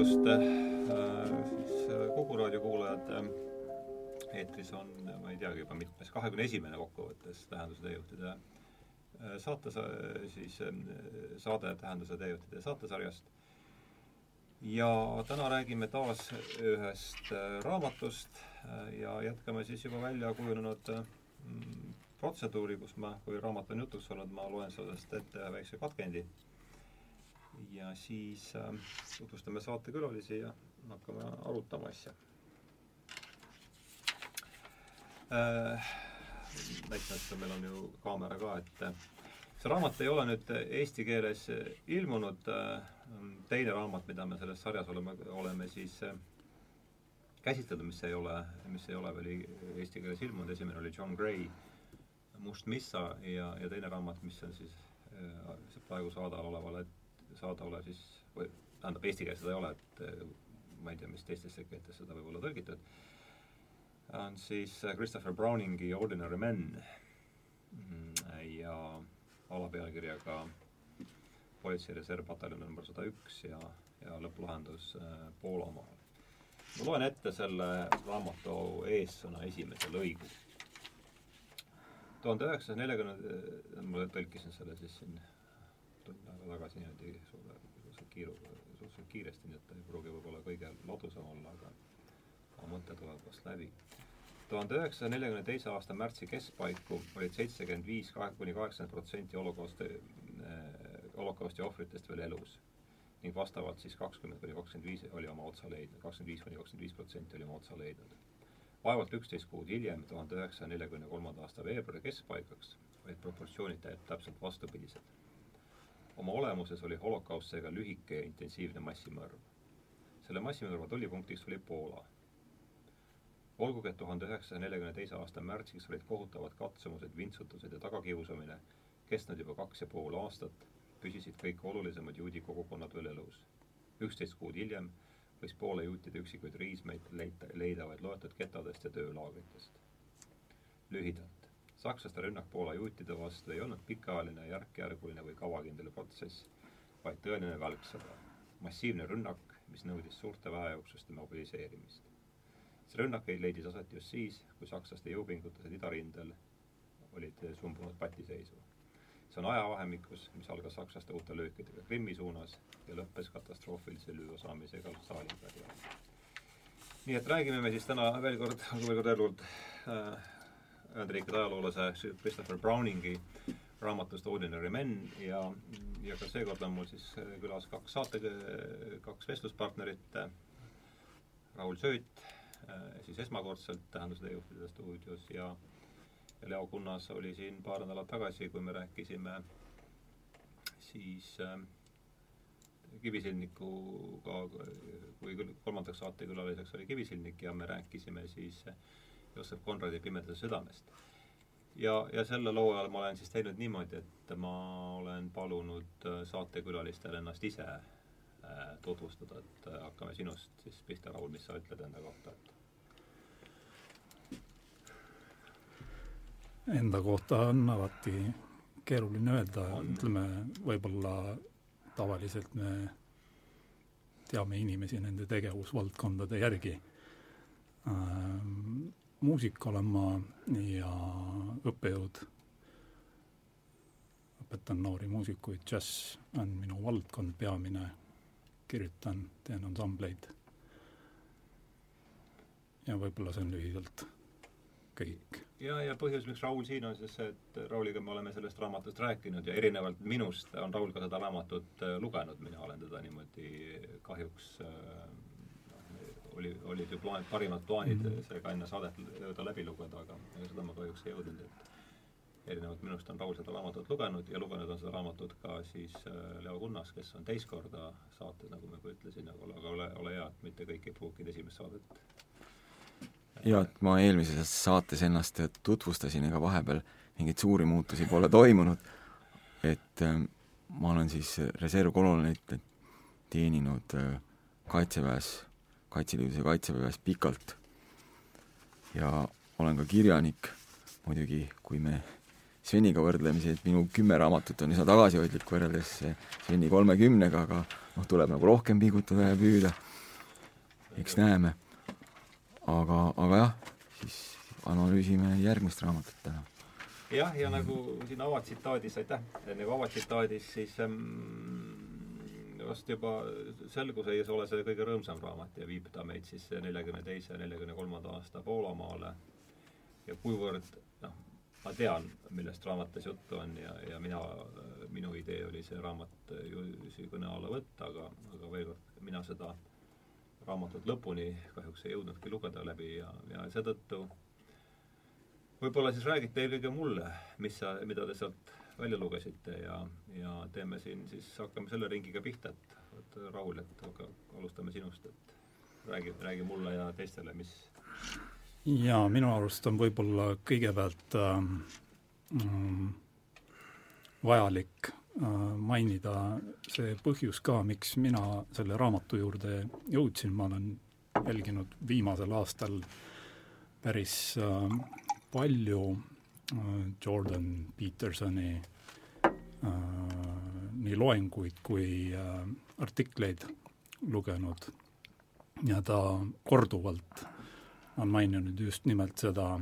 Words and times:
tervitust 0.00 0.24
siis 1.48 1.88
kogu 2.14 2.36
raadiokuulajad. 2.36 3.10
eetris 4.32 4.72
on, 4.72 4.90
ma 5.22 5.30
ei 5.30 5.36
teagi 5.36 5.58
juba 5.60 5.74
mitmes, 5.74 6.10
kahekümne 6.14 6.44
esimene 6.44 6.76
kokkuvõttes 6.78 7.40
Tähenduse 7.50 7.82
teejuhtide 7.82 8.34
saate, 9.42 9.72
siis 10.30 10.60
saade 11.42 11.74
Tähenduse 11.80 12.16
teejuhtide 12.16 12.62
saatesarjast. 12.62 13.24
ja 14.62 14.88
täna 15.28 15.48
räägime 15.48 15.88
taas 15.88 16.30
ühest 16.60 17.32
raamatust 17.64 18.40
ja 19.00 19.22
jätkame 19.22 19.64
siis 19.64 19.84
juba 19.84 20.02
välja 20.02 20.34
kujunenud 20.34 20.92
protseduuri, 22.20 22.76
kus 22.76 22.96
ma, 22.96 23.18
kui 23.24 23.40
raamat 23.40 23.70
on 23.70 23.78
jutuks 23.78 24.10
olnud, 24.10 24.32
ma 24.32 24.48
loen 24.50 24.70
sellest 24.70 25.12
ette 25.12 25.38
ühe 25.38 25.52
väikse 25.52 25.78
katkendi 25.78 26.24
ja 27.72 27.94
siis 27.94 28.52
äh, 28.56 28.74
tutvustame 29.18 29.60
saatekülalisi 29.60 30.38
ja 30.38 30.52
hakkame 30.88 31.24
arutama 31.44 31.88
asja 31.88 32.12
äh,. 35.32 35.90
näiteks 36.90 37.34
meil 37.38 37.52
on 37.52 37.64
ju 37.64 37.92
kaamera 38.02 38.38
ka, 38.38 38.56
et 38.58 38.82
äh, 38.82 38.94
see 39.62 39.70
raamat 39.70 40.00
ei 40.00 40.08
ole 40.08 40.24
nüüd 40.32 40.50
eesti 40.80 41.04
keeles 41.04 41.46
ilmunud 41.86 42.48
äh,, 42.48 42.82
teine 43.48 43.72
raamat, 43.74 44.06
mida 44.08 44.26
me 44.26 44.38
selles 44.38 44.62
sarjas 44.62 44.88
oleme, 44.88 45.14
oleme 45.30 45.68
siis 45.68 46.02
äh, 46.02 46.14
käsitlenud, 47.42 47.86
mis 47.86 48.04
ei 48.04 48.14
ole, 48.14 48.44
mis 48.68 48.88
ei 48.88 48.94
ole 48.98 49.14
veel 49.16 49.30
eesti 49.76 50.00
keeles 50.00 50.22
ilmunud, 50.22 50.50
esimene 50.50 50.78
oli 50.78 50.92
John 50.96 51.14
Gray 51.14 51.48
Must 52.38 52.66
Missa 52.66 53.16
ja, 53.22 53.50
ja 53.60 53.68
teine 53.68 53.88
raamat, 53.88 54.22
mis 54.22 54.42
on 54.42 54.54
siis 54.56 54.76
äh, 55.12 55.80
praegu 55.88 56.10
saadaval 56.10 56.50
olevale 56.54 56.86
saadaolev 57.38 57.84
siis, 57.86 58.00
või 58.36 58.48
tähendab, 58.80 59.04
eesti 59.04 59.26
keeles 59.26 59.42
seda 59.42 59.54
ei 59.54 59.60
ole, 59.60 59.70
et 59.76 60.02
eh, 60.06 60.24
ma 60.80 60.94
ei 60.94 61.00
tea, 61.00 61.10
mis 61.12 61.24
teistesse 61.28 61.64
keeltesse 61.68 62.02
seda 62.02 62.16
võib 62.16 62.32
olla 62.32 62.42
tõlgitud, 62.46 62.90
on 64.20 64.38
siis 64.40 64.74
eh, 64.84 64.96
Christopher 64.96 65.36
Browningi 65.36 65.92
Ordinary 65.94 66.40
Men 66.40 66.64
mm, 67.76 68.26
ja 68.56 68.76
alapealkirjaga 69.50 70.42
politsei 71.62 71.94
reservpataljon 71.94 72.60
number 72.60 72.86
sada 72.86 73.04
üks 73.08 73.42
ja, 73.44 73.58
ja 74.04 74.18
lõpplahendus 74.22 74.94
äh, 75.00 75.26
Poolamaal. 75.42 75.96
ma 76.78 76.86
loen 76.86 77.02
ette 77.04 77.32
selle 77.34 77.66
raamatu 78.06 78.54
eessõna 78.88 79.42
esimese 79.48 79.90
lõigu. 79.92 80.30
tuhande 82.22 82.46
üheksasaja 82.46 82.78
neljakümne, 82.78 83.34
ma 83.90 84.06
tõlkisin 84.14 84.54
selle 84.56 84.76
siis 84.78 84.96
siin 85.00 85.18
tund 86.04 86.28
aega 86.32 86.50
tagasi 86.52 86.80
niimoodi 86.80 87.20
suure, 87.30 87.54
suhteliselt 87.62 88.08
kiiru, 88.14 88.34
suhteliselt 88.42 89.08
kiiresti, 89.12 89.48
nii 89.48 89.58
et 89.60 89.66
ta 89.68 89.76
ei 89.76 89.86
pruugi 89.88 90.12
võib-olla 90.14 90.40
kõige 90.46 90.70
ladusam 90.90 91.26
olla, 91.32 91.52
aga 91.56 91.72
oma 92.58 92.70
mõte 92.74 92.96
tuleb 93.00 93.26
vast 93.26 93.46
läbi. 93.48 93.68
tuhande 94.50 94.78
üheksasaja 94.78 95.10
neljakümne 95.12 95.44
teise 95.48 95.70
aasta 95.70 95.94
märtsi 95.94 96.26
keskpaiku 96.30 96.96
olid 97.20 97.36
seitsekümmend 97.38 97.86
viis 97.86 98.10
kuni 98.38 98.54
kaheksakümmend 98.56 98.94
protsenti 98.94 99.36
holokausti 99.40 99.86
äh,, 99.90 100.64
holokausti 101.16 101.62
ohvritest 101.62 102.08
veel 102.08 102.24
elus. 102.26 102.58
ning 103.22 103.34
vastavalt 103.36 103.78
siis 103.78 103.96
kakskümmend 104.02 104.40
kuni 104.40 104.54
kakskümmend 104.58 104.90
viis 104.90 105.06
oli 105.12 105.28
oma 105.28 105.46
otsa 105.52 105.70
leidnud, 105.70 106.02
kakskümmend 106.02 106.32
viis 106.32 106.42
kuni 106.42 106.56
kakskümmend 106.56 106.86
viis 106.86 106.98
protsenti 107.00 107.36
oli 107.36 107.48
oma 107.48 107.60
otsa 107.62 107.78
leidnud. 107.78 108.18
vaevalt 108.84 109.14
üksteist 109.20 109.50
kuud 109.50 109.68
hiljem, 109.68 110.04
tuhande 110.12 110.40
üheksasaja 110.42 110.68
neljakümne 110.74 111.08
kolmanda 111.14 111.42
aasta 111.46 111.64
veebruari 111.64 112.00
keskpaigaks, 112.08 112.76
olid 113.04 113.24
proportsioonid 113.26 113.90
täpselt 114.06 114.42
vastupidised 114.42 115.10
oma 116.20 116.32
olemuses 116.32 116.82
oli 116.84 116.96
holokaust 117.00 117.48
seega 117.48 117.70
lühike 117.72 118.16
ja 118.18 118.24
intensiivne 118.28 118.80
massimõrv. 118.84 119.38
selle 120.26 120.40
massimõrva 120.44 120.88
tollipunktiks 120.88 121.46
oli 121.48 121.58
Poola. 121.58 122.02
olgugi, 123.58 123.88
et 123.88 123.96
tuhande 123.96 124.26
üheksasaja 124.26 124.60
neljakümne 124.60 124.92
teise 124.98 125.14
aasta 125.16 125.40
märtsiks 125.40 125.88
olid 125.88 126.04
kohutavad 126.10 126.54
katsumused, 126.58 127.16
vintsutused 127.16 127.72
ja 127.72 127.80
tagakiusamine 127.86 128.58
kestnud 129.08 129.38
juba 129.38 129.54
kaks 129.62 129.80
ja 129.80 129.86
pool 129.94 130.18
aastat, 130.22 130.66
püsisid 131.00 131.40
kõik 131.44 131.64
olulisemad 131.72 132.20
juudi 132.22 132.40
kogukonnad 132.40 132.94
veel 132.94 133.08
elus. 133.14 133.40
üksteist 134.00 134.36
kuud 134.42 134.60
hiljem 134.62 134.92
võis 135.42 135.56
Poola 135.64 135.88
juutide 135.88 136.20
üksikuid 136.20 136.54
riismeid 136.64 137.12
leida, 137.12 137.48
leida 137.54 137.88
vaid 137.88 138.04
loetud 138.04 138.36
ketadest 138.42 138.84
ja 138.84 138.90
töölaagritest. 138.90 139.80
lühidalt, 140.90 141.39
sakslaste 141.80 142.20
rünnak 142.20 142.50
Poola 142.52 142.74
juutide 142.74 143.18
vastu 143.18 143.52
ei 143.52 143.60
olnud 143.60 143.80
pikaajaline, 143.86 144.46
järk-järguline 144.48 145.22
või 145.24 145.34
kavakindel 145.36 145.88
protsess, 145.94 146.44
vaid 147.04 147.20
tõeline 147.24 147.60
välksõda. 147.60 148.16
massiivne 148.60 149.06
rünnak, 149.08 149.54
mis 149.68 149.84
nõudis 149.88 150.18
suurte 150.20 150.50
väejooksuste 150.52 151.12
mobiliseerimist. 151.12 152.02
see 152.88 152.98
rünnak 152.98 153.28
leidis 153.40 153.66
aset 153.66 153.92
just 153.92 154.10
siis, 154.10 154.44
kui 154.58 154.66
sakslaste 154.66 155.10
jõupingutused 155.10 155.72
idarindel 155.72 156.32
olid 157.16 157.46
sumbunud 157.60 157.94
patiseisu. 157.98 158.56
see 159.30 159.40
on 159.40 159.50
ajavahemikus, 159.52 160.30
mis 160.34 160.50
algas 160.50 160.74
sakslaste 160.74 161.12
uute 161.12 161.36
löökidega 161.36 161.82
Krimmi 161.82 162.14
suunas 162.14 162.58
ja 162.88 162.94
lõppes 162.94 163.30
katastroofilise 163.32 164.12
lüüa 164.12 164.38
saamisega 164.38 164.92
Stalingradi 165.02 165.64
all. 165.64 165.96
nii 167.06 167.16
et 167.16 167.26
räägime 167.26 167.60
me 167.62 167.70
siis 167.70 167.86
täna 167.86 168.22
veel 168.22 168.38
kord, 168.38 168.60
veel 168.86 169.02
kord 169.02 169.16
kord 169.16 169.40
äh, 169.88 170.39
Ühendriikide 170.94 171.38
ajaloolase 171.38 171.88
Christopher 172.22 172.58
Browningi 172.58 173.14
raamatust 173.80 174.26
Ordinary 174.26 174.70
Men 174.70 174.94
ja, 175.22 175.40
ja 176.04 176.16
ka 176.20 176.28
seekord 176.28 176.62
on 176.66 176.74
mul 176.76 176.88
siis 176.90 177.06
külas 177.40 177.66
kaks 177.70 177.92
saate, 177.96 178.20
kaks 179.06 179.28
vestluspartnerit, 179.28 180.18
Raul 181.56 181.76
Sööt 181.80 182.24
siis 183.06 183.18
esmakordselt 183.18 183.80
Tähenduse 183.90 184.26
teejuhtide 184.26 184.68
stuudios 184.74 185.24
ja 185.34 185.54
ja 186.42 186.48
Leo 186.50 186.66
Kunnas 186.66 187.10
oli 187.10 187.34
siin 187.34 187.62
paar 187.62 187.80
nädalat 187.84 188.06
tagasi, 188.08 188.48
kui 188.48 188.60
me 188.60 188.72
rääkisime 188.72 189.40
siis 190.80 191.36
äh, 191.40 191.60
Kivisillnikuga, 193.02 194.38
kui 195.20 195.36
kolmandaks 195.64 195.98
saatekülaliseks 195.98 196.74
oli 196.74 196.86
Kivisilnik 196.86 197.42
ja 197.42 197.52
me 197.54 197.66
rääkisime 197.66 198.24
siis 198.28 198.64
äh, 198.68 198.74
Joosep 199.40 199.64
Konradi 199.64 200.00
Pimedase 200.00 200.34
südamest. 200.34 200.84
ja, 201.76 202.08
ja 202.12 202.24
selle 202.28 202.52
loo 202.52 202.74
ajal 202.74 202.88
ma 202.92 202.98
olen 202.98 203.16
siis 203.16 203.30
teinud 203.32 203.56
niimoodi, 203.58 203.96
et 203.96 204.32
ma 204.36 204.52
olen 204.98 205.30
palunud 205.32 206.06
äh, 206.06 206.18
saatekülalistel 206.28 207.14
ennast 207.14 207.44
ise 207.44 207.64
äh, 207.64 207.80
tutvustada, 208.82 209.38
et 209.38 209.66
äh, 209.72 209.78
hakkame 209.82 210.14
sinust 210.14 210.50
siis 210.64 210.82
pihta, 210.86 211.12
Raul, 211.14 211.32
mis 211.32 211.46
sa 211.48 211.56
ütled 211.56 211.80
enda 211.86 212.00
kohta, 212.04 212.30
et 212.36 212.50
enda 216.82 217.02
kohta 217.02 217.40
on 217.48 217.70
alati 217.70 218.14
keeruline 218.84 219.38
öelda, 219.38 219.64
ütleme 219.94 220.24
võib-olla 220.66 221.16
tavaliselt 221.96 222.54
me 222.54 222.70
teame 224.30 224.60
inimesi 224.60 225.00
nende 225.00 225.26
tegevusvaldkondade 225.26 226.38
järgi. 226.38 226.76
Ähm, 227.88 228.90
muusik 229.20 229.66
olen 229.66 229.84
ma 229.84 230.04
ja 230.68 230.90
õppejõud. 231.68 232.22
õpetan 234.40 234.80
noori 234.82 235.06
muusikuid, 235.06 235.60
džäss 235.66 236.16
on 236.40 236.56
minu 236.58 236.80
valdkond 236.82 237.36
peamine, 237.38 237.84
kirjutan, 238.68 239.28
teen 239.44 239.64
ansambleid. 239.64 240.30
ja 242.86 242.96
võib-olla 242.96 243.32
see 243.32 243.44
on 243.44 243.52
lühidalt 243.52 244.06
kõik. 244.96 245.40
ja, 245.60 245.82
ja 245.84 245.94
põhjus, 246.00 246.26
miks 246.26 246.42
Raul 246.42 246.64
siin 246.64 246.84
on, 246.84 246.96
siis 246.96 247.14
see, 247.14 247.28
et 247.28 247.60
Rauliga 247.70 248.00
me 248.00 248.10
oleme 248.16 248.32
sellest 248.32 248.58
raamatust 248.58 248.98
rääkinud 249.00 249.46
ja 249.46 249.54
erinevalt 249.54 250.00
minust 250.00 250.54
on 250.54 250.74
Raul 250.74 250.92
ka 250.92 251.04
seda 251.04 251.20
raamatut 251.20 251.84
äh, 251.84 251.98
lugenud, 252.00 252.40
mina 252.40 252.60
olen 252.66 252.80
teda 252.80 253.02
niimoodi 253.04 253.52
kahjuks 254.02 254.54
äh, 254.64 254.74
oli, 256.36 256.56
olid 256.64 256.92
ju 256.92 256.98
plaan, 256.98 257.24
parimad 257.30 257.62
plaanid 257.66 257.98
mm 258.02 258.10
-hmm. 258.10 258.28
seega 258.28 258.52
enne 258.52 258.66
saadet 258.66 258.98
jõuda 259.20 259.44
läbi 259.44 259.64
lugeda, 259.64 260.00
aga 260.00 260.16
seda 260.48 260.62
ma 260.62 260.74
kahjuks 260.74 261.06
ei 261.06 261.12
jõudnud, 261.12 261.40
et 261.44 261.70
erinevalt 262.46 262.82
minust 262.82 263.10
on 263.10 263.20
Raul 263.20 263.34
seda 263.34 263.52
raamatut 263.52 263.90
lugenud 263.90 264.28
ja 264.28 264.38
lugenud 264.38 264.70
on 264.70 264.78
seda 264.78 264.90
raamatut 264.90 265.34
ka 265.42 265.62
siis 265.72 265.94
äh, 266.06 266.44
Leo 266.44 266.58
Kunnas, 266.58 266.92
kes 266.92 267.14
on 267.14 267.24
teist 267.24 267.48
korda 267.48 267.92
saates, 268.18 268.50
nagu 268.50 268.66
ma 268.66 268.76
juba 268.76 268.94
ütlesin, 268.94 269.28
aga, 269.28 269.50
aga 269.58 269.68
ole, 269.68 269.90
ole 270.02 270.14
hea, 270.14 270.26
et 270.26 270.42
mitte 270.42 270.64
kõik 270.72 270.86
ei 270.86 270.96
pruukinud 270.98 271.30
esimest 271.34 271.56
saadet 271.56 271.82
jaa, 273.44 273.62
et 273.62 273.82
ma 273.82 273.98
eelmises 274.00 274.54
saates 274.64 275.02
ennast 275.02 275.40
tutvustasin, 275.62 276.24
ega 276.28 276.40
vahepeal 276.40 276.80
mingeid 277.18 277.38
suuri 277.38 277.64
muutusi 277.64 278.06
pole 278.10 278.28
toimunud, 278.28 278.90
et 279.64 280.02
äh, 280.02 280.18
ma 280.80 280.92
olen 280.94 281.10
siis 281.10 281.38
reservkolonelit 281.60 282.58
teeninud 283.30 283.94
äh, 283.94 284.20
Kaitseväes 284.70 285.49
Kaitseliidus 285.90 286.38
ja 286.38 286.46
Kaitseväes 286.46 286.98
pikalt. 286.98 287.56
ja 288.94 289.28
olen 289.58 289.76
ka 289.76 289.84
kirjanik, 289.84 290.48
muidugi 291.06 291.48
kui 291.62 291.78
me 291.78 292.00
Sveniga 292.70 293.02
võrdlemisi, 293.02 293.54
et 293.54 293.62
minu 293.64 293.86
kümme 293.90 294.18
raamatut 294.20 294.62
on 294.62 294.74
üsna 294.74 294.84
tagasihoidlik 294.86 295.48
võrreldes 295.48 295.94
Sveni 296.44 296.68
kolmekümnega, 296.70 297.46
aga 297.46 297.62
noh, 297.96 298.06
tuleb 298.06 298.30
nagu 298.30 298.46
rohkem 298.46 298.78
pingutada 298.78 299.30
ja 299.32 299.38
püüda. 299.38 299.72
eks 301.00 301.16
näeme. 301.16 301.54
aga, 302.66 302.98
aga 303.16 303.36
jah, 303.36 303.52
siis 304.00 304.18
analüüsime 304.66 305.34
järgmist 305.40 305.82
raamatut 305.82 306.22
täna. 306.22 306.44
jah, 307.10 307.34
ja 307.36 307.50
nagu 307.50 307.98
siin 308.06 308.20
avatsitaadis, 308.20 308.96
aitäh, 309.02 309.20
nagu 309.56 309.72
avatsitaadis 309.78 310.52
siis 310.52 310.78
ähm, 310.80 311.79
vast 312.70 312.88
juba 312.88 313.12
selgus 313.74 314.08
ees 314.12 314.28
ole 314.30 314.46
see 314.48 314.64
kõige 314.66 314.86
rõõmsam 314.86 315.20
raamat 315.22 315.58
ja 315.58 315.66
viib 315.68 315.88
ta 315.92 316.04
meid 316.06 316.26
siis 316.28 316.46
neljakümne 316.54 317.02
teise, 317.06 317.38
neljakümne 317.40 317.74
kolmanda 317.78 318.14
aasta 318.16 318.42
Poolamaale. 318.46 319.12
Ja 320.06 320.16
kuivõrd 320.22 320.70
noh, 321.02 321.16
ma 321.64 321.72
tean, 321.76 322.06
millest 322.36 322.64
raamatus 322.66 323.10
juttu 323.10 323.38
on 323.38 323.56
ja, 323.58 323.74
ja 323.90 323.98
mina, 324.02 324.20
minu 324.94 325.12
idee 325.18 325.42
oli 325.48 325.64
see 325.66 325.80
raamat 325.82 326.32
ju 326.50 326.64
kõne 327.10 327.28
alla 327.30 327.50
võtta, 327.52 327.90
aga, 327.90 328.06
aga 328.34 328.52
veel 328.54 328.70
kord, 328.70 328.94
mina 329.06 329.22
seda 329.26 329.52
raamatut 330.46 330.86
lõpuni 330.88 331.28
kahjuks 331.54 331.84
ei 331.84 331.94
jõudnudki 331.94 332.32
lugeda 332.32 332.64
läbi 332.66 332.94
ja, 332.96 333.10
ja 333.30 333.44
seetõttu 333.52 334.04
võib-olla 335.60 335.92
siis 335.92 336.06
räägite 336.08 336.44
eelkõige 336.44 336.72
mulle, 336.74 337.10
mis 337.44 337.58
sa, 337.60 337.74
mida 337.86 338.06
te 338.08 338.16
sealt 338.16 338.54
välja 338.80 338.98
lugesite 338.98 339.56
ja, 339.62 339.80
ja 340.16 340.36
teeme 340.52 340.80
siin 340.80 341.06
siis, 341.08 341.28
hakkame 341.38 341.68
selle 341.70 341.88
ringiga 341.88 342.22
pihta, 342.24 342.52
et, 342.54 342.78
et 342.98 343.18
Raul, 343.34 343.58
et 343.58 343.84
aga 343.88 344.08
alustame 344.38 344.72
sinust, 344.72 345.06
et 345.06 345.36
räägi, 345.90 346.14
räägi 346.20 346.46
mulle 346.48 346.74
ja 346.74 346.92
teistele, 346.96 347.34
mis 347.34 347.52
jaa, 348.64 349.08
minu 349.08 349.32
arust 349.34 349.66
on 349.70 349.78
võib-olla 349.80 350.34
kõigepealt 350.48 351.16
ähm, 351.20 352.90
vajalik 354.24 354.90
äh, 354.90 355.26
mainida 355.56 356.14
see 356.68 356.94
põhjus 357.04 357.40
ka, 357.44 357.62
miks 357.66 357.96
mina 357.96 358.44
selle 358.56 358.76
raamatu 358.80 359.20
juurde 359.20 359.62
jõudsin, 359.88 360.34
ma 360.36 360.48
olen 360.50 360.72
jälginud 361.26 361.74
viimasel 361.88 362.32
aastal 362.36 362.80
päris 363.82 364.36
äh, 364.38 364.76
palju 365.32 365.84
Jordan 367.04 367.66
Petersoni 367.76 368.54
äh, 368.54 369.72
nii 370.72 370.96
loenguid 370.96 371.60
kui 371.62 372.14
äh, 372.14 372.48
artikleid 372.78 373.44
lugenud. 374.06 374.70
Ja 375.66 375.82
ta 375.82 376.20
korduvalt 376.48 377.24
on 377.96 378.08
maininud 378.08 378.60
just 378.60 378.84
nimelt 378.84 379.18
seda 379.18 379.60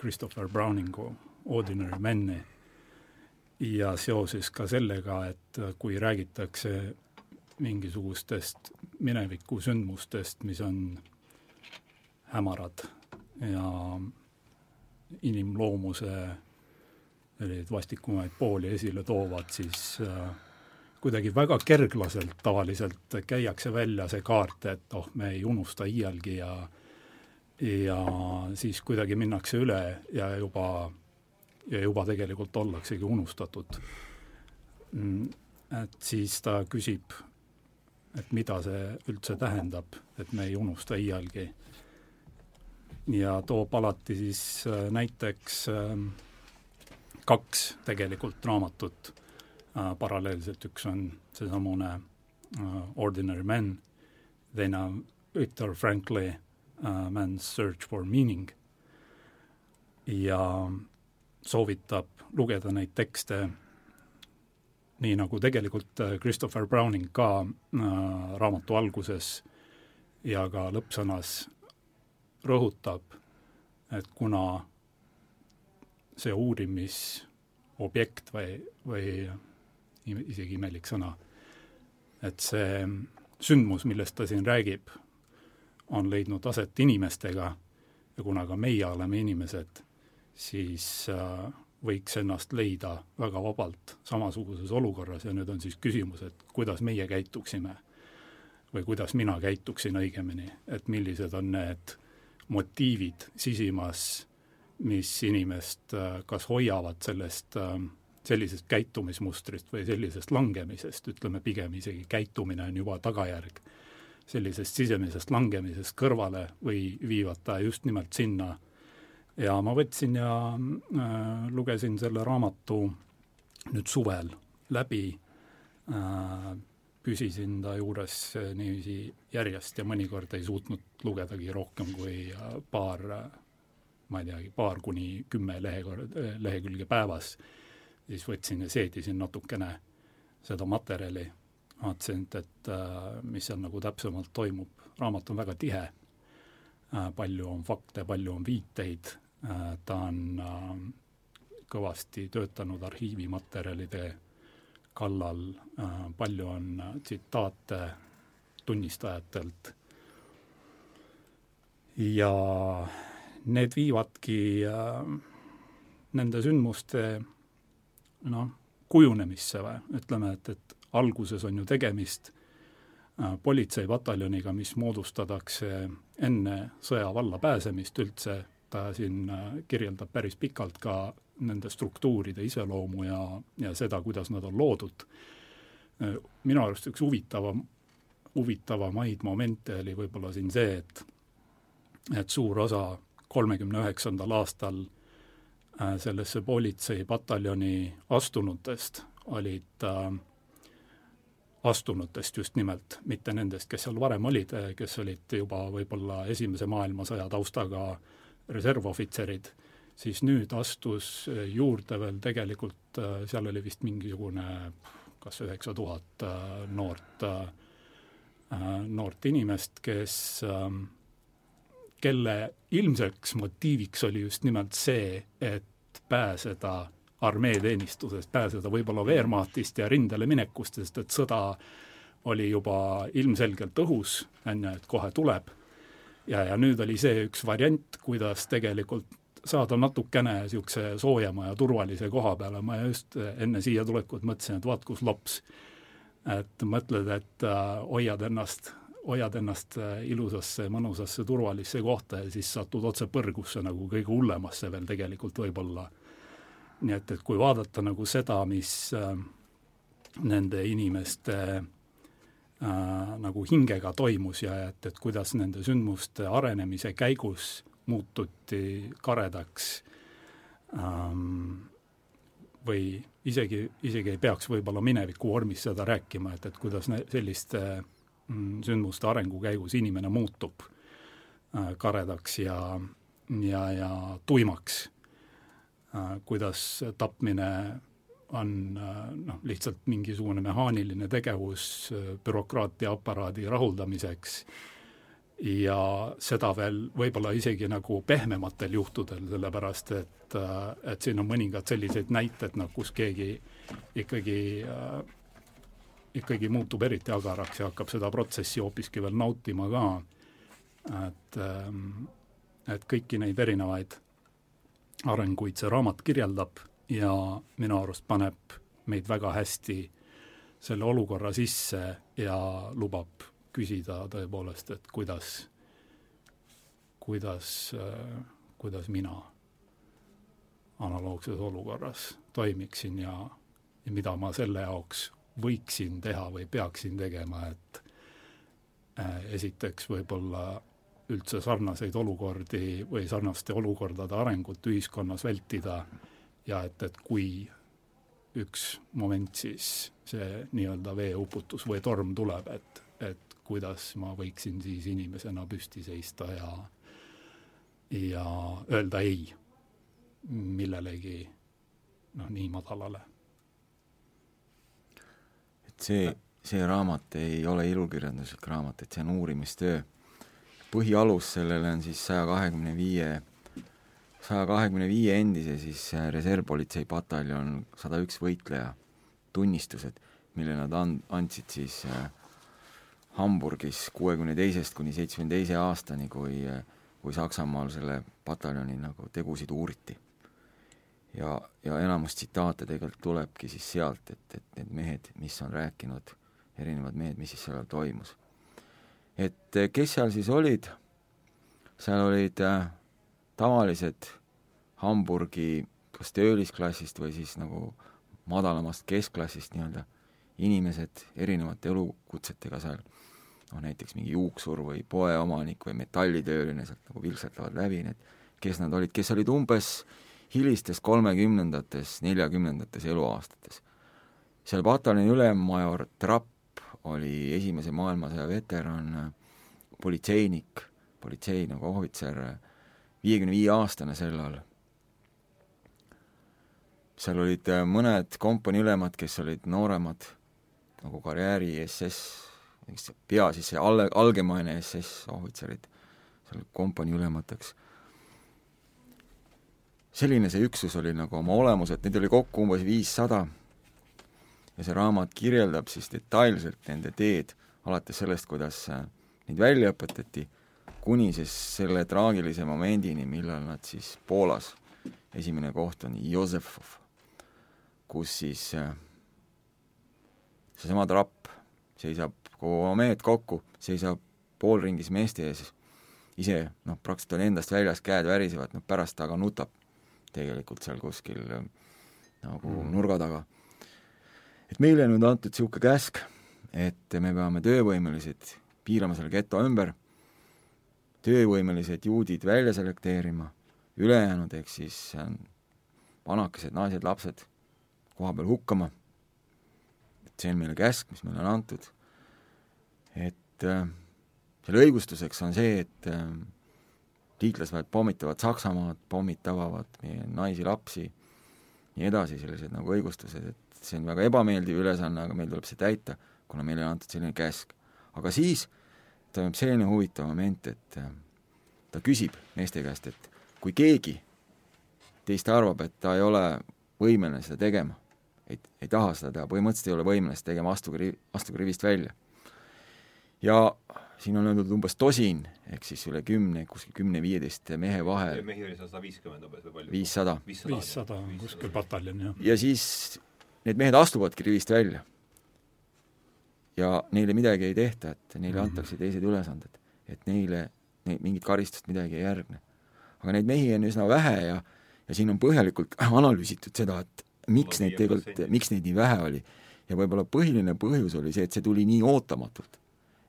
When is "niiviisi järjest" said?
128.54-129.78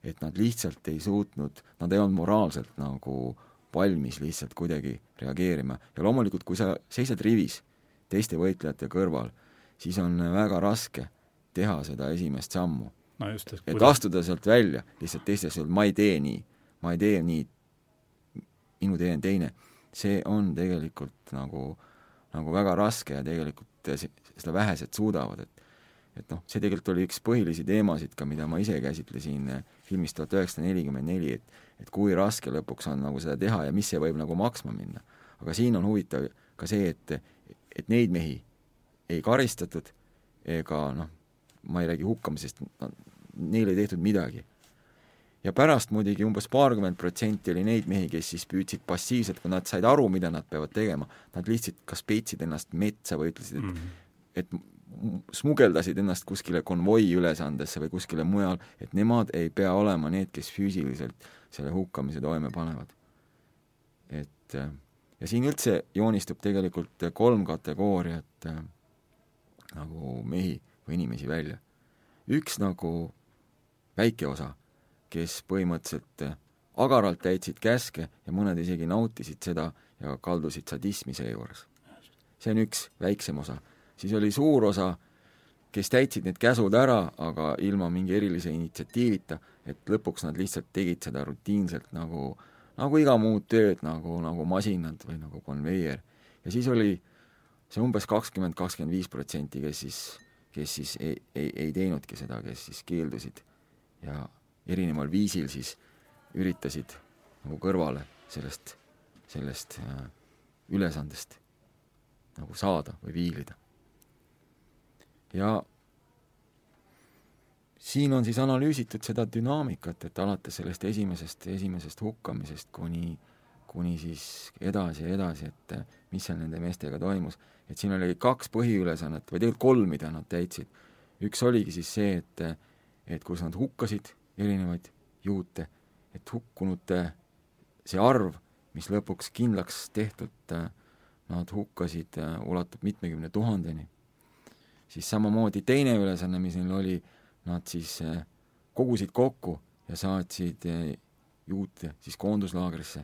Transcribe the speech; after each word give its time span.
et 0.03 0.21
nad 0.21 0.37
lihtsalt 0.37 0.87
ei 0.91 0.99
suutnud, 0.99 1.61
nad 1.79 1.91
ei 1.91 1.99
olnud 1.99 2.17
moraalselt 2.17 2.77
nagu 2.77 3.35
valmis 3.73 4.19
lihtsalt 4.21 4.53
kuidagi 4.53 4.97
reageerima 5.21 5.77
ja 5.97 6.03
loomulikult, 6.03 6.43
kui 6.43 6.59
sa 6.59 6.73
seisad 6.89 7.21
rivis 7.21 7.61
teiste 8.11 8.37
võitlejate 8.37 8.89
kõrval, 8.91 9.31
siis 9.81 9.97
on 10.03 10.19
väga 10.33 10.59
raske 10.61 11.07
teha 11.53 11.79
seda 11.87 12.11
esimest 12.13 12.53
sammu. 12.53 12.91
no 13.19 13.29
et, 13.29 13.53
et 13.53 13.65
kuidas... 13.71 13.97
astuda 13.97 14.23
sealt 14.23 14.45
välja 14.47 14.83
lihtsalt 15.01 15.25
teistes, 15.25 15.57
ma 15.65 15.87
ei 15.87 15.93
tee 15.93 16.19
nii, 16.19 16.43
ma 16.81 16.93
ei 16.93 17.01
tee 17.01 17.23
nii, 17.23 17.47
minu 18.83 18.99
tee 18.99 19.13
on 19.15 19.23
teine, 19.23 19.53
see 19.93 20.21
on 20.25 20.53
tegelikult 20.57 21.33
nagu, 21.33 21.73
nagu 22.33 22.53
väga 22.53 22.75
raske 22.75 23.17
ja 23.17 23.23
tegelikult 23.25 23.93
seda 24.37 24.53
vähesed 24.53 24.93
suudavad, 24.93 25.45
et 25.45 25.63
et 26.13 26.29
noh, 26.29 26.43
see 26.45 26.61
tegelikult 26.61 26.91
oli 26.93 27.07
üks 27.07 27.17
põhilisi 27.25 27.63
teemasid 27.65 28.13
ka, 28.17 28.25
mida 28.29 28.45
ma 28.49 28.59
ise 28.61 28.75
käsitlesin 28.81 29.47
filmis 29.93 30.15
tuhat 30.17 30.33
üheksasada 30.33 30.67
nelikümmend 30.67 31.07
neli, 31.09 31.37
et 31.37 31.61
et 31.83 31.89
kui 31.91 32.13
raske 32.15 32.51
lõpuks 32.53 32.87
on 32.91 33.01
nagu 33.03 33.19
seda 33.19 33.35
teha 33.39 33.65
ja 33.67 33.73
mis 33.75 33.89
see 33.91 33.99
võib 34.01 34.17
nagu 34.19 34.35
maksma 34.39 34.71
minna. 34.75 35.01
aga 35.41 35.53
siin 35.57 35.75
on 35.75 35.85
huvitav 35.85 36.29
ka 36.55 36.69
see, 36.69 36.93
et, 36.93 37.19
et 37.75 37.89
neid 37.91 38.13
mehi 38.13 38.37
ei 39.11 39.21
karistatud 39.25 39.89
ega 40.45 40.79
noh, 40.95 41.09
ma 41.71 41.83
ei 41.83 41.89
räägi 41.91 42.07
hukkamisest, 42.07 42.61
neile 43.35 43.73
ei 43.73 43.81
tehtud 43.81 43.99
midagi. 44.03 44.43
ja 45.43 45.51
pärast 45.51 45.91
muidugi 45.91 46.23
umbes 46.23 46.47
paarkümmend 46.47 46.95
protsenti 46.95 47.51
oli 47.51 47.65
neid 47.67 47.87
mehi, 47.91 48.07
kes 48.11 48.29
siis 48.35 48.45
püüdsid 48.47 48.85
passiivselt, 48.87 49.41
kui 49.43 49.51
nad 49.51 49.67
said 49.67 49.83
aru, 49.83 50.07
mida 50.09 50.31
nad 50.31 50.47
peavad 50.49 50.71
tegema, 50.71 51.07
nad 51.35 51.49
lihtsalt 51.51 51.81
kas 51.85 52.03
peitsid 52.03 52.45
ennast 52.45 52.71
metsa 52.71 53.17
või 53.19 53.33
ütlesid, 53.33 53.57
et 53.59 53.63
mm 53.63 53.73
-hmm. 53.73 53.89
et 54.39 54.72
smugeldasid 55.33 55.97
ennast 55.97 56.25
kuskile 56.29 56.61
konvoi 56.61 57.07
ülesandesse 57.17 57.81
või 57.83 57.89
kuskile 57.93 58.23
mujal, 58.27 58.59
et 58.81 58.93
nemad 58.93 59.33
ei 59.33 59.49
pea 59.49 59.73
olema 59.73 60.09
need, 60.13 60.31
kes 60.33 60.51
füüsiliselt 60.53 61.27
selle 61.53 61.71
hukkamise 61.73 62.21
toime 62.21 62.49
panevad. 62.53 62.93
et 64.09 64.57
ja 65.23 65.27
siin 65.27 65.45
üldse 65.47 65.83
joonistub 65.95 66.41
tegelikult 66.43 67.05
kolm 67.15 67.45
kategooriat 67.47 68.47
äh, 68.49 68.59
nagu 69.73 70.17
mehi 70.27 70.57
või 70.87 70.97
inimesi 70.97 71.27
välja. 71.27 71.57
üks 72.27 72.59
nagu 72.59 73.13
väike 73.97 74.27
osa, 74.27 74.53
kes 75.09 75.41
põhimõtteliselt 75.47 76.25
agaralt 76.77 77.21
täitsid 77.23 77.59
käske 77.63 78.07
ja 78.09 78.33
mõned 78.33 78.59
isegi 78.59 78.87
nautisid 78.87 79.43
seda 79.43 79.71
ja 79.99 80.17
kaldusid 80.17 80.67
sadismi 80.67 81.13
seejuures. 81.13 81.67
see 82.39 82.51
on 82.51 82.65
üks 82.65 82.89
väiksem 82.99 83.37
osa 83.39 83.61
siis 83.97 84.13
oli 84.13 84.31
suur 84.31 84.65
osa, 84.69 84.93
kes 85.73 85.89
täitsid 85.89 86.27
need 86.27 86.37
käsud 86.41 86.73
ära, 86.77 87.07
aga 87.17 87.53
ilma 87.65 87.89
mingi 87.89 88.15
erilise 88.15 88.51
initsiatiivita, 88.53 89.39
et 89.65 89.89
lõpuks 89.89 90.27
nad 90.27 90.37
lihtsalt 90.37 90.69
tegid 90.75 91.07
seda 91.07 91.23
rutiinselt 91.25 91.89
nagu, 91.95 92.33
nagu 92.77 92.99
iga 93.01 93.15
muud 93.17 93.47
tööd, 93.49 93.81
nagu, 93.85 94.19
nagu 94.21 94.45
masinad 94.49 95.01
või 95.07 95.17
nagu 95.21 95.41
konveier. 95.45 96.03
ja 96.45 96.51
siis 96.51 96.67
oli 96.67 96.93
see 97.69 97.81
umbes 97.81 98.05
kakskümmend, 98.05 98.53
kakskümmend 98.57 98.93
viis 98.93 99.09
protsenti, 99.09 99.61
kes 99.63 99.79
siis, 99.85 99.99
kes 100.53 100.75
siis 100.79 100.97
ei, 100.99 101.17
ei, 101.35 101.49
ei 101.65 101.73
teinudki 101.73 102.19
seda, 102.19 102.41
kes 102.45 102.67
siis 102.69 102.83
keeldusid 102.85 103.41
ja 104.03 104.27
erineval 104.67 105.09
viisil 105.11 105.49
siis 105.49 105.73
üritasid 106.37 106.93
nagu 107.45 107.57
kõrvale 107.61 108.05
sellest, 108.29 108.75
sellest 109.27 109.79
äh, 109.81 110.05
ülesandest 110.69 111.39
nagu 112.37 112.53
saada 112.57 112.93
või 113.01 113.17
viilida 113.17 113.57
ja 115.33 115.63
siin 117.83 118.13
on 118.13 118.25
siis 118.25 118.39
analüüsitud 118.39 119.03
seda 119.03 119.25
dünaamikat, 119.33 120.05
et 120.05 120.19
alates 120.19 120.61
sellest 120.61 120.85
esimesest, 120.87 121.47
esimesest 121.47 122.01
hukkamisest 122.01 122.69
kuni, 122.71 123.17
kuni 123.67 123.97
siis 123.97 124.51
edasi 124.61 125.03
ja 125.03 125.15
edasi, 125.17 125.49
et 125.49 125.75
mis 126.11 126.23
seal 126.23 126.39
nende 126.39 126.61
meestega 126.63 126.99
toimus. 126.99 127.39
et 127.69 127.77
siin 127.77 127.93
oli 127.95 128.15
kaks 128.19 128.49
põhiülesannet 128.53 129.31
või 129.31 129.39
tegelikult 129.39 129.61
kolm, 129.61 129.89
mida 129.89 130.11
nad 130.11 130.27
täitsid. 130.29 130.67
üks 131.23 131.43
oligi 131.43 131.71
siis 131.71 131.93
see, 131.93 132.17
et, 132.17 132.41
et 133.07 133.23
kus 133.23 133.41
nad 133.41 133.55
hukkasid 133.55 134.13
erinevaid 134.37 134.89
juute, 135.23 135.67
et 136.13 136.33
hukkunute 136.33 137.03
see 137.85 137.99
arv, 137.99 138.35
mis 138.73 138.89
lõpuks 138.89 139.31
kindlaks 139.33 139.89
tehtud, 139.89 140.55
nad 141.29 141.51
hukkasid, 141.51 142.19
ulatub 142.45 142.83
mitmekümne 142.83 143.29
tuhandeni 143.29 143.87
siis 144.93 145.09
samamoodi 145.09 145.63
teine 145.65 145.95
ülesanne, 145.97 146.39
mis 146.39 146.55
neil 146.59 146.71
oli, 146.71 146.97
nad 147.49 147.65
siis 147.67 147.95
eh, 148.05 148.19
kogusid 148.77 149.11
kokku 149.13 149.57
ja 149.89 149.97
saatsid 149.97 150.67
eh, 150.69 150.93
juute 151.49 151.95
siis 152.03 152.17
koonduslaagrisse, 152.17 153.03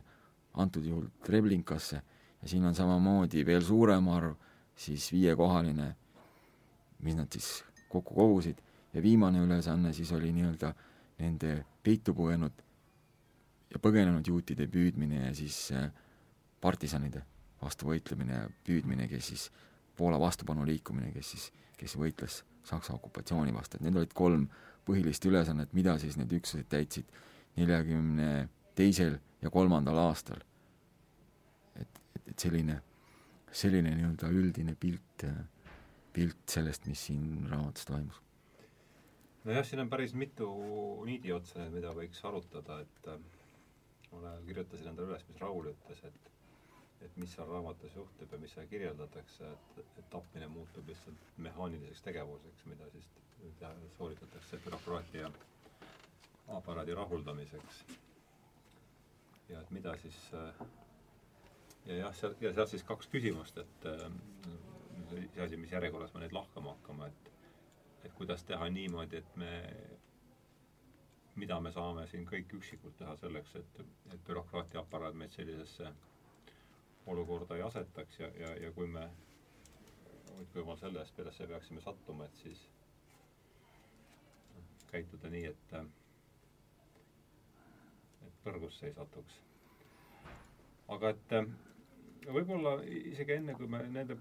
antud 0.62 0.86
juhul 0.86 1.08
Treblinkasse, 1.26 2.02
ja 2.42 2.48
siin 2.48 2.64
on 2.64 2.74
samamoodi 2.74 3.42
veel 3.46 3.64
suurem 3.66 4.08
arv, 4.08 4.36
siis 4.76 5.10
viiekohaline, 5.12 5.88
mis 7.04 7.18
nad 7.18 7.28
siis 7.32 7.64
kokku 7.90 8.14
kogusid, 8.14 8.62
ja 8.94 9.02
viimane 9.02 9.42
ülesanne 9.42 9.92
siis 9.92 10.12
oli 10.12 10.32
nii-öelda 10.34 10.72
nende 11.20 11.64
peitu 11.82 12.14
pugenud 12.14 12.62
ja 13.70 13.78
põgenenud 13.82 14.26
juutide 14.26 14.66
püüdmine 14.70 15.26
ja 15.26 15.34
siis 15.34 15.58
eh, 15.74 15.90
partisanide 16.60 17.24
vastu 17.60 17.90
võitlemine 17.90 18.38
ja 18.38 18.46
püüdmine, 18.64 19.08
kes 19.10 19.32
siis 19.32 19.50
Poola 20.00 20.16
vastupanuliikumine, 20.20 21.10
kes 21.12 21.34
siis 21.34 21.50
kes 21.80 21.96
võitles 22.00 22.42
Saksa 22.68 22.94
okupatsiooni 22.94 23.54
vastu, 23.56 23.78
et 23.78 23.86
need 23.86 23.96
olid 23.96 24.12
kolm 24.16 24.44
põhilist 24.86 25.24
ülesannet, 25.28 25.72
mida 25.76 25.96
siis 26.02 26.18
need 26.20 26.32
üksused 26.36 26.68
täitsid 26.70 27.08
neljakümne 27.56 28.48
teisel 28.76 29.16
ja 29.40 29.50
kolmandal 29.52 29.98
aastal. 30.04 30.42
et, 31.80 32.00
et, 32.16 32.26
et 32.32 32.38
selline, 32.38 32.76
selline 33.62 33.94
nii-öelda 33.96 34.28
üldine 34.28 34.74
pilt, 34.76 35.24
pilt 36.12 36.44
sellest, 36.52 36.86
mis 36.90 37.06
siin 37.08 37.46
raamatus 37.50 37.88
toimus. 37.88 38.20
nojah, 39.44 39.64
siin 39.66 39.80
on 39.80 39.90
päris 39.90 40.14
mitu 40.14 40.50
niidiotsa, 41.08 41.70
mida 41.72 41.94
võiks 41.96 42.20
arutada, 42.28 42.80
et 42.84 43.08
äh, 43.08 43.20
ma 44.12 44.36
kirjutasin 44.46 44.92
endale 44.92 45.14
üles, 45.14 45.24
mis 45.28 45.40
Raul 45.40 45.72
ütles, 45.72 46.04
et 46.04 46.30
et 47.04 47.16
mis 47.16 47.32
seal 47.34 47.48
raamatus 47.48 47.94
juhtub 47.96 48.32
ja 48.32 48.38
mis 48.38 48.52
seal 48.54 48.66
kirjeldatakse, 48.70 49.50
et, 49.52 49.78
et 49.98 50.10
tapmine 50.12 50.48
muutub 50.52 50.88
lihtsalt 50.90 51.22
mehaaniliseks 51.46 52.02
tegevuseks, 52.08 52.66
mida 52.72 52.90
siis 52.92 53.08
sooritatakse 53.96 54.58
bürokraatia 54.64 55.30
aparaadi 56.58 56.94
rahuldamiseks. 56.94 57.84
ja 59.48 59.60
et 59.60 59.70
mida 59.70 59.96
siis 59.96 60.18
ja 61.86 61.96
jah, 61.96 62.14
seal, 62.14 62.34
ja 62.40 62.52
seal 62.52 62.66
siis 62.70 62.84
kaks 62.84 63.08
küsimust, 63.10 63.58
et 63.58 63.88
see 65.10 65.42
asi, 65.44 65.56
mis 65.56 65.72
järjekorras 65.72 66.12
me 66.14 66.20
neid 66.24 66.32
lahkama 66.36 66.76
hakkame, 66.76 67.06
et 67.12 67.30
et 68.04 68.12
kuidas 68.16 68.44
teha 68.48 68.68
niimoodi, 68.72 69.16
et 69.16 69.34
me 69.36 69.50
mida 71.36 71.58
me 71.60 71.72
saame 71.72 72.06
siin 72.10 72.24
kõik 72.28 72.52
üksikult 72.58 72.96
teha 73.00 73.16
selleks, 73.20 73.54
et, 73.60 73.80
et 74.14 74.22
bürokraatia 74.28 74.80
aparaat 74.80 75.14
meid 75.16 75.32
sellisesse 75.34 75.90
olukorda 77.12 77.56
ei 77.56 77.62
asetaks 77.66 78.20
ja, 78.20 78.30
ja, 78.38 78.54
ja 78.64 78.72
kui 78.76 78.86
me, 78.86 79.06
hoidku 80.36 80.62
jumal 80.62 80.78
selle 80.80 81.02
eest, 81.02 81.16
millesse 81.18 81.46
peaksime 81.50 81.82
sattuma, 81.84 82.26
et 82.26 82.42
siis 82.42 82.66
käituda 84.90 85.30
nii, 85.30 85.46
et, 85.52 85.74
et 88.26 88.40
põrgusse 88.44 88.88
ei 88.88 88.94
satuks. 88.96 89.38
aga 90.96 91.14
et 91.14 91.36
võib-olla 92.26 92.76
isegi 92.84 93.38
enne, 93.38 93.54
kui 93.58 93.70
me 93.70 93.84
nende 93.86 94.18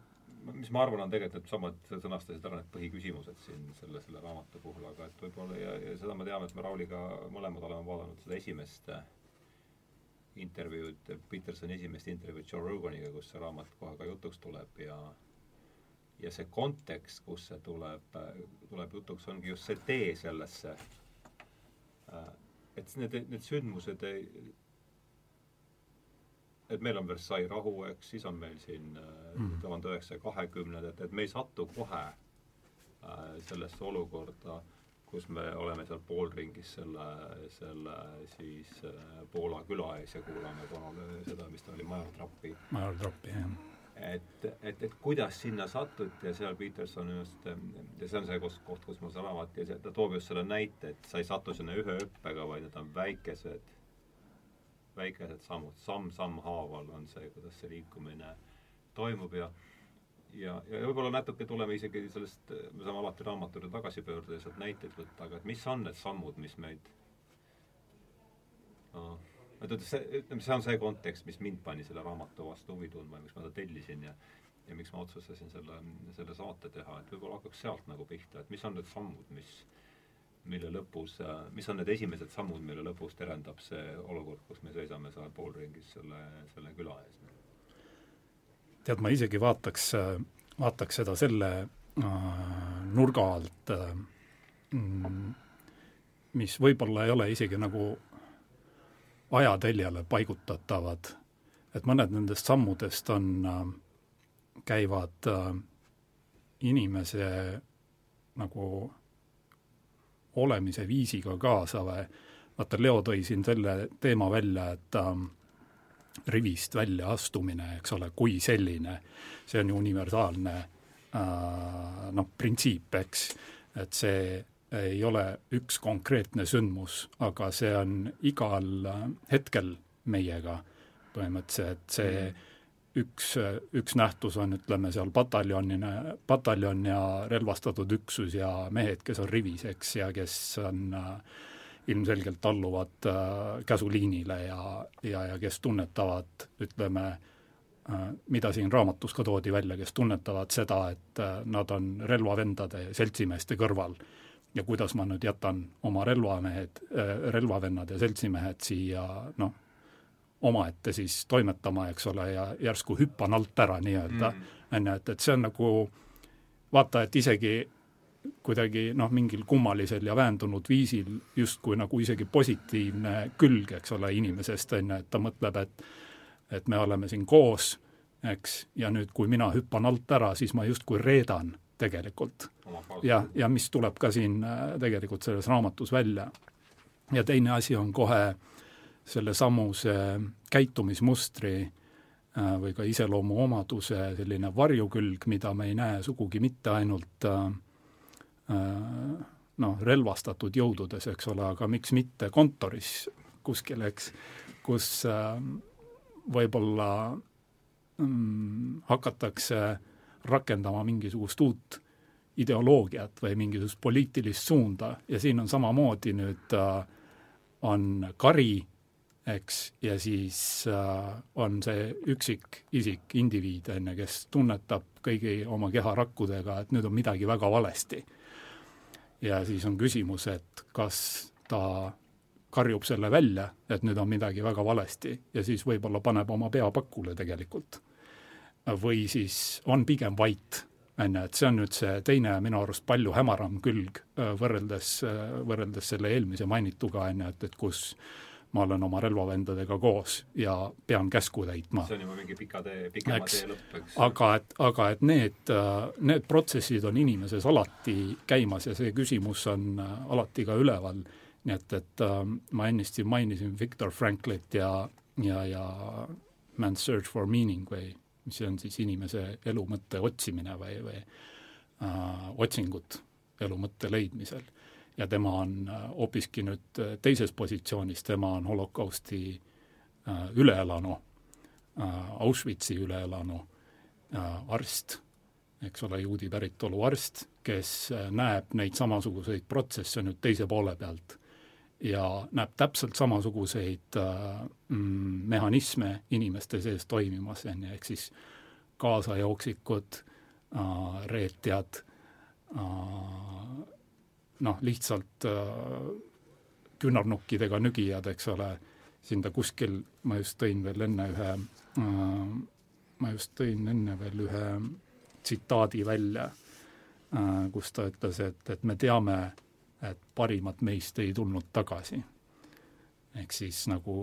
mis 0.53 0.69
ma 0.71 0.83
arvan, 0.83 1.03
on 1.03 1.11
tegelikult 1.11 1.43
needsamad, 1.43 1.79
sa 1.89 1.99
sõnastasid 2.03 2.45
ära 2.47 2.59
need 2.59 2.69
põhiküsimused 2.73 3.41
siin 3.43 3.63
selle, 3.79 4.01
selle 4.05 4.21
raamatu 4.23 4.61
puhul, 4.63 4.85
aga 4.91 5.09
et 5.09 5.23
võib-olla 5.25 5.57
ja, 5.59 5.73
ja 5.83 5.95
seda 5.99 6.15
me 6.15 6.27
teame, 6.27 6.47
et 6.47 6.55
me 6.55 6.65
Rauliga 6.65 6.99
mõlemad 7.33 7.65
oleme 7.67 7.87
vaadanud 7.87 8.21
seda 8.23 8.37
esimest 8.37 8.91
äh, 8.93 9.03
intervjuud, 10.35 11.09
Petersoni 11.29 11.73
esimest 11.73 12.07
intervjuud 12.07 12.51
Joe 12.51 12.61
Roganiga, 12.69 13.11
kus 13.11 13.31
see 13.31 13.41
raamat 13.41 13.73
kohe 13.79 13.97
ka 13.97 14.05
jutuks 14.05 14.39
tuleb 14.43 14.79
ja 14.85 14.97
ja 16.19 16.31
see 16.31 16.47
kontekst, 16.51 17.23
kus 17.25 17.47
see 17.47 17.59
tuleb, 17.63 18.15
tuleb 18.69 18.93
jutuks, 18.93 19.27
ongi 19.31 19.53
just 19.53 19.69
see 19.69 19.77
tee 19.87 20.15
sellesse, 20.19 20.75
et 22.75 22.95
need, 22.99 23.15
need 23.31 23.45
sündmused 23.45 24.03
ei, 24.07 24.25
et 26.69 26.83
meil 26.85 26.99
on 26.99 27.07
Versailles 27.07 27.49
rahu, 27.51 27.73
eks, 27.89 28.11
siis 28.13 28.25
on 28.29 28.35
meil 28.41 28.59
siin 28.61 28.91
mhm. 28.93 29.61
tuhande 29.61 29.93
üheksasaja 29.93 30.21
kahekümnendad, 30.25 30.91
et, 30.91 31.05
et 31.07 31.15
me 31.15 31.25
ei 31.25 31.31
satu 31.31 31.65
kohe 31.75 32.03
äh, 32.03 33.23
sellesse 33.47 33.83
olukorda, 33.83 34.59
kus 35.09 35.25
me 35.33 35.43
oleme 35.55 35.85
seal 35.89 36.01
poolringis 36.07 36.75
selle, 36.77 37.07
selle 37.55 37.95
siis 38.35 38.69
äh, 38.85 39.23
Poola 39.33 39.63
küla 39.67 39.95
ees 39.97 40.13
ja 40.15 40.21
kuulame 40.25 40.67
Konole 40.69 41.07
seda, 41.25 41.47
mis 41.49 41.65
ta 41.65 41.73
oli, 41.73 41.87
Major 41.89 42.13
Trappi. 42.17 42.53
Major 42.71 42.99
Trappi, 43.01 43.33
jah. 43.33 43.55
et, 44.11 44.45
et, 44.61 44.83
et 44.83 44.93
kuidas 45.01 45.41
sinna 45.41 45.67
sattuti 45.67 46.29
ja 46.29 46.33
seal 46.37 46.55
Peterson 46.59 47.09
just, 47.17 47.49
ja 47.49 48.07
see 48.07 48.21
on 48.21 48.29
see 48.29 48.39
koht, 48.43 48.61
koht, 48.67 48.85
kus 48.85 49.01
ma 49.01 49.09
seda 49.09 49.25
raamat 49.27 49.57
ja 49.57 49.65
see, 49.71 49.81
ta 49.83 49.93
toob 49.95 50.13
just 50.17 50.29
selle 50.29 50.45
näite, 50.45 50.93
et 50.93 51.11
sa 51.11 51.21
ei 51.21 51.27
satu 51.27 51.57
sinna 51.57 51.75
ühe 51.77 51.97
hüppega, 52.03 52.47
vaid 52.53 52.67
need 52.67 52.79
on 52.79 52.93
väikesed 52.95 53.75
väikesed 54.99 55.41
sammud, 55.45 55.75
samm-samm 55.79 56.39
haaval 56.43 56.89
on 56.97 57.07
see, 57.07 57.29
kuidas 57.33 57.59
see 57.61 57.69
liikumine 57.71 58.33
toimub 58.97 59.33
ja 59.37 59.49
ja, 60.37 60.59
ja 60.69 60.83
võib-olla 60.85 61.11
natuke 61.13 61.45
tuleme 61.49 61.75
isegi 61.77 62.05
sellest, 62.13 62.53
me 62.73 62.83
saame 62.83 63.01
alati 63.01 63.25
raamatu 63.27 63.59
juurde 63.59 63.71
tagasi 63.77 64.03
pöörduda 64.05 64.37
ja 64.37 64.43
sealt 64.45 64.59
näiteid 64.61 64.95
võtta, 64.97 65.25
aga 65.25 65.39
et 65.39 65.47
mis 65.49 65.65
on 65.67 65.85
need 65.87 65.99
sammud, 65.99 66.37
mis 66.41 66.57
meid 66.61 66.91
no, 68.93 69.05
ütleme, 69.61 69.81
see, 69.85 70.03
ütleme, 70.21 70.45
see 70.45 70.55
on 70.55 70.65
see 70.65 70.77
kontekst, 70.81 71.25
mis 71.29 71.39
mind 71.43 71.63
pani 71.65 71.87
selle 71.87 72.03
raamatu 72.05 72.51
vastu 72.51 72.77
huvi 72.77 72.91
tundma 72.93 73.19
ja 73.19 73.25
miks 73.25 73.35
ma 73.37 73.47
ta 73.47 73.55
tellisin 73.61 74.05
ja 74.09 74.15
ja 74.69 74.75
miks 74.77 74.91
ma 74.93 75.01
otsustasin 75.01 75.49
selle, 75.49 75.79
selle 76.13 76.33
saate 76.37 76.69
teha, 76.69 76.99
et 77.01 77.11
võib-olla 77.13 77.39
hakkaks 77.39 77.61
sealt 77.65 77.87
nagu 77.89 78.05
pihta, 78.05 78.43
et 78.43 78.51
mis 78.53 78.65
on 78.69 78.75
need 78.77 78.89
sammud, 78.91 79.31
mis 79.33 79.53
mille 80.49 80.69
lõpus, 80.73 81.17
mis 81.57 81.67
on 81.69 81.79
need 81.81 81.89
esimesed 81.95 82.29
sammud, 82.33 82.61
mille 82.65 82.85
lõpus 82.85 83.17
terendab 83.17 83.59
see 83.63 83.81
olukord, 84.05 84.45
kus 84.47 84.61
me 84.65 84.73
seisame 84.75 85.11
seal 85.13 85.33
poolringis 85.35 85.93
selle, 85.97 86.21
selle 86.53 86.73
küla 86.77 86.95
ees? 87.01 87.38
Tead, 88.83 89.01
ma 89.01 89.11
isegi 89.13 89.39
vaataks, 89.41 89.91
vaataks 90.59 91.01
seda 91.01 91.15
selle 91.19 91.49
äh, 91.61 92.19
nurga 92.93 93.25
alt 93.35 93.73
äh,, 93.75 93.95
mis 96.39 96.59
võib-olla 96.61 97.05
ei 97.05 97.11
ole 97.11 97.31
isegi 97.33 97.57
nagu 97.57 97.91
ajateljele 99.31 100.03
paigutatavad, 100.09 101.11
et 101.75 101.85
mõned 101.89 102.13
nendest 102.13 102.49
sammudest 102.49 103.09
on 103.15 103.31
äh,, 103.45 103.65
käivad 104.65 105.29
inimese 106.59 107.27
nagu 108.39 108.91
olemise 110.35 110.87
viisiga 110.87 111.37
kaasa. 111.37 111.83
Või 111.83 112.05
vaata, 112.57 112.79
Leo 112.79 113.01
tõi 113.05 113.23
siin 113.23 113.43
selle 113.45 113.87
teema 113.99 114.29
välja, 114.31 114.71
et 114.75 114.95
ähm, 114.99 115.29
rivist 116.27 116.75
väljaastumine, 116.75 117.77
eks 117.79 117.95
ole, 117.97 118.11
kui 118.15 118.39
selline, 118.43 118.99
see 119.45 119.61
on 119.63 119.73
ju 119.73 119.79
universaalne 119.79 120.55
äh, 120.57 122.09
noh, 122.15 122.29
printsiip, 122.37 122.95
eks, 123.01 123.25
et 123.79 123.93
see 123.93 124.23
ei 124.79 124.99
ole 125.03 125.23
üks 125.57 125.79
konkreetne 125.81 126.45
sündmus, 126.45 127.07
aga 127.25 127.49
see 127.55 127.71
on 127.73 128.03
igal 128.29 128.85
hetkel 129.31 129.73
meiega 130.05 130.59
põhimõtteliselt, 131.15 131.87
see 131.89 132.13
mm 132.13 132.45
üks, 132.97 133.33
üks 133.75 133.95
nähtus 133.99 134.37
on, 134.41 134.55
ütleme 134.57 134.91
seal 134.93 135.11
pataljonina, 135.13 136.15
pataljon 136.27 136.83
ja 136.87 137.01
relvastatud 137.29 137.91
üksus 137.99 138.35
ja 138.37 138.51
mehed, 138.75 139.03
kes 139.05 139.21
on 139.23 139.29
rivis, 139.29 139.65
eks, 139.69 139.95
ja 139.99 140.09
kes 140.15 140.33
on 140.63 140.95
äh, 140.97 141.11
ilmselgelt 141.89 142.45
alluvad 142.45 143.05
äh, 143.05 143.65
käsuliinile 143.65 144.43
ja, 144.43 144.85
ja, 145.03 145.25
ja 145.25 145.39
kes 145.39 145.59
tunnetavad, 145.59 146.47
ütleme 146.61 147.05
äh,, 147.09 148.07
mida 148.29 148.53
siin 148.53 148.71
raamatus 148.71 149.13
ka 149.13 149.23
toodi 149.23 149.51
välja, 149.53 149.77
kes 149.77 149.93
tunnetavad 149.93 150.51
seda, 150.51 150.79
et 150.89 151.19
äh, 151.19 151.39
nad 151.45 151.71
on 151.71 151.95
relvavendade 152.05 152.89
seltsimeeste 152.93 153.57
kõrval 153.59 153.95
ja 154.55 154.63
kuidas 154.65 154.95
ma 154.97 155.05
nüüd 155.05 155.23
jätan 155.23 155.63
oma 155.83 156.05
relvamehed 156.05 156.83
äh,, 156.91 157.15
relvavennad 157.33 157.89
ja 157.89 157.99
seltsimehed 157.99 158.61
siia 158.65 159.07
noh, 159.37 159.53
omaette 160.41 160.93
siis 160.93 161.25
toimetama, 161.25 161.89
eks 161.89 162.07
ole, 162.07 162.31
ja 162.31 162.45
järsku 162.59 162.95
hüppan 162.99 163.33
alt 163.33 163.59
ära 163.59 163.79
nii-öelda, 163.83 164.29
mm. 164.31 164.55
on 164.77 164.87
ju, 164.87 164.93
et, 164.95 165.09
et 165.09 165.19
see 165.19 165.33
on 165.35 165.43
nagu 165.49 165.73
vaata, 166.73 167.03
et 167.03 167.15
isegi 167.15 167.53
kuidagi 168.43 168.91
noh, 168.93 169.11
mingil 169.11 169.45
kummalisel 169.47 170.05
ja 170.05 170.15
väändunud 170.15 170.65
viisil 170.69 171.19
justkui 171.35 171.77
nagu 171.79 171.99
isegi 171.99 172.25
positiivne 172.25 173.31
külg, 173.37 173.71
eks 173.79 173.91
ole, 173.95 174.11
inimesest, 174.13 174.73
on 174.75 174.91
ju, 174.91 174.99
et 174.99 175.09
ta 175.09 175.21
mõtleb, 175.23 175.61
et 175.63 175.89
et 176.51 176.67
me 176.67 176.77
oleme 176.77 177.07
siin 177.07 177.25
koos, 177.29 177.79
eks, 178.23 178.67
ja 178.75 178.89
nüüd, 178.89 179.11
kui 179.13 179.27
mina 179.29 179.51
hüppan 179.53 179.85
alt 179.85 180.11
ära, 180.11 180.31
siis 180.35 180.53
ma 180.57 180.65
justkui 180.65 180.97
reedan 180.97 181.53
tegelikult. 181.77 182.49
ja, 183.03 183.23
ja 183.35 183.47
mis 183.49 183.69
tuleb 183.71 183.97
ka 183.99 184.11
siin 184.11 184.43
äh, 184.43 184.79
tegelikult 184.79 185.23
selles 185.23 185.47
raamatus 185.47 185.91
välja. 185.91 186.31
ja 187.11 187.23
teine 187.23 187.51
asi 187.51 187.75
on 187.75 187.93
kohe 187.93 188.35
sellesamuse 189.05 190.19
käitumismustri 190.51 191.61
äh, 191.61 192.61
või 192.61 192.73
ka 192.73 192.83
iseloomuomaduse 192.83 194.15
selline 194.15 194.55
varjukülg, 194.55 195.25
mida 195.25 195.53
me 195.53 195.65
ei 195.65 195.75
näe 195.75 196.03
sugugi 196.03 196.39
mitte 196.39 196.69
ainult 196.69 197.25
äh, 197.25 197.51
noh, 198.49 199.81
relvastatud 199.85 200.55
jõududes, 200.55 201.05
eks 201.11 201.27
ole, 201.29 201.43
aga 201.45 201.67
miks 201.67 201.91
mitte 201.93 202.29
kontoris 202.33 203.09
kuskil, 203.45 203.83
eks, 203.85 204.11
kus 204.65 204.87
võib-olla 206.29 206.89
mm, 207.97 208.81
hakatakse 208.89 209.61
rakendama 210.29 210.83
mingisugust 210.83 211.41
uut 211.41 211.79
ideoloogiat 212.39 213.21
või 213.23 213.35
mingisugust 213.35 213.79
poliitilist 213.81 214.47
suunda 214.47 214.93
ja 215.07 215.19
siin 215.19 215.39
on 215.39 215.47
samamoodi 215.51 216.13
nüüd 216.15 216.55
äh, 216.55 216.83
on 217.67 218.05
kari 218.17 218.61
eks, 219.27 219.57
ja 219.81 219.97
siis 219.99 220.39
äh, 220.67 221.09
on 221.35 221.59
see 221.63 221.89
üksikisik, 222.13 223.11
indiviid, 223.19 223.69
on 223.75 223.91
ju, 223.91 223.97
kes 223.99 224.21
tunnetab 224.31 225.03
kõigi 225.05 225.41
oma 225.47 225.69
keharakkudega, 225.73 226.61
et 226.63 226.71
nüüd 226.75 226.87
on 226.87 226.95
midagi 226.95 227.27
väga 227.27 227.51
valesti. 227.51 228.01
Ja 229.21 229.43
siis 229.45 229.65
on 229.65 229.77
küsimus, 229.77 230.27
et 230.27 230.65
kas 230.73 230.99
ta 231.49 231.91
karjub 232.49 232.85
selle 232.87 233.11
välja, 233.11 233.49
et 233.69 233.83
nüüd 233.85 233.97
on 234.01 234.09
midagi 234.09 234.43
väga 234.43 234.63
valesti 234.65 235.13
ja 235.33 235.43
siis 235.45 235.65
võib-olla 235.67 236.01
paneb 236.01 236.29
oma 236.31 236.49
pea 236.49 236.71
pakule 236.71 237.15
tegelikult. 237.15 237.81
või 238.81 239.07
siis 239.09 239.61
on 239.65 239.85
pigem 239.85 240.17
vait, 240.17 240.65
on 240.99 241.15
ju, 241.15 241.21
et 241.25 241.33
see 241.33 241.47
on 241.47 241.55
nüüd 241.57 241.73
see 241.73 242.01
teine 242.05 242.35
minu 242.43 242.59
arust 242.61 242.85
palju 242.85 243.13
hämaram 243.15 243.55
külg 243.65 243.97
äh, 243.97 244.33
võrreldes, 244.37 244.91
äh, 245.07 245.21
võrreldes 245.47 245.89
selle 245.89 246.11
eelmise 246.13 246.45
mainituga, 246.45 247.07
on 247.09 247.23
ju, 247.23 247.29
et, 247.29 247.43
et 247.43 247.55
kus 247.55 247.95
ma 248.51 248.63
olen 248.63 248.83
oma 248.83 248.99
relvavendadega 248.99 249.77
koos 249.77 250.25
ja 250.35 250.71
pean 250.87 251.09
käsku 251.09 251.45
täitma. 251.45 251.85
see 251.87 251.95
on 251.95 252.01
juba 252.01 252.15
mingi 252.15 252.35
pika 252.35 252.63
tee, 252.65 252.89
pikema 252.93 253.19
eks. 253.21 253.35
tee 253.39 253.49
lõpp, 253.51 253.75
eks. 253.77 253.97
aga 254.05 254.29
et, 254.39 254.55
aga 254.65 254.89
et 254.95 255.01
need, 255.05 255.53
need 256.01 256.25
protsessid 256.27 256.85
on 256.89 256.97
inimeses 256.97 257.45
alati 257.45 257.97
käimas 258.27 258.65
ja 258.65 258.75
see 258.77 258.91
küsimus 258.97 259.45
on 259.53 259.81
alati 259.83 260.45
ka 260.49 260.57
üleval, 260.57 261.03
nii 261.45 261.55
et, 261.55 261.77
et 261.77 262.05
äh, 262.05 262.21
ma 262.51 262.69
ennist 262.71 262.97
siin 262.97 263.09
mainisin 263.09 263.53
Victor 263.59 263.93
Franklit 263.93 264.57
ja, 264.57 264.71
ja, 265.23 265.45
ja 265.45 265.65
Man's 266.57 266.85
Search 266.85 267.09
for 267.11 267.29
Meaning 267.29 267.69
või 267.69 267.93
mis 268.25 268.41
on 268.45 268.57
siis 268.61 268.79
inimese 268.81 269.37
elu 269.45 269.65
mõtte 269.69 270.01
otsimine 270.01 270.57
või, 270.57 270.79
või 270.85 270.97
äh, 270.97 272.25
otsingut 272.37 273.03
elu 273.45 273.61
mõtte 273.61 273.91
leidmisel 273.91 274.41
ja 274.97 275.07
tema 275.07 275.31
on 275.31 275.69
äh, 275.69 275.89
hoopiski 275.97 276.43
nüüd 276.43 276.79
äh, 276.79 276.97
teises 277.01 277.31
positsioonis, 277.31 278.03
tema 278.03 278.33
on 278.33 278.47
holokausti 278.47 279.41
äh, 280.07 280.25
üleelanu, 280.35 280.97
Auschwitzi 282.19 282.75
üleelanu 282.75 283.37
arst, 284.47 284.97
eks 285.63 285.83
ole, 285.83 286.01
juudi 286.01 286.27
päritolu 286.29 286.81
arst, 286.83 287.21
kes 287.43 287.69
näeb 288.11 288.51
neid 288.59 288.75
samasuguseid 288.75 289.45
protsesse 289.47 290.03
nüüd 290.03 290.17
teise 290.19 290.47
poole 290.49 290.73
pealt 290.75 291.15
ja 291.79 292.03
näeb 292.35 292.51
täpselt 292.59 292.99
samasuguseid 292.99 293.95
mm, 293.95 295.21
mehhanisme 295.31 295.93
inimeste 296.11 296.59
sees 296.61 296.83
toimimas, 296.85 297.45
on 297.45 297.63
ju, 297.63 297.71
ehk 297.77 297.87
siis 297.87 298.09
kaasajooksikud 298.77 300.01
reetjad 301.13 301.83
noh, 304.45 304.59
lihtsalt 304.61 305.25
äh, 305.25 305.89
küünarnukkidega 306.79 307.59
nügijad, 307.59 308.07
eks 308.11 308.27
ole, 308.33 308.49
siin 309.03 309.23
ta 309.23 309.31
kuskil, 309.35 309.79
ma 310.03 310.19
just 310.19 310.39
tõin 310.41 310.63
veel 310.63 310.87
enne 310.87 311.07
ühe 311.13 311.31
äh,, 311.33 312.37
ma 312.99 313.11
just 313.13 313.33
tõin 313.39 313.67
enne 313.71 313.95
veel 313.99 314.25
ühe 314.27 314.45
tsitaadi 315.23 315.83
välja 315.87 316.29
äh,, 316.29 317.49
kus 317.53 317.71
ta 317.75 317.87
ütles, 317.91 318.21
et, 318.23 318.41
et 318.49 318.63
me 318.63 318.75
teame, 318.79 319.19
et 319.83 319.99
parimad 320.15 320.63
meist 320.67 320.99
ei 320.99 321.13
tulnud 321.15 321.51
tagasi. 321.53 322.01
ehk 323.15 323.33
siis 323.33 323.65
nagu 323.67 323.95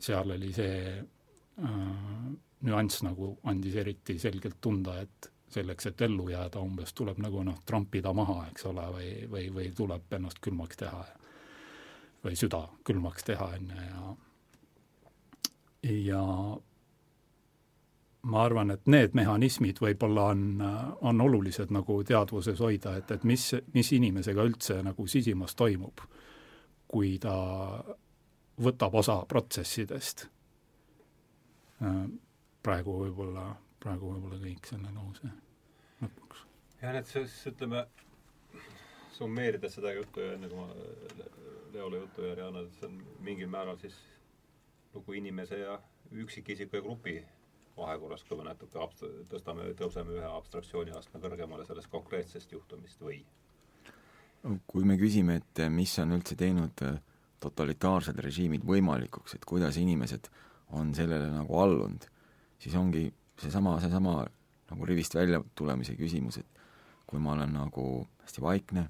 seal 0.00 0.30
oli 0.30 0.52
see 0.54 0.98
äh, 0.98 2.26
nüanss 2.66 3.02
nagu 3.06 3.36
andis 3.44 3.76
eriti 3.76 4.18
selgelt 4.18 4.60
tunda, 4.60 5.00
et 5.00 5.30
selleks, 5.56 5.90
et 5.90 6.06
ellu 6.06 6.28
jääda, 6.30 6.60
umbes 6.62 6.94
tuleb 6.96 7.18
nagu 7.24 7.42
noh, 7.46 7.62
trampida 7.66 8.12
maha, 8.16 8.46
eks 8.50 8.68
ole, 8.70 8.86
või, 8.94 9.10
või, 9.32 9.48
või 9.54 9.72
tuleb 9.76 10.18
ennast 10.18 10.40
külmaks 10.44 10.84
teha 10.84 11.02
või 12.26 12.38
süda 12.38 12.62
külmaks 12.84 13.26
teha, 13.26 13.50
on 13.56 13.68
ju, 13.70 13.82
ja 13.90 14.14
ja 15.86 16.22
ma 18.26 18.42
arvan, 18.42 18.72
et 18.74 18.88
need 18.90 19.14
mehhanismid 19.14 19.78
võib-olla 19.80 20.30
on, 20.32 20.62
on 21.06 21.20
olulised 21.22 21.70
nagu 21.74 22.00
teadvuses 22.06 22.60
hoida, 22.60 22.96
et, 22.98 23.10
et 23.14 23.24
mis, 23.24 23.44
mis 23.74 23.92
inimesega 23.94 24.46
üldse 24.48 24.80
nagu 24.82 25.06
sisimas 25.06 25.54
toimub, 25.54 26.02
kui 26.90 27.16
ta 27.22 27.36
võtab 28.62 28.94
osa 28.98 29.20
protsessidest. 29.28 30.26
praegu 32.62 32.98
võib-olla, 33.04 33.50
praegu 33.78 34.14
võib-olla 34.14 34.38
kõik 34.42 34.66
selle 34.66 34.90
lause. 34.94 35.30
Jah, 36.86 36.98
et 37.00 37.10
siis 37.10 37.36
ütleme, 37.50 37.86
summeerides 39.16 39.78
seda 39.78 39.92
juttu 39.96 40.22
ja 40.22 40.36
enne 40.36 40.50
kui 40.50 40.60
ma 40.60 40.68
Leole 41.76 41.98
juttu 42.00 42.24
järje 42.24 42.44
annan, 42.46 42.68
et 42.68 42.76
see 42.78 42.88
on 42.88 43.00
mingil 43.26 43.50
määral 43.52 43.76
siis 43.80 43.96
lugu 44.94 45.16
inimese 45.18 45.58
ja 45.60 45.74
üksikisiku 46.24 46.78
ja 46.78 46.84
grupi 46.84 47.16
vahekorras, 47.76 48.22
kui 48.24 48.38
me 48.38 48.46
natuke 48.46 48.78
abst-, 48.80 49.04
tõstame, 49.28 49.66
tõuseme 49.76 50.14
ühe 50.16 50.28
abstraktsiooniastme 50.30 51.20
kõrgemale 51.20 51.66
sellest 51.68 51.90
konkreetsest 51.92 52.54
juhtumist 52.54 53.02
või? 53.02 53.20
kui 54.70 54.84
me 54.86 54.94
küsime, 54.94 55.40
et 55.40 55.60
mis 55.74 55.90
on 55.98 56.14
üldse 56.14 56.36
teinud 56.38 56.82
äh, 56.86 57.00
totalitaarsed 57.42 58.20
režiimid 58.22 58.62
võimalikuks, 58.68 59.34
et 59.34 59.44
kuidas 59.48 59.76
inimesed 59.80 60.28
on 60.78 60.92
sellele 60.94 61.32
nagu 61.32 61.58
allunud, 61.58 62.06
siis 62.62 62.76
ongi 62.78 63.08
seesama, 63.42 63.74
seesama 63.82 64.20
nagu 64.70 64.86
rivist 64.86 65.18
välja 65.18 65.42
tulemise 65.58 65.96
küsimus, 65.98 66.38
et 66.38 66.55
kui 67.06 67.20
ma 67.22 67.32
olen 67.32 67.52
nagu 67.54 68.06
hästi 68.22 68.42
vaikne, 68.42 68.88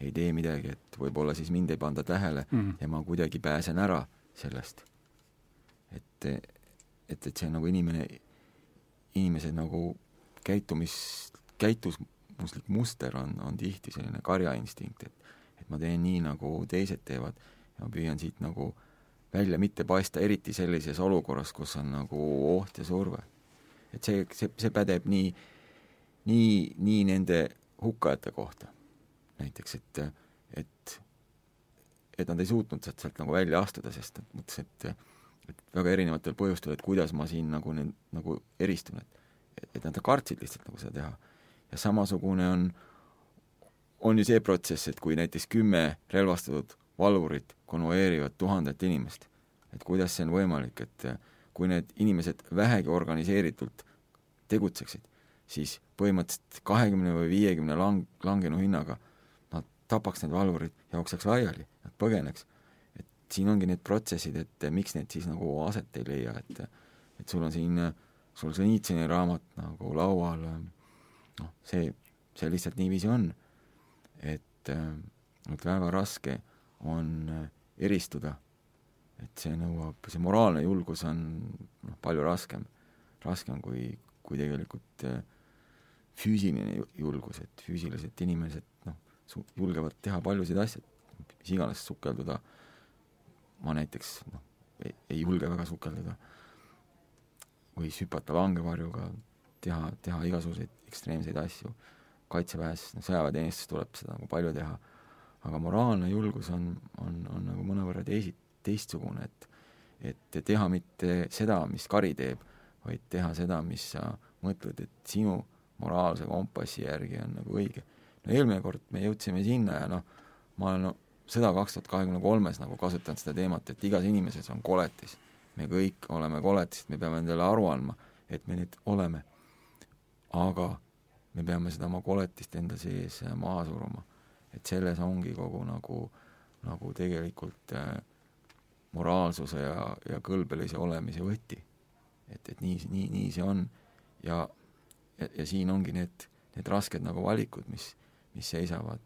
ei 0.00 0.12
tee 0.12 0.32
midagi, 0.34 0.72
et 0.74 0.98
võib-olla 0.98 1.34
siis 1.34 1.50
mind 1.54 1.70
ei 1.70 1.76
panda 1.78 2.02
tähele 2.04 2.46
mm 2.50 2.60
-hmm. 2.60 2.74
ja 2.80 2.88
ma 2.88 3.02
kuidagi 3.02 3.38
pääsen 3.38 3.78
ära 3.78 4.06
sellest. 4.34 4.84
et, 5.92 6.24
et, 6.24 7.26
et 7.26 7.36
see 7.36 7.50
nagu 7.50 7.66
inimene, 7.66 8.06
inimese 9.14 9.52
nagu 9.52 9.96
käitumis, 10.44 11.32
käitumuslik 11.58 12.68
muster 12.68 13.16
on, 13.16 13.40
on 13.40 13.56
tihti 13.56 13.92
selline 13.92 14.18
karjainstinkt, 14.22 15.02
et 15.02 15.12
et 15.60 15.70
ma 15.70 15.78
teen 15.78 16.02
nii, 16.02 16.20
nagu 16.24 16.52
teised 16.68 17.04
teevad 17.04 17.38
ja 17.78 17.84
ma 17.84 17.90
püüan 17.92 18.18
siit 18.18 18.40
nagu 18.40 18.72
välja 19.32 19.58
mitte 19.58 19.84
paista, 19.88 20.20
eriti 20.20 20.52
sellises 20.52 21.00
olukorras, 21.00 21.52
kus 21.56 21.76
on 21.80 21.92
nagu 21.94 22.22
oht 22.56 22.78
ja 22.78 22.84
surve. 22.84 23.22
et 23.92 24.04
see, 24.04 24.26
see, 24.32 24.48
see 24.56 24.70
pädeb 24.72 25.04
nii, 25.06 25.32
nii, 26.24 26.74
nii 26.78 27.04
nende 27.08 27.48
hukkajate 27.82 28.30
kohta 28.30 28.66
näiteks, 29.38 29.74
et, 29.74 30.02
et, 30.56 31.00
et 32.18 32.28
nad 32.28 32.40
ei 32.40 32.46
suutnud 32.46 32.84
sealt, 32.84 33.00
sealt 33.02 33.18
nagu 33.18 33.34
välja 33.34 33.62
astuda, 33.62 33.90
sest 33.94 34.20
nad 34.20 34.38
mõtlesid, 34.38 34.70
et 34.90 35.08
et 35.50 35.58
väga 35.74 35.90
erinevatel 35.90 36.36
põhjustel, 36.38 36.76
et 36.76 36.82
kuidas 36.86 37.10
ma 37.18 37.24
siin 37.26 37.48
nagu 37.50 37.72
nüüd 37.74 37.90
nagu 38.14 38.36
eristun, 38.62 39.00
et 39.02 39.22
et 39.74 39.84
nad 39.84 39.98
kartsid 40.04 40.40
lihtsalt 40.42 40.66
nagu 40.68 40.80
seda 40.80 40.92
teha. 40.96 41.12
ja 41.72 41.78
samasugune 41.78 42.48
on, 42.48 42.64
on 44.00 44.18
ju 44.18 44.24
see 44.28 44.40
protsess, 44.40 44.88
et 44.88 45.00
kui 45.00 45.16
näiteks 45.16 45.46
kümme 45.48 45.96
relvastatud 46.12 46.74
valvurit 46.98 47.54
konvoeerivad 47.66 48.34
tuhandet 48.38 48.82
inimest, 48.82 49.28
et 49.72 49.84
kuidas 49.84 50.16
see 50.16 50.26
on 50.26 50.34
võimalik, 50.34 50.82
et 50.84 51.06
kui 51.54 51.68
need 51.68 51.88
inimesed 51.96 52.42
vähegi 52.54 52.88
organiseeritult 52.88 53.84
tegutseksid, 54.48 55.00
siis 55.46 55.78
põhimõtteliselt 56.00 56.62
kahekümne 56.66 57.14
või 57.16 57.30
viiekümne 57.32 57.76
lang-, 57.78 58.06
langenu 58.24 58.60
hinnaga 58.60 58.98
tapaks 59.92 60.22
need 60.22 60.32
valvurid, 60.32 60.74
jookseks 60.92 61.26
laiali, 61.28 61.66
nad 61.84 61.94
põgeneks. 62.00 62.46
et 62.98 63.06
siin 63.32 63.48
ongi 63.52 63.68
need 63.68 63.82
protsessid, 63.84 64.36
et 64.36 64.68
miks 64.72 64.96
need 64.96 65.10
siis 65.12 65.26
nagu 65.28 65.54
aset 65.66 66.00
ei 66.00 66.06
leia, 66.08 66.36
et 66.38 66.62
et 67.20 67.28
sul 67.28 67.44
on 67.44 67.52
siin, 67.54 67.78
sul 68.34 68.54
Sõnitsini 68.56 69.06
raamat 69.06 69.42
nagu 69.60 69.92
laual, 69.94 70.40
noh, 71.38 71.50
see, 71.64 71.92
see 72.34 72.50
lihtsalt 72.50 72.80
niiviisi 72.80 73.10
on. 73.12 73.28
et, 74.22 74.70
et 74.70 75.64
väga 75.66 75.90
raske 75.90 76.38
on 76.88 77.30
eristuda, 77.78 78.34
et 79.22 79.44
see 79.44 79.54
nõuab, 79.58 80.08
see 80.08 80.22
moraalne 80.22 80.62
julgus 80.64 81.04
on 81.06 81.20
noh, 81.82 81.98
palju 82.02 82.24
raskem, 82.26 82.64
raskem 83.24 83.60
kui, 83.62 83.90
kui 84.22 84.38
tegelikult 84.40 85.06
füüsiline 86.18 86.82
julgus, 86.98 87.40
et 87.42 87.64
füüsilised 87.66 88.24
inimesed 88.24 88.90
su-, 89.26 89.44
julgevad 89.56 89.96
teha 90.04 90.20
paljusid 90.24 90.58
asju, 90.62 90.82
mis 91.40 91.52
iganes 91.54 91.82
sukelduda, 91.88 92.38
ma 93.62 93.74
näiteks 93.78 94.14
noh, 94.32 94.44
ei 94.82 95.20
julge 95.22 95.50
väga 95.50 95.66
sukelduda, 95.68 96.14
või 97.78 97.90
hüpata 97.94 98.36
langevarjuga, 98.36 99.08
teha, 99.64 99.92
teha 100.04 100.22
igasuguseid 100.28 100.90
ekstreemseid 100.90 101.38
asju, 101.40 101.72
kaitseväes, 102.32 102.90
no 102.96 103.04
sõjaväeteenistuses 103.04 103.70
tuleb 103.70 103.96
seda 103.96 104.16
nagu 104.16 104.28
palju 104.30 104.52
teha, 104.56 104.74
aga 105.48 105.60
moraalne 105.62 106.10
julgus 106.10 106.50
on, 106.54 106.70
on, 107.02 107.18
on 107.32 107.48
nagu 107.50 107.64
mõnevõrra 107.66 108.04
teisi, 108.06 108.34
teistsugune, 108.64 109.26
et 109.26 109.48
et 110.02 110.38
teha 110.42 110.64
mitte 110.66 111.28
seda, 111.30 111.60
mis 111.70 111.84
kari 111.86 112.08
teeb, 112.18 112.40
vaid 112.84 113.08
teha 113.10 113.32
seda, 113.34 113.60
mis 113.62 113.92
sa 113.94 114.08
mõtled, 114.42 114.80
et 114.82 115.08
sinu 115.08 115.38
moraalse 115.82 116.26
kompassi 116.26 116.82
järgi 116.84 117.20
on 117.22 117.36
nagu 117.38 117.58
õige 117.58 117.82
no 118.26 118.34
eelmine 118.34 118.60
kord 118.62 118.82
me 118.94 119.02
jõudsime 119.02 119.42
sinna 119.46 119.80
ja 119.80 119.88
noh, 119.90 120.04
ma 120.60 120.70
olen 120.72 120.86
no, 120.88 120.92
seda 121.30 121.52
kaks 121.56 121.78
tuhat 121.78 121.90
kahekümne 121.90 122.20
kolmes 122.22 122.60
nagu 122.62 122.76
kasutanud 122.80 123.20
seda 123.20 123.34
teemat, 123.36 123.72
et 123.72 123.84
igas 123.88 124.06
inimeses 124.06 124.48
on 124.54 124.62
koletis. 124.62 125.16
me 125.56 125.66
kõik 125.68 126.06
oleme 126.08 126.40
koletised, 126.40 126.88
me 126.88 126.98
peame 126.98 127.18
endale 127.20 127.44
aru 127.44 127.66
andma, 127.68 127.94
et 128.28 128.46
me 128.48 128.56
need 128.56 128.76
oleme. 128.86 129.22
aga 130.32 130.68
me 131.34 131.44
peame 131.44 131.70
seda 131.70 131.86
oma 131.86 132.00
koletist 132.02 132.54
enda 132.56 132.76
sees 132.76 133.22
maha 133.36 133.64
suruma. 133.64 134.04
et 134.54 134.66
selles 134.66 134.98
ongi 135.00 135.34
kogu 135.34 135.64
nagu, 135.64 136.10
nagu 136.62 136.94
tegelikult 136.94 137.72
äh, 137.72 137.96
moraalsuse 138.92 139.60
ja, 139.60 139.96
ja 140.08 140.20
kõlbelise 140.20 140.78
olemise 140.78 141.20
võti. 141.24 141.62
Et, 142.34 142.52
et 142.54 142.60
nii, 142.64 142.78
nii, 142.90 143.08
nii 143.12 143.32
see 143.34 143.46
on 143.46 143.64
ja, 144.24 144.44
ja, 145.20 145.28
ja 145.38 145.46
siin 145.46 145.70
ongi 145.70 145.94
need, 145.96 146.28
need 146.56 146.68
rasked 146.68 147.04
nagu 147.04 147.24
valikud, 147.24 147.68
mis 147.72 147.92
mis 148.34 148.50
seisavad 148.50 149.00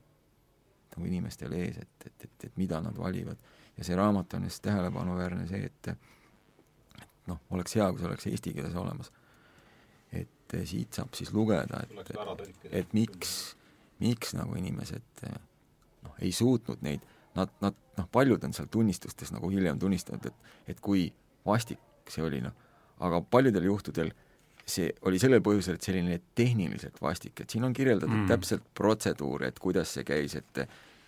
nagu 0.95 1.07
inimestel 1.07 1.53
ees, 1.59 1.81
et, 1.83 2.07
et, 2.07 2.25
et, 2.25 2.45
et 2.49 2.59
mida 2.61 2.81
nad 2.81 2.97
valivad. 2.99 3.39
ja 3.77 3.85
see 3.85 3.97
raamat 3.97 4.35
on 4.35 4.45
just 4.49 4.62
tähelepanuväärne 4.62 5.49
see, 5.49 5.67
et 5.67 5.89
et 5.89 7.27
noh, 7.27 7.41
oleks 7.51 7.75
hea, 7.77 7.89
kui 7.91 8.01
see 8.01 8.09
oleks 8.09 8.27
eesti 8.31 8.55
keeles 8.55 8.75
olemas. 8.75 9.12
et 10.12 10.55
eh, 10.55 10.65
siit 10.67 10.95
saab 10.95 11.15
siis 11.15 11.33
lugeda, 11.35 11.83
et, 11.83 12.71
et 12.71 12.95
miks, 12.95 13.57
miks 14.01 14.35
nagu 14.39 14.55
inimesed 14.57 15.27
eh, 15.27 15.41
noh, 16.07 16.15
ei 16.23 16.33
suutnud 16.33 16.85
neid, 16.87 17.03
nad, 17.35 17.51
nad 17.61 17.75
noh, 17.99 18.09
paljud 18.12 18.45
on 18.45 18.55
seal 18.57 18.71
tunnistustes 18.71 19.35
nagu 19.35 19.51
hiljem 19.51 19.79
tunnistanud, 19.83 20.31
et, 20.31 20.55
et 20.73 20.81
kui 20.81 21.11
vastik 21.47 21.83
see 22.09 22.23
oli, 22.23 22.41
noh, 22.41 22.55
aga 23.04 23.20
paljudel 23.30 23.68
juhtudel 23.68 24.12
see 24.66 24.90
oli 25.06 25.20
sellel 25.22 25.42
põhjusel, 25.46 25.76
et 25.78 25.87
selline 25.87 26.18
tehniliselt 26.35 26.98
vastik, 27.02 27.40
et 27.40 27.50
siin 27.50 27.64
on 27.64 27.74
kirjeldatud 27.76 28.16
mm. 28.16 28.26
täpselt 28.32 28.64
protseduur, 28.74 29.44
et 29.46 29.59
kuidas 29.62 29.92
see 29.94 30.04
käis, 30.06 30.35
et 30.35 30.62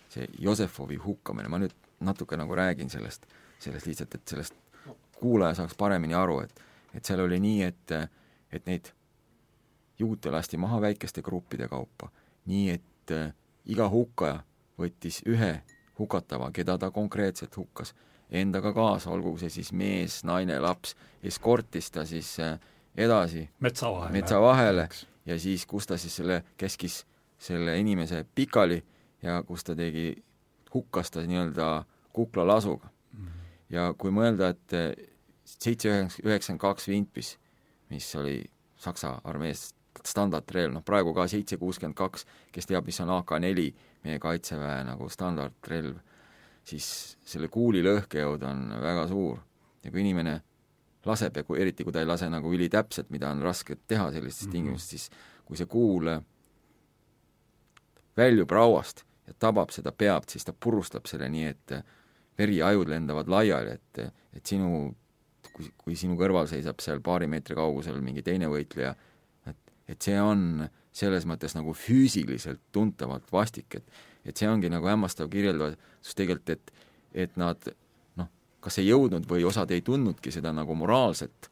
see 0.09 0.27
Josefovi 0.39 0.95
hukkamine, 1.03 1.51
ma 1.51 1.59
nüüd 1.59 1.75
natuke 2.07 2.39
nagu 2.39 2.55
räägin 2.55 2.89
sellest, 2.89 3.27
sellest 3.59 3.89
lihtsalt, 3.89 4.15
et 4.15 4.31
sellest 4.31 4.55
kuulaja 5.19 5.57
saaks 5.59 5.75
paremini 5.75 6.15
aru, 6.15 6.39
et 6.45 6.63
et 6.93 7.05
seal 7.05 7.21
oli 7.21 7.37
nii, 7.41 7.65
et, 7.67 7.91
et 8.51 8.65
neid 8.65 8.91
juute 9.99 10.31
lasti 10.33 10.57
maha 10.57 10.79
väikeste 10.81 11.21
gruppide 11.21 11.67
kaupa, 11.69 12.09
nii 12.49 12.69
et 12.73 13.13
äh, 13.13 13.33
iga 13.69 13.89
hukkaja 13.91 14.39
võttis 14.79 15.21
ühe 15.29 15.59
hukatava, 15.99 16.51
keda 16.55 16.77
ta 16.79 16.91
konkreetselt 16.95 17.57
hukkas, 17.59 17.93
endaga 18.29 18.73
kaasa, 18.73 19.09
olgu 19.09 19.35
see 19.41 19.49
siis 19.49 19.71
mees, 19.73 20.21
naine, 20.27 20.59
laps, 20.61 20.95
eskortis 21.25 21.89
ta 21.91 22.05
siis 22.05 22.35
äh, 22.43 22.59
edasi 22.97 23.47
metsa 23.59 23.91
vahele, 23.91 24.13
metsa 24.13 24.41
vahele 24.41 24.87
ja 25.25 25.39
siis, 25.39 25.65
kus 25.65 25.87
ta 25.87 25.97
siis 25.97 26.15
selle, 26.21 26.43
käskis 26.57 27.03
selle 27.39 27.77
inimese 27.79 28.25
pikali 28.35 28.81
ja 29.23 29.41
kus 29.47 29.63
ta 29.63 29.75
tegi, 29.75 30.11
hukkas 30.73 31.11
ta 31.11 31.23
nii-öelda 31.25 31.69
kuklalasuga 32.13 32.87
mm. 32.87 33.25
-hmm. 33.25 33.49
ja 33.69 33.93
kui 33.97 34.11
mõelda, 34.11 34.49
et 34.49 34.73
äh, 34.73 34.93
seitse 35.45 35.89
üheksakümmend 36.23 36.61
kaks 36.61 36.87
Vintpis, 36.87 37.37
mis 37.89 38.15
oli 38.15 38.43
Saksa 38.79 39.21
armees 39.23 39.73
standardrelv, 40.05 40.73
noh 40.73 40.83
praegu 40.85 41.13
ka 41.13 41.27
seitse 41.27 41.57
kuuskümmend 41.57 41.97
kaks, 41.97 42.25
kes 42.51 42.69
teab, 42.69 42.85
mis 42.85 42.99
on 43.03 43.09
AK-neli, 43.17 43.73
meie 44.03 44.19
kaitseväe 44.19 44.83
nagu 44.87 45.09
standardrelv, 45.09 45.97
siis 46.69 47.17
selle 47.25 47.49
kuuli 47.51 47.81
lõhkejõud 47.85 48.45
on 48.47 48.65
väga 48.81 49.07
suur 49.09 49.39
ja 49.83 49.91
kui 49.91 50.03
inimene 50.03 50.39
laseb 51.05 51.37
ja 51.39 51.43
kui, 51.47 51.59
eriti 51.61 51.85
kui 51.87 51.95
ta 51.95 52.03
ei 52.03 52.09
lase 52.09 52.29
nagu 52.29 52.51
ülitäpselt, 52.53 53.09
mida 53.13 53.31
on 53.31 53.41
raske 53.43 53.77
teha 53.87 54.11
sellistes 54.11 54.45
mm 54.45 54.49
-hmm. 54.49 54.51
tingimustes, 54.51 54.89
siis 54.89 55.09
kui 55.45 55.57
see 55.57 55.65
kuul 55.65 56.11
väljub 58.17 58.51
rauast 58.51 59.05
ja 59.27 59.33
tabab 59.39 59.71
seda 59.71 59.91
pead, 59.91 60.29
siis 60.29 60.45
ta 60.45 60.53
purustab 60.53 61.05
selle 61.05 61.29
nii, 61.29 61.45
et 61.45 61.73
veriajud 62.39 62.89
lendavad 62.89 63.27
laiali, 63.27 63.77
et, 63.77 64.13
et 64.33 64.45
sinu, 64.45 64.95
kui, 65.53 65.71
kui 65.77 65.95
sinu 65.95 66.17
kõrval 66.19 66.47
seisab 66.47 66.79
seal 66.83 67.01
paari 67.01 67.27
meetri 67.27 67.55
kaugusel 67.55 68.01
mingi 68.01 68.23
teine 68.25 68.49
võitleja, 68.51 68.95
et, 69.49 69.73
et 69.87 70.01
see 70.01 70.21
on 70.21 70.69
selles 70.91 71.25
mõttes 71.29 71.55
nagu 71.55 71.73
füüsiliselt 71.73 72.61
tuntavalt 72.71 73.31
vastik, 73.31 73.75
et 73.75 73.91
et 74.29 74.37
see 74.37 74.49
ongi 74.49 74.69
nagu 74.71 74.87
hämmastav 74.87 75.29
kirjeldus 75.31 76.15
tegelikult, 76.15 76.49
et 76.55 76.73
et 77.25 77.37
nad 77.41 77.71
noh, 78.19 78.29
kas 78.61 78.77
ei 78.77 78.91
jõudnud 78.91 79.25
või 79.29 79.41
osad 79.49 79.71
ei 79.73 79.81
tundnudki 79.81 80.31
seda 80.31 80.53
nagu 80.53 80.75
moraalset 80.77 81.49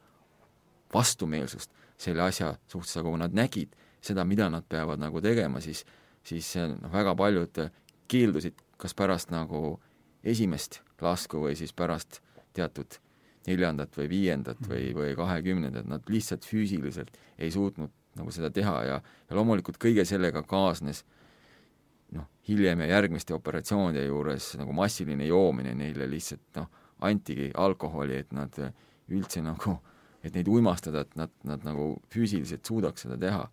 vastumeelsust 0.93 1.73
selle 1.97 2.21
asja 2.27 2.53
suhtes, 2.69 2.93
aga 2.99 3.09
kui 3.09 3.21
nad 3.23 3.33
nägid 3.33 3.73
seda, 4.01 4.25
mida 4.25 4.51
nad 4.53 4.67
peavad 4.69 5.01
nagu 5.01 5.21
tegema, 5.21 5.61
siis 5.61 5.83
siis 6.27 6.53
noh, 6.59 6.91
väga 6.93 7.15
paljud 7.17 7.59
keeldusid 8.07 8.61
kas 8.77 8.93
pärast 8.93 9.31
nagu 9.33 9.79
esimest 10.23 10.81
lasku 11.01 11.41
või 11.45 11.55
siis 11.57 11.73
pärast 11.73 12.21
teatud 12.57 12.99
neljandat 13.47 13.95
või 13.97 14.09
viiendat 14.11 14.59
või, 14.67 14.91
või 14.95 15.13
kahekümnendat, 15.15 15.87
nad 15.87 16.09
lihtsalt 16.11 16.45
füüsiliselt 16.45 17.15
ei 17.37 17.51
suutnud 17.51 17.93
nagu 18.17 18.33
seda 18.33 18.49
teha 18.53 18.75
ja, 18.83 18.97
ja 19.29 19.37
loomulikult 19.37 19.79
kõige 19.81 20.05
sellega 20.09 20.43
kaasnes 20.43 21.03
noh, 21.03 21.16
hiljem 22.47 22.81
ja 22.85 22.87
järgmiste 22.95 23.35
operatsioonide 23.35 24.05
juures 24.05 24.53
nagu 24.59 24.73
massiline 24.75 25.27
joomine 25.27 25.73
neile 25.75 26.07
lihtsalt 26.09 26.59
noh, 26.59 26.69
antigi 27.07 27.51
alkoholi, 27.53 28.21
et 28.23 28.31
nad 28.33 28.55
üldse 29.13 29.43
nagu, 29.45 29.77
et 30.25 30.33
neid 30.35 30.47
uimastada, 30.49 31.03
et 31.05 31.15
nad, 31.19 31.33
nad 31.47 31.63
nagu 31.67 31.91
füüsiliselt 32.13 32.65
suudaks 32.65 33.05
seda 33.05 33.17
teha. 33.21 33.45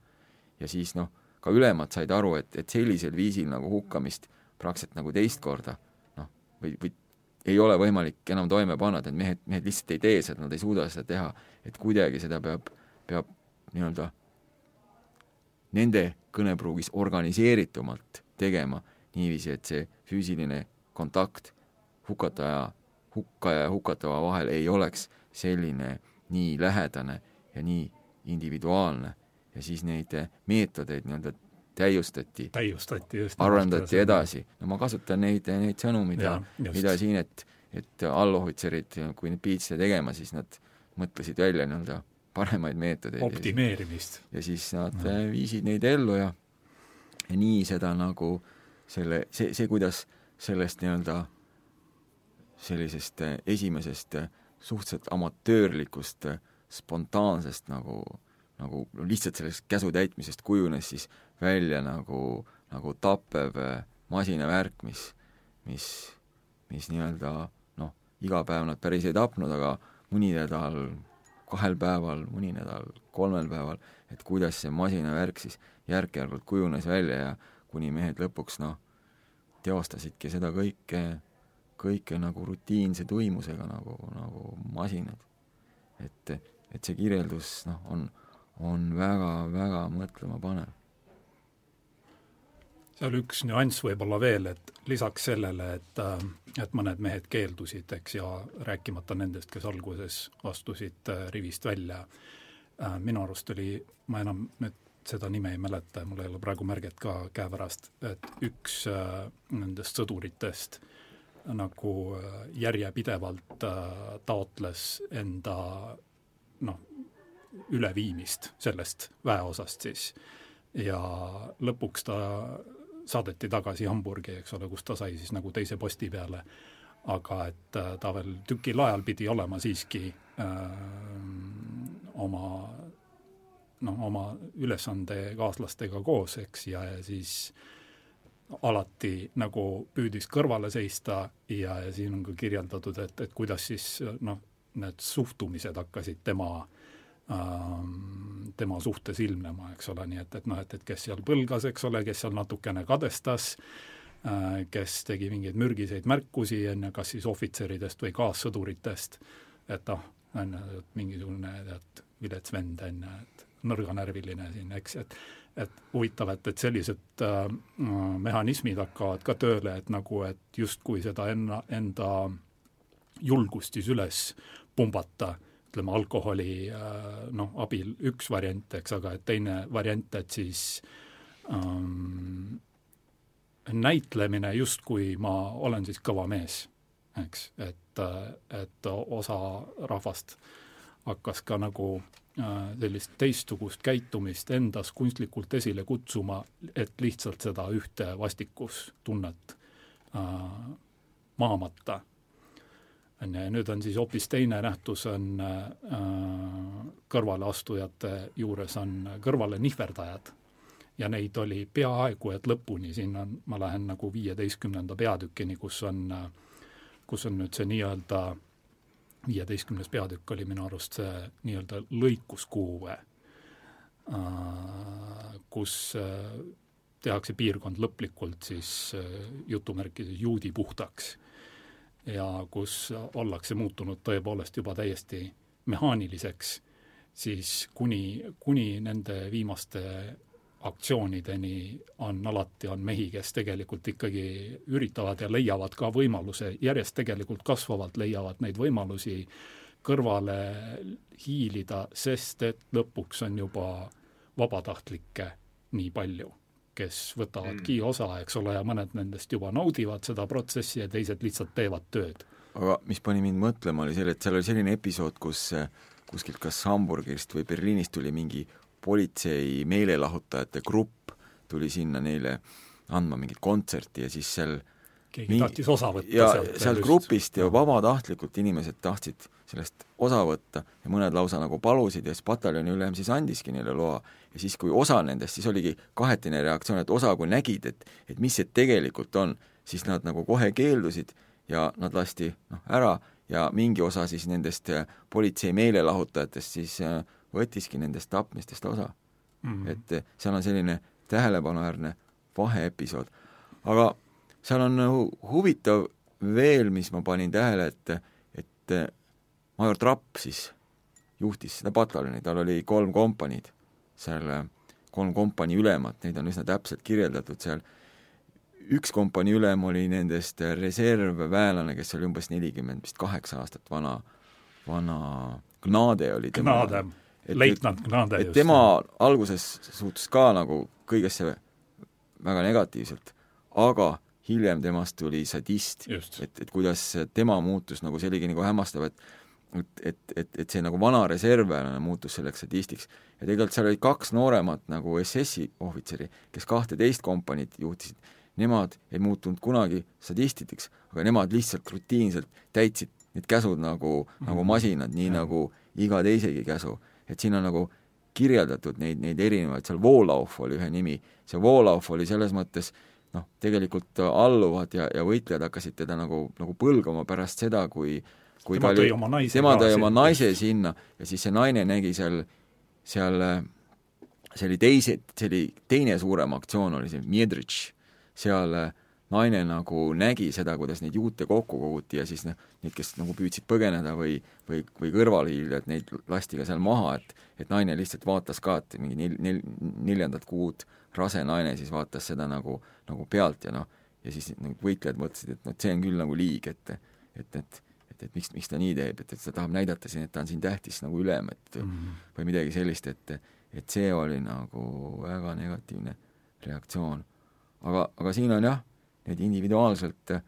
ja 0.61 0.68
siis 0.70 0.94
noh, 0.94 1.11
ka 1.40 1.50
ülemad 1.52 1.92
said 1.92 2.11
aru, 2.14 2.37
et, 2.38 2.54
et 2.57 2.70
sellisel 2.70 3.14
viisil 3.16 3.48
nagu 3.50 3.68
hukkamist 3.70 4.28
praktiliselt 4.59 4.94
nagu 4.96 5.12
teist 5.12 5.42
korda 5.42 5.76
noh, 6.16 6.30
või, 6.62 6.76
või 6.80 6.94
ei 7.44 7.59
ole 7.61 7.76
võimalik 7.76 8.33
enam 8.33 8.48
toime 8.48 8.78
panna, 8.80 9.02
et 9.02 9.12
mehed, 9.12 9.42
mehed 9.46 9.66
lihtsalt 9.66 9.96
ei 9.96 10.00
tee 10.00 10.22
seda, 10.24 10.46
nad 10.46 10.52
ei 10.52 10.62
suuda 10.62 10.88
seda 10.88 11.04
teha, 11.09 11.30
et 11.66 11.76
kuidagi 11.78 12.22
seda 12.22 12.40
peab, 12.40 12.70
peab 13.07 13.28
nii-öelda 13.74 14.09
nende 15.74 16.04
kõnepruugis 16.35 16.92
organiseeritumalt 16.94 18.23
tegema 18.40 18.82
niiviisi, 19.14 19.50
et 19.50 19.64
see 19.64 19.84
füüsiline 20.10 20.64
kontakt 20.92 21.52
hukataja, 22.08 22.72
hukkaja 23.14 23.66
ja 23.66 23.70
hukatava 23.70 24.20
vahel 24.22 24.48
ei 24.48 24.68
oleks 24.68 25.08
selline 25.32 25.98
nii 26.34 26.60
lähedane 26.60 27.20
ja 27.54 27.62
nii 27.62 27.90
individuaalne 28.24 29.14
ja 29.54 29.62
siis 29.62 29.84
neid 29.84 30.14
meetodeid 30.46 31.06
nii-öelda 31.06 31.32
täiustati, 31.74 32.48
täiustati 32.54 33.18
just, 33.18 33.40
arendati 33.40 33.98
edasi, 33.98 34.46
no 34.60 34.70
ma 34.70 34.78
kasutan 34.78 35.20
neid, 35.24 35.48
neid 35.60 35.80
sõnu, 35.82 36.04
mida, 36.06 36.38
mida 36.58 36.96
siin, 36.98 37.18
et 37.22 37.46
et 37.74 38.04
allohvitserid, 38.06 39.00
kui 39.18 39.32
neid 39.32 39.40
piitse 39.42 39.74
tegema, 39.78 40.12
siis 40.14 40.30
nad 40.30 40.58
mõtlesid 41.00 41.40
välja 41.42 41.66
nii-öelda 41.66 41.96
paremaid 42.34 42.78
meetodeid. 42.78 43.22
optimeerimist. 43.22 44.20
ja 44.32 44.42
siis 44.42 44.68
nad 44.76 44.94
no. 45.02 45.14
viisid 45.32 45.66
neid 45.66 45.84
ellu 45.84 46.14
ja, 46.18 46.28
ja 46.30 46.43
nii 47.30 47.64
seda 47.64 47.94
nagu 47.96 48.37
selle, 48.87 49.24
see, 49.30 49.54
see, 49.56 49.68
kuidas 49.70 50.04
sellest 50.40 50.82
nii-öelda 50.82 51.24
sellisest 52.64 53.20
esimesest 53.46 54.16
suhteliselt 54.60 55.08
amatöörlikust 55.12 56.26
spontaansest 56.72 57.68
nagu, 57.68 58.02
nagu 58.58 58.84
lihtsalt 59.06 59.37
sellest 59.40 59.64
käsu 59.68 59.92
täitmisest 59.92 60.42
kujunes 60.42 60.88
siis 60.88 61.08
välja 61.40 61.82
nagu, 61.84 62.44
nagu 62.72 62.94
tappev 63.00 63.58
masinavärk, 64.12 64.82
mis, 64.82 65.08
mis, 65.68 65.87
mis 66.72 66.88
nii-öelda 66.92 67.34
noh, 67.80 67.92
iga 68.24 68.44
päev 68.46 68.68
nad 68.68 68.80
päris 68.80 69.06
ei 69.08 69.16
tapnud, 69.16 69.50
aga 69.50 69.76
mõni 70.14 70.32
nädal 70.37 70.78
kahel 71.50 71.76
päeval, 71.78 72.24
mõni 72.30 72.52
nädal 72.56 72.88
kolmel 73.14 73.48
päeval, 73.50 73.78
et 74.10 74.22
kuidas 74.26 74.58
see 74.62 74.72
masinavärk 74.74 75.40
siis 75.42 75.58
järk-järgult 75.88 76.44
kujunes 76.44 76.86
välja 76.86 77.16
ja 77.16 77.36
kuni 77.68 77.90
mehed 77.92 78.20
lõpuks 78.22 78.60
noh, 78.62 78.76
teostasidki 79.64 80.30
seda 80.32 80.50
kõike, 80.54 81.02
kõike 81.80 82.18
nagu 82.20 82.44
rutiinse 82.46 83.04
tuimusega 83.08 83.66
nagu, 83.68 83.96
nagu 84.14 84.54
masinad. 84.72 85.18
et, 86.04 86.30
et 86.74 86.84
see 86.84 86.96
kirjeldus 86.98 87.66
noh, 87.66 87.82
on, 87.90 88.08
on 88.60 88.88
väga-väga 88.96 89.84
mõtlemapanev 89.94 90.72
seal 92.98 93.16
üks 93.18 93.42
nüanss 93.48 93.82
võib-olla 93.84 94.20
veel, 94.22 94.48
et 94.52 94.72
lisaks 94.88 95.28
sellele, 95.30 95.66
et, 95.80 95.98
äh, 95.98 96.22
et 96.62 96.76
mõned 96.78 97.00
mehed 97.02 97.26
keeldusid, 97.30 97.90
eks, 97.96 98.14
ja 98.20 98.28
rääkimata 98.68 99.16
nendest, 99.18 99.50
kes 99.50 99.66
alguses 99.68 100.20
astusid 100.46 101.10
äh, 101.12 101.26
rivist 101.34 101.66
välja, 101.66 102.04
äh, 102.78 102.98
minu 103.02 103.24
arust 103.24 103.50
oli, 103.50 103.76
ma 104.06 104.22
enam 104.22 104.46
nüüd 104.62 104.78
seda 105.08 105.28
nime 105.28 105.52
ei 105.52 105.60
mäleta, 105.60 106.04
mul 106.08 106.22
ei 106.24 106.30
ole 106.30 106.40
praegu 106.42 106.64
märget 106.64 106.98
ka 107.00 107.28
käepärast, 107.36 107.90
et 108.08 108.28
üks 108.44 108.84
nendest 109.52 110.00
sõduritest 110.00 110.80
nagu 111.54 111.92
järjepidevalt 112.56 113.66
taotles 114.24 114.84
enda 115.12 115.56
noh, 116.64 116.78
üleviimist 117.70 118.52
sellest 118.58 119.10
väeosast 119.24 119.84
siis. 119.84 120.06
Ja 120.74 120.98
lõpuks 121.60 122.06
ta 122.08 122.16
saadeti 123.06 123.48
tagasi 123.48 123.86
Hamburgi, 123.86 124.38
eks 124.40 124.56
ole, 124.56 124.68
kus 124.68 124.84
ta 124.84 124.96
sai 124.98 125.16
siis 125.18 125.32
nagu 125.36 125.52
teise 125.54 125.76
posti 125.80 126.08
peale, 126.10 126.40
aga 127.12 127.40
et 127.50 127.78
äh, 127.78 127.94
ta 128.00 128.14
veel 128.16 128.38
tükil 128.48 128.80
ajal 128.80 129.04
pidi 129.04 129.28
olema 129.28 129.58
siiski 129.60 130.06
öö, 130.08 130.46
äh, 130.46 130.70
oma 132.14 132.70
noh, 133.80 134.02
oma 134.06 134.26
ülesandekaaslastega 134.54 136.02
koos, 136.02 136.38
eks, 136.38 136.66
ja, 136.66 136.84
siis 137.02 137.52
alati 138.62 139.30
nagu 139.40 139.64
püüdis 139.94 140.28
kõrvale 140.30 140.70
seista 140.70 141.24
ja, 141.48 141.78
ja 141.87 141.92
siin 141.92 142.14
on 142.14 142.22
ka 142.26 142.37
kirjeldatud, 142.38 142.98
et, 143.02 143.20
et 143.26 143.34
kuidas 143.34 143.66
siis 143.72 143.88
noh, 144.20 144.40
need 144.80 145.00
suhtumised 145.00 145.76
hakkasid 145.76 146.20
tema 146.24 146.50
äh, 146.58 146.84
Ähm, 147.30 148.52
tema 148.56 148.80
suhtes 148.80 149.20
ilmnema, 149.20 149.70
eks 149.72 149.88
ole, 149.88 150.04
nii 150.06 150.18
et, 150.20 150.34
et 150.34 150.46
noh, 150.46 150.58
et, 150.60 150.74
et 150.76 150.82
kes 150.84 151.06
seal 151.06 151.22
põlgas, 151.24 151.64
eks 151.64 151.87
ole, 151.88 152.02
kes 152.04 152.20
seal 152.20 152.34
natukene 152.37 152.82
kadestas, 152.84 153.54
äh, 154.28 154.66
kes 154.70 154.98
tegi 155.08 155.30
mingeid 155.32 155.56
mürgiseid 155.56 156.04
märkusi, 156.10 156.58
on 156.68 156.84
ju, 156.84 156.90
kas 156.92 157.14
siis 157.14 157.24
ohvitseridest 157.30 158.04
või 158.04 158.12
kaassõduritest, 158.18 159.16
et 159.72 159.88
noh, 159.88 160.04
on 160.37 160.52
ju, 160.52 160.83
et 160.83 161.00
mingisugune 161.00 161.54
tead, 161.70 162.04
vilets 162.27 162.52
vend, 162.52 162.85
on 162.90 163.00
ju, 163.06 163.14
et 163.25 163.43
nõrganärviline 163.65 164.52
siin, 164.52 164.77
eks, 164.81 165.00
et 165.02 165.19
et 165.54 165.71
huvitav, 165.92 166.33
et, 166.33 166.48
et 166.50 166.58
sellised 166.58 167.23
äh, 167.23 167.44
mehhanismid 168.19 168.79
hakkavad 168.81 169.23
ka 169.23 169.37
tööle, 169.38 169.77
et 169.79 169.90
nagu, 169.92 170.25
et 170.27 170.58
justkui 170.58 170.98
seda 171.04 171.29
enna, 171.31 171.60
enda 171.71 172.08
julgust 173.23 173.79
siis 173.79 173.87
üles 173.94 174.25
pumbata 174.75 175.29
äh, 175.37 175.44
ütleme, 175.75 175.92
alkoholi 175.92 176.71
äh, 176.71 177.31
noh, 177.35 177.50
abil 177.58 177.96
üks 178.06 178.31
variant, 178.31 178.75
eks, 178.79 178.92
aga 178.94 179.15
et 179.17 179.25
teine 179.27 179.65
variant, 179.73 180.15
et 180.15 180.31
siis 180.31 180.83
ähm, 181.50 182.60
näitlemine 183.73 184.54
justkui 184.54 185.17
ma 185.19 185.50
olen 185.67 185.87
siis 185.87 185.98
kõva 185.98 186.29
mees, 186.31 186.69
eks, 187.19 187.48
et, 187.58 188.02
et 188.54 188.90
osa 188.92 189.38
rahvast 189.90 190.37
hakkas 191.08 191.42
ka 191.42 191.58
nagu 191.58 191.96
äh, 191.98 192.23
sellist 192.80 193.12
teistsugust 193.18 193.82
käitumist 193.82 194.50
endas 194.50 194.92
kunstlikult 194.92 195.54
esile 195.54 195.85
kutsuma, 195.85 196.40
et 196.76 196.92
lihtsalt 197.00 197.40
seda 197.40 197.68
ühte 197.70 198.08
vastikustunnet 198.18 199.56
äh, 200.16 200.32
mahamata. 201.37 202.00
on 203.22 203.35
ju, 203.35 203.40
ja 203.40 203.50
nüüd 203.50 203.68
on 203.68 203.82
siis 203.82 203.96
hoopis 203.96 204.28
teine 204.28 204.62
nähtus, 204.62 205.06
on 205.06 205.40
äh, 205.40 205.68
kõrvaleastujate 207.08 208.30
juures 208.37 208.76
on 208.76 208.96
kõrvale 209.20 209.58
nihverdajad 209.58 210.32
ja 210.98 211.08
neid 211.08 211.37
oli 211.37 211.68
peaaegu 211.72 212.30
et 212.30 212.46
lõpuni, 212.46 212.92
siin 212.94 213.16
on, 213.16 213.38
ma 213.46 213.58
lähen 213.60 213.87
nagu 213.87 214.12
viieteistkümnenda 214.12 214.96
peatükini, 214.96 215.56
kus 215.56 215.82
on, 215.82 216.10
kus 217.06 217.26
on 217.26 217.38
nüüd 217.38 217.54
see 217.54 217.66
nii-öelda 217.70 218.20
viieteistkümnes 219.27 219.88
peatükk 219.88 220.31
oli 220.31 220.44
minu 220.48 220.66
arust 220.66 221.00
see 221.00 221.25
nii-öelda 221.48 221.83
lõikuskuue, 221.90 222.96
kus 225.50 225.75
tehakse 227.04 227.35
piirkond 227.37 227.81
lõplikult 227.81 228.44
siis 228.48 228.70
jutumärkides 229.48 230.20
juudi 230.20 230.52
puhtaks 230.52 231.14
ja 232.06 232.27
kus 232.50 232.92
ollakse 233.14 233.56
muutunud 233.56 234.02
tõepoolest 234.04 234.56
juba 234.60 234.75
täiesti 234.77 235.25
mehaaniliseks, 235.66 236.54
siis 237.14 237.52
kuni, 237.75 238.25
kuni 238.40 238.81
nende 238.85 239.31
viimaste 239.33 239.83
aktsioonideni 240.65 241.81
on 241.98 242.27
alati, 242.27 242.69
on 242.69 242.81
mehi, 242.81 243.10
kes 243.12 243.33
tegelikult 243.37 243.88
ikkagi 243.92 244.25
üritavad 244.73 245.21
ja 245.21 245.29
leiavad 245.33 245.77
ka 245.77 245.90
võimaluse, 245.92 246.54
järjest 246.60 246.96
tegelikult 246.96 247.44
kasvavalt 247.44 247.98
leiavad 248.00 248.40
neid 248.40 248.58
võimalusi 248.58 249.19
kõrvale 249.85 250.38
hiilida, 251.27 251.85
sest 251.92 252.46
et 252.48 252.65
lõpuks 252.73 253.27
on 253.27 253.38
juba 253.44 253.67
vabatahtlikke 254.40 255.29
nii 255.77 255.90
palju, 255.92 256.31
kes 256.75 257.00
võtavadki 257.21 257.79
mm. 257.81 257.88
osa, 257.90 258.08
eks 258.25 258.40
ole, 258.40 258.56
ja 258.56 258.65
mõned 258.65 258.96
nendest 258.96 259.33
juba 259.33 259.52
naudivad 259.52 260.06
seda 260.06 260.25
protsessi 260.31 260.81
ja 260.81 260.88
teised 260.88 261.23
lihtsalt 261.23 261.52
teevad 261.54 261.90
tööd. 261.92 262.25
aga 262.54 262.79
mis 262.88 263.00
pani 263.04 263.21
mind 263.21 263.42
mõtlema, 263.42 263.85
oli 263.85 263.94
see, 263.94 264.08
et 264.08 264.23
seal 264.23 264.38
oli 264.38 264.46
selline 264.46 264.79
episood, 264.79 265.19
kus 265.21 265.50
kuskilt 266.10 266.38
kas 266.38 266.62
Hamburgist 266.69 267.35
või 267.35 267.46
Berliinist 267.48 267.92
tuli 267.92 268.12
mingi 268.15 268.44
politsei 268.85 269.64
meelelahutajate 269.68 270.60
grupp 270.66 271.14
tuli 271.48 271.70
sinna 271.70 272.00
neile 272.00 272.38
andma 272.92 273.16
mingit 273.16 273.40
kontserti 273.40 274.04
ja 274.04 274.10
siis 274.12 274.28
seal 274.35 274.58
keegi 275.14 275.30
mingi, 275.30 275.44
tahtis 275.44 275.68
osa 275.72 275.90
võtta 275.94 276.12
ja 276.12 276.28
sealt, 276.32 276.58
sealt 276.60 276.82
grupist 276.85 277.38
ja 277.40 277.46
vabatahtlikult 277.52 278.38
inimesed 278.42 278.80
tahtsid 278.85 279.28
sellest 279.48 279.87
osa 280.02 280.20
võtta 280.26 280.64
ja 280.64 280.92
mõned 280.92 281.14
lausa 281.14 281.38
nagu 281.40 281.58
palusid 281.62 282.06
ja 282.06 282.14
siis 282.14 282.26
pataljoni 282.26 282.74
ülem 282.74 282.96
siis 282.98 283.10
andiski 283.12 283.52
neile 283.54 283.74
loa. 283.76 284.00
ja 284.35 284.40
siis, 284.40 284.56
kui 284.60 284.70
osa 284.70 285.00
nendest, 285.02 285.38
siis 285.38 285.46
oligi 285.46 285.76
kahetine 285.94 286.42
reaktsioon, 286.42 286.80
et 286.80 286.90
osa, 286.90 287.14
kui 287.16 287.28
nägid, 287.30 287.66
et 287.66 287.85
et 288.08 288.20
mis 288.20 288.35
see 288.35 288.48
tegelikult 288.52 289.16
on, 289.16 289.37
siis 289.64 289.87
nad 289.87 290.04
nagu 290.04 290.24
kohe 290.24 290.50
keeldusid 290.52 291.14
ja 291.48 291.70
nad 291.76 291.94
lasti 291.94 292.32
noh, 292.50 292.64
ära 292.68 292.98
ja 293.28 293.50
mingi 293.52 293.82
osa 293.82 294.06
siis 294.06 294.26
nendest 294.28 294.70
politsei 295.10 295.52
meelelahutajatest 295.52 296.58
siis 296.58 296.80
äh, 296.80 297.04
võttiski 297.35 297.78
nendest 297.78 298.10
tapmistest 298.10 298.64
osa 298.64 298.88
mm. 299.42 299.52
-hmm. 299.52 299.70
et 299.70 299.92
eh, 299.92 300.04
seal 300.18 300.35
on 300.35 300.42
selline 300.42 300.80
tähelepanuväärne 301.08 301.94
vaheepisood. 302.37 303.06
aga 303.64 303.94
seal 304.42 304.60
on 304.60 304.76
nagu 304.76 305.10
huvitav 305.30 305.87
veel, 306.35 306.70
mis 306.70 306.92
ma 306.92 307.02
panin 307.02 307.30
tähele, 307.30 307.66
et, 307.66 307.90
et 308.35 308.70
eh, 308.70 308.87
major 309.58 309.78
Trapp 309.78 310.16
siis 310.18 310.52
juhtis 311.20 311.58
seda 311.58 311.70
pataljoni, 311.70 312.20
tal 312.20 312.38
oli 312.38 312.62
kolm 312.62 312.92
kompaniid, 312.92 313.48
seal 313.96 314.44
kolm 314.90 315.14
kompanii 315.14 315.56
ülemat, 315.56 315.96
neid 316.04 316.18
on 316.18 316.28
üsna 316.28 316.44
täpselt 316.44 316.82
kirjeldatud 316.82 317.40
seal, 317.40 317.60
üks 318.74 318.92
kompanii 318.92 319.35
ülem 319.35 319.64
oli 319.64 319.88
nendest 319.88 320.40
reservväelane, 320.40 321.74
kes 321.76 321.94
oli 321.94 322.08
umbes 322.08 322.30
nelikümmend 322.30 322.82
vist 322.82 322.98
kaheksa 322.98 323.40
aastat 323.40 323.70
vana, 323.70 324.00
vana 324.66 324.98
Gnade 325.64 326.14
oli 326.14 326.30
tema 326.30 326.66
Gnade 326.66 327.04
leitnant 327.29 327.81
et 328.18 328.33
tema 328.33 328.58
alguses 329.00 329.44
suhtus 329.70 330.08
ka 330.12 330.33
nagu 330.37 330.64
kõigesse 330.90 331.35
väga 332.25 332.42
negatiivselt, 332.44 333.12
aga 333.60 333.94
hiljem 334.29 334.62
temast 334.64 334.96
tuli 334.96 335.25
sadist, 335.29 335.88
et, 335.88 336.40
et 336.40 336.50
kuidas 336.50 336.83
tema 337.14 337.37
muutus 337.44 337.85
nagu, 337.85 338.00
see 338.00 338.08
oligi 338.12 338.31
nagu 338.31 338.44
hämmastav, 338.44 338.88
et 338.88 339.12
et, 339.54 339.66
et, 339.87 339.98
et, 340.16 340.38
et 340.42 340.50
see 340.50 340.62
nagu 340.64 340.79
vana 340.83 341.04
reservväelane 341.10 341.79
muutus 341.79 342.16
selleks 342.18 342.42
sadistiks. 342.42 342.88
ja 343.20 343.27
tegelikult 343.27 343.54
seal 343.54 343.68
olid 343.70 343.81
kaks 343.83 344.10
nooremat 344.16 344.64
nagu 344.72 344.96
SS-i 344.98 345.46
ohvitseri, 345.62 346.08
kes 346.35 346.46
kahteteist 346.50 347.04
kompaniid 347.06 347.54
juhtisid, 347.62 347.96
nemad 348.40 348.75
ei 348.90 348.98
muutunud 348.98 349.38
kunagi 349.40 349.85
sadistideks, 350.02 350.70
aga 350.90 351.04
nemad 351.06 351.33
lihtsalt 351.33 351.70
rutiinselt 351.70 352.42
täitsid 352.52 352.90
need 353.14 353.29
käsud 353.31 353.60
nagu 353.62 354.02
mm, 354.02 354.10
-hmm. 354.10 354.27
nagu 354.27 354.40
mhm. 354.40 354.48
masinad, 354.48 354.94
nii 354.94 355.06
ja. 355.06 355.20
nagu 355.20 355.52
iga 355.77 356.02
teisegi 356.02 356.44
käsu 356.44 356.79
et 357.09 357.21
siin 357.21 357.35
on 357.35 357.44
nagu 357.44 357.65
kirjeldatud 358.15 358.79
neid, 358.79 359.00
neid 359.02 359.21
erinevaid, 359.21 359.67
seal 359.67 359.81
Voolauf 359.83 360.38
oli 360.44 360.59
ühe 360.59 360.69
nimi, 360.71 360.98
see 361.27 361.40
Voolauf 361.42 361.90
oli 361.94 362.07
selles 362.07 362.35
mõttes 362.37 362.71
noh, 363.15 363.27
tegelikult 363.42 364.02
alluvad 364.07 364.75
ja, 364.77 364.87
ja 364.94 365.02
võitlejad 365.07 365.48
hakkasid 365.48 365.77
teda 365.83 365.96
nagu, 365.98 366.29
nagu 366.38 366.55
põlgama 366.59 367.05
pärast 367.09 367.42
seda, 367.44 367.67
kui 367.73 367.98
kui 368.44 368.59
tema 368.61 368.75
tõi 368.77 368.90
oma 368.92 369.09
naise 369.09 369.38
tema 369.38 369.55
tõi 369.57 369.75
oma 369.79 369.90
naise 369.92 370.29
sinna 370.37 370.75
ja 370.98 371.07
siis 371.09 371.23
see 371.25 371.33
naine 371.33 371.65
nägi 371.65 371.94
seal, 371.96 372.21
seal 372.85 373.23
see 374.35 374.48
oli 374.48 374.59
teise, 374.61 374.98
see 375.17 375.31
oli 375.31 375.42
teine 375.71 375.96
suurem 376.00 376.35
aktsioon, 376.37 376.75
oli 376.81 376.90
see 376.92 377.02
Miedrich, 377.07 377.71
seal 378.19 378.55
naine 379.15 379.42
nagu 379.46 379.87
nägi 379.96 380.31
seda, 380.35 380.56
kuidas 380.60 380.83
neid 380.83 380.96
juute 380.98 381.27
kokku 381.31 381.58
koguti 381.60 382.00
ja 382.00 382.06
siis 382.08 382.25
noh, 382.27 382.38
neid, 382.62 382.75
kes 382.77 382.94
nagu 382.98 383.15
püüdsid 383.17 383.46
põgeneda 383.50 383.94
või, 383.98 384.19
või, 384.48 384.62
või 384.81 384.92
kõrvale 384.94 385.33
hiilida, 385.33 385.62
et 385.62 385.71
neid 385.71 385.92
lasti 386.10 386.40
ka 386.40 386.48
seal 386.48 386.62
maha, 386.62 386.96
et 387.00 387.21
et 387.42 387.50
naine 387.50 387.75
lihtsalt 387.75 388.04
vaatas 388.06 388.38
ka, 388.38 388.60
et 388.62 388.77
mingi 388.79 388.94
nel-, 388.94 389.17
nel-, 389.19 389.40
neljandat 389.88 390.23
kuud 390.29 390.62
rase 390.94 391.25
naine 391.27 391.56
siis 391.58 391.73
vaatas 391.75 392.06
seda 392.12 392.29
nagu, 392.31 392.60
nagu 392.87 393.06
pealt 393.10 393.48
ja 393.48 393.54
noh, 393.56 393.67
ja 394.04 394.12
siis 394.15 394.31
nagu 394.38 394.54
võitlejad 394.62 395.00
mõtlesid, 395.00 395.35
et 395.35 395.48
noh, 395.48 395.56
et 395.56 395.67
see 395.67 395.75
on 395.75 395.83
küll 395.83 395.98
nagu 395.98 396.19
liig, 396.19 396.50
et 396.52 396.77
et, 397.15 397.38
et 397.40 397.62
et, 397.94 398.02
et 398.08 398.15
miks, 398.17 398.33
miks 398.35 398.50
ta 398.50 398.58
nii 398.58 398.75
teeb, 398.75 399.00
et, 399.00 399.12
et 399.15 399.25
ta 399.27 399.33
tahab 399.33 399.52
näidata 399.54 399.90
siin, 399.90 400.06
et 400.06 400.12
ta 400.12 400.25
on 400.25 400.31
siin 400.31 400.40
tähtis 400.42 400.81
nagu 400.83 400.98
ülem, 400.98 401.29
et 401.31 401.58
mm 401.60 401.71
-hmm. 401.71 401.98
või 402.19 402.31
midagi 402.31 402.52
sellist, 402.52 402.87
et 402.87 403.19
et 403.54 403.71
see 403.71 403.92
oli 403.94 404.21
nagu 404.21 404.62
väga 405.02 405.35
negatiivne 405.35 405.96
reaktsioon. 406.46 407.04
aga, 407.62 407.88
aga 407.96 408.12
siin 408.12 408.33
on 408.33 408.44
jah, 408.44 408.62
need 409.09 409.21
individuaalselt 409.21 410.15
äh, 410.15 410.23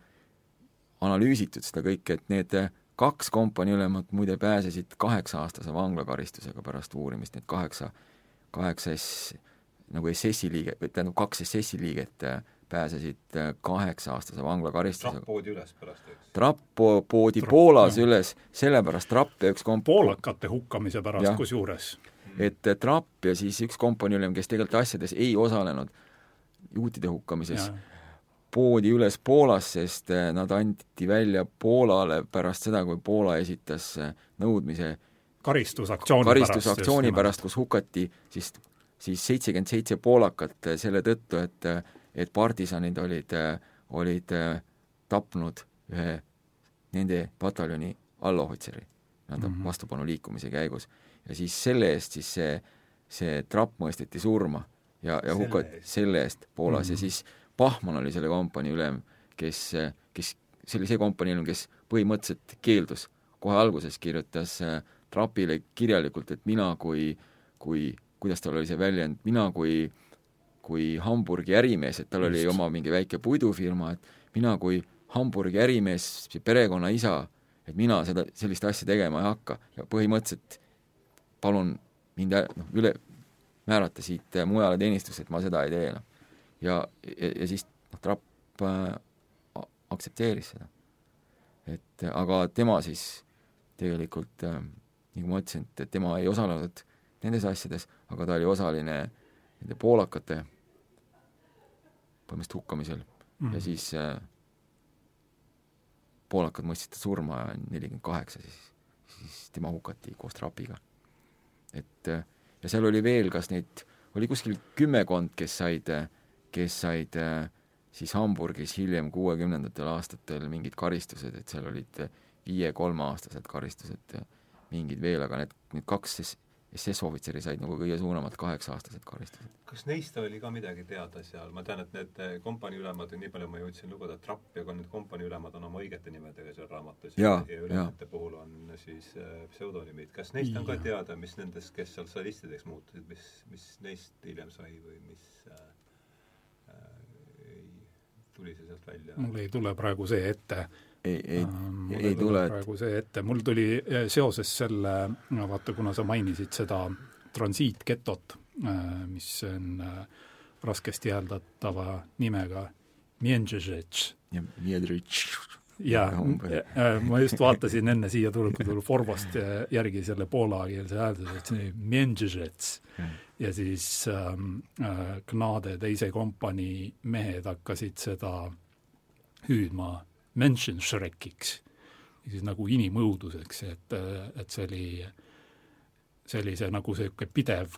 analüüsitud 1.05 1.65
seda 1.65 1.83
kõike, 1.87 2.19
et 2.19 2.29
need 2.33 2.57
äh, 2.57 2.71
kaks 2.97 3.31
kompaniiülemat 3.35 4.13
muide 4.17 4.37
pääsesid 4.41 4.97
kaheksa-aastase 5.01 5.75
vanglakaristusega 5.75 6.65
pärast 6.65 6.95
uurimist, 6.97 7.37
need 7.37 7.47
kaheksa, 7.47 7.91
kaheksa 8.51 8.97
S, 8.97 9.35
nagu 9.93 10.11
SS-i 10.13 10.51
liige, 10.53 10.77
või 10.81 10.91
tähendab, 10.91 11.17
kaks 11.19 11.45
SS-i 11.45 11.81
liiget 11.81 12.27
äh, 12.27 12.43
pääsesid 12.69 13.39
kaheksa-aastase 13.63 14.43
vanglakaristusega. 14.43 15.21
trapp 15.21 15.27
poodi 15.29 15.53
üles 15.55 15.75
pärast, 15.81 16.09
eks? 16.11 16.31
trapp 16.35 16.63
poodi 17.09 17.41
trapp, 17.41 17.51
Poolas 17.51 17.99
jah. 17.99 18.09
üles, 18.09 18.33
sellepärast 18.53 19.09
trapp 19.09 19.43
ja 19.43 19.53
üks 19.55 19.63
komp-. 19.67 19.87
poolakate 19.87 20.51
hukkamise 20.51 21.03
pärast 21.03 21.37
kusjuures. 21.39 21.93
et 22.39 22.73
trapp 22.81 23.25
ja 23.25 23.37
siis 23.39 23.61
üks 23.69 23.79
kompaniiülem, 23.79 24.35
kes 24.35 24.51
tegelikult 24.51 24.81
asjades 24.83 25.15
ei 25.15 25.37
osalenud 25.37 25.93
juutide 26.75 27.09
hukkamises 27.09 27.69
ja 27.69 27.96
poodi 28.57 28.93
üles 28.97 29.19
Poolas, 29.25 29.73
sest 29.77 30.11
äh, 30.15 30.31
nad 30.35 30.51
anti 30.57 31.09
välja 31.09 31.45
Poolale 31.45 32.23
pärast 32.33 32.69
seda, 32.69 32.85
kui 32.89 32.97
Poola 33.05 33.37
esitas 33.43 33.91
äh, 34.01 34.15
nõudmise 34.43 34.95
karistusaktsiooni 35.47 36.31
karistusaktsiooni 36.31 37.13
pärast, 37.15 37.45
kus 37.45 37.57
hukati 37.61 38.07
siis, 38.33 38.53
siis 38.99 39.27
seitsekümmend 39.31 39.71
seitse 39.71 40.01
poolakat 40.03 40.73
äh, 40.73 40.81
selle 40.81 41.05
tõttu, 41.07 41.43
et 41.43 41.71
et 42.17 42.31
partisanid 42.33 42.97
olid, 42.97 43.33
olid 43.93 44.33
tapnud 45.13 45.61
ühe 45.93 46.15
nende 46.97 47.19
pataljoni 47.39 47.91
allohvitseri 48.25 48.81
nii-öelda 48.81 49.49
mm 49.49 49.55
-hmm. 49.55 49.65
vastupanuliikumise 49.65 50.51
käigus. 50.51 50.89
ja 51.29 51.35
siis 51.35 51.63
selle 51.65 51.93
eest 51.93 52.13
siis 52.13 52.35
see, 52.35 52.63
see 53.09 53.43
trapp 53.43 53.77
mõisteti 53.81 54.19
surma 54.19 54.63
ja, 55.03 55.21
ja 55.27 55.35
hukati 55.35 55.81
selle 55.83 56.23
eest 56.23 56.47
Poolas 56.55 56.89
mm 56.89 56.89
-hmm. 56.89 56.93
ja 56.93 56.99
siis 56.99 57.25
Pahman 57.57 58.01
oli 58.03 58.13
selle 58.13 58.29
kompanii 58.29 58.75
ülem, 58.77 59.01
kes, 59.37 59.61
kes, 60.17 60.35
see 60.65 60.81
oli 60.81 60.89
see 60.91 61.01
kompanii 61.01 61.37
ülem, 61.37 61.47
kes 61.49 61.67
põhimõtteliselt 61.93 62.59
keeldus, 62.65 63.07
kohe 63.41 63.57
alguses 63.61 63.99
kirjutas 64.03 64.59
äh, 64.65 64.81
Trapile 65.13 65.61
kirjalikult, 65.79 66.33
et 66.35 66.43
mina 66.45 66.67
kui, 66.81 67.13
kui, 67.63 67.93
kuidas 68.21 68.43
tal 68.43 68.59
oli 68.59 68.69
see 68.69 68.77
väljend, 68.77 69.21
mina 69.25 69.47
kui 69.55 69.87
kui 70.67 70.97
Hamburgi 70.99 71.55
ärimees, 71.55 72.01
et 72.03 72.09
tal 72.11 72.25
Just. 72.27 72.33
oli 72.33 72.49
oma 72.51 72.67
mingi 72.75 72.91
väike 72.91 73.21
puidufirma, 73.23 73.93
et 73.95 74.35
mina 74.35 74.57
kui 74.59 74.81
Hamburgi 75.15 75.61
ärimees, 75.63 76.27
perekonna 76.43 76.91
isa, 76.91 77.21
et 77.63 77.77
mina 77.79 78.01
seda, 78.09 78.25
sellist 78.35 78.67
asja 78.67 78.89
tegema 78.89 79.23
ei 79.23 79.29
hakka. 79.29 79.61
Ja 79.79 79.87
põhimõtteliselt 79.87 80.59
palun 81.43 81.77
mind 82.19 82.35
noh, 82.35 82.67
üle 82.75 82.97
määrata 83.71 84.03
siit 84.03 84.41
mujale 84.51 84.79
teenistusse, 84.83 85.23
et 85.23 85.31
ma 85.31 85.39
seda 85.45 85.63
ei 85.67 85.71
tee, 85.71 85.95
noh 85.95 86.16
ja, 86.67 86.81
ja, 87.17 87.33
ja 87.33 87.51
siis 87.51 87.67
noh, 87.93 88.01
Trapp 88.03 88.65
äh, 88.67 89.67
aktsepteeris 89.91 90.55
seda 90.55 90.69
et 91.67 92.07
aga 92.13 92.45
tema 92.55 92.79
siis 92.85 93.03
tegelikult 93.79 94.45
äh, 94.47 94.61
nagu 95.17 95.31
ma 95.31 95.41
ütlesin, 95.43 95.67
et 95.77 95.91
tema 95.91 96.15
ei 96.21 96.29
osalenud 96.31 96.83
nendes 97.25 97.47
asjades, 97.49 97.87
aga 98.13 98.29
ta 98.29 98.37
oli 98.37 98.47
osaline 98.47 98.97
nende 99.57 99.79
poolakate 99.81 100.43
põhimõtteliselt 102.27 102.57
hukkamisel 102.59 103.03
mm. 103.03 103.57
ja 103.57 103.63
siis 103.65 103.89
äh, 103.99 104.15
poolakad 106.31 106.67
mõistsid 106.69 106.95
ta 106.95 107.01
surma 107.01 107.43
nelikümmend 107.71 108.05
kaheksa, 108.05 108.43
siis, 108.43 108.59
siis 109.17 109.51
tema 109.55 109.73
hukati 109.75 110.15
koos 110.19 110.37
trapiga. 110.39 110.79
et 111.75 112.13
äh, 112.13 112.25
ja 112.63 112.71
seal 112.71 112.87
oli 112.87 113.03
veel, 113.03 113.31
kas 113.31 113.51
neid, 113.51 113.85
oli 114.17 114.29
kuskil 114.31 114.59
kümmekond, 114.79 115.35
kes 115.37 115.59
said, 115.63 115.91
kes 116.57 116.81
said 116.87 117.21
äh, 117.21 117.51
siis 117.97 118.15
Hamburgis 118.17 118.77
hiljem 118.79 119.11
kuuekümnendatel 119.15 119.93
aastatel 119.93 120.49
mingid 120.53 120.77
karistused, 120.79 121.37
et 121.37 121.53
seal 121.53 121.69
olid 121.71 122.03
viie-kolmeaastased 122.47 123.47
karistused, 123.51 124.19
mingid 124.71 125.01
veel, 125.03 125.23
aga 125.27 125.43
need, 125.43 125.55
need 125.75 125.87
kaks 125.89 126.21
SS-ohvitseri 126.77 127.41
said 127.41 127.63
nagu 127.63 127.77
kõige 127.79 127.97
suuremad 128.01 128.35
kaheksa-aastased 128.39 129.05
karistused. 129.07 129.53
kas 129.67 129.85
neist 129.89 130.17
oli 130.21 130.41
ka 130.43 130.51
midagi 130.53 130.85
teada 130.89 131.23
seal, 131.25 131.53
ma 131.55 131.63
tean, 131.67 131.81
et 131.85 131.95
need 131.95 132.21
eh, 132.23 132.35
kompaniiülemad, 132.45 133.15
nii 133.23 133.31
palju 133.33 133.49
ma 133.51 133.61
jõudsin 133.63 133.93
lugeda, 133.95 134.19
Trapp 134.23 134.59
ja 134.59 134.65
ka 134.67 134.75
need 134.77 134.91
kompaniülemad 134.93 135.57
on 135.59 135.69
oma 135.71 135.81
õigete 135.83 136.13
nimedega 136.15 136.55
seal 136.59 136.69
raamatus 136.71 137.17
ja, 137.21 137.33
ja 137.49 137.63
ülemate 137.65 138.09
puhul 138.11 138.37
on 138.43 138.75
siis 138.83 139.13
äh, 139.21 139.47
pseudonüümid. 139.55 140.13
kas 140.17 140.35
neist 140.37 140.59
on 140.59 140.67
ka 140.69 140.77
teada, 140.83 141.17
mis 141.17 141.37
nendest, 141.41 141.73
kes 141.77 141.97
seal 141.97 142.11
sadistideks 142.11 142.67
muutusid, 142.69 143.07
mis, 143.09 143.31
mis 143.53 143.67
neist 143.87 144.27
hiljem 144.27 144.53
sai 144.55 144.75
või 144.85 145.01
mis 145.09 145.33
äh, 145.49 145.57
äh, 145.57 145.76
tuli 148.37 148.55
see 148.55 148.69
sealt 148.69 148.87
välja? 148.87 149.17
mul 149.17 149.41
ei 149.43 149.49
tule 149.53 149.75
praegu 149.75 150.07
see 150.07 150.29
ette 150.31 150.67
ei, 151.05 151.21
ei 151.39 151.43
äh,, 151.43 151.99
ei 152.11 152.15
tule, 152.19 152.45
et 152.47 152.55
praegu 152.55 152.79
see 152.81 152.97
ette, 153.01 153.23
mul 153.27 153.43
tuli 153.47 153.67
äh, 153.79 154.07
seoses 154.13 154.51
selle, 154.63 154.95
no 155.37 155.51
vaata, 155.51 155.75
kuna 155.77 155.95
sa 155.97 156.05
mainisid 156.07 156.53
seda 156.57 156.85
transiitgetot 157.37 158.39
äh,, 158.65 158.81
mis 159.11 159.31
on 159.49 159.85
raskesti 160.67 161.13
hääldatava 161.15 162.01
nimega 162.19 162.69
ja 164.33 164.43
Miedritš. 164.61 165.27
Jaa, 165.79 166.09
äh, 166.09 167.03
ma 167.05 167.21
just 167.21 167.41
vaatasin 167.41 167.89
enne 167.89 168.09
siia 168.13 168.33
tuleb 168.33 168.57
Forbost 168.85 169.37
järgi 169.71 170.05
selle 170.05 170.27
poolakeelse 170.27 170.99
häälduse, 170.99 171.37
et 171.37 171.51
see 171.51 171.59
oli 171.59 171.73
Mienžežetš 171.77 172.71
ja 173.39 173.53
siis 173.53 174.09
ähm, 174.09 174.59
äh, 174.81 175.23
Gnade 175.27 175.77
teise 175.79 176.11
kompanii 176.11 176.93
mehed 177.03 177.45
hakkasid 177.45 177.99
seda 178.01 178.51
hüüdma 179.49 180.05
mention 180.35 180.81
Shrekiks, 180.81 181.61
siis 182.31 182.45
nagu 182.45 182.67
inimõuduseks, 182.69 183.63
et, 183.71 183.97
et 184.37 184.51
see 184.53 184.65
oli, 184.67 184.85
see 186.27 186.71
nagu 186.73 186.97
niisugune 186.97 187.31
pidev 187.33 187.77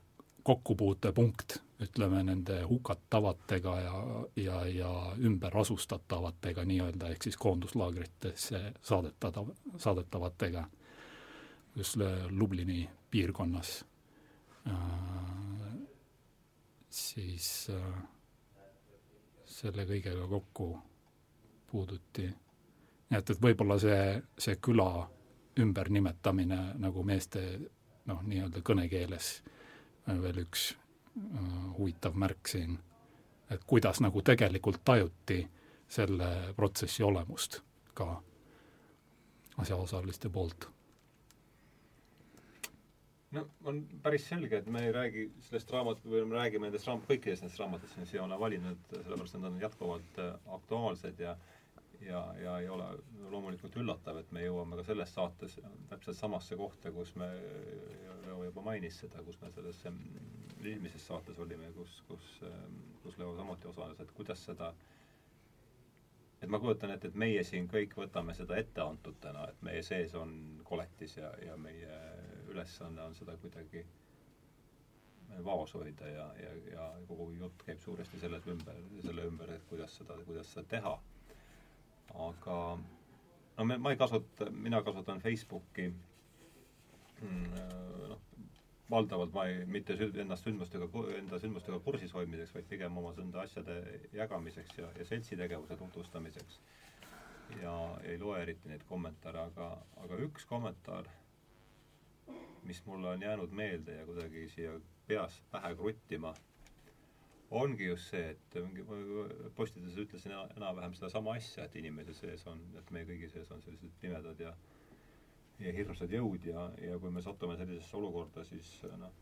kokkupuutepunkt, 0.48 1.58
ütleme, 1.80 2.22
nende 2.26 2.62
hukatavatega 2.66 3.74
ja, 3.80 3.98
ja, 4.36 4.66
ja 4.66 4.90
ümberasustatavatega 5.18 6.64
nii-öelda, 6.66 7.12
ehk 7.14 7.22
siis 7.22 7.36
koonduslaagritesse 7.36 8.72
saadetada, 8.82 9.44
saadetavatega 9.76 10.64
just 11.76 11.96
Lublini 12.30 12.88
piirkonnas. 13.10 13.84
Äh,, 14.66 15.74
siis 16.90 17.70
äh, 17.70 18.02
selle 19.44 19.86
kõigega 19.86 20.26
kokku 20.28 20.72
puuduti. 21.70 22.26
Nii 23.08 23.20
et, 23.20 23.30
et 23.30 23.42
võib-olla 23.42 23.78
see, 23.80 24.02
see 24.38 24.58
küla 24.62 25.06
ümbernimetamine 25.58 26.58
nagu 26.82 27.06
meeste 27.06 27.44
noh, 28.10 28.20
nii-öelda 28.26 28.62
kõnekeeles 28.66 29.30
veel 30.08 30.42
üks 30.42 30.72
huvitav 31.78 32.16
märk 32.16 32.48
siin, 32.48 32.78
et 33.50 33.64
kuidas 33.66 34.00
nagu 34.00 34.22
tegelikult 34.22 34.80
tajuti 34.84 35.42
selle 35.88 36.54
protsessi 36.56 37.02
olemust 37.02 37.60
ka 37.94 38.22
asjaosaliste 39.58 40.28
poolt. 40.28 40.68
No 43.30 43.42
on 43.64 43.82
päris 44.02 44.24
selge, 44.28 44.56
et 44.56 44.68
me 44.72 44.86
ei 44.86 44.92
räägi 44.92 45.26
sellest 45.44 45.70
raamat- 45.72 46.04
või 46.04 46.24
me 46.24 46.36
räägime 46.38 46.68
nendest 46.68 46.86
raam-, 46.88 47.02
kõikidest 47.08 47.44
nendest 47.44 47.60
raamatutest, 47.60 47.98
mis 48.00 48.10
Siona 48.14 48.38
valinud, 48.40 48.78
sellepärast 48.92 49.34
et 49.34 49.42
nad 49.42 49.52
on 49.52 49.60
jätkuvalt 49.60 50.20
äh, 50.24 50.30
aktuaalsed 50.56 51.20
ja 51.20 51.34
ja, 52.06 52.20
ja 52.42 52.58
ei 52.62 52.68
ole 52.68 52.86
loomulikult 53.30 53.76
üllatav, 53.80 54.18
et 54.20 54.30
me 54.32 54.42
jõuame 54.44 54.78
ka 54.78 54.84
selles 54.88 55.12
saates 55.14 55.58
täpselt 55.90 56.16
samasse 56.18 56.56
kohta, 56.60 56.92
kus 56.94 57.14
me, 57.20 57.28
Leo 58.28 58.42
juba 58.44 58.62
mainis 58.66 58.98
seda, 59.02 59.22
kus 59.24 59.38
me 59.40 59.50
selles 59.54 59.78
eelmises 59.88 61.06
saates 61.08 61.38
olime, 61.40 61.70
kus, 61.76 61.98
kus, 62.08 62.28
kus 63.02 63.18
Leo 63.20 63.34
samuti 63.38 63.68
osales, 63.70 64.00
et 64.04 64.12
kuidas 64.16 64.42
seda 64.50 64.72
et 66.42 66.50
ma 66.52 66.60
kujutan 66.62 66.92
ette, 66.94 67.08
et 67.10 67.16
meie 67.18 67.42
siin 67.46 67.66
kõik 67.70 67.96
võtame 67.98 68.34
seda 68.38 68.58
etteantutena, 68.60 69.46
et 69.50 69.62
meie 69.66 69.82
sees 69.82 70.14
on 70.18 70.34
koletis 70.68 71.16
ja, 71.18 71.32
ja 71.42 71.56
meie 71.58 71.96
ülesanne 72.52 73.02
on 73.08 73.16
seda 73.18 73.34
kuidagi 73.42 73.82
vaos 75.44 75.74
hoida 75.76 76.08
ja, 76.08 76.26
ja, 76.40 76.52
ja 76.72 76.84
kogu 77.08 77.26
jutt 77.40 77.62
käib 77.66 77.80
suuresti 77.82 78.20
selles 78.22 78.46
ümber, 78.48 78.78
selle 79.04 79.26
ümber, 79.28 79.50
et 79.56 79.66
kuidas 79.68 79.98
seda, 80.00 80.16
kuidas 80.28 80.52
seda 80.54 80.66
teha 80.76 80.94
aga 82.14 82.78
no 83.58 83.64
me, 83.64 83.78
ma 83.78 83.90
ei 83.90 83.96
kasuta, 83.96 84.50
mina 84.50 84.82
kasutan 84.82 85.20
Facebooki 85.20 85.88
mm, 87.22 87.60
noh, 88.08 88.20
valdavalt 88.90 89.32
ma 89.34 89.44
ei, 89.50 89.64
mitte 89.66 89.96
ennast 90.22 90.46
sündmustega, 90.48 90.88
enda 91.18 91.40
sündmustega 91.42 91.80
kursis 91.84 92.14
hoidmiseks, 92.16 92.54
vaid 92.54 92.68
pigem 92.70 92.96
oma 92.96 93.12
enda 93.22 93.42
asjade 93.44 93.78
jagamiseks 94.16 94.78
ja, 94.78 94.90
ja 94.98 95.06
seltsitegevuse 95.08 95.76
tutvustamiseks. 95.76 96.60
ja 97.62 97.72
ei 98.04 98.18
loe 98.20 98.42
eriti 98.42 98.68
neid 98.68 98.82
kommentaare, 98.88 99.40
aga, 99.50 99.70
aga 100.04 100.18
üks 100.26 100.44
kommentaar, 100.46 101.08
mis 102.68 102.82
mulle 102.86 103.08
on 103.08 103.22
jäänud 103.24 103.52
meelde 103.56 103.94
ja 103.96 104.06
kuidagi 104.06 104.48
siia 104.52 104.74
peas 105.06 105.42
pähe 105.50 105.74
kruttima 105.76 106.34
ongi 107.50 107.86
just 107.88 108.10
see, 108.12 108.34
et 108.34 108.56
postituses 109.56 109.96
ütlesin 110.02 110.34
enam-vähem 110.36 110.96
sedasama 110.96 111.36
asja, 111.38 111.64
et 111.64 111.76
inimese 111.80 112.14
sees 112.16 112.44
on, 112.50 112.60
et 112.76 112.90
meie 112.92 113.08
kõigi 113.08 113.30
sees 113.32 113.48
on 113.54 113.62
sellised 113.64 113.94
pimedad 114.02 114.40
ja 114.44 114.52
ja 115.58 115.72
hirmsad 115.74 116.12
jõud 116.14 116.44
ja, 116.46 116.68
ja 116.84 116.98
kui 117.02 117.10
me 117.10 117.22
satume 117.24 117.56
sellisesse 117.58 117.96
olukorda, 117.98 118.44
siis 118.46 118.68
noh, 119.00 119.14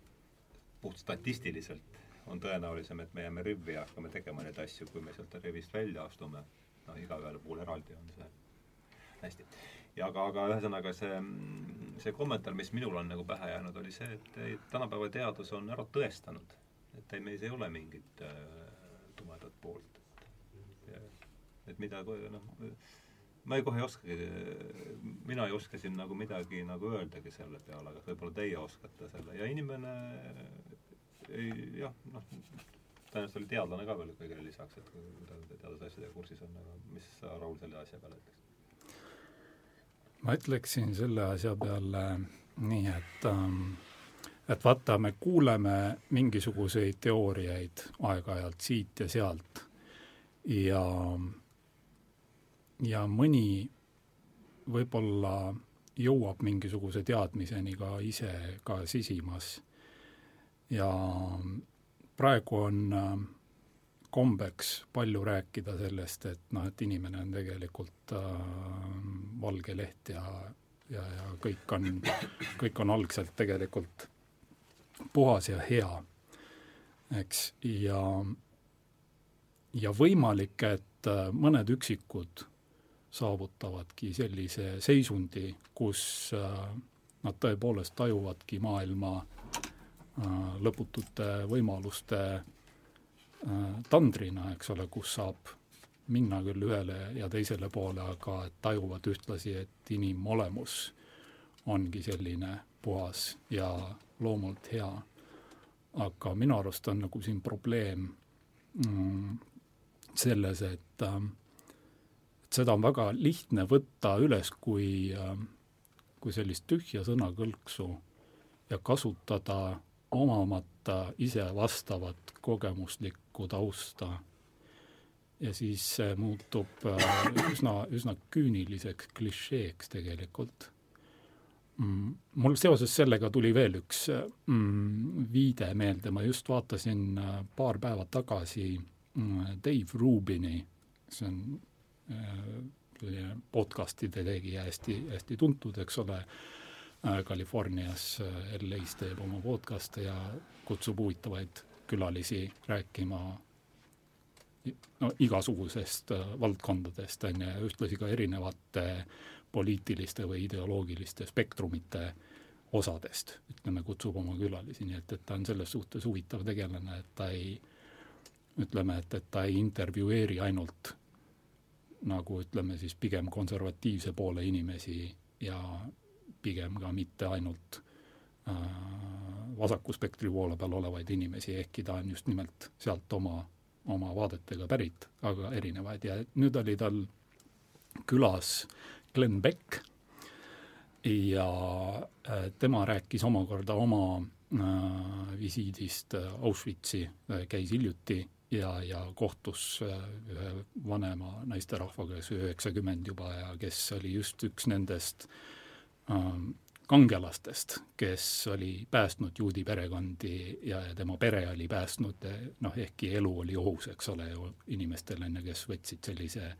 puht 0.82 0.98
statistiliselt 1.00 1.96
on 2.26 2.42
tõenäolisem, 2.42 3.00
et 3.00 3.14
me 3.14 3.24
jääme 3.24 3.44
rivvi 3.46 3.76
ja 3.76 3.86
hakkame 3.86 4.10
tegema 4.12 4.44
neid 4.44 4.58
asju, 4.60 4.88
kui 4.92 5.00
me 5.00 5.14
sealt 5.16 5.38
rivist 5.44 5.72
välja 5.72 6.04
astume. 6.04 6.42
noh, 6.86 6.98
igaühel 7.02 7.38
puhul 7.42 7.62
eraldi 7.64 7.94
on 7.98 8.12
see 8.14 8.26
hästi. 9.22 9.46
ja 9.96 10.10
aga, 10.10 10.26
aga 10.30 10.44
ühesõnaga 10.52 10.92
see, 10.94 11.16
see 12.02 12.12
kommentaar, 12.12 12.54
mis 12.54 12.72
minul 12.74 13.00
on 13.00 13.08
nagu 13.08 13.24
pähe 13.24 13.48
jäänud, 13.54 13.76
oli 13.80 13.94
see, 13.94 14.18
et 14.18 14.70
tänapäeva 14.70 15.08
teadus 15.08 15.52
on 15.56 15.70
ära 15.70 15.86
tõestanud 15.96 16.54
et 16.98 17.16
ei, 17.16 17.20
meis 17.20 17.42
ei 17.42 17.50
ole 17.50 17.68
mingit 17.72 18.22
äh, 18.24 18.36
tumedat 19.16 19.60
poolt. 19.60 19.92
et 21.66 21.78
mida, 21.82 21.98
noh, 22.30 22.44
ma 23.44 23.56
ei 23.58 23.64
kohe 23.66 23.80
ei 23.80 23.84
oskagi, 23.84 24.28
mina 25.26 25.46
ei 25.46 25.54
oska 25.56 25.78
siin 25.82 25.96
nagu 25.98 26.14
midagi 26.14 26.62
nagu 26.64 26.92
öeldagi 26.94 27.32
selle 27.34 27.58
peale, 27.66 27.90
aga 27.90 28.02
võib-olla 28.06 28.36
teie 28.38 28.58
oskate 28.58 29.08
selle 29.10 29.34
ja 29.34 29.48
inimene 29.50 29.94
ei 31.28 31.50
jah, 31.80 31.94
noh, 32.14 32.26
tõenäoliselt 33.10 33.40
oli 33.40 33.50
teadlane 33.50 33.86
ka 33.88 33.98
veel 33.98 34.14
kõigele 34.18 34.46
lisaks, 34.46 34.78
et 34.78 34.90
kui 34.92 35.26
ta 35.28 35.38
teadusasjadega 35.62 36.14
kursis 36.14 36.42
on, 36.46 36.56
aga 36.62 36.76
mis 36.94 37.06
sa, 37.20 37.34
Raul, 37.40 37.56
selle 37.62 37.80
asja 37.82 38.00
peale 38.02 38.18
ütleks? 38.20 38.42
ma 40.22 40.34
ütleksin 40.38 40.94
selle 40.96 41.26
asja 41.34 41.54
peale 41.60 42.04
nii, 42.56 42.86
et 42.92 43.28
ähm, 43.30 43.76
et 44.48 44.64
vaata, 44.64 44.98
me 44.98 45.14
kuuleme 45.20 45.96
mingisuguseid 46.10 47.00
teooriaid 47.00 47.86
aeg-ajalt 48.02 48.60
siit 48.60 49.00
ja 49.00 49.08
sealt 49.08 49.62
ja, 50.46 50.82
ja 52.82 53.06
mõni 53.10 53.66
võib-olla 54.70 55.54
jõuab 55.96 56.42
mingisuguse 56.46 57.02
teadmiseni 57.06 57.76
ka 57.78 57.96
ise 58.04 58.32
ka 58.64 58.82
sisimas. 58.86 59.60
ja 60.70 60.90
praegu 62.16 62.56
on 62.56 62.92
äh, 62.92 63.18
kombeks 64.10 64.84
palju 64.92 65.24
rääkida 65.24 65.76
sellest, 65.78 66.26
et 66.26 66.52
noh, 66.52 66.66
et 66.66 66.82
inimene 66.82 67.20
on 67.20 67.32
tegelikult 67.32 68.12
äh, 68.12 68.26
valge 69.40 69.76
leht 69.76 70.10
ja, 70.14 70.24
ja, 70.90 71.02
ja 71.02 71.30
kõik 71.42 71.72
on, 71.72 72.02
kõik 72.62 72.82
on 72.84 72.90
algselt 72.90 73.34
tegelikult 73.36 74.08
puhas 75.12 75.48
ja 75.48 75.60
hea, 75.70 76.02
eks, 77.20 77.54
ja, 77.62 78.00
ja 79.74 79.92
võimalik, 79.94 80.62
et 80.62 81.10
äh, 81.10 81.28
mõned 81.32 81.70
üksikud 81.76 82.46
saavutavadki 83.16 84.12
sellise 84.14 84.76
seisundi, 84.84 85.48
kus 85.74 86.32
nad 87.24 87.38
tõepoolest 87.40 87.94
tajuvadki 87.96 88.58
maailma 88.60 89.14
lõputute 90.60 91.28
võimaluste 91.48 92.18
tandrina, 93.88 94.50
eks 94.52 94.70
ole, 94.74 94.86
kus 94.92 95.14
saab 95.16 95.52
minna 96.12 96.40
küll 96.44 96.68
ühele 96.68 96.98
ja 97.18 97.28
teisele 97.30 97.68
poole, 97.72 98.02
aga 98.02 98.46
tajuvad 98.62 99.06
ühtlasi, 99.10 99.56
et 99.62 99.90
inimolemus 99.90 100.76
ongi 101.66 102.02
selline 102.02 102.52
puhas 102.82 103.32
ja 103.50 103.70
loomult 104.20 104.72
hea. 104.72 104.90
aga 105.96 106.34
minu 106.34 106.58
arust 106.58 106.88
on 106.88 106.98
nagu 107.06 107.22
siin 107.24 107.40
probleem 107.40 108.08
mm, 108.84 109.38
selles, 110.14 110.62
et 110.62 111.02
äh, 111.02 111.20
seda 112.52 112.74
on 112.76 112.84
väga 112.84 113.10
lihtne 113.16 113.64
võtta 113.68 114.16
üles 114.20 114.50
kui, 114.60 115.14
äh, 115.16 115.32
kui 116.20 116.32
sellist 116.36 116.66
tühja 116.68 117.04
sõnakõlksu 117.04 117.88
ja 118.70 118.78
kasutada 118.78 119.78
omamata 120.10 121.12
ise 121.18 121.48
vastavat 121.54 122.36
kogemuslikku 122.40 123.48
tausta 123.48 124.18
ja 125.40 125.52
siis 125.54 125.84
see 125.96 126.14
muutub 126.18 126.86
äh, 126.88 127.28
üsna, 127.52 127.84
üsna 127.92 128.16
küüniliseks 128.32 129.10
klišeeks 129.16 129.92
tegelikult. 129.92 130.70
Mul 131.78 132.56
seoses 132.56 132.94
sellega 132.96 133.30
tuli 133.32 133.52
veel 133.54 133.80
üks 133.82 134.06
mm, 134.46 135.26
viide 135.32 135.70
meelde, 135.76 136.10
ma 136.10 136.24
just 136.24 136.48
vaatasin 136.48 137.18
äh, 137.20 137.38
paar 137.56 137.78
päeva 137.82 138.06
tagasi 138.10 138.68
mm, 138.76 139.58
Dave 139.64 140.00
Rubini, 140.00 140.60
see 141.08 141.28
on 141.28 141.40
selline 143.00 143.30
äh, 143.32 143.38
podcast'ide 143.52 144.24
tegija, 144.24 144.64
hästi, 144.68 145.02
hästi 145.12 145.36
tuntud, 145.36 145.78
eks 145.84 146.04
ole, 146.04 146.20
Californias, 147.06 148.16
LA-s 148.56 148.96
teeb 148.98 149.20
oma 149.22 149.38
podcast'e 149.44 150.06
ja 150.08 150.14
kutsub 150.66 150.98
huvitavaid 150.98 151.60
külalisi 151.86 152.40
rääkima 152.66 153.20
no 155.00 155.10
igasugusest 155.18 156.10
äh, 156.10 156.40
valdkondadest, 156.40 157.24
on 157.24 157.40
ju, 157.40 157.48
ja 157.48 157.64
ühtlasi 157.68 157.98
ka 158.00 158.08
erinevate 158.08 158.86
poliitiliste 159.56 160.26
või 160.28 160.44
ideoloogiliste 160.44 161.26
spektrumite 161.26 162.02
osadest, 162.76 163.38
ütleme, 163.54 163.82
kutsub 163.86 164.18
oma 164.20 164.36
külalisi, 164.36 164.84
nii 164.84 164.98
et, 164.98 165.16
et 165.16 165.24
ta 165.26 165.38
on 165.38 165.46
selles 165.48 165.72
suhtes 165.72 166.04
huvitav 166.04 166.44
tegelane, 166.44 166.98
et 167.00 167.10
ta 167.16 167.30
ei, 167.32 167.54
ütleme, 168.60 168.98
et, 169.00 169.16
et 169.16 169.30
ta 169.30 169.46
ei 169.48 169.56
intervjueeri 169.60 170.40
ainult 170.44 170.92
nagu 172.06 172.40
ütleme 172.42 172.76
siis 172.78 172.94
pigem 173.00 173.30
konservatiivse 173.32 174.12
poole 174.12 174.44
inimesi 174.46 174.98
ja 175.40 175.58
pigem 176.42 176.76
ka 176.82 176.92
mitte 176.92 177.30
ainult 177.32 177.80
äh, 178.50 178.60
vasaku 179.58 179.96
spektri 179.96 180.30
poole 180.30 180.58
peal 180.60 180.76
olevaid 180.76 181.10
inimesi, 181.10 181.56
ehkki 181.62 181.82
ta 181.86 181.96
on 182.02 182.10
just 182.12 182.28
nimelt 182.28 182.70
sealt 182.78 183.12
oma 183.16 183.40
oma 183.86 184.12
vaadetega 184.14 184.66
pärit, 184.66 185.08
aga 185.22 185.52
erinevaid. 185.54 186.04
Ja 186.04 186.18
nüüd 186.34 186.56
oli 186.58 186.76
tal 186.78 187.02
külas 188.10 188.66
Glen 189.16 189.40
Beck. 189.42 189.80
Ja 191.06 191.48
äh, 192.28 192.48
tema 192.58 192.84
rääkis 192.84 193.24
omakorda 193.24 193.74
oma 193.74 194.18
äh, 194.18 195.38
visiidist 195.40 196.14
Auschwitzi, 196.18 197.06
äh, 197.30 197.46
käis 197.48 197.70
hiljuti 197.72 198.18
ja, 198.50 198.82
ja 198.82 199.12
kohtus 199.14 199.80
äh, 199.82 199.96
ühe 200.30 200.52
vanema 200.88 201.40
naisterahvaga, 201.46 202.20
kes 202.20 202.30
üheksakümmend 202.36 203.06
juba 203.06 203.32
ja 203.34 203.50
kes 203.60 203.80
oli 203.96 204.12
just 204.14 204.42
üks 204.46 204.68
nendest 204.70 205.28
ähm, 206.10 206.52
kangelastest, 206.86 207.78
kes 207.96 208.46
oli 208.52 208.86
päästnud 208.90 209.38
juudi 209.38 209.64
perekondi 209.64 210.58
ja, 210.62 210.80
ja 210.86 210.94
tema 210.94 211.16
pere 211.16 211.48
oli 211.50 211.68
päästnud, 211.68 212.28
noh, 212.60 212.76
ehkki 212.78 213.14
elu 213.18 213.32
oli 213.40 213.56
ohus, 213.56 213.88
eks 213.90 214.08
ole 214.08 214.28
ju, 214.30 214.52
inimestel 214.76 215.24
on 215.26 215.40
ju, 215.40 215.46
kes 215.48 215.64
võtsid 215.70 216.12
sellise, 216.12 216.52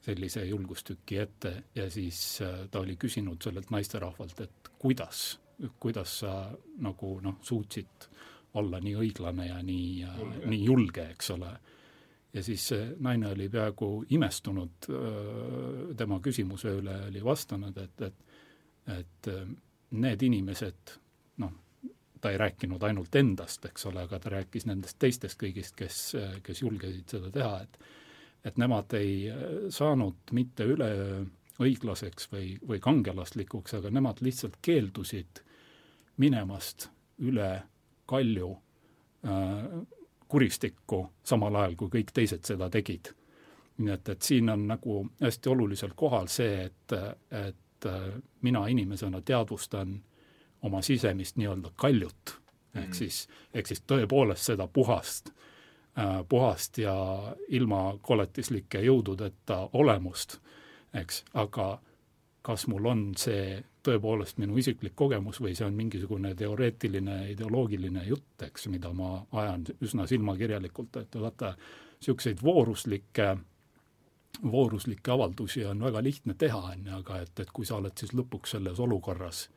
sellise 0.00 0.44
julgustüki 0.44 1.18
ette 1.20 1.52
ja 1.74 1.90
siis 1.90 2.40
äh, 2.42 2.66
ta 2.70 2.80
oli 2.80 2.96
küsinud 2.96 3.42
sellelt 3.42 3.70
naisterahvalt, 3.70 4.40
et 4.40 4.70
kuidas, 4.78 5.40
kuidas 5.80 6.18
sa 6.22 6.34
nagu 6.80 7.18
noh, 7.24 7.40
suutsid 7.44 8.08
olla 8.54 8.80
nii 8.82 8.96
õiglane 8.98 9.50
ja 9.50 9.60
nii, 9.62 10.06
nii 10.50 10.64
julge, 10.64 11.10
eks 11.12 11.30
ole. 11.36 11.52
ja 12.32 12.42
siis 12.42 12.64
see 12.72 12.88
naine 12.98 13.28
oli 13.34 13.48
peaaegu 13.52 13.90
imestunud 14.16 14.88
äh, 14.88 15.96
tema 15.96 16.20
küsimuse 16.24 16.72
üle, 16.80 16.96
oli 17.10 17.24
vastanud, 17.24 17.76
et, 17.78 18.06
et 18.08 18.26
et 18.90 19.28
äh, 19.28 19.44
need 19.90 20.22
inimesed, 20.22 20.94
noh, 21.42 21.52
ta 22.20 22.30
ei 22.32 22.38
rääkinud 22.40 22.82
ainult 22.82 23.14
endast, 23.16 23.64
eks 23.68 23.86
ole, 23.86 24.02
aga 24.06 24.18
ta 24.18 24.32
rääkis 24.32 24.66
nendest 24.66 24.98
teistest 24.98 25.38
kõigist, 25.40 25.76
kes, 25.76 26.00
kes 26.42 26.62
julgesid 26.62 27.12
seda 27.12 27.30
teha, 27.34 27.60
et 27.62 27.78
et 28.44 28.56
nemad 28.58 28.92
ei 28.98 29.30
äh, 29.30 29.36
saanud 29.68 30.32
mitte 30.32 30.64
üleöö 30.64 31.24
õiglaseks 31.60 32.30
või, 32.32 32.54
või 32.68 32.80
kangelaslikuks, 32.80 33.74
aga 33.76 33.90
nemad 33.92 34.22
lihtsalt 34.24 34.56
keeldusid 34.64 35.42
minemast 36.16 36.88
üle 37.20 37.62
kalju 38.08 38.52
äh, 39.24 39.64
kuristikku, 40.30 41.04
samal 41.26 41.56
ajal 41.60 41.74
kui 41.76 41.96
kõik 41.98 42.14
teised 42.14 42.46
seda 42.46 42.70
tegid. 42.70 43.14
nii 43.80 43.92
et, 43.92 44.08
et 44.08 44.22
siin 44.22 44.48
on 44.52 44.66
nagu 44.68 45.02
hästi 45.20 45.48
olulisel 45.48 45.92
kohal 45.96 46.28
see, 46.28 46.64
et, 46.68 46.96
et 47.30 47.56
et 47.80 47.86
äh, 47.86 48.22
mina 48.42 48.66
inimesena 48.66 49.20
teadvustan 49.20 50.02
oma 50.62 50.82
sisemist 50.82 51.36
nii-öelda 51.36 51.70
kaljut, 51.76 52.40
ehk 52.74 52.88
mm. 52.88 52.92
siis, 52.94 53.28
ehk 53.54 53.66
siis 53.66 53.82
tõepoolest 53.86 54.52
seda 54.52 54.66
puhast 54.68 55.30
äh,, 55.30 55.49
puhast 56.28 56.78
ja 56.78 56.94
ilma 57.48 57.98
koletislike 58.02 58.80
jõududeta 58.84 59.56
olemust, 59.72 60.38
eks, 60.94 61.24
aga 61.34 61.80
kas 62.46 62.66
mul 62.70 62.86
on 62.86 63.02
see 63.18 63.58
tõepoolest 63.84 64.38
minu 64.40 64.56
isiklik 64.60 64.94
kogemus 64.96 65.40
või 65.42 65.52
see 65.56 65.66
on 65.66 65.76
mingisugune 65.76 66.34
teoreetiline 66.38 67.18
ideoloogiline 67.32 68.04
jutt, 68.06 68.42
eks, 68.46 68.68
mida 68.72 68.92
ma 68.96 69.18
ajan 69.42 69.66
üsna 69.82 70.06
silmakirjalikult, 70.06 70.96
et 71.02 71.20
vaata, 71.20 71.54
niisuguseid 72.00 72.42
vooruslikke 72.44 73.28
äh, 73.32 73.42
vooruslikke 74.52 75.10
avaldusi 75.10 75.64
on 75.64 75.80
väga 75.80 76.02
lihtne 76.02 76.34
teha, 76.34 76.58
on 76.58 76.86
ju, 76.86 76.96
aga 76.96 77.20
et, 77.24 77.40
et 77.40 77.50
kui 77.52 77.66
sa 77.66 77.76
oled 77.76 77.96
siis 77.98 78.14
lõpuks 78.16 78.56
selles 78.56 78.80
olukorras, 78.80 79.48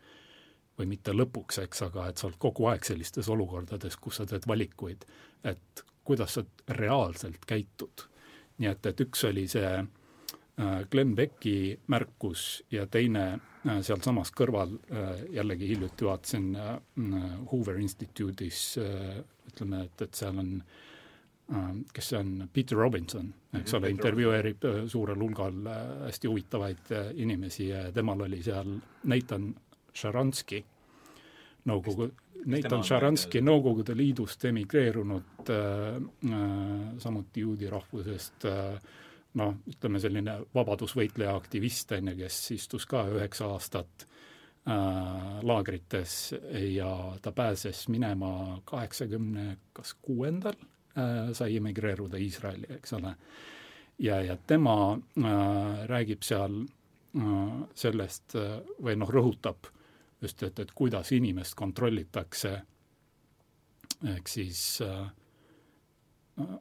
või 0.78 0.90
mitte 0.96 1.14
lõpuks, 1.14 1.62
eks, 1.64 1.84
aga 1.88 2.08
et 2.10 2.20
sa 2.20 2.28
oled 2.28 2.40
kogu 2.42 2.68
aeg 2.72 2.86
sellistes 2.86 3.30
olukordades, 3.30 3.98
kus 4.02 4.20
sa 4.20 4.28
teed 4.30 4.48
valikuid, 4.50 5.06
et 5.44 5.84
kuidas 6.04 6.38
sa 6.38 6.44
reaalselt 6.70 7.46
käitud. 7.48 8.08
nii 8.58 8.70
et, 8.70 8.86
et 8.86 9.02
üks 9.02 9.24
oli 9.26 9.48
see 9.50 9.70
äh, 9.80 10.84
Glen 10.92 11.16
Becki 11.16 11.80
märkus 11.88 12.64
ja 12.72 12.86
teine 12.88 13.24
äh, 13.34 13.80
sealsamas 13.82 14.32
kõrval 14.36 14.76
äh, 14.78 15.24
jällegi 15.40 15.72
hiljuti 15.74 16.06
vaatasin 16.06 16.52
Hoover 17.52 17.80
Instituudis, 17.82 18.78
ütleme, 19.48 19.86
et, 19.88 20.02
et 20.02 20.14
seal 20.14 20.38
on 20.40 20.58
kes 21.94 22.08
see 22.08 22.18
on, 22.18 22.30
Peter 22.54 22.78
Robinson, 22.80 23.28
eks 23.60 23.74
ole, 23.76 23.90
intervjueerib 23.92 24.64
suurel 24.90 25.20
hulgal 25.20 25.58
hästi 26.06 26.30
huvitavaid 26.32 26.94
inimesi 27.20 27.68
ja 27.68 27.82
temal 27.94 28.24
oli 28.26 28.40
seal 28.42 28.70
Nathan 29.12 29.50
Sharansky, 29.94 30.64
Nõukogu, 31.68 32.10
Nathan 32.46 32.84
Sharansky 32.84 33.42
Nõukogude 33.42 33.96
Liidust 33.98 34.46
emigreerunud 34.50 35.52
äh,, 35.54 36.00
samuti 37.04 37.46
juudi 37.46 37.70
rahvusest 37.72 38.48
äh, 38.50 38.98
noh, 39.40 39.56
ütleme 39.70 40.02
selline 40.04 40.40
vabadusvõitleja 40.56 41.36
aktivist, 41.36 41.92
on 41.96 42.12
ju, 42.12 42.18
kes 42.24 42.42
istus 42.58 42.86
ka 42.90 43.06
üheksa 43.14 43.48
aastat 43.54 44.06
äh, 44.06 45.40
laagrites 45.42 46.36
ja 46.76 46.92
ta 47.22 47.32
pääses 47.32 47.88
minema 47.90 48.62
kaheksakümne 48.70 49.58
kas 49.74 49.96
kuuendal 50.02 50.60
Äh, 50.98 51.34
sai 51.34 51.56
emigreeruda 51.58 52.18
Iisraeli, 52.22 52.68
eks 52.70 52.94
ole. 52.94 53.16
ja, 54.00 54.22
ja 54.22 54.38
tema 54.48 54.94
äh, 54.94 55.86
räägib 55.90 56.22
seal 56.22 56.60
äh, 57.18 57.56
sellest 57.74 58.36
äh, 58.38 58.60
või 58.78 58.94
noh, 59.02 59.10
rõhutab 59.10 59.72
just, 60.24 60.44
et, 60.44 60.60
et 60.60 60.72
kuidas 60.76 61.12
inimest 61.16 61.56
kontrollitakse, 61.60 62.54
ehk 64.14 64.32
siis 64.32 64.62
äh, 64.84 65.02
äh, 66.42 66.56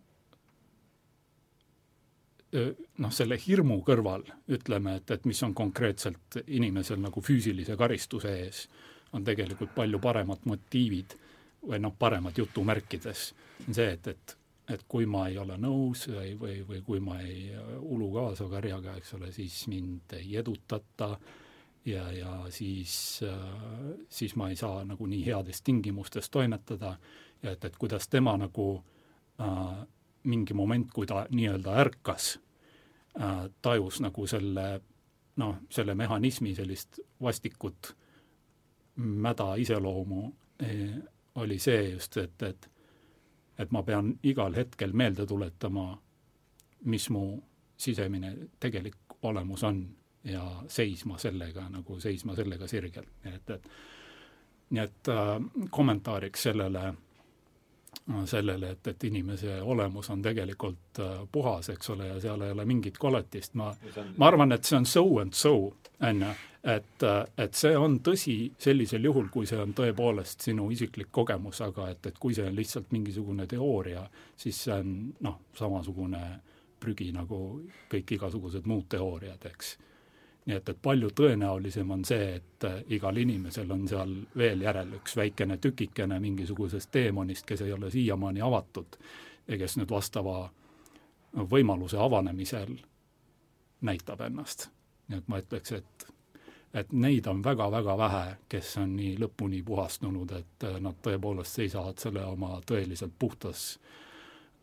noh, 2.98 3.12
selle 3.14 3.38
hirmu 3.40 3.80
kõrval 3.86 4.26
ütleme, 4.52 4.98
et, 5.00 5.10
et 5.10 5.24
mis 5.28 5.42
on 5.46 5.54
konkreetselt 5.54 6.42
inimesel 6.46 7.00
nagu 7.02 7.22
füüsilise 7.24 7.76
karistuse 7.80 8.36
ees, 8.44 8.66
on 9.12 9.24
tegelikult 9.24 9.74
palju 9.76 10.00
paremad 10.02 10.44
motiivid 10.48 11.16
või 11.62 11.80
noh, 11.82 11.94
paremad 11.98 12.38
jutumärkides, 12.38 13.32
on 13.66 13.74
see, 13.76 13.90
et, 13.96 14.14
et 14.14 14.38
et 14.70 14.84
kui 14.88 15.06
ma 15.10 15.26
ei 15.28 15.36
ole 15.42 15.56
nõus 15.60 16.06
või, 16.08 16.34
või, 16.38 16.60
või 16.66 16.80
kui 16.86 17.00
ma 17.02 17.18
ei 17.20 17.50
ulu 17.82 18.08
kaasa 18.14 18.46
karjaga, 18.48 18.94
eks 19.00 19.14
ole, 19.18 19.32
siis 19.34 19.56
mind 19.68 20.14
ei 20.16 20.36
edutata 20.38 21.16
ja, 21.84 22.12
ja 22.12 22.46
siis, 22.50 23.20
siis 24.08 24.36
ma 24.36 24.48
ei 24.48 24.56
saa 24.56 24.84
nagu 24.84 25.06
nii 25.06 25.26
heades 25.26 25.62
tingimustes 25.62 26.30
toimetada. 26.30 26.96
Ja 27.42 27.50
et, 27.50 27.64
et 27.64 27.76
kuidas 27.76 28.08
tema 28.08 28.36
nagu 28.38 28.84
äh, 29.40 29.86
mingi 30.24 30.54
moment, 30.54 30.92
kui 30.94 31.06
ta 31.06 31.26
nii-öelda 31.30 31.74
ärkas 31.82 32.38
äh,, 33.20 33.50
tajus 33.62 34.00
nagu 34.00 34.26
selle 34.26 34.80
noh, 35.36 35.56
selle 35.70 35.94
mehhanismi 35.94 36.54
sellist 36.54 37.00
vastikut 37.22 37.96
mäda 38.96 39.54
iseloomu 39.54 40.32
eh, 40.60 40.94
oli 41.34 41.58
see 41.58 41.90
just, 41.90 42.16
et, 42.16 42.42
et 42.42 42.68
et 43.58 43.70
ma 43.70 43.82
pean 43.82 44.14
igal 44.22 44.54
hetkel 44.56 44.94
meelde 44.96 45.26
tuletama, 45.28 45.98
mis 46.84 47.10
mu 47.10 47.36
sisemine 47.76 48.36
tegelik 48.60 48.96
olemus 49.22 49.62
on 49.62 49.82
ja 50.24 50.44
seisma 50.68 51.18
sellega, 51.18 51.68
nagu 51.68 52.00
seisma 52.00 52.36
sellega 52.38 52.68
sirgelt, 52.70 53.10
nii 53.24 53.34
et, 53.34 53.50
et 53.50 53.70
nii 54.72 54.82
et 54.82 55.08
äh, 55.12 55.32
kommentaariks 55.70 56.48
sellele 56.48 56.92
sellele, 58.26 58.70
et, 58.70 58.86
et 58.86 59.04
inimese 59.04 59.60
olemus 59.62 60.10
on 60.10 60.22
tegelikult 60.22 60.98
äh, 60.98 61.20
puhas, 61.32 61.68
eks 61.70 61.90
ole, 61.90 62.06
ja 62.08 62.20
seal 62.20 62.40
ei 62.42 62.54
ole 62.54 62.64
mingit 62.64 62.98
koletist, 62.98 63.54
ma, 63.54 63.68
ma 64.16 64.26
arvan, 64.26 64.52
et 64.52 64.64
see 64.64 64.78
on 64.78 64.86
so 64.86 65.04
and 65.20 65.36
so, 65.38 65.54
on 66.00 66.24
ju, 66.24 66.30
et, 66.72 67.04
äh, 67.06 67.20
et 67.44 67.54
see 67.54 67.76
on 67.78 68.00
tõsi 68.04 68.36
sellisel 68.58 69.04
juhul, 69.06 69.28
kui 69.30 69.46
see 69.46 69.60
on 69.60 69.74
tõepoolest 69.76 70.48
sinu 70.48 70.70
isiklik 70.74 71.12
kogemus, 71.12 71.60
aga 71.62 71.90
et, 71.92 72.10
et 72.10 72.18
kui 72.18 72.34
see 72.34 72.48
on 72.48 72.56
lihtsalt 72.56 72.90
mingisugune 72.96 73.46
teooria, 73.46 74.02
siis 74.36 74.64
see 74.66 74.80
on 74.80 74.96
noh, 75.28 75.38
samasugune 75.58 76.24
prügi 76.82 77.12
nagu 77.14 77.38
kõik 77.92 78.16
igasugused 78.16 78.66
muud 78.66 78.88
teooriad, 78.90 79.46
eks 79.52 79.76
nii 80.46 80.56
et, 80.56 80.68
et 80.68 80.78
palju 80.82 81.10
tõenäolisem 81.14 81.90
on 81.94 82.04
see, 82.04 82.36
et 82.38 82.64
äh, 82.66 82.80
igal 82.96 83.16
inimesel 83.16 83.70
on 83.70 83.86
seal 83.88 84.14
veel 84.36 84.64
järel 84.66 84.96
üks 84.98 85.16
väikene 85.16 85.58
tükikene 85.62 86.18
mingisugusest 86.20 86.90
teemonist, 86.92 87.46
kes 87.46 87.62
ei 87.62 87.72
ole 87.72 87.90
siiamaani 87.90 88.42
avatud 88.42 88.98
ja 89.48 89.58
kes 89.58 89.76
nüüd 89.78 89.90
vastava 89.90 90.50
võimaluse 91.50 91.98
avanemisel 91.98 92.74
näitab 93.80 94.20
ennast. 94.20 94.68
nii 95.08 95.18
et 95.18 95.28
ma 95.28 95.38
ütleks, 95.42 95.72
et 95.72 96.12
et 96.74 96.92
neid 96.92 97.26
on 97.28 97.42
väga-väga 97.44 97.96
vähe, 97.98 98.36
kes 98.48 98.76
on 98.80 98.94
nii 98.96 99.16
lõpuni 99.20 99.60
puhastunud, 99.64 100.30
et 100.32 100.64
äh, 100.64 100.78
nad 100.80 100.98
tõepoolest 101.04 101.60
seisavad 101.60 102.00
selle 102.00 102.24
oma 102.24 102.60
tõeliselt 102.66 103.12
puhtas 103.18 103.78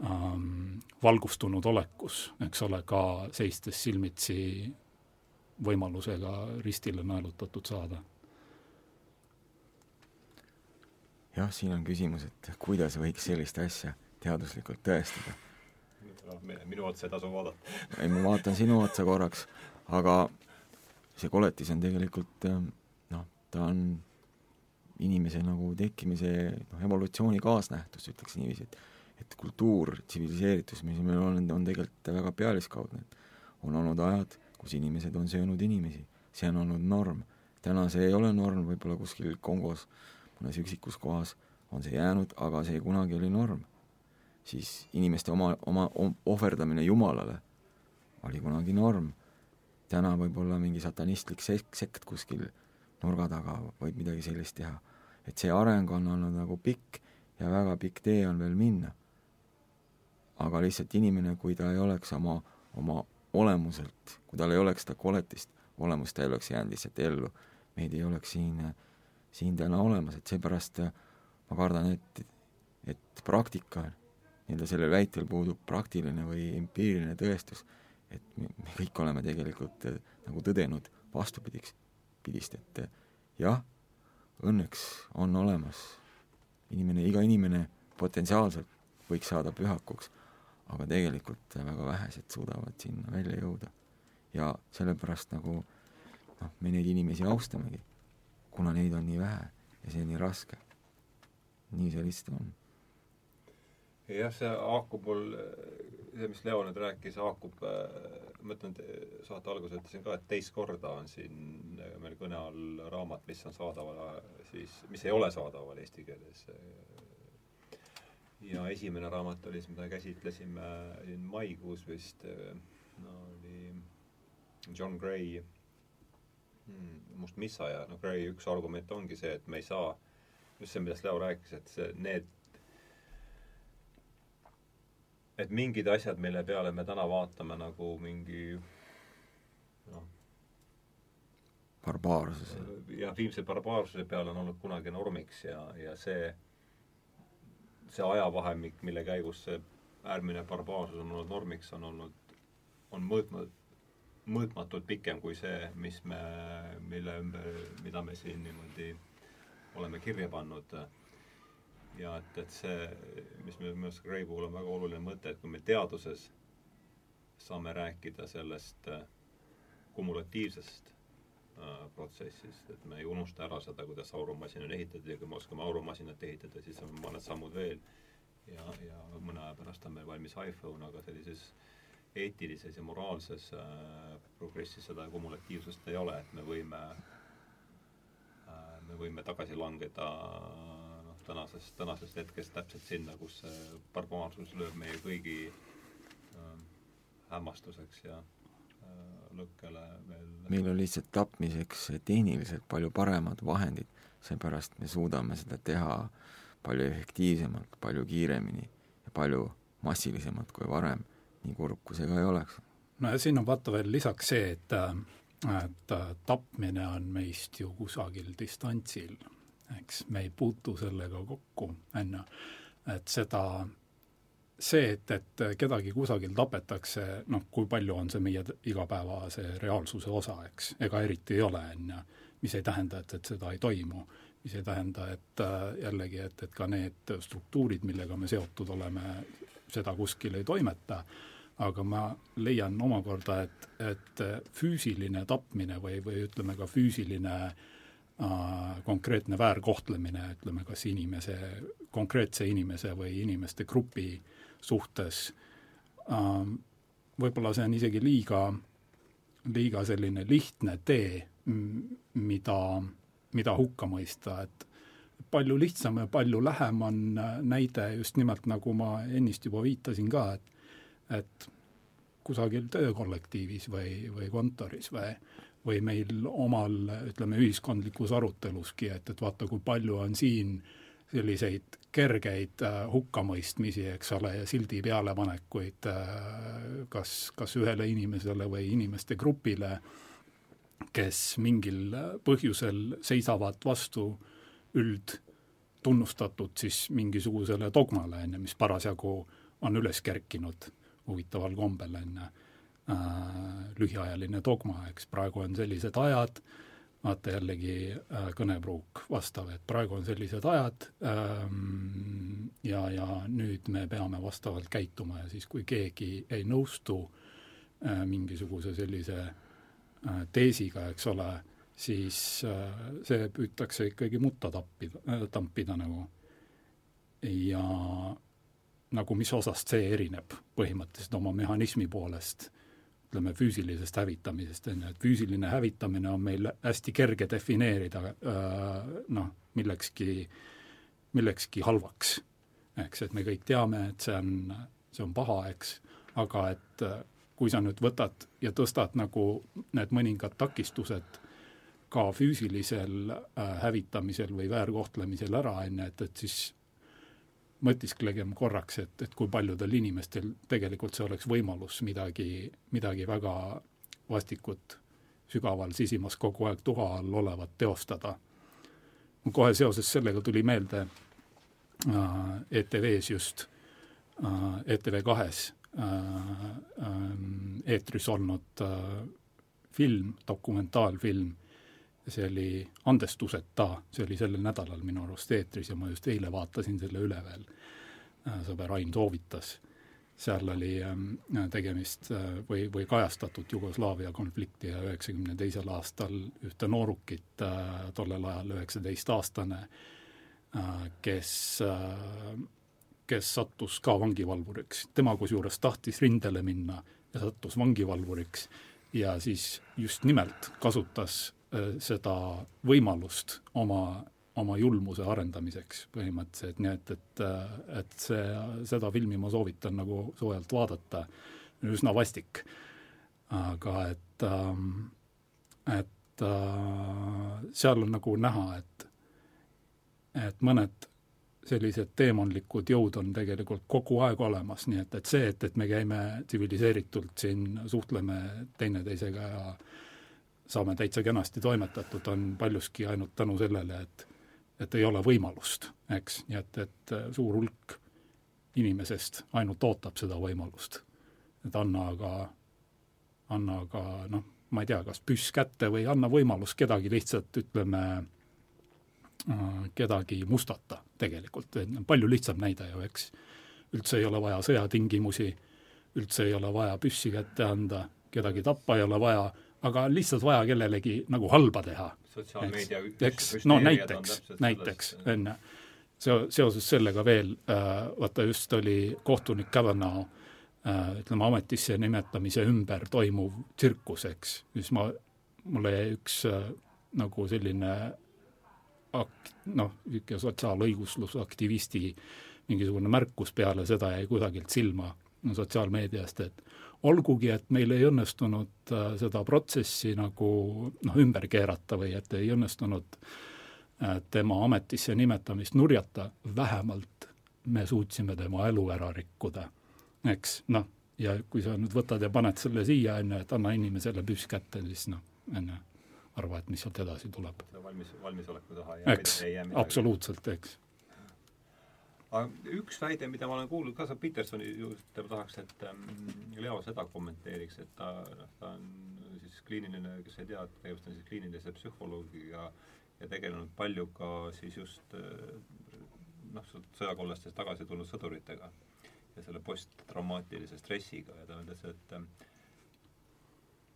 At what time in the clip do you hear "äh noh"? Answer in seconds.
534.97-536.49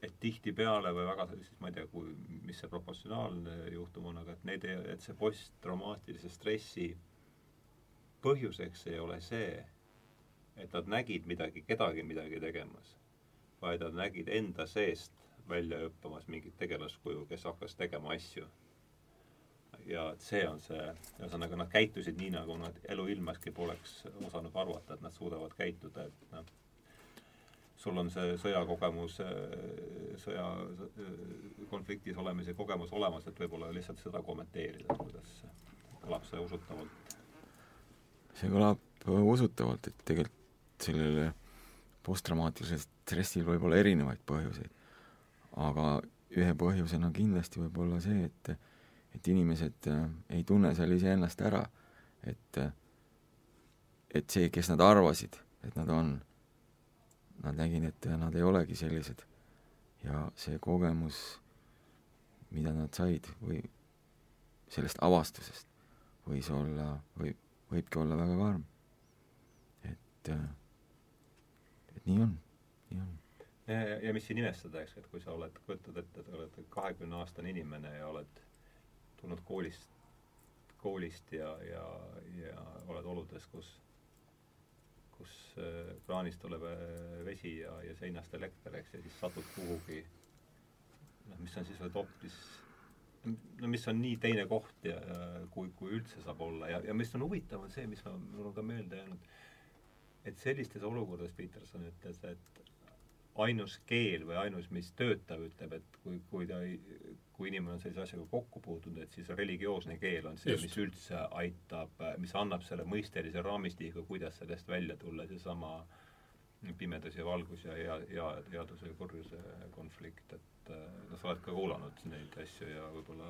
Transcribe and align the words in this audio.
et 0.03 0.17
tihtipeale 0.19 0.89
või 0.91 1.05
väga 1.07 1.29
siis 1.31 1.53
ma 1.61 1.69
ei 1.69 1.77
tea, 1.77 1.85
kui, 1.87 2.09
mis 2.43 2.57
see 2.59 2.67
proportsionaalne 2.67 3.69
juhtum 3.71 4.09
on, 4.09 4.17
aga 4.19 4.33
et 4.33 4.45
need, 4.49 4.65
et 4.65 5.05
see 5.05 5.15
posttraumaatilise 5.15 6.31
stressi 6.33 6.89
äh, 6.91 7.12
põhjuseks 8.23 8.87
ei 8.91 8.99
ole 8.99 9.19
see, 9.21 9.57
et 10.57 10.73
nad 10.73 10.89
nägid 10.97 11.27
midagi, 11.27 11.63
kedagi 11.67 12.03
midagi 12.07 12.39
tegemas, 12.39 12.95
vaid 13.61 13.83
nad 13.83 13.99
nägid 14.03 14.29
enda 14.31 14.67
seest 14.69 15.13
välja 15.49 15.79
hüppamas 15.83 16.27
mingit 16.31 16.57
tegelaskuju, 16.57 17.25
kes 17.29 17.43
hakkas 17.49 17.75
tegema 17.75 18.13
asju. 18.15 18.47
ja 19.85 20.03
see 20.23 20.45
on 20.47 20.61
see, 20.63 20.83
ühesõnaga 21.19 21.57
nad 21.59 21.67
käitusid 21.71 22.15
nii, 22.15 22.29
nagu 22.31 22.55
nad 22.55 22.77
eluilmaski 22.93 23.51
poleks 23.51 23.97
osanud 24.23 24.55
arvata, 24.55 24.95
et 24.95 25.01
nad 25.03 25.11
suudavad 25.11 25.51
käituda, 25.57 26.05
et 26.07 26.31
noh, 26.31 26.45
sul 27.83 27.99
on 27.99 28.11
see 28.13 28.37
sõjakogemus, 28.39 29.17
sõja 30.23 30.45
konfliktis 31.73 32.21
olemise 32.23 32.55
kogemus 32.55 32.95
olemas, 32.95 33.27
et 33.27 33.43
võib-olla 33.43 33.73
lihtsalt 33.75 33.99
seda 33.99 34.23
kommenteerida, 34.23 34.95
kuidas 35.01 35.35
kõlab 36.05 36.23
see 36.29 36.39
usutavalt 36.39 37.19
see 38.39 38.49
kõlab 38.51 38.79
usutavalt, 39.05 39.87
et 39.87 40.05
tegelikult 40.07 40.83
sellele 40.83 41.29
posttraumaatilisel 42.03 42.81
stressil 42.83 43.45
võib 43.47 43.65
olla 43.67 43.79
erinevaid 43.79 44.21
põhjuseid. 44.27 44.71
aga 45.63 46.01
ühe 46.33 46.53
põhjusena 46.57 47.11
kindlasti 47.13 47.61
võib 47.61 47.77
olla 47.85 47.99
see, 48.01 48.25
et 48.25 48.55
et 49.13 49.27
inimesed 49.29 49.87
äh, 49.91 50.07
ei 50.29 50.43
tunne 50.43 50.73
seal 50.75 50.91
iseennast 50.95 51.41
ära, 51.41 51.61
et 52.23 52.59
et 54.13 54.29
see, 54.29 54.49
kes 54.53 54.69
nad 54.69 54.81
arvasid, 54.81 55.37
et 55.65 55.75
nad 55.75 55.89
on, 55.89 56.15
nad 57.43 57.57
nägid, 57.57 57.85
et 57.89 58.09
nad 58.17 58.35
ei 58.35 58.43
olegi 58.43 58.75
sellised. 58.75 59.23
ja 60.03 60.25
see 60.35 60.57
kogemus, 60.59 61.39
mida 62.51 62.73
nad 62.73 62.91
said 62.93 63.29
või 63.41 63.61
sellest 64.67 64.97
avastusest 65.01 65.67
võis 66.27 66.49
olla, 66.51 66.97
või 67.19 67.31
võibki 67.73 67.99
olla 68.01 68.17
väga 68.19 68.37
karm. 68.39 68.63
et, 69.89 70.31
äh, 70.33 70.45
et 71.95 72.05
nii 72.07 72.21
on, 72.25 72.37
nii 72.91 73.01
on. 73.01 73.13
ja, 73.67 73.79
ja, 73.79 73.99
ja 74.07 74.13
mis 74.15 74.27
siin 74.27 74.41
imestada, 74.41 74.81
eks, 74.83 74.97
et 75.01 75.09
kui 75.11 75.21
sa 75.23 75.33
oled, 75.35 75.59
kujutad 75.67 75.99
ette, 76.03 76.23
et 76.23 76.33
oled 76.33 76.59
kahekümne 76.73 77.19
aastane 77.21 77.53
inimene 77.53 77.95
ja 77.97 78.09
oled 78.11 78.43
tulnud 79.21 79.43
koolist, 79.47 79.89
koolist 80.83 81.31
ja, 81.33 81.55
ja, 81.67 81.85
ja 82.39 82.67
oled 82.87 83.05
oludes, 83.15 83.47
kus 83.51 83.71
kus 85.13 85.33
äh, 85.61 85.93
kraanist 86.07 86.41
tuleb 86.41 86.63
äh, 86.67 87.25
vesi 87.25 87.59
ja, 87.59 87.73
ja 87.85 87.95
seinast 87.99 88.33
elekter, 88.33 88.75
eks, 88.79 88.95
ja 88.97 89.01
siis 89.05 89.19
satud 89.21 89.45
kuhugi 89.55 90.01
noh, 91.29 91.39
mis 91.39 91.55
on 91.57 91.67
siis 91.67 91.79
veel 91.79 91.93
hoopis 91.93 92.39
no 93.25 93.71
mis 93.71 93.87
on 93.87 94.01
nii 94.01 94.17
teine 94.21 94.45
koht 94.49 94.87
ja, 94.87 94.97
kui, 95.53 95.71
kui 95.77 95.95
üldse 95.99 96.21
saab 96.23 96.41
olla. 96.43 96.69
Ja, 96.71 96.81
ja 96.87 96.95
mis 96.97 97.13
on 97.15 97.25
huvitav, 97.27 97.63
on 97.63 97.71
see, 97.73 97.87
mis 97.89 98.03
ma, 98.05 98.15
mul 98.17 98.51
on 98.51 98.55
ka 98.57 98.65
meelde 98.65 98.99
jäänud, 98.99 99.31
et 100.29 100.39
sellistes 100.39 100.83
olukordades 100.87 101.35
Peterson 101.37 101.85
ütles, 101.87 102.19
et 102.27 102.63
ainus 103.43 103.79
keel 103.89 104.27
või 104.27 104.37
ainus, 104.43 104.69
mis 104.71 104.91
töötab, 104.97 105.41
ütleb, 105.47 105.77
et 105.79 105.99
kui, 106.03 106.19
kui 106.29 106.47
ta 106.49 106.59
ei, 106.65 106.77
kui 107.33 107.49
inimene 107.49 107.77
on 107.77 107.81
sellise 107.81 108.03
asjaga 108.03 108.27
kokku 108.29 108.61
puutunud, 108.61 109.01
et 109.03 109.15
siis 109.15 109.29
religioosne 109.33 109.97
keel 110.01 110.27
on 110.29 110.37
see, 110.37 110.55
mis 110.61 110.77
üldse 110.77 111.23
aitab, 111.39 112.03
mis 112.21 112.35
annab 112.37 112.65
selle 112.67 112.85
mõistelise 112.87 113.41
raamistiku, 113.43 114.05
kuidas 114.09 114.37
sellest 114.41 114.69
välja 114.69 114.97
tulla, 115.01 115.25
seesama 115.27 115.79
pimedus 116.77 117.15
ja 117.15 117.25
valgus 117.25 117.65
ja 117.65 117.75
hea, 117.77 117.99
hea, 118.09 118.29
headuse 118.51 118.87
ja 118.87 118.97
kurjuse 118.99 119.39
konflikt, 119.75 120.33
et 120.33 120.53
et 120.63 121.09
noh, 121.11 121.19
sa 121.19 121.29
oled 121.31 121.41
ka 121.43 121.51
kuulanud 121.51 122.03
neid 122.07 122.35
asju 122.39 122.67
ja 122.69 122.85
võib-olla 122.93 123.27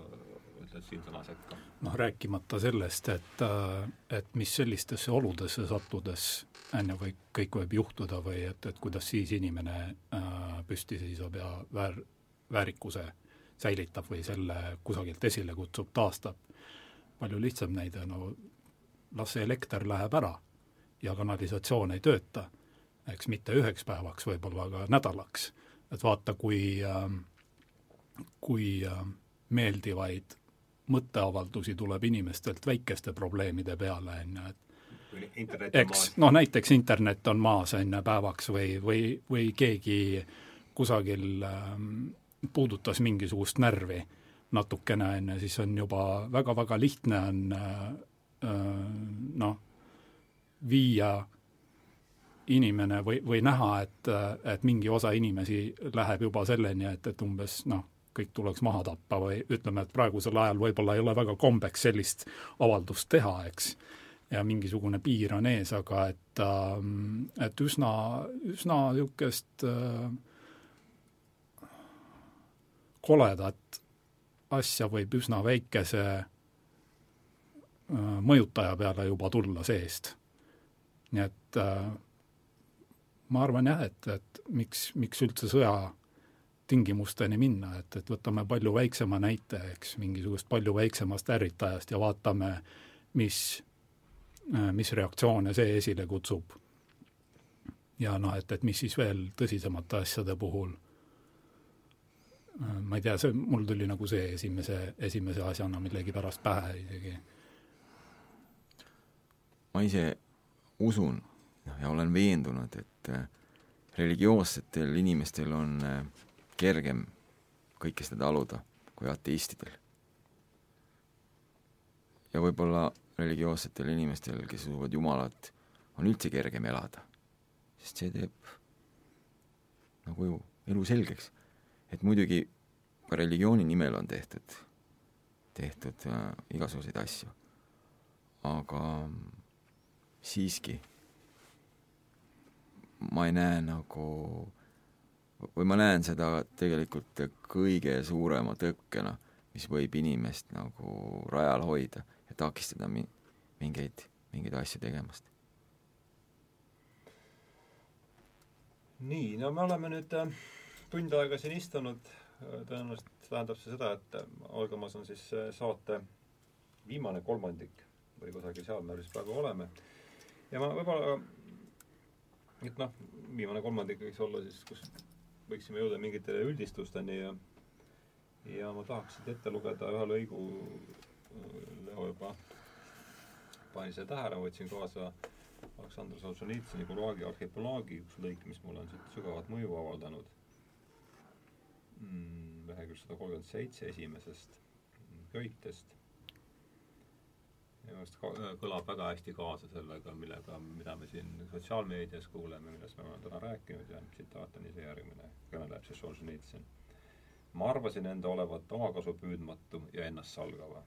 ütled 0.64 0.86
siin 0.88 1.02
sõna 1.06 1.24
sekka? 1.26 1.58
noh, 1.86 1.96
rääkimata 1.98 2.60
sellest, 2.62 3.10
et, 3.10 3.44
äh, 3.46 3.90
et 4.20 4.30
mis 4.40 4.54
sellistesse 4.56 5.12
oludesse 5.12 5.66
sattudes 5.70 6.28
on 6.78 6.94
ju, 6.94 7.00
või 7.02 7.16
kõik 7.40 7.60
võib 7.62 7.76
juhtuda 7.80 8.22
või 8.26 8.46
et, 8.52 8.70
et 8.70 8.80
kuidas 8.80 9.10
siis 9.10 9.34
inimene 9.34 9.78
äh, 10.14 10.64
püsti 10.68 11.00
seisab 11.02 11.36
ja 11.40 11.50
väär, 11.74 12.00
väärikuse 12.54 13.06
säilitab 13.58 14.10
või 14.10 14.24
selle 14.26 14.78
kusagilt 14.84 15.24
esile 15.24 15.56
kutsub, 15.56 15.90
taastab. 15.94 16.38
palju 17.20 17.40
lihtsam 17.40 17.74
näide, 17.74 18.06
no 18.06 18.34
las 19.16 19.34
see 19.34 19.44
elekter 19.44 19.88
läheb 19.88 20.14
ära 20.14 20.34
ja 21.02 21.16
kanalisatsioon 21.16 21.92
ei 21.92 22.00
tööta, 22.00 22.50
eks 23.12 23.28
mitte 23.28 23.56
üheks 23.58 23.86
päevaks 23.86 24.28
võib-olla, 24.28 24.68
aga 24.70 24.86
nädalaks. 24.90 25.52
Et 25.92 26.04
vaata, 26.04 26.34
kui, 26.34 26.80
ähm, 26.86 27.20
kui 28.42 28.86
ähm, 28.88 29.16
meeldivaid 29.50 30.38
mõtteavaldusi 30.94 31.76
tuleb 31.76 32.04
inimestelt 32.04 32.66
väikeste 32.66 33.14
probleemide 33.14 33.76
peale, 33.78 34.18
on 34.24 34.40
ju, 34.40 34.50
et 34.50 34.64
eks, 35.74 36.14
noh 36.18 36.34
näiteks 36.34 36.72
internet 36.74 37.28
on 37.28 37.40
maas, 37.40 37.76
on 37.78 37.94
ju, 37.94 38.02
päevaks 38.04 38.50
või, 38.50 38.80
või, 38.82 39.04
või 39.30 39.52
keegi 39.58 40.24
kusagil 40.76 41.46
ähm, 41.46 41.92
puudutas 42.54 43.00
mingisugust 43.00 43.62
närvi 43.62 44.02
natukene, 44.54 45.12
on 45.18 45.30
ju, 45.34 45.40
siis 45.46 45.60
on 45.60 45.78
juba 45.78 46.28
väga-väga 46.32 46.80
lihtne 46.80 47.20
on 47.20 47.44
äh, 47.58 47.86
äh, 48.50 48.66
noh, 49.36 49.60
viia 50.70 51.14
inimene 52.48 53.02
või, 53.06 53.22
või 53.26 53.42
näha, 53.46 53.72
et, 53.86 54.10
et 54.44 54.64
mingi 54.64 54.90
osa 54.90 55.12
inimesi 55.16 55.74
läheb 55.96 56.28
juba 56.28 56.46
selleni, 56.46 56.86
et, 56.90 57.08
et 57.08 57.22
umbes 57.22 57.62
noh, 57.72 57.86
kõik 58.14 58.34
tuleks 58.34 58.62
maha 58.66 58.84
tappa 58.84 59.20
või 59.22 59.40
ütleme, 59.50 59.84
et 59.84 59.94
praegusel 59.94 60.38
ajal 60.38 60.60
võib-olla 60.62 60.96
ei 60.96 61.04
ole 61.04 61.16
väga 61.16 61.36
kombeks 61.40 61.88
sellist 61.88 62.26
avaldust 62.60 63.10
teha, 63.10 63.34
eks, 63.50 63.74
ja 64.32 64.44
mingisugune 64.44 65.00
piir 65.04 65.34
on 65.38 65.48
ees, 65.50 65.74
aga 65.74 66.08
et, 66.14 66.44
ähm, 66.44 67.26
et 67.42 67.62
üsna, 67.62 67.94
üsna 68.54 68.78
niisugust 68.94 69.66
äh, 69.68 70.12
koledat 73.04 73.82
asja 74.54 74.88
võib 74.92 75.14
üsna 75.18 75.42
väikese 75.46 76.04
äh, 76.20 76.26
mõjutaja 78.22 78.78
peale 78.78 79.08
juba 79.10 79.30
tulla 79.34 79.64
seest. 79.66 80.16
nii 81.14 81.22
et 81.24 81.58
äh, 81.62 81.86
ma 83.34 83.44
arvan 83.44 83.68
jah, 83.68 83.84
et, 83.88 84.08
et 84.14 84.42
miks, 84.54 84.92
miks 85.00 85.22
üldse 85.26 85.50
sõja 85.50 85.74
tingimusteni 86.70 87.38
minna, 87.38 87.74
et, 87.80 87.98
et 88.00 88.10
võtame 88.10 88.46
palju 88.48 88.74
väiksema 88.76 89.20
näite, 89.22 89.60
eks, 89.74 89.98
mingisugust 90.02 90.48
palju 90.50 90.76
väiksemast 90.78 91.30
ärritajast 91.36 91.92
ja 91.92 92.00
vaatame, 92.02 92.54
mis, 93.20 93.40
mis 94.78 94.94
reaktsioone 95.00 95.54
see 95.54 95.78
esile 95.80 96.08
kutsub. 96.10 96.56
ja 98.00 98.18
noh, 98.20 98.36
et, 98.36 98.52
et 98.52 98.64
mis 98.64 98.80
siis 98.80 98.98
veel 98.98 99.28
tõsisemate 99.38 100.02
asjade 100.04 100.36
puhul, 100.36 100.72
ma 102.60 102.98
ei 102.98 103.02
tea, 103.02 103.18
see, 103.18 103.34
mul 103.34 103.66
tuli 103.66 103.88
nagu 103.90 104.08
see 104.08 104.34
esimese, 104.34 104.80
esimese 104.98 105.42
asjana 105.42 105.80
millegipärast 105.80 106.44
pähe 106.44 106.74
isegi. 106.80 107.14
ma 109.74 109.82
ise 109.82 110.04
usun 110.80 111.22
noh, 111.66 111.80
ja 111.82 111.90
olen 111.90 112.14
veendunud, 112.14 112.76
et 112.80 113.10
äh, 113.10 113.28
religioossetel 113.98 114.96
inimestel 114.96 115.52
on 115.54 115.78
äh, 115.86 116.02
kergem 116.58 117.06
kõike 117.84 118.06
seda 118.06 118.26
taluda 118.26 118.62
kui 118.96 119.10
ateistidel. 119.10 119.72
ja 122.34 122.42
võib-olla 122.42 122.88
religioossetel 123.18 123.92
inimestel, 123.94 124.42
kes 124.50 124.68
usuvad 124.68 124.94
Jumalat, 124.94 125.52
on 126.00 126.08
üldse 126.10 126.32
kergem 126.34 126.66
elada, 126.66 127.04
sest 127.78 128.02
see 128.02 128.14
teeb 128.14 128.54
nagu 130.08 130.26
ju 130.30 130.40
elu 130.74 130.86
selgeks. 130.86 131.32
et 131.92 132.04
muidugi 132.04 132.42
ka 133.10 133.20
religiooni 133.20 133.66
nimel 133.68 133.96
on 133.96 134.08
tehtud, 134.08 134.56
tehtud 135.54 136.08
äh, 136.10 136.32
igasuguseid 136.56 136.98
asju, 136.98 137.30
aga 138.50 138.82
siiski 140.24 140.80
ma 143.12 143.28
ei 143.28 143.36
näe 143.36 143.62
nagu 143.66 144.08
või 145.56 145.68
ma 145.68 145.78
näen 145.80 146.04
seda 146.08 146.44
tegelikult 146.60 147.26
kõige 147.52 147.98
suurema 148.08 148.56
tõkkena, 148.60 149.14
mis 149.54 149.68
võib 149.70 149.96
inimest 150.00 150.54
nagu 150.56 151.24
rajal 151.32 151.66
hoida 151.68 152.04
ja 152.30 152.38
takistada 152.38 152.88
mi-, 152.88 153.08
mingeid, 153.60 154.06
mingeid 154.32 154.60
asju 154.62 154.82
tegemast. 154.84 155.30
nii, 159.04 159.34
no 159.36 159.50
me 159.52 159.66
oleme 159.66 159.90
nüüd 159.92 160.14
äh, 160.16 160.30
tund 160.88 161.12
aega 161.18 161.36
siin 161.36 161.58
istunud, 161.58 162.06
tõenäoliselt 162.40 163.10
tähendab 163.28 163.60
see 163.60 163.74
seda, 163.74 163.94
et 163.98 164.16
äh, 164.20 164.28
algamas 164.56 164.96
on 164.96 165.04
siis 165.08 165.26
äh, 165.36 165.50
saate 165.56 166.00
viimane 166.88 167.20
kolmandik 167.26 167.84
või 168.22 168.32
kusagil 168.36 168.64
seal 168.64 168.86
me 168.86 168.96
vist 168.96 169.12
praegu 169.12 169.36
oleme. 169.42 169.68
ja 170.52 170.62
ma 170.62 170.70
võib-olla, 170.72 171.18
et 172.64 172.78
noh, 172.80 172.94
viimane 173.38 173.62
kolmandik 173.66 174.00
võiks 174.04 174.20
olla 174.24 174.40
siis, 174.46 174.60
kus 174.70 174.84
võiksime 175.50 175.82
jõuda 175.84 175.98
mingite 176.02 176.36
üldistusteni 176.48 177.18
ja 177.20 177.34
ja 178.54 178.72
ma 178.76 178.84
tahaks 178.88 179.18
siit 179.18 179.30
ette 179.36 179.52
lugeda 179.52 179.90
ühe 179.96 180.06
lõigu, 180.14 180.40
Leo 181.88 182.08
juba 182.10 182.34
pani 183.74 183.94
selle 183.96 184.08
tähele, 184.10 184.38
võtsin 184.44 184.70
kaasa 184.70 185.08
Aleksandr 185.80 186.20
Solženitsõni 186.22 186.86
Gulagi 186.90 187.26
arhipelaagi 187.26 188.02
üks 188.04 188.20
lõik, 188.22 188.44
mis 188.50 188.60
mulle 188.66 188.84
on 188.84 188.92
siit 188.92 189.08
sügavat 189.16 189.50
mõju 189.54 189.74
avaldanud 189.80 190.28
mm,. 192.04 192.68
lehekülg 192.70 193.00
sada 193.02 193.18
kolmkümmend 193.20 193.50
seitse 193.50 193.90
esimesest 193.90 194.60
köitest 195.34 195.96
minu 197.88 197.96
meelest 197.98 198.18
kõlab 198.62 198.86
väga 198.90 199.08
hästi 199.12 199.34
kaasa 199.38 199.68
sellega, 199.72 200.14
millega, 200.20 200.58
mida 200.66 200.94
me 201.00 201.08
siin 201.14 201.32
sotsiaalmeedias 201.52 202.28
kuuleme, 202.36 202.72
millest 202.76 202.98
me 203.00 203.04
oleme 203.06 203.24
täna 203.26 203.40
rääkinud 203.44 203.90
ja 203.94 204.00
tsitaat 204.14 204.56
on 204.60 204.68
ise 204.70 204.86
järgmine, 204.86 205.28
kõneleb 205.52 205.88
siis 205.90 206.00
Solženitsõn. 206.04 206.64
ma 207.62 207.68
arvasin 207.74 208.08
enda 208.12 208.28
olevat 208.36 208.72
omakasu 208.78 209.14
püüdmatu 209.24 209.82
ja 209.94 210.06
ennastsalgava. 210.12 210.84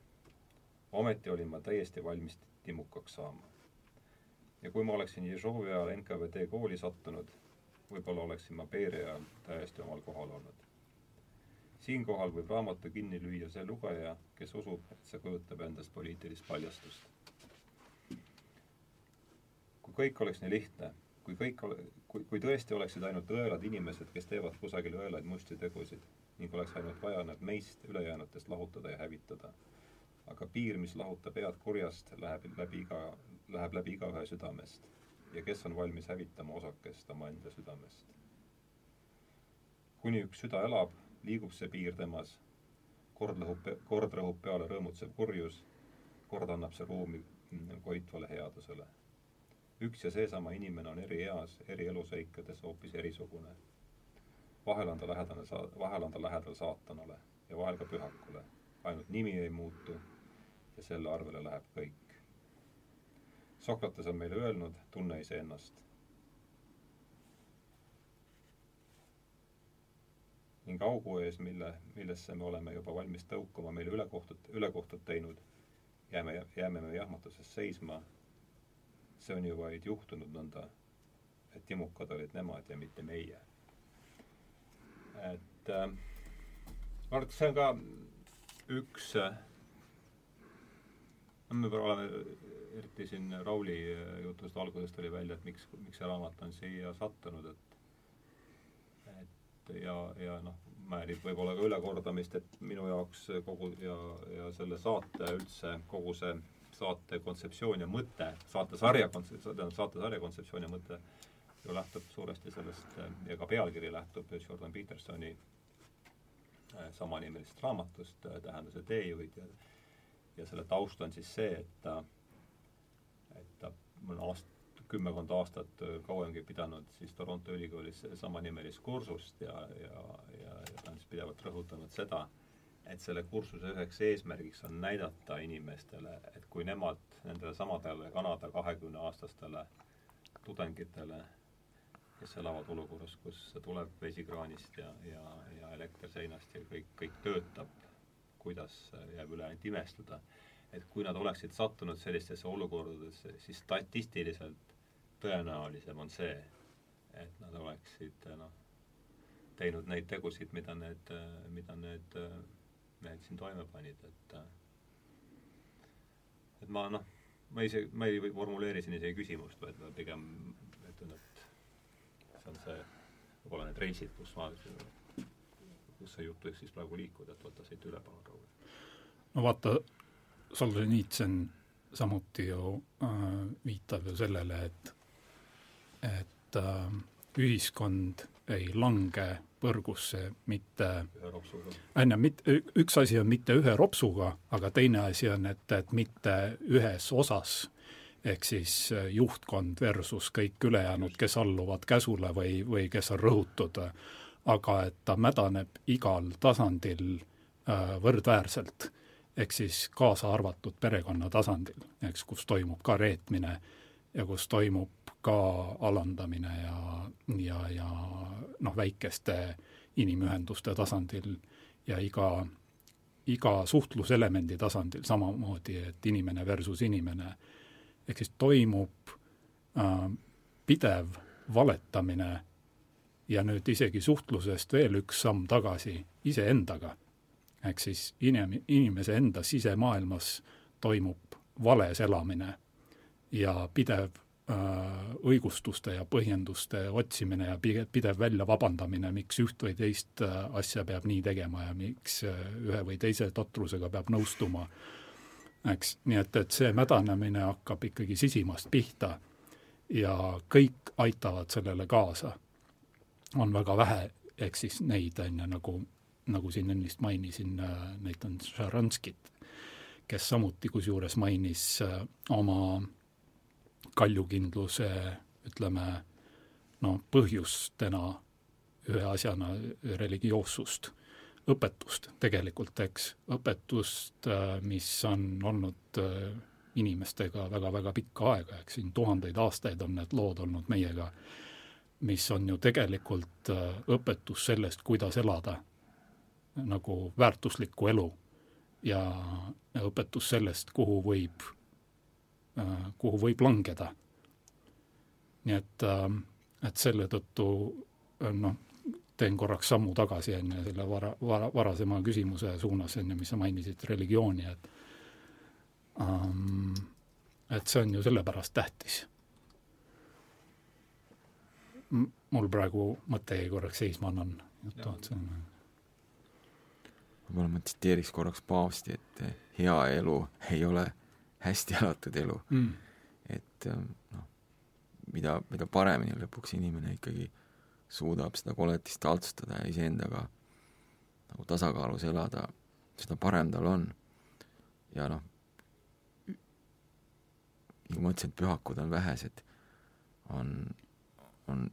ometi 1.03 1.31
olin 1.31 1.49
ma 1.49 1.61
täiesti 1.61 2.05
valmis 2.05 2.39
timukaks 2.63 3.15
saama. 3.21 3.43
ja 4.63 4.71
kui 4.71 4.85
ma 4.85 4.93
oleksin 4.93 5.25
Ježovi 5.33 5.71
ajal 5.73 5.93
NKVD 5.97 6.47
kooli 6.51 6.79
sattunud, 6.79 7.29
võib-olla 7.91 8.23
oleksin 8.31 8.57
ma 8.57 8.67
Beria 8.67 9.07
ajal 9.09 9.29
täiesti 9.51 9.83
omal 9.83 10.01
kohal 10.01 10.31
olnud 10.41 10.66
siinkohal 11.87 12.33
võib 12.35 12.51
raamatu 12.51 12.91
kinni 12.91 13.19
lüüa 13.23 13.49
see 13.53 13.65
lugeja, 13.67 14.17
kes 14.39 14.55
usub, 14.61 14.83
et 14.95 15.11
see 15.11 15.21
kujutab 15.23 15.61
endast 15.69 15.95
poliitilist 15.95 16.47
paljastust. 16.49 17.13
kui 19.87 19.95
kõik 20.01 20.21
oleks 20.25 20.41
nii 20.43 20.51
lihtne, 20.51 20.89
kui 21.25 21.37
kõik 21.39 21.63
ole-, 21.69 21.85
kui, 22.11 22.25
kui 22.31 22.41
tõesti 22.43 22.75
oleksid 22.75 23.05
ainult 23.07 23.31
õelad 23.31 23.63
inimesed, 23.69 24.11
kes 24.15 24.27
teevad 24.27 24.59
kusagil 24.61 24.97
õelaid 24.99 25.29
musti 25.31 25.57
tegusid 25.63 26.03
ning 26.41 26.53
oleks 26.55 26.75
ainult 26.77 26.99
vaja 27.03 27.23
nad 27.25 27.41
meist, 27.51 27.85
ülejäänutest 27.89 28.51
lahutada 28.53 28.91
ja 28.93 28.99
hävitada. 29.05 29.53
aga 30.27 30.47
piir, 30.53 30.79
mis 30.83 30.97
lahutab 30.99 31.37
head 31.39 31.59
kurjast, 31.63 32.09
läheb 32.21 32.47
läbi 32.59 32.81
iga, 32.83 32.99
läheb 33.49 33.75
läbi 33.79 33.93
igaühe 33.95 34.27
südamest. 34.27 34.89
ja 35.35 35.43
kes 35.43 35.67
on 35.67 35.77
valmis 35.77 36.09
hävitama 36.09 36.55
osakest 36.55 37.11
omaenda 37.11 37.51
südamest? 37.51 38.07
kuni 40.03 40.23
üks 40.27 40.41
süda 40.45 40.63
elab, 40.67 40.93
liigub 41.27 41.53
see 41.53 41.69
piir 41.69 41.97
temas, 41.99 42.37
kord 43.19 43.41
lõhub, 43.43 43.71
kord 43.89 44.15
rõhub 44.19 44.39
peale 44.43 44.69
rõõmutsev 44.71 45.15
kurjus, 45.17 45.63
kord 46.31 46.51
annab 46.55 46.75
see 46.77 46.87
ruumi 46.87 47.23
koitvale 47.85 48.29
headusele. 48.31 48.87
üks 49.87 50.05
ja 50.05 50.11
seesama 50.11 50.53
inimene 50.57 50.89
on 50.89 50.99
eri 50.99 51.23
eas, 51.23 51.57
eri 51.69 51.87
eluseikades 51.93 52.63
hoopis 52.63 52.95
erisugune. 52.95 53.55
vahel 54.67 54.89
on 54.89 54.99
ta 54.99 55.09
lähedane 55.09 55.47
saa-, 55.47 55.69
vahel 55.79 56.03
on 56.03 56.13
ta 56.13 56.23
lähedal 56.23 56.55
saatanale 56.55 57.19
ja 57.51 57.57
vahel 57.57 57.77
ka 57.77 57.85
pühakule. 57.85 58.45
ainult 58.85 59.09
nimi 59.09 59.33
ei 59.33 59.51
muutu 59.51 60.01
ja 60.77 60.83
selle 60.83 61.11
arvele 61.11 61.45
läheb 61.45 61.65
kõik. 61.77 62.15
Sokrates 63.59 64.07
on 64.07 64.17
meile 64.17 64.35
öelnud, 64.35 64.75
tunne 64.91 65.21
iseennast 65.21 65.86
ning 70.67 70.83
augu 70.83 71.19
ees, 71.23 71.39
mille, 71.39 71.73
millesse 71.95 72.35
me 72.35 72.45
oleme 72.49 72.73
juba 72.75 72.95
valmis 72.95 73.25
tõukama 73.31 73.73
meile 73.73 73.93
ülekohtut, 73.95 74.49
ülekohtut 74.59 75.05
teinud, 75.07 75.39
jääme, 76.13 76.35
jääme 76.57 76.81
me 76.81 76.95
jahmatuses 76.97 77.55
seisma. 77.55 78.03
see 79.19 79.35
on 79.35 79.47
ju 79.49 79.55
vaid 79.59 79.87
juhtunud 79.87 80.29
nõnda, 80.37 80.67
et 81.57 81.65
timukad 81.67 82.11
olid 82.15 82.35
nemad 82.35 82.69
ja 82.69 82.77
mitte 82.77 83.03
meie. 83.03 83.39
et 85.33 85.71
äh, 85.71 85.87
ma 87.11 87.17
arvan, 87.17 87.23
et 87.29 87.33
see 87.33 87.49
on 87.49 87.55
ka 87.55 87.71
üks 88.69 89.15
äh, 89.17 89.39
me 91.55 91.69
oleme, 91.69 92.09
eriti 92.79 93.07
siin 93.07 93.35
Rauli 93.45 93.77
jutust 94.23 94.57
algusest 94.57 94.99
oli 94.99 95.13
välja, 95.13 95.35
et 95.39 95.45
miks, 95.45 95.67
miks 95.79 95.99
see 96.01 96.09
raamat 96.09 96.43
on 96.43 96.53
siia 96.53 96.93
sattunud, 96.99 97.47
et 97.53 97.66
ja, 99.75 99.97
ja 100.21 100.39
noh, 100.45 100.55
määrib 100.91 101.25
võib-olla 101.25 101.57
ka 101.57 101.67
ülekordamist, 101.67 102.35
et 102.39 102.61
minu 102.61 102.87
jaoks 102.89 103.27
kogu 103.45 103.73
ja, 103.83 103.97
ja 104.37 104.51
selle 104.55 104.79
saate 104.79 105.33
üldse, 105.39 105.79
kogu 105.91 106.15
see 106.15 106.35
saate 106.77 107.19
kontseptsioon 107.25 107.81
ja 107.81 107.89
mõte, 107.89 108.31
saatesarja 108.53 109.09
kontse-, 109.09 109.39
tähendab, 109.43 109.73
saatesarja 109.75 110.21
kontseptsioon 110.21 110.67
ja 110.67 110.73
mõte 110.73 110.99
ju 111.65 111.75
lähtub 111.75 112.05
suuresti 112.13 112.53
sellest 112.55 112.99
ja 113.27 113.37
ka 113.37 113.47
pealkiri 113.51 113.89
lähtub 113.93 114.33
Jordan 114.49 114.73
Petersoni 114.73 115.33
äh, 115.33 116.93
samanimelisest 116.95 117.63
raamatust 117.63 118.27
äh, 118.27 118.43
Tähenduse 118.43 118.83
teejuhid 118.87 119.41
ja 119.41 119.49
ja 120.37 120.47
selle 120.47 120.65
taust 120.65 121.01
on 121.01 121.13
siis 121.13 121.35
see, 121.35 121.53
et 121.61 121.81
ta, 121.83 122.03
et 123.37 123.59
ta 123.59 123.71
on 124.09 124.21
aast-, 124.29 124.56
kümmekond 124.89 125.31
aastat 125.35 125.83
kauemgi 126.07 126.43
pidanud 126.47 126.91
siis 126.99 127.13
Toronto 127.15 127.55
ülikoolis 127.55 128.05
samanimelist 128.21 128.81
kursust 128.87 129.41
ja, 129.41 129.55
ja, 129.81 130.03
ja, 130.41 130.59
ja 130.71 130.83
ta 130.83 130.91
on 130.93 131.01
siis 131.01 131.11
pidevalt 131.11 131.43
rõhutanud 131.47 131.95
seda, 131.95 132.27
et 132.87 133.03
selle 133.03 133.23
kursuse 133.31 133.73
üheks 133.75 134.01
eesmärgiks 134.09 134.63
on 134.69 134.81
näidata 134.81 135.39
inimestele, 135.43 136.13
et 136.37 136.47
kui 136.51 136.65
nemad 136.65 137.01
nendele 137.25 137.55
samadele 137.55 138.11
Kanada 138.15 138.51
kahekümneaastastele 138.55 139.65
tudengitele, 140.45 141.19
kes 142.21 142.37
elavad 142.41 142.69
olukorras, 142.73 143.17
kus 143.25 143.41
tuleb 143.65 143.91
vesi 144.01 144.25
kraanist 144.25 144.79
ja, 144.79 144.93
ja, 145.11 145.25
ja 145.61 145.73
elekter 145.75 146.11
seinast 146.15 146.55
ja 146.55 146.63
kõik, 146.71 146.87
kõik 147.01 147.19
töötab, 147.27 147.73
kuidas 148.39 148.77
jääb 149.17 149.35
üle 149.35 149.49
ainult 149.49 149.67
imestada, 149.67 150.21
et 150.73 150.87
kui 150.93 151.05
nad 151.05 151.17
oleksid 151.19 151.53
sattunud 151.57 151.99
sellistesse 151.99 152.49
olukordadesse, 152.49 153.35
siis 153.43 153.59
statistiliselt 153.65 154.76
tõenäolisem 155.27 155.99
on 155.99 156.13
see, 156.13 156.35
et 157.21 157.41
nad 157.43 157.55
oleksid 157.59 158.29
noh, 158.39 158.53
teinud 159.59 159.89
neid 159.91 160.07
tegusid, 160.11 160.53
mida 160.57 160.75
need, 160.79 161.13
mida 161.55 161.77
need 161.81 162.19
mehed 163.05 163.23
siin 163.27 163.39
toime 163.41 163.65
panid, 163.73 164.03
et 164.09 164.37
et 166.63 166.71
ma 166.73 166.87
noh, 166.93 167.05
ma 167.55 167.65
ise, 167.67 167.87
ma 167.93 168.09
ei 168.11 168.33
formuleeri 168.35 168.83
siin 168.83 168.97
isegi 168.99 169.19
küsimust, 169.21 169.61
vaid 169.63 169.79
ma 169.81 169.91
pigem 169.97 170.25
ütlen, 170.91 171.13
et 171.17 171.43
see 172.31 172.53
on 172.53 172.61
see, 172.65 172.79
võib-olla 173.45 173.69
need 173.69 173.83
reisid, 173.83 174.15
kus 174.19 174.33
ma, 174.39 174.49
kus 175.99 176.17
see 176.17 176.27
jutt 176.27 176.49
võiks 176.49 176.63
siis 176.65 176.75
praegu 176.75 176.99
liikuda, 177.01 177.37
et 177.37 177.47
võta 177.47 177.67
siit 177.69 177.87
üle, 177.91 178.01
palun, 178.07 178.25
Raul. 178.31 178.75
no 179.37 179.47
vaata, 179.47 179.77
Solženitsõn 180.57 181.41
samuti 181.97 182.47
ju 182.49 182.77
äh, 183.03 183.15
viitab 183.67 184.07
ju 184.07 184.15
sellele, 184.17 184.61
et 184.71 184.96
et 186.07 186.57
äh, 186.57 186.87
ühiskond 187.39 188.27
ei 188.49 188.71
lange 188.75 189.29
põrgusse 189.61 190.31
mitte 190.47 190.89
on 191.95 192.11
ju, 192.11 192.19
mitte, 192.21 192.59
üks 192.79 192.99
asi 193.01 193.19
on 193.21 193.29
mitte 193.29 193.57
ühe 193.57 193.77
ropsuga, 193.77 194.35
aga 194.55 194.71
teine 194.71 195.07
asi 195.09 195.29
on, 195.33 195.47
et, 195.51 195.65
et 195.73 195.93
mitte 195.97 196.35
ühes 196.69 197.09
osas, 197.13 197.57
ehk 198.25 198.45
siis 198.45 198.77
äh, 198.93 199.09
juhtkond 199.15 199.81
versus 199.81 200.31
kõik 200.35 200.69
ülejäänud, 200.69 201.17
kes 201.19 201.39
alluvad 201.41 201.87
käsule 201.89 202.33
või, 202.37 202.61
või 202.67 202.91
kes 202.93 203.11
on 203.17 203.23
rõhutud, 203.23 203.81
aga 204.47 204.77
et 204.91 205.01
ta 205.05 205.17
mädaneb 205.17 205.81
igal 205.91 206.31
tasandil 206.41 207.17
äh, 207.17 207.97
võrdväärselt, 208.03 208.91
ehk 209.37 209.53
siis 209.53 209.87
kaasa 209.95 210.33
arvatud 210.33 210.77
perekonna 210.81 211.31
tasandil, 211.31 211.81
eks, 212.09 212.25
kus 212.25 212.47
toimub 212.47 212.83
ka 212.85 212.97
reetmine 213.01 213.59
ja 214.17 214.27
kus 214.27 214.49
toimub 214.49 214.91
ka 215.23 215.37
alandamine 215.81 216.53
ja, 216.63 217.11
ja, 217.39 217.69
ja 217.71 217.89
noh, 218.61 218.77
väikeste 218.77 219.57
inimühenduste 219.97 220.75
tasandil 220.75 221.37
ja 221.87 221.99
iga, 221.99 222.47
iga 223.27 223.67
suhtluselemendi 223.67 224.57
tasandil 224.57 225.05
samamoodi, 225.05 225.77
et 225.77 226.07
inimene 226.07 226.47
versus 226.47 226.83
inimene, 226.83 227.33
ehk 228.09 228.19
siis 228.19 228.33
toimub 228.39 229.15
äh, 229.79 230.11
pidev 230.67 231.19
valetamine 231.55 232.31
ja 233.29 233.43
nüüd 233.43 233.69
isegi 233.69 234.01
suhtlusest 234.01 234.73
veel 234.73 235.03
üks 235.03 235.21
samm 235.27 235.47
tagasi 235.51 235.99
iseendaga, 236.25 236.97
ehk 237.65 237.81
siis 237.81 238.15
inim-, 238.21 238.63
inimese 238.69 239.17
enda 239.17 239.43
sisemaailmas 239.43 240.43
toimub 240.81 241.37
vales 241.65 242.01
elamine 242.01 242.55
ja 243.33 243.69
pidev 243.75 244.11
äh, 244.51 244.57
õigustuste 245.25 245.95
ja 245.97 246.05
põhjenduste 246.05 246.87
otsimine 246.91 247.51
ja 247.51 247.59
pidev 247.93 248.19
välja 248.19 248.47
vabandamine, 248.47 249.13
miks 249.13 249.41
üht 249.43 249.63
või 249.63 249.75
teist 249.79 250.23
äh, 250.23 250.37
asja 250.57 250.85
peab 250.85 251.07
nii 251.07 251.23
tegema 251.23 251.67
ja 251.67 251.75
miks 251.75 252.23
äh, 252.25 252.41
ühe 252.63 252.83
või 252.87 252.99
teise 252.99 253.31
totrusega 253.35 253.91
peab 253.91 254.11
nõustuma, 254.15 254.67
eks, 255.73 255.97
nii 256.05 256.21
et, 256.23 256.37
et 256.37 256.51
see 256.51 256.73
mädanemine 256.73 257.43
hakkab 257.49 257.85
ikkagi 257.91 258.17
sisimast 258.17 258.71
pihta 258.71 259.17
ja 259.91 260.17
kõik 260.53 260.95
aitavad 260.99 261.51
sellele 261.51 261.87
kaasa. 261.87 262.37
on 263.35 263.53
väga 263.53 263.77
vähe, 263.77 264.11
ehk 264.39 264.57
siis 264.57 264.81
neid, 264.81 265.19
on 265.19 265.41
ju, 265.41 265.47
nagu, 265.47 265.81
nagu 266.27 266.51
siin 266.51 266.71
ennist 266.71 267.01
mainisin, 267.01 267.61
neid 268.01 268.25
on 268.25 268.39
Šaranskit, 268.41 269.31
kes 270.09 270.29
samuti 270.29 270.69
kusjuures 270.69 271.17
mainis 271.17 271.83
oma 272.31 272.81
kaljukindluse 273.97 274.91
ütleme 275.47 275.87
noh, 276.85 277.01
põhjustena 277.11 278.03
ühe 278.91 279.07
asjana 279.11 279.51
religioossust, 280.01 280.91
õpetust 281.51 282.11
tegelikult, 282.23 282.79
eks, 282.85 283.15
õpetust, 283.35 284.29
äh, 284.31 284.59
mis 284.63 284.89
on 285.09 285.27
olnud 285.43 286.01
äh, 286.03 286.29
inimestega 286.77 287.49
väga-väga 287.51 287.93
pikka 287.97 288.33
aega, 288.35 288.61
eks. 288.61 288.79
Siin 288.79 288.93
tuhandeid 288.95 289.39
aastaid 289.41 289.83
on 289.83 289.97
need 289.97 290.13
lood 290.15 290.43
olnud 290.45 290.69
meiega, 290.69 291.09
mis 292.07 292.29
on 292.35 292.49
ju 292.51 292.59
tegelikult 292.63 293.51
äh, 293.55 293.81
õpetus 293.97 294.47
sellest, 294.51 294.85
kuidas 294.87 295.17
elada 295.23 295.59
nagu 296.57 297.13
väärtuslikku 297.19 297.91
elu 297.93 298.07
ja 298.87 299.01
õpetus 299.83 300.31
sellest, 300.33 300.71
kuhu 300.77 301.03
võib 301.05 301.43
kuhu 302.99 303.21
võib 303.21 303.41
langeda. 303.41 303.93
nii 305.45 305.55
et, 305.55 305.83
äh, 305.83 306.07
et 306.69 306.77
selle 306.77 307.07
tõttu 307.07 307.49
äh, 308.23 308.33
noh, 308.35 308.57
teen 309.17 309.37
korraks 309.37 309.69
sammu 309.69 309.95
tagasi, 309.95 310.33
ju, 310.33 310.63
selle 310.65 310.89
vara, 310.89 311.13
vara, 311.21 311.51
varasema 311.55 312.01
küsimuse 312.03 312.59
suunas, 312.59 312.97
ju, 312.97 313.15
mis 313.17 313.29
sa 313.29 313.37
mainisid, 313.41 313.85
religiooni, 313.89 314.45
et 314.51 314.69
um, 316.01 316.75
et 317.51 317.67
see 317.67 317.83
on 317.83 317.95
ju 317.95 318.03
sellepärast 318.03 318.55
tähtis. 318.55 319.07
mul 322.31 322.49
praegu 322.51 322.97
mõte 323.07 323.37
jäi 323.39 323.49
korraks 323.49 323.79
seisma, 323.79 324.09
annan 324.09 324.33
juttu, 324.65 324.89
on 324.89 325.29
võib-olla 327.29 327.49
ma 327.49 327.61
tsiteeriks 327.63 328.11
korraks 328.13 328.43
paavsti, 328.43 328.97
et 328.99 329.23
hea 329.59 329.77
elu 330.01 330.17
ei 330.51 330.65
ole 330.67 330.85
hästi 331.45 331.75
elatud 331.81 332.17
elu. 332.17 332.41
Mm.. 332.51 332.73
et 333.29 333.67
ähm, 333.67 333.91
noh, 334.13 334.25
mida, 335.13 335.41
mida 335.51 335.67
paremini 335.67 336.17
lõpuks 336.21 336.57
inimene 336.57 336.95
ikkagi 336.97 337.31
suudab 337.89 338.37
seda 338.39 338.55
koletist 338.55 339.01
taltsutada 339.03 339.61
ja 339.63 339.71
iseendaga 339.71 340.27
nagu 341.31 341.45
tasakaalus 341.47 342.05
elada, 342.05 342.47
seda 342.99 343.17
parem 343.21 343.51
tal 343.53 343.67
on. 343.67 343.87
ja 344.95 345.09
noh, 345.13 345.23
nagu 347.91 348.03
ma 348.03 348.13
ütlesin, 348.15 348.33
et 348.33 348.39
pühakud 348.41 348.79
on 348.83 348.91
vähesed, 348.91 349.43
on, 350.35 350.53
on, 351.53 351.67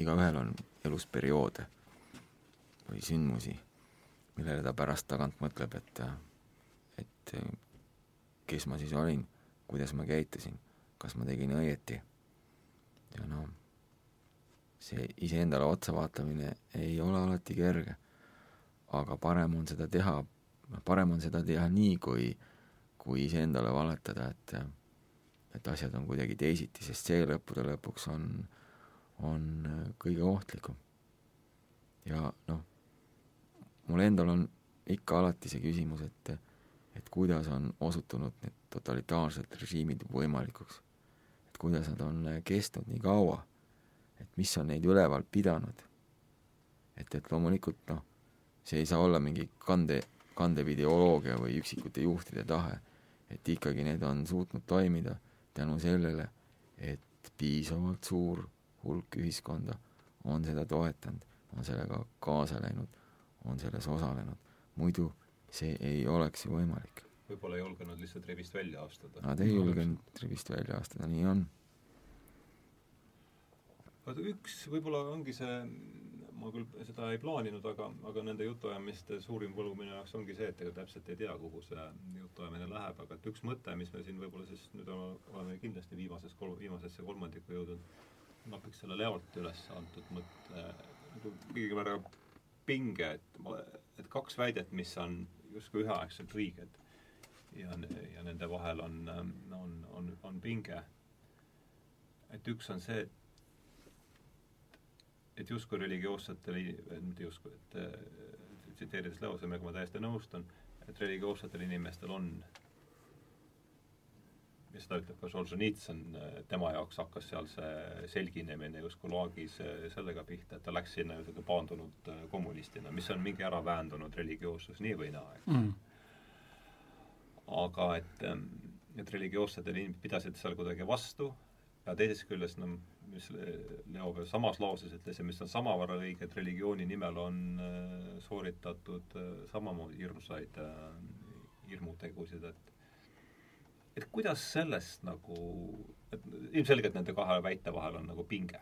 igaühel 0.00 0.40
on 0.40 0.54
elus 0.84 1.06
perioode 1.06 1.66
või 2.88 3.02
sündmusi, 3.02 3.54
millele 4.36 4.62
ta 4.62 4.72
pärast 4.76 5.08
tagant 5.10 5.38
mõtleb, 5.42 5.76
et, 5.78 6.02
et 7.02 7.34
kes 8.46 8.66
ma 8.66 8.78
siis 8.78 8.92
olin, 8.96 9.26
kuidas 9.66 9.92
ma 9.94 10.06
käitusin, 10.06 10.58
kas 10.98 11.16
ma 11.16 11.26
tegin 11.26 11.52
õieti. 11.56 12.00
ja 13.16 13.26
noh, 13.26 13.46
see 14.80 15.06
iseendale 15.24 15.64
otsa 15.64 15.94
vaatamine 15.94 16.52
ei 16.74 17.00
ole 17.00 17.18
alati 17.18 17.54
kerge, 17.56 17.96
aga 18.94 19.16
parem 19.16 19.56
on 19.58 19.66
seda 19.66 19.88
teha, 19.88 20.18
parem 20.84 21.14
on 21.16 21.20
seda 21.20 21.42
teha 21.44 21.68
nii, 21.72 21.96
kui, 22.02 22.30
kui 22.98 23.24
iseendale 23.26 23.72
valetada, 23.72 24.30
et 24.30 24.58
et 25.56 25.68
asjad 25.72 25.94
on 25.96 26.04
kuidagi 26.04 26.34
teisiti, 26.36 26.84
sest 26.84 27.08
see 27.08 27.22
lõppude 27.24 27.62
lõpuks 27.64 28.10
on, 28.12 28.26
on 29.24 29.44
kõige 30.02 30.20
ohtlikum. 30.20 30.76
ja 32.04 32.26
noh, 32.48 32.60
mul 33.88 34.02
endal 34.04 34.34
on 34.34 34.42
ikka 34.92 35.18
alati 35.18 35.48
see 35.48 35.62
küsimus, 35.64 36.04
et 36.04 36.36
et 36.96 37.08
kuidas 37.10 37.48
on 37.52 37.68
osutunud 37.80 38.32
need 38.42 38.54
totalitaarsed 38.72 39.58
režiimid 39.60 40.04
võimalikuks. 40.12 40.80
et 41.48 41.58
kuidas 41.58 41.88
nad 41.88 42.00
on 42.00 42.24
kestnud 42.44 42.88
nii 42.88 43.00
kaua, 43.00 43.38
et 44.20 44.28
mis 44.36 44.56
on 44.58 44.66
neid 44.72 44.84
üleval 44.84 45.24
pidanud. 45.30 45.82
et, 46.96 47.14
et 47.14 47.32
loomulikult 47.32 47.88
noh, 47.88 48.02
see 48.64 48.80
ei 48.80 48.86
saa 48.86 48.98
olla 48.98 49.20
mingi 49.20 49.48
kande, 49.58 50.00
kandev 50.34 50.68
ideoloogia 50.68 51.36
või 51.40 51.58
üksikute 51.60 52.00
juhtide 52.00 52.44
tahe, 52.44 52.78
et 53.30 53.48
ikkagi 53.48 53.84
need 53.84 54.02
on 54.02 54.26
suutnud 54.26 54.64
toimida 54.66 55.16
tänu 55.54 55.78
sellele, 55.80 56.28
et 56.78 57.32
piisavalt 57.38 58.04
suur 58.04 58.46
hulk 58.84 59.16
ühiskonda 59.16 59.76
on 60.24 60.44
seda 60.44 60.64
toetanud, 60.64 61.22
on 61.56 61.64
sellega 61.64 62.00
kaasa 62.20 62.60
läinud, 62.62 62.88
on 63.44 63.58
selles 63.58 63.86
osalenud, 63.88 64.38
muidu 64.76 65.12
see 65.50 65.76
ei 65.80 66.06
oleks 66.10 66.46
ju 66.46 66.54
võimalik. 66.54 67.02
võib-olla 67.28 67.58
ei 67.58 67.62
julgenud 67.64 68.00
lihtsalt 68.00 68.26
rivist 68.30 68.54
välja 68.54 68.82
astuda. 68.86 69.22
Nad 69.24 69.40
ei 69.42 69.54
julgenud 69.54 70.22
rivist 70.22 70.50
välja 70.50 70.78
astuda, 70.80 71.08
nii 71.10 71.24
on. 71.26 71.46
vaata 74.06 74.26
üks 74.32 74.60
võib-olla 74.70 75.00
ongi 75.10 75.34
see, 75.34 75.54
ma 76.38 76.52
küll 76.54 76.66
seda 76.86 77.10
ei 77.10 77.18
plaaninud, 77.18 77.64
aga, 77.66 77.88
aga 78.10 78.22
nende 78.28 78.46
jutuajamiste 78.46 79.18
suurim 79.24 79.56
võlu 79.56 79.74
minu 79.78 79.96
jaoks 79.96 80.14
ongi 80.18 80.36
see, 80.38 80.50
et 80.52 80.60
ega 80.62 80.74
täpselt 80.80 81.08
ei 81.10 81.18
tea, 81.22 81.34
kuhu 81.40 81.62
see 81.66 81.86
jutuajamine 82.20 82.68
läheb, 82.70 83.00
aga 83.06 83.18
et 83.18 83.26
üks 83.32 83.42
mõte, 83.48 83.74
mis 83.80 83.90
me 83.94 84.04
siin 84.06 84.20
võib-olla 84.22 84.46
siis 84.50 84.68
nüüd 84.74 84.92
oleme 84.92 85.58
kindlasti 85.62 85.98
viimases 85.98 86.36
kolm, 86.38 86.54
viimasesse 86.60 87.02
kolmandikku 87.08 87.58
jõudnud, 87.58 87.90
napiks 88.52 88.84
selle 88.84 89.00
Leolt 89.00 89.40
üles 89.42 89.64
antud 89.74 90.14
mõtte, 90.14 90.68
nagu 91.16 91.34
mingil 91.56 91.74
määral 91.80 92.06
pinge, 92.66 93.10
et 93.18 93.22
et 93.98 94.08
kaks 94.12 94.38
väidet, 94.38 94.72
mis 94.72 94.90
on 95.00 95.22
justkui 95.54 95.84
üheaegselt 95.84 96.34
õiged 96.36 96.80
ja, 97.56 97.76
ja 98.14 98.24
nende 98.26 98.48
vahel 98.50 98.82
on, 98.84 98.98
on, 99.56 99.72
on, 99.96 100.10
on 100.22 100.40
pinge. 100.40 100.82
et 102.30 102.48
üks 102.52 102.68
on 102.70 102.80
see, 102.82 103.06
et, 103.06 103.42
et 105.36 105.50
justkui 105.50 105.80
religioossetel, 105.80 106.60
mitte 107.06 107.24
justkui, 107.24 107.52
et 107.54 107.78
tsiteerides 108.76 109.22
Leo 109.22 109.38
Semega 109.40 109.64
ma 109.64 109.72
täiesti 109.78 110.02
nõustun, 110.02 110.44
et 110.86 111.00
religioossetel 111.00 111.64
inimestel 111.64 112.12
on 112.12 112.30
ja 114.76 114.82
seda 114.84 114.98
ütleb 115.00 115.20
ka 115.20 115.30
Solženitsõn, 115.32 116.00
tema 116.50 116.72
jaoks 116.74 117.00
hakkas 117.00 117.30
seal 117.30 117.48
see 117.50 118.08
selginemine 118.12 118.82
justkui 118.84 119.10
laagis 119.12 119.56
sellega 119.94 120.24
pihta, 120.28 120.58
et 120.58 120.64
ta 120.66 120.74
läks 120.74 120.96
sinna 120.98 121.16
niisugune 121.16 121.46
paandunud 121.48 122.10
kommunistina, 122.32 122.92
mis 122.94 123.08
on 123.14 123.22
mingi 123.24 123.46
ära 123.46 123.62
väändunud 123.64 124.16
religioossus 124.20 124.82
nii 124.84 124.98
või 125.00 125.10
naa, 125.14 125.32
eks. 125.38 125.48
Mm.. 125.54 125.72
aga 127.62 127.88
et, 128.02 128.26
et 129.00 129.16
religioossed 129.16 129.72
inimesed 129.72 130.02
pidasid 130.02 130.38
seal 130.40 130.56
kuidagi 130.58 130.86
vastu 130.86 131.30
ja 131.86 131.96
teisest 131.96 132.28
küljest, 132.28 132.60
no 132.60 132.74
mis 133.06 133.30
Leo 133.32 134.10
veel 134.12 134.26
samas 134.28 134.58
lauses 134.60 134.92
ütles 134.92 135.20
ja 135.20 135.24
mis 135.24 135.40
on 135.40 135.48
samavõrra 135.48 136.00
õige, 136.02 136.26
et 136.26 136.36
religiooni 136.36 136.84
nimel 136.90 137.20
on 137.22 137.36
sooritatud 138.26 139.14
samamoodi 139.52 140.02
hirmsaid 140.02 140.58
hirmutegusid, 141.70 142.44
et 142.50 142.75
et 143.96 144.08
kuidas 144.12 144.42
sellest 144.52 145.04
nagu, 145.08 145.36
et 146.12 146.24
ilmselgelt 146.52 146.96
nende 146.96 147.14
kahe 147.16 147.38
väite 147.44 147.72
vahel 147.74 148.00
on 148.00 148.10
nagu 148.12 148.24
pinge. 148.24 148.60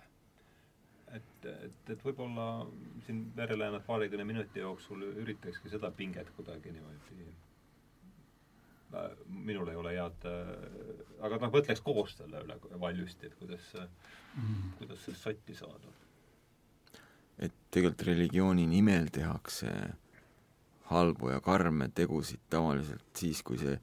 et, 1.15 1.47
et, 1.47 1.91
et 1.95 2.01
võib-olla 2.03 2.67
siin 3.07 3.21
järele 3.37 3.69
jäänud 3.69 3.85
paarikümne 3.87 4.25
minuti 4.27 4.59
jooksul 4.59 5.05
üritakski 5.13 5.71
seda 5.71 5.91
pinget 5.95 6.31
kuidagi 6.35 6.73
niimoodi 6.75 7.05
minul 9.27 9.69
ei 9.69 9.77
ole 9.77 9.93
head, 9.97 10.27
aga 11.25 11.39
noh, 11.43 11.53
mõtleks 11.53 11.83
koos 11.85 12.17
selle 12.19 12.43
üle 12.45 12.57
valjusti, 12.81 13.29
et 13.29 13.37
kuidas 13.39 13.71
mm., 13.75 14.75
kuidas 14.79 15.05
sellest 15.07 15.29
sotti 15.29 15.57
saada. 15.59 15.93
et 17.39 17.55
tegelikult 17.75 18.07
religiooni 18.07 18.67
nimel 18.71 19.09
tehakse 19.11 19.71
halbu 20.91 21.33
ja 21.33 21.41
karme 21.43 21.89
tegusid 21.91 22.45
tavaliselt 22.51 23.07
siis, 23.19 23.43
kui 23.43 23.59
see 23.59 23.75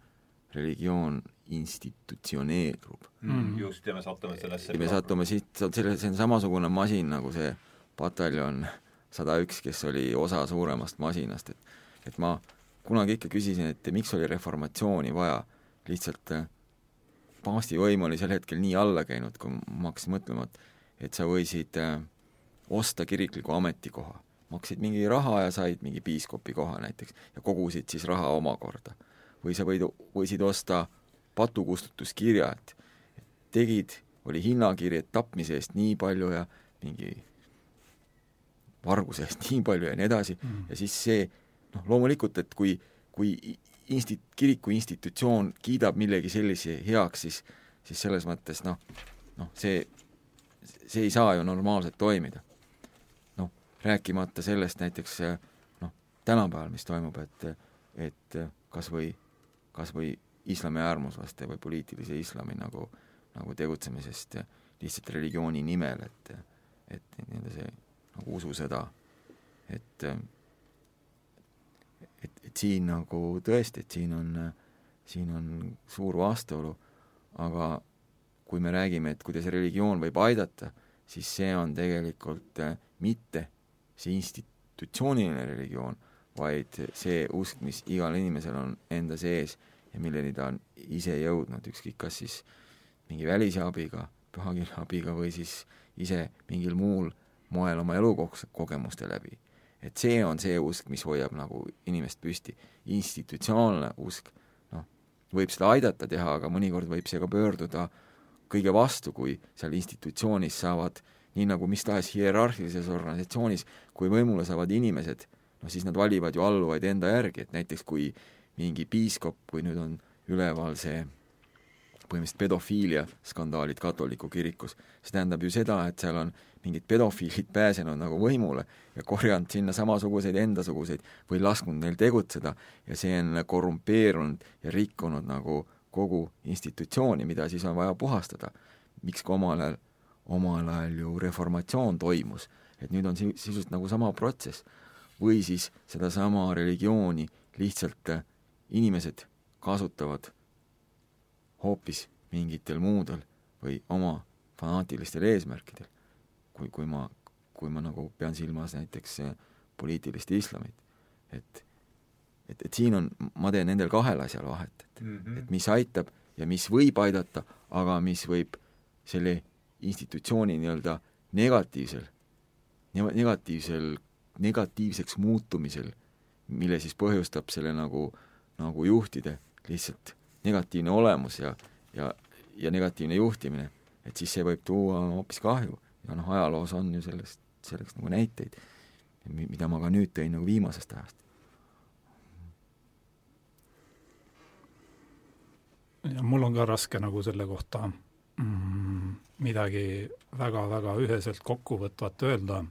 religioon 0.56 1.22
institutsioneerub. 1.52 3.10
Mm.. 3.22 3.57
just, 3.60 3.86
ja 3.86 3.94
me 3.94 4.02
satume 4.02 4.38
sellesse 4.40 4.73
ja 4.73 4.80
me 4.80 4.88
satume 4.88 5.26
siit, 5.26 5.52
selle, 5.60 5.98
see 5.98 6.10
on 6.11 6.18
samasugune 6.18 6.69
masin 6.72 7.11
nagu 7.11 7.32
see 7.36 7.52
pataljon 7.99 8.64
sada 9.11 9.36
üks, 9.44 9.60
kes 9.64 9.84
oli 9.90 10.10
osa 10.15 10.45
suuremast 10.48 10.99
masinast, 11.03 11.52
et 11.52 12.10
et 12.10 12.18
ma 12.18 12.38
kunagi 12.88 13.18
ikka 13.19 13.30
küsisin, 13.30 13.69
et 13.76 13.91
miks 13.94 14.14
oli 14.18 14.28
reformatsiooni 14.30 15.14
vaja, 15.14 15.44
lihtsalt 15.90 16.34
äh, 16.34 16.48
paavsti 17.45 17.78
võim 17.78 18.07
oli 18.07 18.18
sel 18.18 18.34
hetkel 18.34 18.61
nii 18.61 18.73
alla 18.80 19.03
käinud, 19.06 19.38
kui 19.41 19.53
ma 19.53 19.91
hakkasin 19.91 20.15
mõtlema, 20.18 20.48
et 20.48 20.68
et 21.02 21.18
sa 21.18 21.26
võisid 21.26 21.78
äh, 21.82 21.98
osta 22.69 23.06
kirikliku 23.10 23.56
ametikoha, 23.56 24.19
maksid 24.53 24.82
mingi 24.84 25.02
raha 25.10 25.48
ja 25.48 25.53
said 25.53 25.82
mingi 25.82 26.02
piiskopi 26.02 26.53
koha 26.53 26.78
näiteks 26.84 27.15
ja 27.36 27.41
kogusid 27.41 27.90
siis 27.90 28.06
raha 28.10 28.30
omakorda. 28.38 28.94
Või 29.43 29.55
sa 29.57 29.65
võid, 29.68 29.85
võisid 30.15 30.41
osta 30.45 30.85
patukustutuskirja, 31.35 32.51
et 32.51 32.76
tegid, 33.51 33.97
oli 34.26 34.43
hinnakiri, 34.43 35.01
et 35.01 35.11
tapmise 35.11 35.55
eest 35.57 35.73
nii 35.76 35.95
palju 35.99 36.30
ja 36.34 36.45
mingi 36.84 37.13
varguse 38.85 39.26
eest 39.26 39.45
nii 39.49 39.61
palju 39.65 39.89
ja 39.89 39.95
nii 39.97 40.07
edasi 40.09 40.38
mm. 40.38 40.68
ja 40.69 40.77
siis 40.77 40.97
see 41.07 41.26
noh, 41.76 41.88
loomulikult, 41.88 42.38
et 42.41 42.53
kui, 42.57 42.76
kui 43.11 43.34
insti-, 43.89 44.19
kiriku 44.35 44.73
institutsioon 44.76 45.53
kiidab 45.63 45.97
millegi 45.99 46.30
sellise 46.30 46.77
heaks, 46.85 47.27
siis 47.27 47.41
siis 47.88 48.01
selles 48.01 48.27
mõttes 48.30 48.63
noh, 48.65 48.77
noh 49.39 49.49
see, 49.57 49.81
see 50.85 51.07
ei 51.07 51.13
saa 51.13 51.35
ju 51.38 51.45
normaalselt 51.45 51.97
toimida. 51.97 52.41
noh, 53.38 53.49
rääkimata 53.84 54.41
sellest 54.41 54.80
näiteks 54.80 55.18
noh, 55.81 55.93
tänapäeval, 56.26 56.69
mis 56.69 56.85
toimub, 56.85 57.18
et 57.18 57.47
et 57.95 58.38
kas 58.72 58.88
või, 58.91 59.11
kas 59.72 59.93
või 59.95 60.11
islami 60.52 60.81
äärmuslaste 60.81 61.48
või 61.49 61.60
poliitilise 61.61 62.18
islami 62.18 62.56
nagu, 62.60 62.88
nagu 63.35 63.56
tegutsemisest 63.56 64.39
lihtsalt 64.81 65.10
religiooni 65.18 65.64
nimel, 65.64 66.07
et 66.07 66.34
et 66.91 67.14
nii-öelda 67.30 67.52
see 67.56 67.68
nagu 68.18 68.35
ususõda, 68.35 68.81
et 69.72 70.06
et, 72.22 72.41
et 72.43 72.57
siin 72.57 72.89
nagu 72.91 73.22
tõesti, 73.43 73.85
et 73.85 73.98
siin 73.98 74.11
on, 74.14 74.35
siin 75.07 75.31
on 75.34 75.48
suur 75.89 76.18
vastuolu, 76.19 76.73
aga 77.41 77.72
kui 78.45 78.60
me 78.60 78.73
räägime, 78.73 79.15
et 79.15 79.23
kuidas 79.23 79.48
religioon 79.48 80.02
võib 80.03 80.18
aidata, 80.22 80.72
siis 81.07 81.30
see 81.39 81.53
on 81.56 81.73
tegelikult 81.76 82.61
mitte 82.99 83.48
see 83.95 84.14
institutsiooniline 84.18 85.45
religioon, 85.53 85.95
vaid 86.41 86.81
see 86.97 87.27
usk, 87.38 87.61
mis 87.61 87.84
igal 87.88 88.15
inimesel 88.18 88.57
on 88.57 88.73
enda 88.89 89.18
sees 89.18 89.57
ja 89.93 90.01
milleni 90.01 90.34
ta 90.34 90.49
on 90.49 90.59
ise 90.89 91.15
jõudnud, 91.22 91.68
ükskõik 91.72 91.99
kas 92.01 92.18
siis 92.23 92.41
mingi 93.11 93.27
välise 93.27 93.61
abiga, 93.63 94.07
pühakirja 94.34 94.81
abiga 94.81 95.15
või 95.15 95.31
siis 95.35 95.61
ise 96.01 96.26
mingil 96.49 96.76
muul 96.80 97.11
moel 97.51 97.84
oma 97.84 97.97
elukogemuste 97.99 99.09
läbi 99.11 99.38
et 99.81 99.97
see 99.97 100.22
on 100.26 100.39
see 100.39 100.59
usk, 100.61 100.89
mis 100.93 101.03
hoiab 101.05 101.34
nagu 101.35 101.65
inimest 101.89 102.22
püsti. 102.22 102.55
institutsionaalne 102.85 103.91
usk, 104.01 104.31
noh, 104.73 104.85
võib 105.34 105.51
seda 105.53 105.69
aidata 105.76 106.07
teha, 106.09 106.38
aga 106.39 106.49
mõnikord 106.49 106.89
võib 106.89 107.05
see 107.09 107.19
ka 107.22 107.27
pöörduda 107.30 107.88
kõige 108.51 108.73
vastu, 108.73 109.13
kui 109.13 109.35
seal 109.55 109.73
institutsioonis 109.77 110.57
saavad, 110.63 110.97
nii 111.38 111.45
nagu 111.53 111.68
mis 111.69 111.85
tahes 111.85 112.09
hierarhilises 112.15 112.89
organisatsioonis, 112.89 113.65
kui 113.93 114.09
võimule 114.09 114.45
saavad 114.45 114.72
inimesed, 114.73 115.27
noh 115.62 115.72
siis 115.72 115.86
nad 115.86 115.98
valivad 115.98 116.36
ju 116.36 116.44
alluvaid 116.44 116.84
enda 116.84 117.12
järgi, 117.12 117.46
et 117.46 117.56
näiteks 117.56 117.84
kui 117.88 118.12
mingi 118.58 118.86
piiskop, 118.86 119.38
kui 119.50 119.64
nüüd 119.66 119.78
on 119.80 119.98
üleval 120.32 120.78
see 120.80 121.02
põhimõtteliselt 122.12 122.40
pedofiilia 122.42 123.06
skandaalid 123.24 123.80
katoliku 123.80 124.30
kirikus, 124.30 124.76
see 125.02 125.16
tähendab 125.16 125.44
ju 125.44 125.52
seda, 125.54 125.86
et 125.88 126.02
seal 126.02 126.18
on 126.20 126.32
mingid 126.66 126.86
pedofiilid 126.88 127.52
pääsenud 127.58 128.00
nagu 128.00 128.20
võimule 128.22 128.66
ja 128.96 129.06
korjanud 129.08 129.52
sinna 129.52 129.74
samasuguseid 129.76 130.38
endasuguseid 130.44 131.06
või 131.32 131.42
lasknud 131.42 131.80
neil 131.82 131.98
tegutseda 132.00 132.54
ja 132.88 132.98
see 133.00 133.16
on 133.20 133.40
korrumpeerunud 133.48 134.44
ja 134.66 134.74
rikkunud 134.76 135.28
nagu 135.28 135.62
kogu 135.92 136.26
institutsiooni, 136.48 137.26
mida 137.28 137.50
siis 137.52 137.66
on 137.68 137.76
vaja 137.76 137.96
puhastada. 137.96 138.52
miks 139.02 139.24
ka 139.24 139.34
omal 139.34 139.60
ajal, 139.60 139.78
omal 140.26 140.68
ajal 140.70 140.98
ju 141.00 141.20
reformatsioon 141.20 141.98
toimus, 142.00 142.50
et 142.82 142.92
nüüd 142.92 143.06
on 143.06 143.18
sisuliselt 143.18 143.72
nagu 143.72 143.88
sama 143.88 144.12
protsess. 144.14 144.64
Või 145.22 145.43
siis 145.43 145.72
sedasama 145.88 146.53
religiooni 146.53 147.27
lihtsalt 147.57 148.10
äh, 148.10 148.23
inimesed 148.69 149.26
kasutavad 149.60 150.31
hoopis 151.64 152.07
mingitel 152.31 152.80
muudel 152.80 153.22
või 153.64 153.81
oma 153.89 154.22
fanaatilistel 154.60 155.23
eesmärkidel 155.23 155.88
kui, 156.53 156.69
kui 156.69 156.85
ma, 156.85 157.07
kui 157.53 157.69
ma 157.69 157.81
nagu 157.84 158.07
pean 158.18 158.35
silmas 158.38 158.76
näiteks 158.77 159.19
eh, 159.26 159.35
poliitilist 159.77 160.31
islamit, 160.38 160.76
et 161.31 161.65
et, 162.52 162.65
et 162.68 162.73
siin 162.73 162.98
on, 162.98 163.06
ma 163.39 163.48
teen 163.56 163.69
nendel 163.72 163.88
kahel 163.88 164.19
asjal 164.19 164.43
vahet, 164.43 164.84
et 164.84 165.02
mm, 165.02 165.18
-hmm. 165.18 165.38
et 165.39 165.52
mis 165.52 165.68
aitab 165.72 166.10
ja 166.38 166.45
mis 166.45 166.65
võib 166.69 166.99
aidata, 166.99 167.45
aga 167.69 168.02
mis 168.02 168.26
võib 168.27 168.57
selle 169.06 169.38
institutsiooni 169.80 170.57
nii-öelda 170.60 170.98
negatiivsel, 171.31 172.03
negatiivsel, 172.93 173.95
negatiivseks 174.41 175.18
muutumisel, 175.22 175.91
mille 176.47 176.80
siis 176.81 176.95
põhjustab 176.97 177.51
selle 177.53 177.73
nagu, 177.76 178.09
nagu 178.59 178.85
juhtide 178.85 179.38
lihtsalt 179.69 180.15
negatiivne 180.43 180.91
olemus 180.91 181.39
ja, 181.39 181.55
ja, 181.93 182.13
ja 182.57 182.72
negatiivne 182.72 183.15
juhtimine, 183.15 183.69
et 184.05 184.18
siis 184.18 184.34
see 184.34 184.45
võib 184.45 184.63
tuua 184.65 184.99
hoopis 185.13 185.41
kahju. 185.43 185.77
Ja 186.07 186.18
noh, 186.18 186.30
ajaloos 186.34 186.73
on 186.73 186.89
ju 186.95 187.01
sellest, 187.05 187.39
selleks 187.65 187.95
nagu 187.99 188.09
näiteid, 188.09 188.55
mida 189.30 189.68
ma 189.69 189.80
ka 189.84 189.91
nüüd 189.93 190.13
tõin 190.18 190.34
nagu 190.34 190.47
viimasest 190.47 190.93
ajast. 190.97 191.18
ja 196.01 196.23
mul 196.26 196.43
on 196.43 196.55
ka 196.55 196.65
raske 196.65 196.99
nagu 196.99 197.22
selle 197.23 197.45
kohta 197.45 197.84
mm, 198.41 199.09
midagi 199.45 200.09
väga-väga 200.38 200.95
üheselt 201.03 201.41
kokkuvõtvat 201.45 202.23
öelda, 202.26 202.63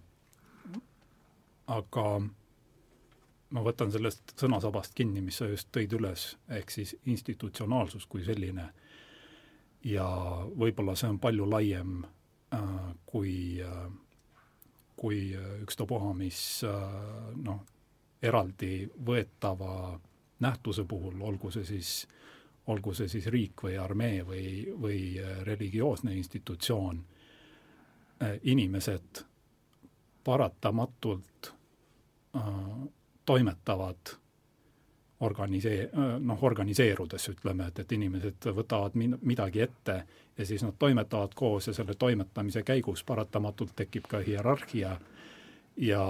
aga 1.70 2.06
ma 3.50 3.62
võtan 3.66 3.90
sellest 3.90 4.34
sõnasabast 4.38 4.94
kinni, 4.94 5.22
mis 5.22 5.40
sa 5.40 5.48
just 5.50 5.70
tõid 5.74 5.92
üles, 5.98 6.32
ehk 6.48 6.70
siis 6.70 6.94
institutsionaalsus 7.06 8.06
kui 8.06 8.24
selline. 8.24 8.70
ja 9.84 10.06
võib-olla 10.60 10.94
see 10.96 11.08
on 11.08 11.18
palju 11.18 11.46
laiem 11.48 12.02
Äh, 12.54 12.94
kui, 13.06 13.62
äh, 13.62 13.90
kui 14.96 15.36
ükstapuha 15.62 16.14
mis 16.18 16.64
äh, 16.66 17.34
noh, 17.38 17.60
eraldi 18.22 18.88
võetava 19.06 20.00
nähtuse 20.42 20.84
puhul, 20.84 21.20
olgu 21.22 21.52
see 21.54 21.62
siis, 21.64 21.92
olgu 22.66 22.94
see 22.94 23.06
siis 23.08 23.28
riik 23.30 23.62
või 23.62 23.76
armee 23.78 24.24
või, 24.26 24.50
või 24.82 24.98
religioosne 25.46 26.14
institutsioon, 26.16 27.00
inimesed 28.42 29.22
paratamatult 30.24 31.52
toimetavad 33.26 34.12
organisee-, 35.20 35.90
noh, 36.18 36.42
organiseerudes 36.42 37.28
ütleme, 37.32 37.66
et, 37.68 37.78
et 37.82 37.92
inimesed 37.92 38.50
võtavad 38.56 38.96
min-, 38.98 39.18
midagi 39.22 39.64
ette 39.66 39.96
ja 40.38 40.46
siis 40.46 40.62
nad 40.64 40.78
toimetavad 40.78 41.34
koos 41.34 41.68
ja 41.68 41.74
selle 41.76 41.94
toimetamise 41.98 42.62
käigus 42.62 43.04
paratamatult 43.04 43.74
tekib 43.76 44.08
ka 44.08 44.22
hierarhia 44.24 44.96
ja 45.76 46.04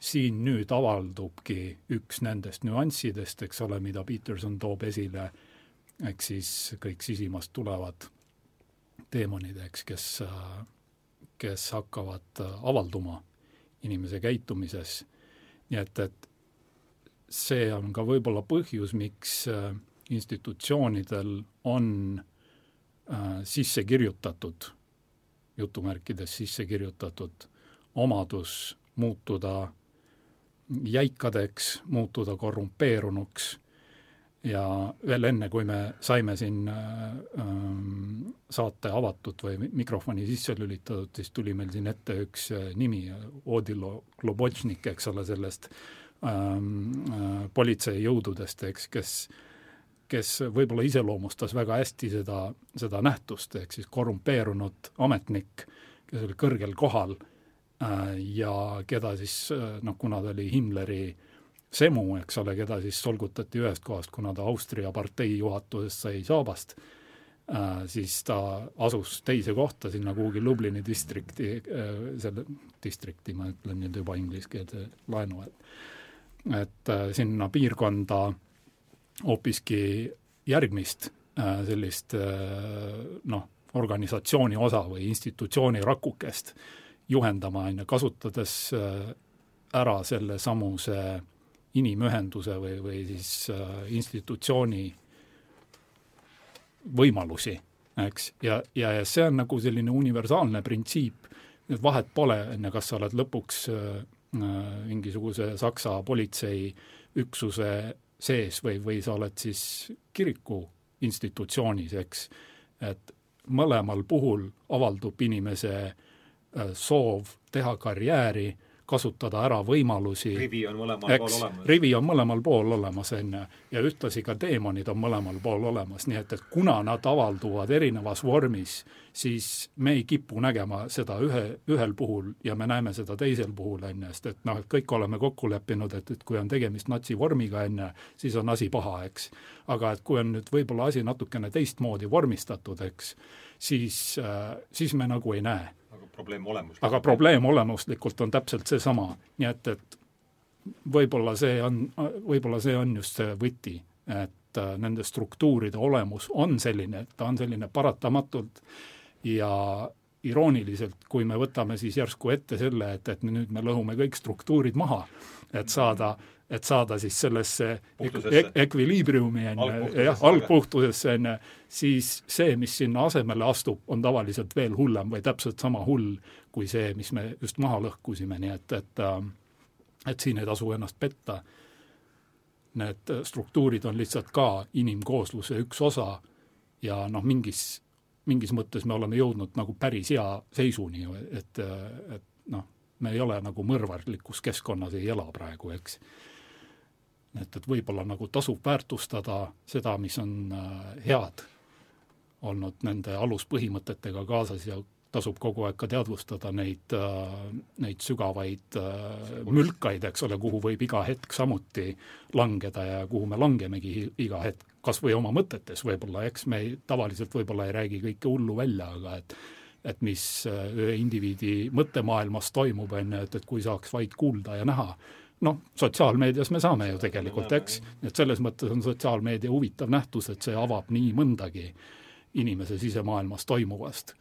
siin 0.00 0.42
nüüd 0.44 0.72
avaldubki 0.74 1.76
üks 1.94 2.20
nendest 2.22 2.66
nüanssidest, 2.66 3.42
eks 3.46 3.62
ole, 3.64 3.80
mida 3.80 4.04
Peterson 4.04 4.58
toob 4.58 4.84
esile, 4.86 5.30
eks 6.06 6.32
siis 6.32 6.50
kõik 6.82 7.02
sisimast 7.02 7.52
tulevad 7.56 8.08
teemonid, 9.10 9.58
eks, 9.66 9.84
kes, 9.86 10.06
kes 11.38 11.70
hakkavad 11.76 12.42
avalduma 12.62 13.20
inimese 13.86 14.20
käitumises. 14.20 15.04
Nii 15.70 15.80
et, 15.80 15.98
et 15.98 16.28
see 17.28 17.68
on 17.74 17.92
ka 17.92 18.04
võib-olla 18.06 18.42
põhjus, 18.46 18.94
miks 18.94 19.46
äh, 19.50 19.74
institutsioonidel 20.10 21.40
on 21.64 21.88
äh, 22.20 23.42
sisse 23.44 23.84
kirjutatud, 23.84 24.70
jutumärkides 25.56 26.36
sisse 26.42 26.66
kirjutatud 26.66 27.48
omadus 27.96 28.76
muutuda 28.96 29.72
jäikadeks, 30.84 31.82
muutuda 31.86 32.36
korrumpeerunuks 32.36 33.56
ja 34.46 34.62
veel 35.06 35.26
enne, 35.26 35.50
kui 35.50 35.66
me 35.66 35.78
saime 36.00 36.36
siin 36.38 36.64
äh, 36.70 37.04
ähm, 37.42 38.32
saate 38.50 38.92
avatud 38.94 39.42
või 39.42 39.70
mikrofoni 39.82 40.26
sisse 40.28 40.54
lülitatud, 40.58 41.10
siis 41.16 41.32
tuli 41.34 41.54
meil 41.54 41.72
siin 41.74 41.90
ette 41.90 42.20
üks 42.22 42.50
äh, 42.54 42.72
nimi, 42.78 43.04
Odilo 43.46 44.04
Globotšnik, 44.22 44.86
eks 44.92 45.10
ole, 45.10 45.26
sellest 45.26 45.70
äh, 45.70 45.78
Ähm, 46.24 46.92
äh, 47.12 47.48
politseijõududest, 47.54 48.62
eks, 48.70 48.88
kes 48.88 49.10
kes 50.06 50.28
võib-olla 50.54 50.84
iseloomustas 50.86 51.50
väga 51.50 51.80
hästi 51.80 52.08
seda, 52.12 52.36
seda 52.78 53.00
nähtust, 53.02 53.56
ehk 53.58 53.74
siis 53.74 53.88
korrumpeerunud 53.90 54.92
ametnik, 55.02 55.64
kes 56.06 56.22
oli 56.22 56.36
kõrgel 56.38 56.76
kohal 56.78 57.16
äh, 57.18 58.14
ja 58.38 58.52
keda 58.86 59.16
siis 59.18 59.34
noh, 59.82 59.96
kuna 59.98 60.22
ta 60.22 60.30
oli 60.30 60.46
Himmleri 60.52 61.00
semu, 61.76 62.04
eks 62.20 62.38
ole, 62.42 62.56
keda 62.58 62.80
siis 62.84 63.00
solgutati 63.02 63.62
ühest 63.62 63.84
kohast, 63.84 64.12
kuna 64.14 64.34
ta 64.34 64.46
Austria 64.48 64.92
partei 64.94 65.36
juhatusest 65.38 66.06
sai 66.06 66.22
saabast, 66.26 66.76
siis 67.92 68.14
ta 68.26 68.38
asus 68.82 69.20
teise 69.22 69.54
kohta 69.54 69.90
sinna 69.92 70.14
kuhugi 70.14 70.40
Lublini 70.42 70.80
distrikti, 70.86 71.52
selle 72.18 72.42
distrikti, 72.82 73.36
ma 73.38 73.46
ütlen 73.52 73.78
nüüd 73.84 74.00
juba 74.00 74.16
ingliskeelse 74.18 74.88
laenu, 75.14 75.44
et 75.46 76.56
et 76.56 76.90
sinna 77.14 77.48
piirkonda 77.50 78.20
hoopiski 79.24 80.10
järgmist 80.46 81.10
äh, 81.38 81.64
sellist 81.66 82.14
äh, 82.14 83.20
noh, 83.24 83.46
organisatsiooni 83.76 84.56
osa 84.56 84.82
või 84.88 85.08
institutsiooni 85.10 85.82
rakukest 85.84 86.54
juhendama, 87.08 87.66
on 87.70 87.82
ju, 87.82 87.86
kasutades 87.88 88.54
äh, 88.76 89.14
ära 89.76 89.98
sellesamuse 90.04 90.98
inimühenduse 91.76 92.56
või, 92.60 92.78
või 92.82 93.02
siis 93.08 93.50
institutsiooni 93.92 94.84
võimalusi, 96.96 97.56
eks, 98.06 98.32
ja, 98.42 98.60
ja, 98.74 98.92
ja 98.92 99.04
see 99.08 99.26
on 99.26 99.40
nagu 99.42 99.58
selline 99.60 99.90
universaalne 99.90 100.62
printsiip, 100.62 101.28
et 101.68 101.82
vahet 101.82 102.08
pole, 102.14 102.38
ju, 102.54 102.70
kas 102.72 102.90
sa 102.90 102.98
oled 103.00 103.16
lõpuks 103.16 103.62
äh, 103.72 103.86
mingisuguse 104.86 105.54
Saksa 105.58 105.98
politseiüksuse 106.06 107.70
sees 108.18 108.62
või, 108.64 108.80
või 108.84 109.00
sa 109.04 109.16
oled 109.16 109.36
siis 109.38 109.92
kiriku 110.14 110.62
institutsioonis, 111.06 111.96
eks, 112.00 112.28
et 112.80 113.12
mõlemal 113.46 114.02
puhul 114.08 114.46
avaldub 114.74 115.20
inimese 115.22 115.74
äh, 115.86 116.70
soov 116.74 117.34
teha 117.52 117.76
karjääri 117.80 118.50
kasutada 118.86 119.42
ära 119.44 119.58
võimalusi. 119.66 120.36
rivi 120.38 120.66
on 120.66 120.76
mõlemal 120.78 121.10
eks, 121.10 121.22
pool 121.22 121.42
olemas. 121.42 121.66
rivi 121.66 121.94
on 121.94 122.04
mõlemal 122.06 122.42
pool 122.42 122.72
olemas, 122.72 123.12
on 123.12 123.34
ju, 123.34 123.40
ja 123.70 123.82
ühtlasi 123.82 124.22
ka 124.22 124.34
teemonid 124.34 124.88
on 124.88 125.00
mõlemal 125.02 125.40
pool 125.42 125.64
olemas, 125.72 126.06
nii 126.06 126.20
et, 126.20 126.32
et 126.32 126.44
kuna 126.50 126.78
nad 126.86 127.06
avalduvad 127.06 127.70
erinevas 127.70 128.22
vormis, 128.24 128.78
siis 129.12 129.70
me 129.76 129.96
ei 129.96 130.04
kipu 130.04 130.40
nägema 130.40 130.84
seda 130.92 131.18
ühe, 131.24 131.42
ühel 131.72 131.94
puhul 131.98 132.32
ja 132.44 132.54
me 132.54 132.66
näeme 132.66 132.92
seda 132.94 133.16
teisel 133.16 133.52
puhul, 133.56 133.82
on 133.88 134.02
ju, 134.06 134.12
sest 134.12 134.30
et 134.32 134.44
noh, 134.44 134.60
et 134.62 134.68
kõik 134.74 134.92
oleme 134.98 135.18
kokku 135.18 135.50
leppinud, 135.50 135.94
et, 135.98 136.10
et 136.10 136.22
kui 136.24 136.38
on 136.38 136.48
tegemist 136.48 136.90
natsivormiga, 136.92 137.64
on 137.66 137.82
ju, 137.82 137.88
siis 138.22 138.36
on 138.36 138.54
asi 138.54 138.68
paha, 138.70 139.00
eks. 139.08 139.30
aga 139.72 139.96
et 139.96 140.04
kui 140.06 140.20
on 140.20 140.36
nüüd 140.36 140.52
võib-olla 140.52 140.92
asi 140.92 141.02
natukene 141.02 141.50
teistmoodi 141.50 142.10
vormistatud, 142.10 142.86
eks, 142.86 143.16
siis 143.58 143.98
äh,, 144.22 144.54
siis 144.72 144.94
me 144.94 145.08
nagu 145.10 145.34
ei 145.34 145.42
näe 145.42 145.72
probleem 146.16 146.46
olemuslikult. 146.46 146.88
aga 146.88 147.00
probleem 147.04 147.44
olemuslikult 147.44 148.20
on 148.24 148.32
täpselt 148.34 148.66
seesama, 148.66 149.10
nii 149.38 149.48
et, 149.50 149.72
et 149.74 149.98
võib-olla 150.96 151.36
see 151.38 151.60
on, 151.62 151.84
võib-olla 152.26 152.60
see 152.62 152.76
on 152.76 152.96
just 152.98 153.20
see 153.20 153.36
võti, 153.40 153.76
et 154.06 154.60
äh, 154.62 154.72
nende 154.82 155.04
struktuuride 155.06 155.78
olemus 155.78 156.30
on 156.34 156.58
selline, 156.62 157.04
et 157.06 157.16
ta 157.16 157.28
on 157.30 157.38
selline 157.38 157.68
paratamatult 157.72 158.62
ja 159.26 159.50
irooniliselt, 160.26 161.04
kui 161.08 161.24
me 161.24 161.36
võtame 161.38 161.76
siis 161.78 161.96
järsku 162.00 162.32
ette 162.34 162.58
selle, 162.58 162.96
et, 162.98 163.08
et 163.08 163.22
nüüd 163.26 163.52
me 163.54 163.62
lõhume 163.62 163.94
kõik 163.98 164.16
struktuurid 164.18 164.78
maha, 164.78 165.04
et 165.54 165.70
saada 165.70 166.16
mm 166.16 166.35
et 166.50 166.64
saada 166.64 166.98
siis 167.02 167.16
sellesse 167.20 167.72
ek 168.30 168.52
ekviliibriumi, 168.54 169.48
on 169.50 169.62
ju, 169.66 170.04
jah, 170.04 170.20
algpuhtusesse, 170.28 171.16
on 171.18 171.26
ju, 171.32 171.38
siis 171.68 172.10
see, 172.26 172.54
mis 172.56 172.76
sinna 172.78 173.08
asemele 173.10 173.44
astub, 173.44 173.80
on 173.90 174.02
tavaliselt 174.02 174.54
veel 174.56 174.76
hullem 174.76 175.10
või 175.10 175.24
täpselt 175.26 175.60
sama 175.60 175.82
hull 175.84 176.14
kui 176.54 176.68
see, 176.70 176.94
mis 176.94 177.10
me 177.12 177.32
just 177.40 177.58
maha 177.58 177.80
lõhkusime, 177.88 178.38
nii 178.40 178.54
et, 178.54 178.78
et 178.78 179.02
äh, 179.02 179.18
et 180.06 180.20
siin 180.20 180.38
ei 180.38 180.46
tasu 180.46 180.70
ennast 180.72 180.96
petta. 180.98 181.42
Need 182.74 183.12
struktuurid 183.24 183.84
on 183.84 183.96
lihtsalt 183.96 184.30
ka 184.32 184.66
inimkoosluse 184.74 185.58
üks 185.64 185.80
osa 185.82 186.20
ja 186.82 187.06
noh, 187.08 187.24
mingis, 187.24 187.80
mingis 188.28 188.52
mõttes 188.52 188.84
me 188.84 188.94
oleme 188.94 189.16
jõudnud 189.16 189.56
nagu 189.56 189.74
päris 189.80 190.12
hea 190.12 190.26
seisuni, 190.52 191.06
et, 191.30 191.58
et 192.14 192.26
noh, 192.52 192.66
me 193.00 193.12
ei 193.12 193.20
ole 193.20 193.40
nagu 193.40 193.64
mõrvarlikus 193.64 194.42
keskkonnas 194.44 194.94
ei 194.94 195.08
ela 195.08 195.24
praegu, 195.32 195.72
eks 195.72 195.98
et, 197.42 197.56
et 197.56 197.68
võib-olla 197.68 198.04
nagu 198.06 198.28
tasub 198.32 198.60
väärtustada 198.64 199.46
seda, 199.68 199.96
mis 199.98 200.18
on 200.22 200.52
äh, 200.52 200.90
head 201.06 201.44
olnud 202.46 202.84
nende 202.86 203.16
aluspõhimõtetega 203.16 204.24
kaasas 204.28 204.66
ja 204.68 204.78
tasub 205.16 205.38
kogu 205.40 205.64
aeg 205.66 205.78
ka 205.80 205.88
teadvustada 205.90 206.52
neid, 206.54 206.92
äh, 206.96 207.34
neid 207.82 208.04
sügavaid 208.04 208.78
äh, 208.80 209.42
mülkaid, 209.48 210.04
eks 210.04 210.26
ole, 210.26 210.38
kuhu 210.40 210.60
võib 210.64 210.82
iga 210.86 211.02
hetk 211.06 211.36
samuti 211.36 211.90
langeda 212.36 212.84
ja 212.84 213.02
kuhu 213.10 213.28
me 213.30 213.40
langemegi 213.40 214.10
iga 214.22 214.42
hetk, 214.44 214.66
kas 214.84 215.00
või 215.02 215.16
oma 215.16 215.32
mõtetes 215.34 215.84
võib-olla, 215.86 216.26
eks 216.28 216.46
me 216.50 216.62
ei, 216.62 216.74
tavaliselt 216.86 217.34
võib-olla 217.34 217.68
ei 217.68 217.76
räägi 217.80 218.02
kõike 218.04 218.32
hullu 218.32 218.58
välja, 218.62 218.90
aga 218.98 219.20
et 219.22 219.38
et 219.86 220.00
mis 220.02 220.22
ühe 220.50 220.96
indiviidi 220.98 221.68
mõttemaailmas 221.70 222.48
toimub, 222.50 222.90
on 222.98 223.12
ju, 223.14 223.20
et, 223.22 223.36
et 223.38 223.44
kui 223.46 223.62
saaks 223.62 223.92
vaid 223.94 224.16
kuulda 224.18 224.56
ja 224.58 224.64
näha, 224.66 224.88
noh, 225.40 225.58
sotsiaalmeedias 225.74 226.50
me 226.50 226.60
saame 226.60 226.88
ju 226.88 226.98
tegelikult, 226.98 227.52
eks, 227.52 227.80
et 228.02 228.16
selles 228.16 228.40
mõttes 228.40 228.72
on 228.72 228.82
sotsiaalmeedia 228.84 229.50
huvitav 229.52 229.90
nähtus, 229.92 230.30
et 230.32 230.42
see 230.42 230.56
avab 230.56 230.90
nii 230.94 231.12
mõndagi 231.16 231.66
inimese 232.40 232.78
sisemaailmas 232.78 233.46
toimuvast. 233.46 234.14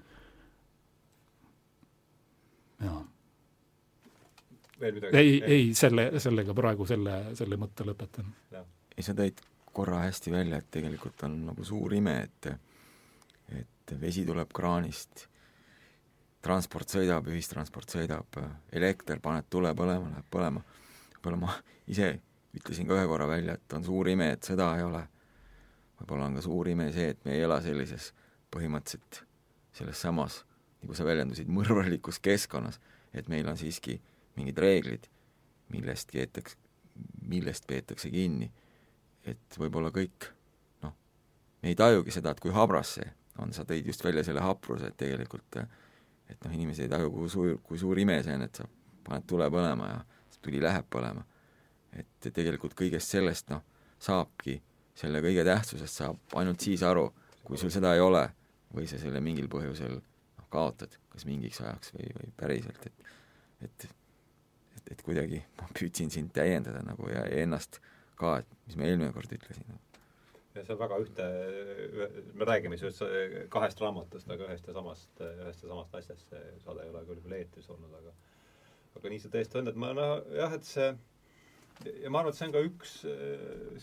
jaa. 2.83 3.05
ei, 5.11 5.43
ei, 5.43 5.73
selle, 5.73 6.11
sellega 6.19 6.53
praegu 6.53 6.85
selle, 6.85 7.21
selle 7.33 7.57
mõtte 7.57 7.87
lõpetan. 7.87 8.33
ei, 8.97 9.03
sa 9.03 9.15
tõid 9.15 9.39
korra 9.75 10.03
hästi 10.03 10.31
välja, 10.31 10.59
et 10.59 10.71
tegelikult 10.71 11.23
on 11.27 11.45
nagu 11.51 11.63
suur 11.63 11.93
ime, 11.93 12.19
et 12.23 12.51
et 13.55 13.91
vesi 14.01 14.23
tuleb 14.25 14.49
kraanist, 14.53 15.27
transport 16.41 16.89
sõidab, 16.89 17.27
ühistransport 17.29 17.91
sõidab, 17.93 18.39
elekter, 18.73 19.19
paned 19.21 19.45
tule 19.49 19.69
põlema, 19.77 20.09
läheb 20.09 20.29
põlema 20.33 20.63
võib-olla 21.25 21.41
ma 21.41 21.53
ise 21.93 22.19
ütlesin 22.55 22.87
ka 22.87 22.95
ühe 22.95 23.07
korra 23.09 23.27
välja, 23.27 23.57
et 23.57 23.73
on 23.73 23.83
suur 23.83 24.07
ime, 24.09 24.29
et 24.35 24.45
sõda 24.45 24.69
ei 24.77 24.83
ole. 24.85 25.01
võib-olla 25.99 26.29
on 26.29 26.37
ka 26.37 26.43
suur 26.45 26.67
ime 26.69 26.91
see, 26.93 27.09
et 27.15 27.25
me 27.25 27.35
ei 27.35 27.41
ela 27.43 27.61
sellises 27.63 28.13
põhimõtteliselt 28.53 29.23
selles 29.75 30.01
samas, 30.01 30.43
nagu 30.83 30.95
sa 30.95 31.07
väljendusid, 31.07 31.49
mõrvarlikus 31.51 32.21
keskkonnas, 32.23 32.79
et 33.13 33.27
meil 33.31 33.47
on 33.49 33.57
siiski 33.57 33.97
mingid 34.37 34.59
reeglid, 34.59 35.09
millest 35.73 36.11
keetakse, 36.11 36.55
millest 37.27 37.67
peetakse 37.67 38.11
kinni. 38.11 38.51
et 39.25 39.57
võib-olla 39.57 39.89
kõik 39.89 40.27
noh, 40.83 40.93
me 41.63 41.71
ei 41.71 41.75
tajugi 41.75 42.13
seda, 42.13 42.31
et 42.31 42.39
kui 42.39 42.53
habras 42.53 42.93
see 42.99 43.07
on, 43.41 43.51
sa 43.51 43.65
tõid 43.65 43.87
just 43.89 44.03
välja 44.03 44.23
selle 44.23 44.39
hapruse, 44.39 44.87
et 44.87 44.97
tegelikult 44.97 45.57
et 46.29 46.45
noh, 46.45 46.53
inimesed 46.53 46.85
ei 46.85 46.91
taju, 46.91 47.11
kui 47.11 47.29
suur, 47.29 47.57
kui 47.63 47.79
suur 47.81 47.99
ime 47.99 48.19
see 48.23 48.35
on, 48.37 48.45
et 48.45 48.61
sa 48.61 48.67
paned 49.05 49.25
tule 49.27 49.49
põlema 49.51 49.89
ja 49.89 49.99
tuli 50.45 50.61
läheb 50.63 50.87
põlema. 50.91 51.25
et 51.95 52.27
tegelikult 52.33 52.73
kõigest 52.75 53.13
sellest 53.13 53.49
noh, 53.53 53.61
saabki, 54.03 54.57
selle 54.95 55.21
kõige 55.23 55.45
tähtsusest 55.47 56.01
saab 56.01 56.35
ainult 56.39 56.63
siis 56.63 56.83
aru, 56.83 57.07
kui 57.43 57.57
sul 57.57 57.71
seda 57.71 57.93
ei 57.95 58.03
ole 58.03 58.25
või 58.75 58.87
sa 58.89 58.99
selle 58.99 59.21
mingil 59.23 59.47
põhjusel 59.51 59.95
noh, 59.95 60.47
kaotad, 60.51 60.97
kas 61.09 61.27
mingiks 61.29 61.61
ajaks 61.63 61.93
või, 61.95 62.09
või 62.19 62.33
päriselt, 62.39 62.89
et 62.89 63.13
et 63.65 63.87
et, 64.75 64.91
et 64.91 65.01
kuidagi 65.05 65.41
ma 65.59 65.67
püüdsin 65.73 66.11
sind 66.13 66.33
täiendada 66.35 66.81
nagu 66.85 67.09
ja, 67.09 67.23
ja 67.31 67.43
ennast 67.45 67.79
ka, 68.19 68.39
et 68.41 68.55
mis 68.67 68.77
ma 68.79 68.89
eelmine 68.89 69.11
kord 69.15 69.31
ütlesin 69.37 69.65
no.. 69.69 69.79
ja 70.55 70.63
see 70.63 70.75
on 70.75 70.81
väga 70.81 70.99
ühte, 71.03 71.27
me 72.35 72.47
räägime 72.49 72.79
siis 72.79 72.99
kahest 73.53 73.81
raamatust, 73.81 74.29
aga 74.31 74.49
ühest 74.49 74.67
ja 74.69 74.75
samast, 74.77 75.11
ühest 75.19 75.65
ja 75.65 75.71
samast 75.71 75.97
asjast, 76.01 76.27
see 76.29 76.55
saade 76.63 76.85
ei 76.85 76.93
ole 76.93 77.03
küll 77.09 77.23
veel 77.25 77.39
eetris 77.41 77.69
olnud, 77.73 77.95
aga 78.01 78.15
aga 78.95 79.11
nii 79.11 79.21
see 79.23 79.33
tõesti 79.33 79.59
on, 79.59 79.69
et 79.71 79.77
ma 79.79 79.91
noh, 79.95 80.15
jah, 80.35 80.55
et 80.55 80.67
see 80.67 80.93
ja 81.83 82.11
ma 82.11 82.21
arvan, 82.21 82.31
et 82.31 82.37
see 82.37 82.47
on 82.47 82.53
ka 82.55 82.61
üks 82.63 82.93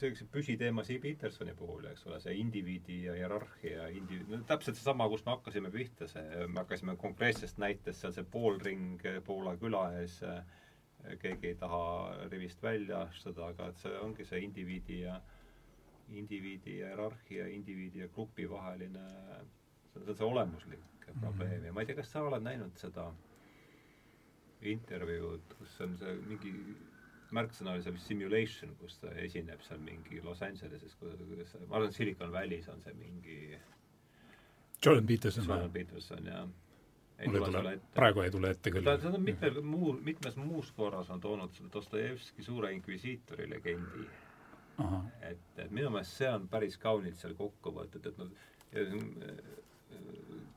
sellise 0.00 0.26
püsiteema 0.32 0.84
Siim 0.86 1.02
Petersoni 1.02 1.52
puhul, 1.58 1.84
eks 1.90 2.06
ole, 2.08 2.18
see 2.22 2.34
indiviidi 2.40 3.02
ja 3.06 3.16
hierarhia, 3.18 3.88
indiviid, 3.92 4.30
no 4.32 4.40
täpselt 4.48 4.78
seesama, 4.78 5.08
kust 5.12 5.26
me 5.26 5.34
hakkasime 5.34 5.72
pihta, 5.74 6.08
see, 6.10 6.24
me 6.48 6.62
hakkasime 6.62 6.96
konkreetsest 7.00 7.60
näitest, 7.62 8.00
seal 8.00 8.14
see 8.16 8.28
poolring 8.32 9.04
Poola 9.26 9.54
küla 9.60 9.84
ees, 10.00 10.20
keegi 11.20 11.50
ei 11.50 11.58
taha 11.58 11.82
rivist 12.30 12.62
välja 12.62 13.02
astuda, 13.08 13.50
aga 13.52 13.72
et 13.72 13.82
see 13.82 13.98
ongi 14.00 14.26
see 14.28 14.40
indiviidi 14.46 15.02
ja 15.02 15.18
indiviidi 16.12 16.78
ja 16.78 16.92
hierarhia, 16.92 17.48
indiviidi 17.50 18.04
ja 18.04 18.08
grupi 18.14 18.48
vaheline, 18.50 19.04
see 19.92 20.06
on 20.06 20.16
see 20.16 20.28
olemuslik 20.28 21.06
probleem. 21.20 21.64
Ja 21.66 21.72
ma 21.74 21.82
ei 21.82 21.88
tea, 21.88 21.98
kas 21.98 22.12
sa 22.12 22.24
oled 22.24 22.44
näinud 22.44 22.76
seda 22.80 23.10
intervjuud, 24.62 25.54
kus 25.58 25.76
on 25.84 25.94
see 26.00 26.14
mingi 26.28 26.52
märksõna 27.32 27.76
oli 27.76 27.84
seal 27.84 27.98
simulation, 28.02 28.74
kus 28.80 28.98
ta 29.00 29.12
esineb 29.22 29.62
seal 29.64 29.80
mingi 29.84 30.20
Los 30.24 30.42
Angeleses, 30.44 30.94
kuidas, 31.00 31.54
ma 31.68 31.78
arvan, 31.78 31.94
Silicon 31.94 32.32
Valley's 32.34 32.68
on 32.72 32.82
see 32.84 32.96
mingi 32.98 33.38
Jordan 34.84 35.06
Peterson 35.06 35.46
Jordan 35.46 35.72
Peterson, 35.72 36.26
jah. 36.26 36.44
mul 37.22 37.38
ei 37.38 37.54
tule, 37.54 37.74
praegu 37.94 38.24
ei 38.24 38.34
tule 38.34 38.50
ette 38.50 38.72
küll. 38.74 38.84
ta, 38.86 38.96
ta 38.98 39.12
on 39.14 39.24
mitmel 39.24 39.60
muu, 39.64 39.92
mitmes 40.04 40.36
muus 40.40 40.72
korras 40.76 41.10
on 41.14 41.20
toonud 41.22 41.54
selle 41.56 41.72
Dostojevski 41.72 42.44
Suure 42.44 42.72
Inkvisiitori 42.74 43.48
legendi. 43.50 44.06
et, 45.22 45.44
et 45.56 45.70
minu 45.70 45.90
meelest 45.92 46.18
see 46.18 46.30
on 46.32 46.48
päris 46.50 46.78
kaunilt 46.80 47.20
seal 47.20 47.36
kokku 47.38 47.74
võetud, 47.76 48.08
et 48.08 48.18
noh, 48.18 48.32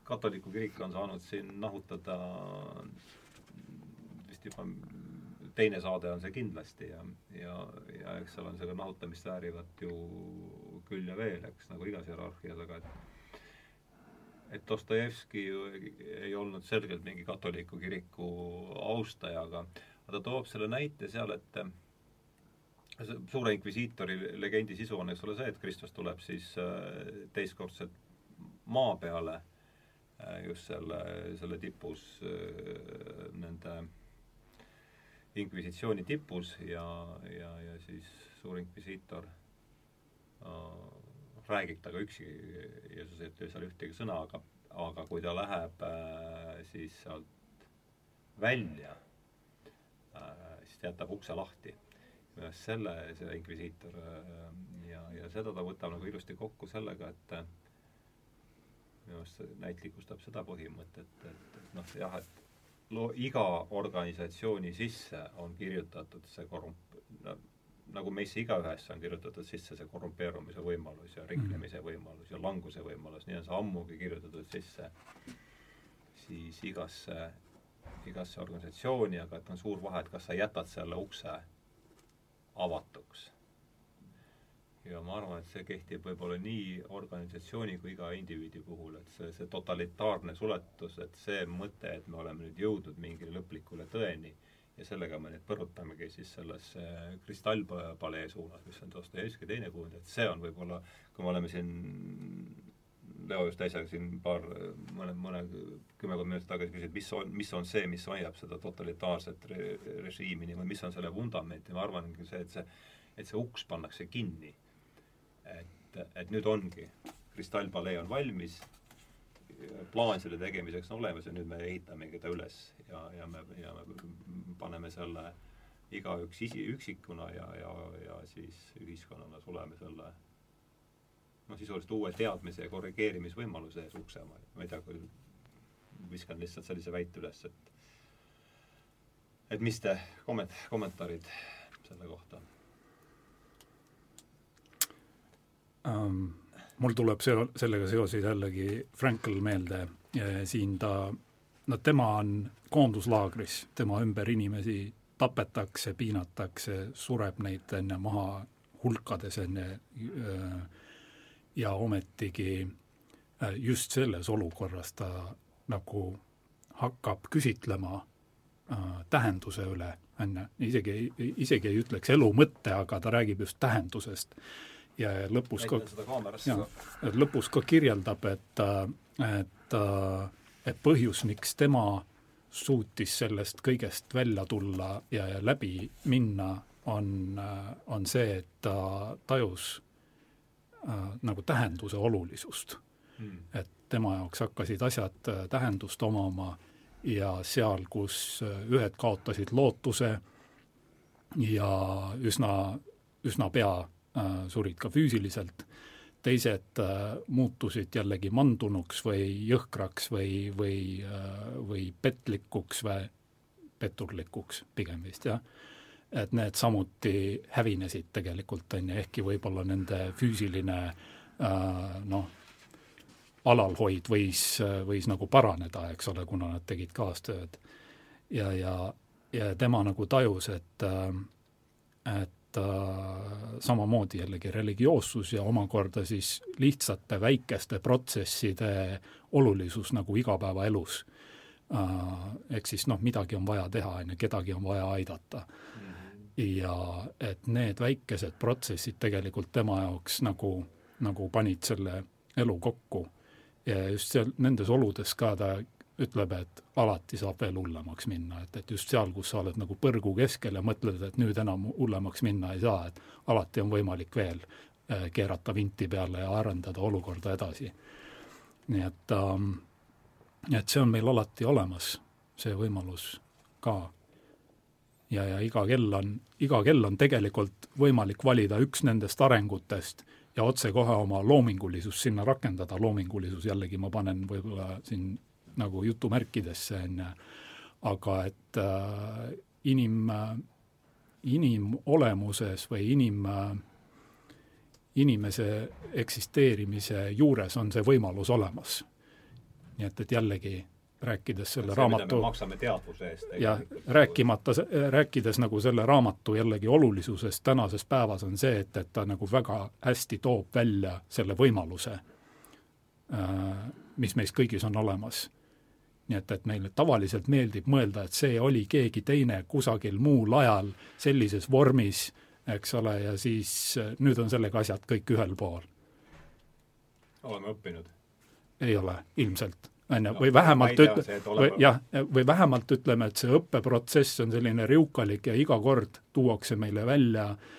katoliku 0.06 0.50
kirik 0.50 0.80
on 0.80 0.92
saanud 0.92 1.22
siin 1.22 1.52
nahutada 1.60 2.16
vist 2.90 3.25
juba 4.48 4.66
teine 5.56 5.80
saade 5.80 6.10
on 6.12 6.20
see 6.20 6.34
kindlasti 6.34 6.90
ja, 6.90 7.02
ja, 7.40 7.56
ja 7.96 8.16
eks 8.20 8.36
seal 8.36 8.48
on 8.50 8.58
seda 8.60 8.74
nahutamist 8.76 9.26
väärivat 9.26 9.82
ju 9.82 9.92
küll 10.88 11.08
ja 11.08 11.16
veel, 11.18 11.44
eks, 11.48 11.70
nagu 11.72 11.88
igas 11.88 12.06
hierarhias, 12.08 12.60
aga 12.66 12.80
et 12.80 12.90
et 14.54 14.62
Dostojevski 14.68 15.42
ju 15.48 15.64
ei 16.22 16.34
olnud 16.38 16.62
selgelt 16.64 17.02
mingi 17.04 17.24
katoliku 17.26 17.80
kiriku 17.82 18.28
austaja, 18.78 19.42
aga 19.42 19.64
ta 20.06 20.20
toob 20.22 20.46
selle 20.46 20.68
näite 20.70 21.08
seal, 21.10 21.32
et 21.34 21.58
suure 23.30 23.52
inkvisiitori 23.56 24.16
legendi 24.40 24.76
sisu 24.78 25.00
on, 25.00 25.10
eks 25.12 25.24
ole, 25.26 25.34
see, 25.36 25.50
et 25.50 25.58
Kristus 25.60 25.92
tuleb 25.92 26.22
siis 26.24 26.52
äh, 26.62 27.26
teistkordselt 27.36 27.92
maa 28.72 28.94
peale 29.00 29.36
äh, 29.36 30.46
just 30.46 30.70
selle, 30.70 31.00
selle 31.40 31.58
tipus 31.62 32.06
äh, 32.22 33.26
nende 33.36 33.80
inkvisitsiooni 35.42 36.04
tipus 36.04 36.54
ja, 36.64 36.84
ja, 37.30 37.50
ja 37.60 37.78
siis 37.86 38.08
suur 38.40 38.58
inkvisiitor 38.60 39.26
äh, 39.26 40.86
räägib 41.48 41.80
temaga 41.82 42.02
üksi, 42.02 42.26
Jeesus 42.96 43.20
ei 43.20 43.30
ütle 43.30 43.48
seal 43.50 43.66
ühtegi 43.68 43.94
sõna, 43.96 44.18
aga, 44.26 44.40
aga 44.86 45.04
kui 45.10 45.22
ta 45.22 45.34
läheb 45.36 45.82
äh, 45.86 46.62
siis 46.72 46.96
sealt 47.04 47.66
välja 48.42 48.94
äh,, 50.16 50.56
siis 50.64 50.80
ta 50.80 50.90
jätab 50.90 51.12
ukse 51.16 51.36
lahti. 51.38 51.74
selle, 52.52 52.92
see 53.16 53.36
inkvisiitor 53.38 53.94
äh, 53.96 54.50
ja, 54.90 55.04
ja 55.16 55.28
seda 55.32 55.54
ta 55.56 55.62
võtab 55.64 55.94
nagu 55.94 56.04
ilusti 56.10 56.34
kokku 56.36 56.66
sellega, 56.68 57.08
et 57.08 57.32
äh, 57.38 57.46
minu 59.06 59.22
arust 59.22 59.38
see 59.40 59.54
näitlikustab 59.62 60.20
seda 60.20 60.42
põhimõtet, 60.44 60.98
et, 61.06 61.30
et, 61.30 61.56
et 61.62 61.78
noh, 61.78 61.94
jah, 61.96 62.18
et 62.20 62.45
loo-, 62.90 63.12
iga 63.16 63.44
organisatsiooni 63.70 64.72
sisse 64.74 65.22
on 65.42 65.56
kirjutatud 65.56 66.26
see 66.30 66.46
korrump-, 66.50 66.98
nagu 67.96 68.10
meisse 68.10 68.40
igaühesse 68.40 68.92
on 68.94 69.00
kirjutatud 69.00 69.46
sisse 69.46 69.76
see 69.76 69.88
korrumpeerumise 69.92 70.62
võimalus 70.64 71.16
ja 71.16 71.26
riknemise 71.26 71.82
võimalus 71.84 72.30
ja 72.30 72.42
languse 72.42 72.84
võimalus, 72.84 73.26
nii 73.26 73.40
on 73.40 73.48
see 73.48 73.58
ammugi 73.58 73.98
kirjutatud 74.02 74.50
sisse 74.52 74.90
siis 76.26 76.58
igasse, 76.66 77.30
igasse 78.10 78.40
organisatsiooni, 78.42 79.20
aga 79.22 79.38
et 79.38 79.50
on 79.54 79.60
suur 79.60 79.82
vahe, 79.82 80.02
et 80.02 80.10
kas 80.10 80.26
sa 80.26 80.34
jätad 80.34 80.70
selle 80.70 80.98
ukse 80.98 81.38
avatuks 82.66 83.30
ja 84.90 85.00
ma 85.02 85.16
arvan, 85.18 85.42
et 85.42 85.52
see 85.52 85.64
kehtib 85.66 86.04
võib-olla 86.06 86.36
nii 86.42 86.82
organisatsiooni 86.98 87.78
kui 87.82 87.94
iga 87.94 88.10
indiviidi 88.14 88.62
puhul, 88.66 88.98
et 89.00 89.14
see, 89.16 89.32
see 89.36 89.48
totalitaarne 89.52 90.34
suletus, 90.38 90.98
et 91.02 91.16
see 91.20 91.46
mõte, 91.50 91.90
et 92.00 92.06
me 92.10 92.20
oleme 92.22 92.46
nüüd 92.46 92.60
jõudnud 92.62 93.00
mingile 93.02 93.34
lõplikule 93.38 93.88
tõeni 93.92 94.32
ja 94.76 94.84
sellega 94.84 95.18
me 95.18 95.32
nüüd 95.32 95.44
põrutamegi 95.48 96.08
siis 96.12 96.34
sellesse 96.36 96.84
kristallpalee 97.24 98.28
suunas, 98.28 98.64
mis 98.68 98.80
on 98.84 98.92
Dostojevski 98.92 99.48
teine 99.48 99.70
kujund, 99.72 99.96
et 99.98 100.10
see 100.10 100.28
on 100.28 100.42
võib-olla, 100.42 100.80
kui 101.16 101.24
me 101.24 101.32
oleme 101.32 101.50
siin 101.52 101.72
Leo 103.26 103.46
just 103.48 103.62
äsja 103.64 103.80
siin 103.90 104.20
paar, 104.22 104.44
mõne, 104.94 105.14
mõne 105.18 105.40
kümmekond 105.98 106.28
minutit 106.30 106.46
tagasi 106.46 106.70
küsis, 106.70 106.90
et 106.90 106.94
mis 106.94 107.08
on, 107.16 107.32
mis 107.34 107.48
on 107.58 107.64
see, 107.66 107.86
mis 107.90 108.04
hoiab 108.06 108.36
seda 108.38 108.58
totalitaarset 108.62 109.48
re 109.50 109.64
režiimi 110.04 110.52
või 110.52 110.68
mis 110.70 110.84
on 110.86 110.94
selle 110.94 111.10
vundament 111.14 111.66
ja 111.66 111.74
ma 111.74 111.82
arvangi 111.82 112.28
see, 112.28 112.44
et 112.44 112.54
see, 112.54 112.62
et 113.16 113.26
see 113.26 113.40
uks 113.40 113.64
pannakse 113.66 114.06
kinni 114.12 114.52
et, 115.54 115.98
et 116.14 116.30
nüüd 116.34 116.46
ongi, 116.50 116.88
kristallpalee 117.34 117.98
on 118.00 118.08
valmis, 118.10 118.58
plaan 119.92 120.20
selle 120.20 120.38
tegemiseks 120.40 120.90
on 120.90 121.00
olemas 121.00 121.26
ja 121.26 121.32
nüüd 121.32 121.48
me 121.48 121.58
ehitamegi 121.64 122.20
ta 122.20 122.28
üles 122.32 122.56
ja, 122.90 123.02
ja 123.16 123.26
me, 123.26 123.42
ja 123.62 123.72
me 123.76 123.96
paneme 124.60 124.90
selle 124.92 125.30
igaüks 125.96 126.42
isi, 126.42 126.64
üksikuna 126.74 127.28
ja, 127.34 127.46
ja, 127.60 127.72
ja 128.04 128.16
siis 128.28 128.56
ühiskonnana 128.80 129.40
suleme 129.44 129.78
selle 129.80 130.10
noh, 131.48 131.58
sisuliselt 131.58 131.94
uue 131.94 132.10
teadmise 132.16 132.66
ja 132.66 132.72
korrigeerimisvõimaluse 132.72 133.86
ees 133.86 133.94
ukse, 133.98 134.24
ma 134.26 134.64
ei 134.64 134.68
tea, 134.72 134.82
kui 134.82 134.98
viskan 136.10 136.40
lihtsalt 136.42 136.66
sellise 136.68 136.92
väite 136.92 137.22
üles, 137.22 137.44
et 137.48 137.72
et 139.54 139.62
mis 139.62 139.78
te 139.80 139.94
komment-, 140.26 140.60
kommentaarid 140.70 141.26
selle 141.86 142.10
kohta 142.10 142.42
ähm,. 145.86 146.26
mul 146.78 146.92
tuleb 146.92 147.20
seo-, 147.24 147.48
sellega 147.56 147.86
seoses 147.88 148.24
jällegi 148.24 148.86
Frankl 148.96 149.40
meelde, 149.40 149.86
siin 150.44 150.78
ta, 150.78 151.12
no 151.66 151.76
tema 151.76 152.08
on 152.16 152.50
koonduslaagris, 152.70 153.68
tema 153.74 154.00
ümber 154.04 154.28
inimesi 154.30 154.94
tapetakse, 155.18 155.94
piinatakse, 155.94 156.88
sureb 156.94 157.38
neid 157.40 157.72
enne 157.78 157.98
maha 157.98 158.42
hulkades 158.84 159.38
enne 159.38 159.66
äh, 159.70 160.60
ja 161.56 161.72
ometigi 161.72 162.68
äh, 163.42 163.54
just 163.56 163.90
selles 163.90 164.28
olukorras 164.28 164.92
ta 164.92 165.34
nagu 165.68 166.18
hakkab 166.74 167.30
küsitlema 167.30 168.02
äh, 168.72 168.78
tähenduse 169.10 169.64
üle, 169.64 169.94
on 170.20 170.36
ju, 170.36 170.46
isegi, 170.68 170.96
isegi 171.36 171.72
ei 171.72 171.80
ütleks 171.80 172.12
elu 172.12 172.32
mõtte, 172.36 172.74
aga 172.76 173.00
ta 173.00 173.10
räägib 173.10 173.40
just 173.46 173.60
tähendusest 173.60 174.36
ja 174.98 175.10
lõpus 175.30 175.66
ka, 175.68 175.80
lõpus 177.14 177.50
ka 177.52 177.62
kirjeldab, 177.66 178.24
et, 178.30 178.62
et, 179.26 179.76
et 180.66 180.82
põhjus, 180.82 181.24
miks 181.28 181.56
tema 181.58 181.84
suutis 182.50 183.18
sellest 183.20 183.60
kõigest 183.64 184.14
välja 184.14 184.46
tulla 184.48 184.96
ja, 185.10 185.26
ja 185.28 185.42
läbi 185.44 185.90
minna, 186.08 186.54
on, 186.86 187.40
on 187.86 188.06
see, 188.06 188.38
et 188.40 188.60
ta 188.62 189.16
tajus 189.26 189.82
äh, 190.88 191.08
nagu 191.22 191.42
tähenduse 191.42 191.96
olulisust. 191.96 192.78
Hmm.. 193.16 193.38
et 193.54 193.68
tema 193.88 194.10
jaoks 194.18 194.42
hakkasid 194.44 194.82
asjad 194.82 195.28
tähendust 195.48 196.02
omama 196.02 196.50
ja 197.02 197.30
seal, 197.48 197.86
kus 197.88 198.42
ühed 198.44 198.92
kaotasid 199.00 199.54
lootuse 199.56 200.10
ja 201.40 201.70
üsna, 202.20 202.50
üsna 203.24 203.48
pea 203.54 203.70
Äh, 203.80 203.95
surid 204.48 204.78
ka 204.80 204.88
füüsiliselt, 204.88 205.66
teised 206.26 206.80
äh, 206.82 207.18
muutusid 207.26 207.94
jällegi 207.94 208.30
mandunuks 208.34 209.04
või 209.06 209.28
jõhkraks 209.46 210.10
või, 210.10 210.30
või, 210.56 210.78
äh, 211.06 211.34
või 211.68 211.84
petlikuks 212.02 212.82
või 212.86 213.04
petturlikuks 213.78 214.64
pigem 214.74 215.04
vist, 215.04 215.28
jah. 215.28 215.40
et 216.12 216.32
need 216.32 216.56
samuti 216.56 217.42
hävinesid 217.52 218.08
tegelikult, 218.12 218.74
on 218.78 218.88
ju, 218.88 218.96
ehkki 219.02 219.22
võib-olla 219.26 219.64
nende 219.68 219.98
füüsiline 220.16 220.78
noh, 222.08 222.30
alalhoid 223.44 224.08
võis, 224.08 224.44
võis 224.88 225.10
nagu 225.12 225.28
paraneda, 225.28 225.90
eks 225.92 226.08
ole, 226.08 226.24
kuna 226.24 226.48
nad 226.54 226.64
tegid 226.64 226.94
kaastööd. 226.96 227.58
ja, 228.30 228.48
ja, 228.56 228.94
ja 229.32 229.50
tema 229.60 229.82
nagu 229.84 230.06
tajus, 230.06 230.48
et, 230.56 230.86
et 232.14 232.45
samamoodi 233.60 234.18
jällegi 234.18 234.50
religioossus 234.50 235.32
ja 235.32 235.42
omakorda 235.42 236.04
siis 236.04 236.42
lihtsate 236.58 237.20
väikeste 237.20 237.78
protsesside 237.78 239.00
olulisus 239.32 239.92
nagu 239.92 240.16
igapäevaelus. 240.16 241.06
Ehk 242.50 242.66
siis 242.66 242.86
noh, 242.86 243.00
midagi 243.00 243.36
on 243.36 243.46
vaja 243.46 243.68
teha, 243.68 243.90
on 243.90 244.10
ju, 244.10 244.16
kedagi 244.18 244.52
on 244.52 244.64
vaja 244.64 244.90
aidata. 244.90 245.46
ja 246.36 247.04
et 247.20 247.46
need 247.46 247.80
väikesed 247.80 248.34
protsessid 248.38 248.98
tegelikult 249.00 249.48
tema 249.52 249.80
jaoks 249.82 250.20
nagu, 250.22 250.66
nagu 251.00 251.28
panid 251.30 251.62
selle 251.64 252.04
elu 252.36 252.58
kokku. 252.58 253.08
ja 253.66 253.88
just 253.88 254.12
seal 254.12 254.30
nendes 254.38 254.70
oludes 254.70 255.14
ka 255.14 255.36
ta 255.36 255.56
ütleb, 256.02 256.32
et 256.32 256.62
alati 256.76 257.16
saab 257.16 257.40
veel 257.40 257.56
hullemaks 257.56 258.06
minna, 258.10 258.42
et, 258.44 258.56
et 258.60 258.70
just 258.70 258.90
seal, 258.92 259.12
kus 259.16 259.30
sa 259.32 259.40
oled 259.40 259.56
nagu 259.60 259.76
põrgu 259.80 260.12
keskel 260.16 260.58
ja 260.58 260.62
mõtled, 260.64 261.00
et 261.02 261.16
nüüd 261.20 261.38
enam 261.40 261.70
hullemaks 261.78 262.22
minna 262.26 262.52
ei 262.52 262.60
saa, 262.60 262.90
et 262.90 263.00
alati 263.32 263.64
on 263.64 263.72
võimalik 263.72 264.16
veel 264.16 264.42
äh, 264.44 265.08
keerata 265.12 265.54
vinti 265.56 265.88
peale 265.88 266.24
ja 266.24 266.32
arendada 266.38 266.80
olukorda 266.80 267.32
edasi. 267.38 267.72
nii 268.68 268.82
et 268.82 269.12
ähm,, 269.14 269.52
et 270.52 270.68
see 270.68 270.80
on 270.82 270.90
meil 270.90 271.08
alati 271.08 271.44
olemas, 271.44 271.96
see 272.36 272.54
võimalus 272.54 273.16
ka. 273.60 273.90
ja, 275.10 275.24
ja 275.24 275.40
iga 275.40 275.66
kell 275.66 275.94
on, 275.94 276.20
iga 276.40 276.62
kell 276.64 276.84
on 276.84 276.96
tegelikult 276.98 277.70
võimalik 277.78 278.24
valida 278.24 278.58
üks 278.58 278.82
nendest 278.84 279.20
arengutest 279.20 280.04
ja 280.36 280.44
otsekohe 280.44 280.92
oma 280.92 281.22
loomingulisust 281.22 282.02
sinna 282.02 282.24
rakendada, 282.24 282.76
loomingulisus 282.80 283.46
jällegi 283.46 283.78
ma 283.78 283.90
panen 283.90 284.26
võib-olla 284.28 284.80
siin 284.84 285.14
nagu 285.56 285.82
jutumärkidesse, 285.82 286.82
on 286.84 286.98
ju, 286.98 287.08
aga 287.82 288.18
et 288.26 288.60
äh, 288.60 289.32
inim 289.64 290.10
inimolemuses 291.26 292.68
või 292.70 292.92
inim 292.92 293.26
inimese 294.96 295.68
eksisteerimise 295.92 297.10
juures 297.10 297.56
on 297.56 297.72
see 297.72 297.82
võimalus 297.82 298.30
olemas. 298.30 298.84
nii 299.76 299.86
et, 299.86 300.00
et 300.00 300.12
jällegi 300.12 300.64
rääkides 301.02 301.52
selle 301.52 301.72
see, 301.72 301.76
raamatu 301.76 302.20
maksame 302.20 302.56
teadvuse 302.56 303.10
eest. 303.10 303.26
jah, 303.38 303.60
rääkimata, 303.86 304.52
rääkides 304.90 305.38
nagu 305.38 305.60
selle 305.60 305.86
raamatu 305.86 306.34
jällegi 306.34 306.68
olulisusest 306.68 307.44
tänases 307.44 307.84
päevas, 307.84 308.24
on 308.24 308.38
see, 308.38 308.60
et, 308.60 308.76
et 308.76 308.92
ta 308.92 309.04
nagu 309.04 309.28
väga 309.32 309.70
hästi 309.80 310.18
toob 310.18 310.54
välja 310.54 311.00
selle 311.08 311.36
võimaluse, 311.36 311.98
äh, 313.12 313.56
mis 313.96 314.16
meis 314.16 314.32
kõigis 314.32 314.64
on 314.66 314.76
olemas. 314.76 315.30
Nii 316.08 316.18
et, 316.18 316.30
et 316.30 316.46
meile 316.46 316.70
tavaliselt 316.74 317.28
meeldib 317.28 317.66
mõelda, 317.70 318.06
et 318.06 318.14
see 318.16 318.40
oli 318.40 318.66
keegi 318.70 319.02
teine 319.06 319.42
kusagil 319.48 319.98
muul 319.98 320.38
ajal 320.38 320.70
sellises 320.98 321.50
vormis, 321.50 322.06
eks 322.46 322.74
ole, 322.78 322.94
ja 323.02 323.16
siis 323.18 323.50
äh, 323.82 323.94
nüüd 323.98 324.18
on 324.22 324.30
sellega 324.30 324.62
asjad 324.62 324.86
kõik 324.86 325.14
ühel 325.16 325.34
pool. 325.36 325.62
oleme 327.22 327.54
õppinud? 327.54 327.90
ei 328.60 328.76
ole, 328.76 328.94
ilmselt 329.16 329.70
on 329.90 330.06
ju, 330.06 330.14
või 330.20 330.32
vähemalt 330.34 330.80
ütle-, 330.80 331.20
või 331.26 331.50
jah, 331.58 331.80
või 331.92 332.26
vähemalt 332.26 332.72
ütleme, 332.72 333.06
et 333.06 333.16
see 333.16 333.30
õppeprotsess 333.30 334.22
on 334.24 334.32
selline 334.32 334.66
riukalik 334.66 335.26
ja 335.26 335.34
iga 335.34 335.58
kord 335.60 336.00
tuuakse 336.12 336.56
meile 336.56 336.86
välja 336.86 337.30
äh, 337.30 337.54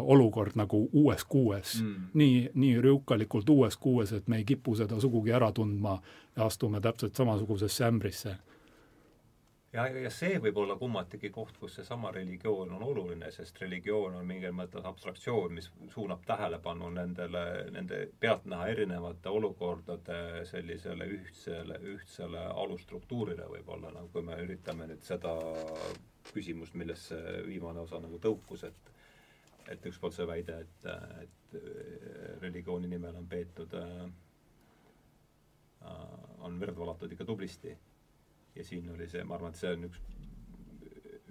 olukord 0.00 0.54
nagu 0.54 0.88
uues 0.92 1.24
kuues. 1.24 1.82
Mm.. 1.82 2.08
nii, 2.14 2.50
nii 2.54 2.80
riukalikult 2.80 3.48
uues 3.48 3.76
kuues, 3.76 4.12
et 4.12 4.28
me 4.28 4.36
ei 4.36 4.44
kipu 4.44 4.76
seda 4.78 5.00
sugugi 5.00 5.32
ära 5.34 5.52
tundma 5.52 5.98
ja 6.36 6.46
astume 6.46 6.80
täpselt 6.80 7.16
samasugusesse 7.16 7.84
ämbrisse. 7.84 8.36
Ja, 9.74 9.88
ja 9.90 10.10
see 10.14 10.36
võib 10.38 10.58
olla 10.62 10.76
kummatigi 10.78 11.32
koht, 11.34 11.56
kus 11.58 11.74
seesama 11.80 12.12
religioon 12.14 12.70
on 12.76 12.82
oluline, 12.86 13.30
sest 13.34 13.58
religioon 13.58 14.14
on 14.20 14.26
mingil 14.28 14.54
mõttes 14.54 14.86
abstraktsioon, 14.86 15.56
mis 15.56 15.66
suunab 15.90 16.22
tähelepanu 16.28 16.92
nendele, 16.94 17.42
nende 17.74 18.04
pealtnäha 18.22 18.68
erinevate 18.70 19.32
olukordade 19.34 20.44
sellisele 20.46 21.08
ühtsele, 21.16 21.80
ühtsele 21.96 22.46
alusstruktuurile 22.52 23.50
võib-olla, 23.50 23.90
nagu 23.98 24.22
me 24.22 24.38
üritame 24.46 24.86
nüüd 24.92 25.02
seda 25.02 25.34
küsimust, 26.30 26.78
millest 26.78 27.10
see 27.10 27.38
viimane 27.48 27.82
osa 27.82 27.98
nagu 27.98 28.22
tõukus, 28.22 28.62
et 28.70 28.93
et 29.72 29.86
üks 29.88 29.98
poolt 30.00 30.16
see 30.16 30.26
väide, 30.28 30.58
et, 30.64 30.86
et 31.24 31.56
religiooni 32.42 32.88
nimel 32.90 33.16
on 33.16 33.26
peetud 33.28 33.74
äh, 33.78 34.04
on 36.44 36.60
verd 36.60 36.76
valatud 36.78 37.12
ikka 37.12 37.24
tublisti 37.28 37.76
ja 38.54 38.64
siin 38.64 38.90
oli 38.94 39.08
see, 39.08 39.24
ma 39.24 39.38
arvan, 39.38 39.54
et 39.54 39.60
see 39.60 39.72
on 39.74 39.86
üks, 39.88 40.00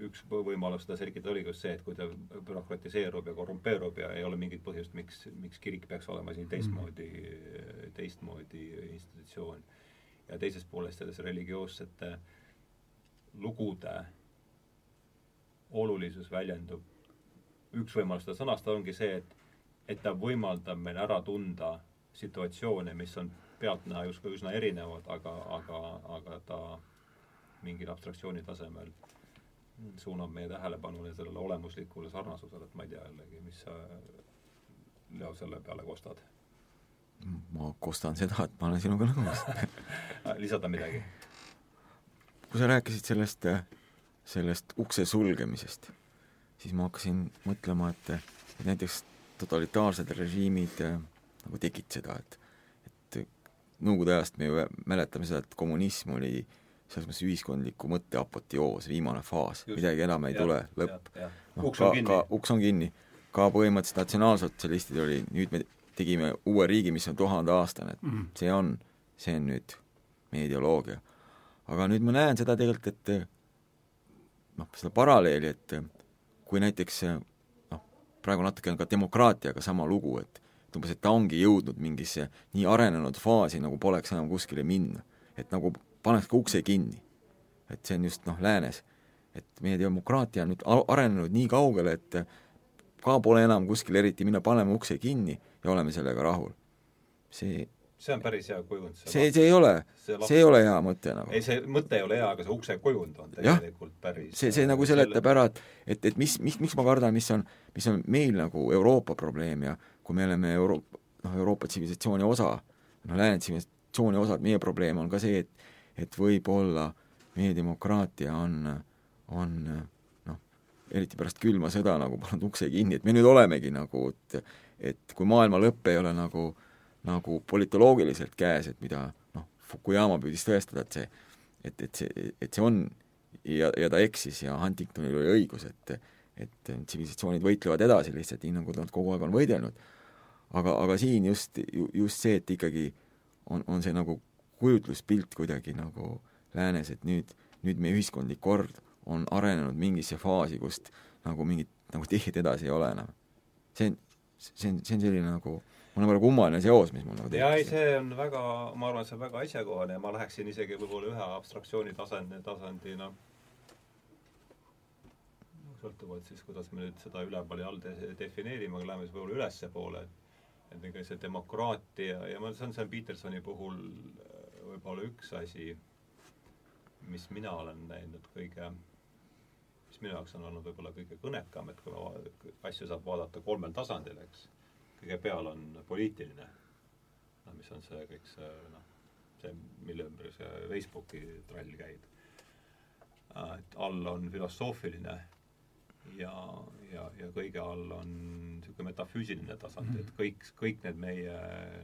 üks 0.08 0.24
võimalus 0.30 0.86
seda 0.86 0.98
selgitada 1.00 1.32
oligi 1.34 1.52
just 1.52 1.64
see, 1.64 1.76
et 1.78 1.84
kui 1.86 1.96
ta 1.98 2.08
bürokratiseerub 2.34 3.30
ja 3.30 3.36
korrumpeerub 3.38 4.00
ja 4.02 4.12
ei 4.18 4.26
ole 4.28 4.40
mingit 4.40 4.64
põhjust, 4.66 4.96
miks, 4.98 5.24
miks 5.42 5.62
kirik 5.64 5.88
peaks 5.90 6.10
olema 6.12 6.36
siin 6.36 6.50
teistmoodi 6.52 7.10
teistmoodi 7.98 8.66
institutsioon. 8.94 9.64
ja 10.28 10.40
teisest 10.40 10.70
poolest 10.72 11.00
selles 11.00 11.20
religioossete 11.20 12.18
lugude 13.44 13.96
olulisus 15.70 16.32
väljendub, 16.32 16.82
üks 17.82 17.95
võimalus 17.98 18.26
seda 18.26 18.38
sõnastada 18.38 18.78
ongi 18.78 18.94
see, 18.94 19.18
et 19.22 19.40
et 19.88 20.00
ta 20.02 20.14
võimaldab 20.16 20.80
meil 20.80 20.98
ära 20.98 21.20
tunda 21.22 21.74
situatsioone, 22.16 22.94
mis 22.94 23.18
on 23.18 23.32
pealtnäha 23.60 24.06
justkui 24.08 24.36
üsna 24.38 24.54
erinevad, 24.56 25.08
aga, 25.12 25.34
aga, 25.58 25.80
aga 26.18 26.40
ta 26.48 26.60
mingil 27.64 27.91
abstraktsiooni 27.91 28.44
tasemel 28.44 28.91
suunab 29.98 30.32
meie 30.32 30.50
tähelepanu 30.52 31.04
sellele 31.16 31.40
olemuslikule 31.40 32.10
sarnasusele, 32.10 32.68
et 32.68 32.76
ma 32.76 32.86
ei 32.86 32.94
tea 32.94 33.02
jällegi, 33.08 33.41
mis 33.44 33.64
sa, 33.66 33.74
Leo, 35.14 35.34
selle 35.36 35.60
peale 35.62 35.84
kostad? 35.86 36.22
ma 37.56 37.70
kostan 37.80 38.18
seda, 38.20 38.44
et 38.44 38.56
ma 38.60 38.68
olen 38.68 38.82
sinuga 38.84 39.08
nõus 39.08 39.44
lisada 40.44 40.70
midagi? 40.72 41.04
kui 42.50 42.62
sa 42.62 42.68
rääkisid 42.70 43.12
sellest, 43.14 43.48
sellest 44.36 44.74
ukse 44.78 45.06
sulgemisest, 45.10 45.90
siis 46.64 46.73
ma 46.76 46.88
hakkasin 46.88 47.26
mõtlema, 47.44 47.91
et, 47.91 48.15
et 48.60 48.65
näiteks 48.68 49.03
totalitaarsed 49.44 50.10
režiimid 50.15 50.80
nagu 50.84 51.60
tegid 51.60 51.99
seda, 51.99 52.18
et 52.19 52.40
et 52.40 53.22
Nõukogude 53.84 54.14
ajast 54.15 54.38
me 54.40 54.48
ju 54.48 54.61
mäletame 54.88 55.26
seda, 55.27 55.41
et 55.44 55.56
kommunism 55.60 56.14
oli 56.15 56.38
äh, 56.40 56.60
selles 56.94 57.10
mõttes 57.10 57.23
ühiskondliku 57.26 57.90
mõtte 57.91 58.19
apoteoos, 58.22 58.88
viimane 58.91 59.23
faas, 59.26 59.64
midagi 59.69 60.06
enam 60.06 60.27
ei 60.27 60.35
ja, 60.35 60.44
tule, 60.44 60.60
lõpp. 60.80 61.10
noh, 61.57 61.69
ka, 61.76 61.90
ka 62.07 62.19
uks 62.38 62.53
on 62.53 62.61
kinni. 62.61 62.91
ka 63.34 63.48
põhimõtteliselt 63.53 64.03
natsionaalsotsialistid 64.03 64.99
oli, 65.02 65.22
nüüd 65.34 65.53
me 65.53 65.64
tegime 65.98 66.34
uue 66.49 66.68
riigi, 66.69 66.91
mis 66.94 67.07
on 67.10 67.18
tuhandeaastane, 67.18 67.95
et 67.95 68.06
mm. 68.06 68.27
see 68.38 68.52
on, 68.53 68.76
see 69.18 69.34
on 69.40 69.49
nüüd 69.49 69.76
meie 70.34 70.49
ideoloogia. 70.49 70.99
aga 71.73 71.90
nüüd 71.90 72.06
ma 72.06 72.14
näen 72.19 72.38
seda 72.38 72.57
tegelikult, 72.60 72.94
et 72.94 73.27
noh, 74.60 74.69
seda 74.77 74.94
paralleeli, 74.94 75.53
et 75.53 75.77
kui 76.54 76.62
näiteks 76.62 77.00
noh, 77.74 77.82
praegu 78.22 78.46
natuke 78.46 78.70
on 78.70 78.78
ka 78.78 78.86
demokraatiaga 78.90 79.62
sama 79.66 79.88
lugu, 79.90 80.20
et 80.22 80.42
et 80.74 80.78
umbes, 80.78 80.92
et 80.94 81.02
ta 81.02 81.12
ongi 81.14 81.38
jõudnud 81.38 81.78
mingisse 81.82 82.28
nii 82.54 82.66
arenenud 82.70 83.18
faasi, 83.22 83.60
nagu 83.62 83.78
poleks 83.82 84.14
enam 84.14 84.30
kuskile 84.30 84.64
minna. 84.64 85.02
et 85.38 85.50
nagu 85.52 85.74
pannakse 86.04 86.30
ka 86.30 86.38
ukse 86.38 86.62
kinni. 86.62 87.02
et 87.70 87.86
see 87.86 87.98
on 87.98 88.04
just 88.06 88.26
noh, 88.26 88.38
läänes. 88.42 88.84
et 89.36 89.46
meie 89.62 89.80
demokraatia 89.80 90.44
on 90.44 90.54
nüüd 90.54 90.62
arenenud 90.88 91.32
nii 91.34 91.48
kaugele, 91.48 91.94
et 91.94 92.26
ka 93.04 93.20
pole 93.20 93.44
enam 93.44 93.68
kuskil 93.68 93.96
eriti 93.96 94.26
minna, 94.26 94.42
paneme 94.42 94.74
ukse 94.74 94.98
kinni 94.98 95.40
ja 95.64 95.72
oleme 95.72 95.92
sellega 95.92 96.24
rahul. 96.24 96.52
see 97.32 97.68
see 98.04 98.16
on 98.16 98.24
päris 98.24 98.50
hea 98.52 98.60
kujund. 98.68 98.96
see, 99.06 99.30
see 99.32 99.46
ei 99.48 99.54
ole, 99.56 99.74
see 100.04 100.38
ei 100.38 100.44
ole 100.44 100.60
hea 100.66 100.76
mõte 100.84 101.14
nagu. 101.16 101.32
ei, 101.32 101.44
see 101.46 101.62
mõte 101.64 101.98
ei 101.98 102.06
ole 102.06 102.18
hea, 102.20 102.30
aga 102.36 102.46
see 102.46 102.54
ukse 102.54 102.78
kujund 102.84 103.20
on 103.24 103.32
tegelikult 103.36 103.94
ja, 103.94 104.02
päris 104.08 104.34
see, 104.40 104.52
see 104.56 104.68
nagu 104.70 104.88
seletab 104.90 105.30
ära, 105.32 105.46
et, 105.50 105.62
et, 105.88 106.10
et 106.12 106.20
mis, 106.20 106.36
mis, 106.44 106.60
miks 106.64 106.76
ma 106.80 106.86
kardan, 106.88 107.16
mis 107.16 107.30
on, 107.36 107.46
mis 107.76 107.88
on 107.92 108.02
meil 108.12 108.36
nagu 108.38 108.66
Euroopa 108.76 109.16
probleem 109.20 109.68
ja 109.70 109.78
kui 110.04 110.18
me 110.18 110.28
oleme 110.28 110.52
Euro-, 110.58 110.82
noh, 111.24 111.38
Euroopa 111.38 111.70
tsivilisatsiooni 111.72 112.28
osa, 112.28 112.50
noh, 113.08 113.16
lääne 113.16 113.40
tsivilisatsiooni 113.40 114.20
osad, 114.20 114.44
meie 114.44 114.60
probleem 114.60 115.00
on 115.04 115.12
ka 115.12 115.22
see, 115.24 115.46
et 115.46 115.72
et 115.94 116.16
võib-olla 116.18 116.88
meie 117.38 117.54
demokraatia 117.54 118.34
on, 118.34 118.56
on 119.38 119.52
noh, 119.70 120.40
eriti 120.90 121.18
pärast 121.20 121.38
külma 121.42 121.70
sõda 121.74 122.00
nagu 122.02 122.18
pannud 122.22 122.48
ukse 122.50 122.70
kinni, 122.74 122.98
et 122.98 123.06
me 123.06 123.14
nüüd 123.16 123.30
olemegi 123.30 123.72
nagu, 123.74 124.10
et 124.10 124.44
et 124.84 125.14
kui 125.16 125.28
maailma 125.30 125.62
lõpp 125.62 125.88
ei 125.88 126.00
ole 126.02 126.12
nagu, 126.18 126.50
nagu 127.08 127.42
politoloogiliselt 127.50 128.36
käes, 128.40 128.70
et 128.72 128.82
mida 128.84 129.06
noh, 129.36 129.48
Fukuyama 129.74 130.20
püüdis 130.22 130.46
tõestada, 130.48 130.84
et 130.86 130.98
see, 130.98 131.08
et, 131.64 131.82
et 131.88 132.02
see, 132.02 132.28
et 132.42 132.54
see 132.54 132.64
on 132.64 132.84
ja, 133.44 133.72
ja 133.80 133.90
ta 133.92 134.02
eksis 134.04 134.44
ja 134.46 134.58
Huntingtonil 134.62 135.18
oli 135.22 135.38
õigus, 135.40 135.68
et 135.70 135.98
et 136.34 136.50
tsivilisatsioonid 136.66 137.44
võitlevad 137.46 137.84
edasi 137.86 138.14
lihtsalt 138.14 138.42
nii, 138.42 138.56
nagu 138.56 138.74
nad 138.74 138.90
kogu 138.90 139.12
aeg 139.14 139.26
on 139.28 139.34
võidelnud. 139.36 139.76
aga, 140.54 140.72
aga 140.82 140.98
siin 140.98 141.26
just, 141.26 141.60
just 141.94 142.22
see, 142.22 142.40
et 142.42 142.50
ikkagi 142.50 142.88
on, 143.50 143.64
on 143.68 143.84
see 143.86 143.94
nagu 143.94 144.20
kujutluspilt 144.62 145.36
kuidagi 145.36 145.74
nagu 145.78 146.20
läänes, 146.58 146.90
et 146.94 147.06
nüüd, 147.06 147.34
nüüd 147.66 147.82
meie 147.82 147.98
ühiskondlik 147.98 148.42
kord 148.42 148.82
on 149.06 149.26
arenenud 149.32 149.78
mingisse 149.78 150.18
faasi, 150.18 150.60
kust 150.62 150.92
nagu 151.26 151.46
mingit 151.46 151.70
nagu 151.94 152.06
teed 152.10 152.38
edasi 152.42 152.66
ei 152.70 152.74
ole 152.74 152.92
enam. 152.96 153.10
see 153.78 153.92
on, 153.92 153.98
see 154.38 154.70
on, 154.70 154.80
see 154.86 154.96
on 154.98 155.02
selline 155.02 155.30
nagu 155.30 155.60
mul 155.94 156.06
on 156.06 156.10
väga 156.14 156.24
kummaline 156.24 156.61
seos, 156.64 156.94
mis 156.95 157.06
mul 157.06 157.20
nagu 157.20 157.30
tekkis. 157.30 157.44
jaa, 157.44 157.60
ei 157.60 157.68
see 157.68 157.99
on 157.99 158.10
väga, 158.18 158.41
ma 158.76 158.90
arvan, 158.90 159.06
see 159.06 159.18
on 159.18 159.22
väga 159.28 159.44
asjakohane 159.45 159.99
ja 159.99 160.02
ma 160.02 160.15
läheksin 160.15 160.49
isegi 160.49 160.80
võib-olla 160.82 161.14
ühe 161.14 161.30
abstraktsiooni 161.38 161.94
tasandi, 161.99 162.41
tasandina 162.45 163.11
sõltuvalt 165.84 166.28
siis, 166.32 166.41
kuidas 166.48 166.70
me 166.72 166.86
nüüd 166.86 166.99
seda 167.03 167.24
üleval 167.28 167.60
ja 167.60 167.70
all 167.70 167.80
de 167.84 168.14
defineerime, 168.20 168.78
aga 168.80 168.94
läheme 168.94 169.07
siis 169.07 169.15
võib-olla 169.15 169.40
ülespoole, 169.41 170.03
et 170.07 170.22
et 170.74 170.86
ega 170.90 171.03
see 171.06 171.20
demokraatia 171.22 172.18
ja 172.32 172.40
ma, 172.41 172.52
see 172.53 172.65
on, 172.68 172.74
see 172.76 172.86
on 172.86 172.91
Petersoni 172.91 173.41
puhul 173.45 173.80
võib-olla 174.72 175.06
üks 175.06 175.34
asi, 175.38 175.74
mis 177.11 177.28
mina 177.36 177.53
olen 177.60 177.84
näinud 177.90 178.26
kõige, 178.34 178.72
mis 179.90 180.02
minu 180.02 180.15
jaoks 180.15 180.36
on 180.40 180.48
olnud 180.49 180.65
võib-olla 180.65 180.94
kõige 180.95 181.20
kõnekam, 181.22 181.70
et 181.70 181.82
kui 181.84 182.56
asju 182.70 182.90
saab 182.90 183.06
vaadata 183.06 183.44
kolmel 183.45 183.76
tasandil, 183.76 184.18
eks. 184.26 184.48
Kõige 185.04 185.20
peal 185.20 185.52
on 185.52 185.64
poliitiline, 185.88 186.48
no 187.46 187.54
mis 187.58 187.72
on 187.76 187.84
see 187.84 188.06
kõik 188.08 188.28
see 188.32 188.50
noh, 188.72 188.90
see, 189.42 189.54
mille 189.84 190.08
ümber 190.08 190.32
see 190.32 190.66
Facebooki 190.72 191.22
trall 191.50 191.76
käib. 191.80 192.10
et 193.34 193.76
all 193.82 194.08
on 194.08 194.30
filosoofiline 194.32 195.16
ja, 196.18 196.34
ja, 196.92 197.08
ja 197.18 197.30
kõige 197.34 197.60
all 197.60 197.92
on 197.96 198.12
niisugune 198.60 198.92
metafüüsiline 198.92 199.58
tasand 199.60 199.96
et 200.00 200.12
kõik, 200.18 200.46
kõik 200.60 200.84
need 200.86 201.00
meie, 201.02 201.38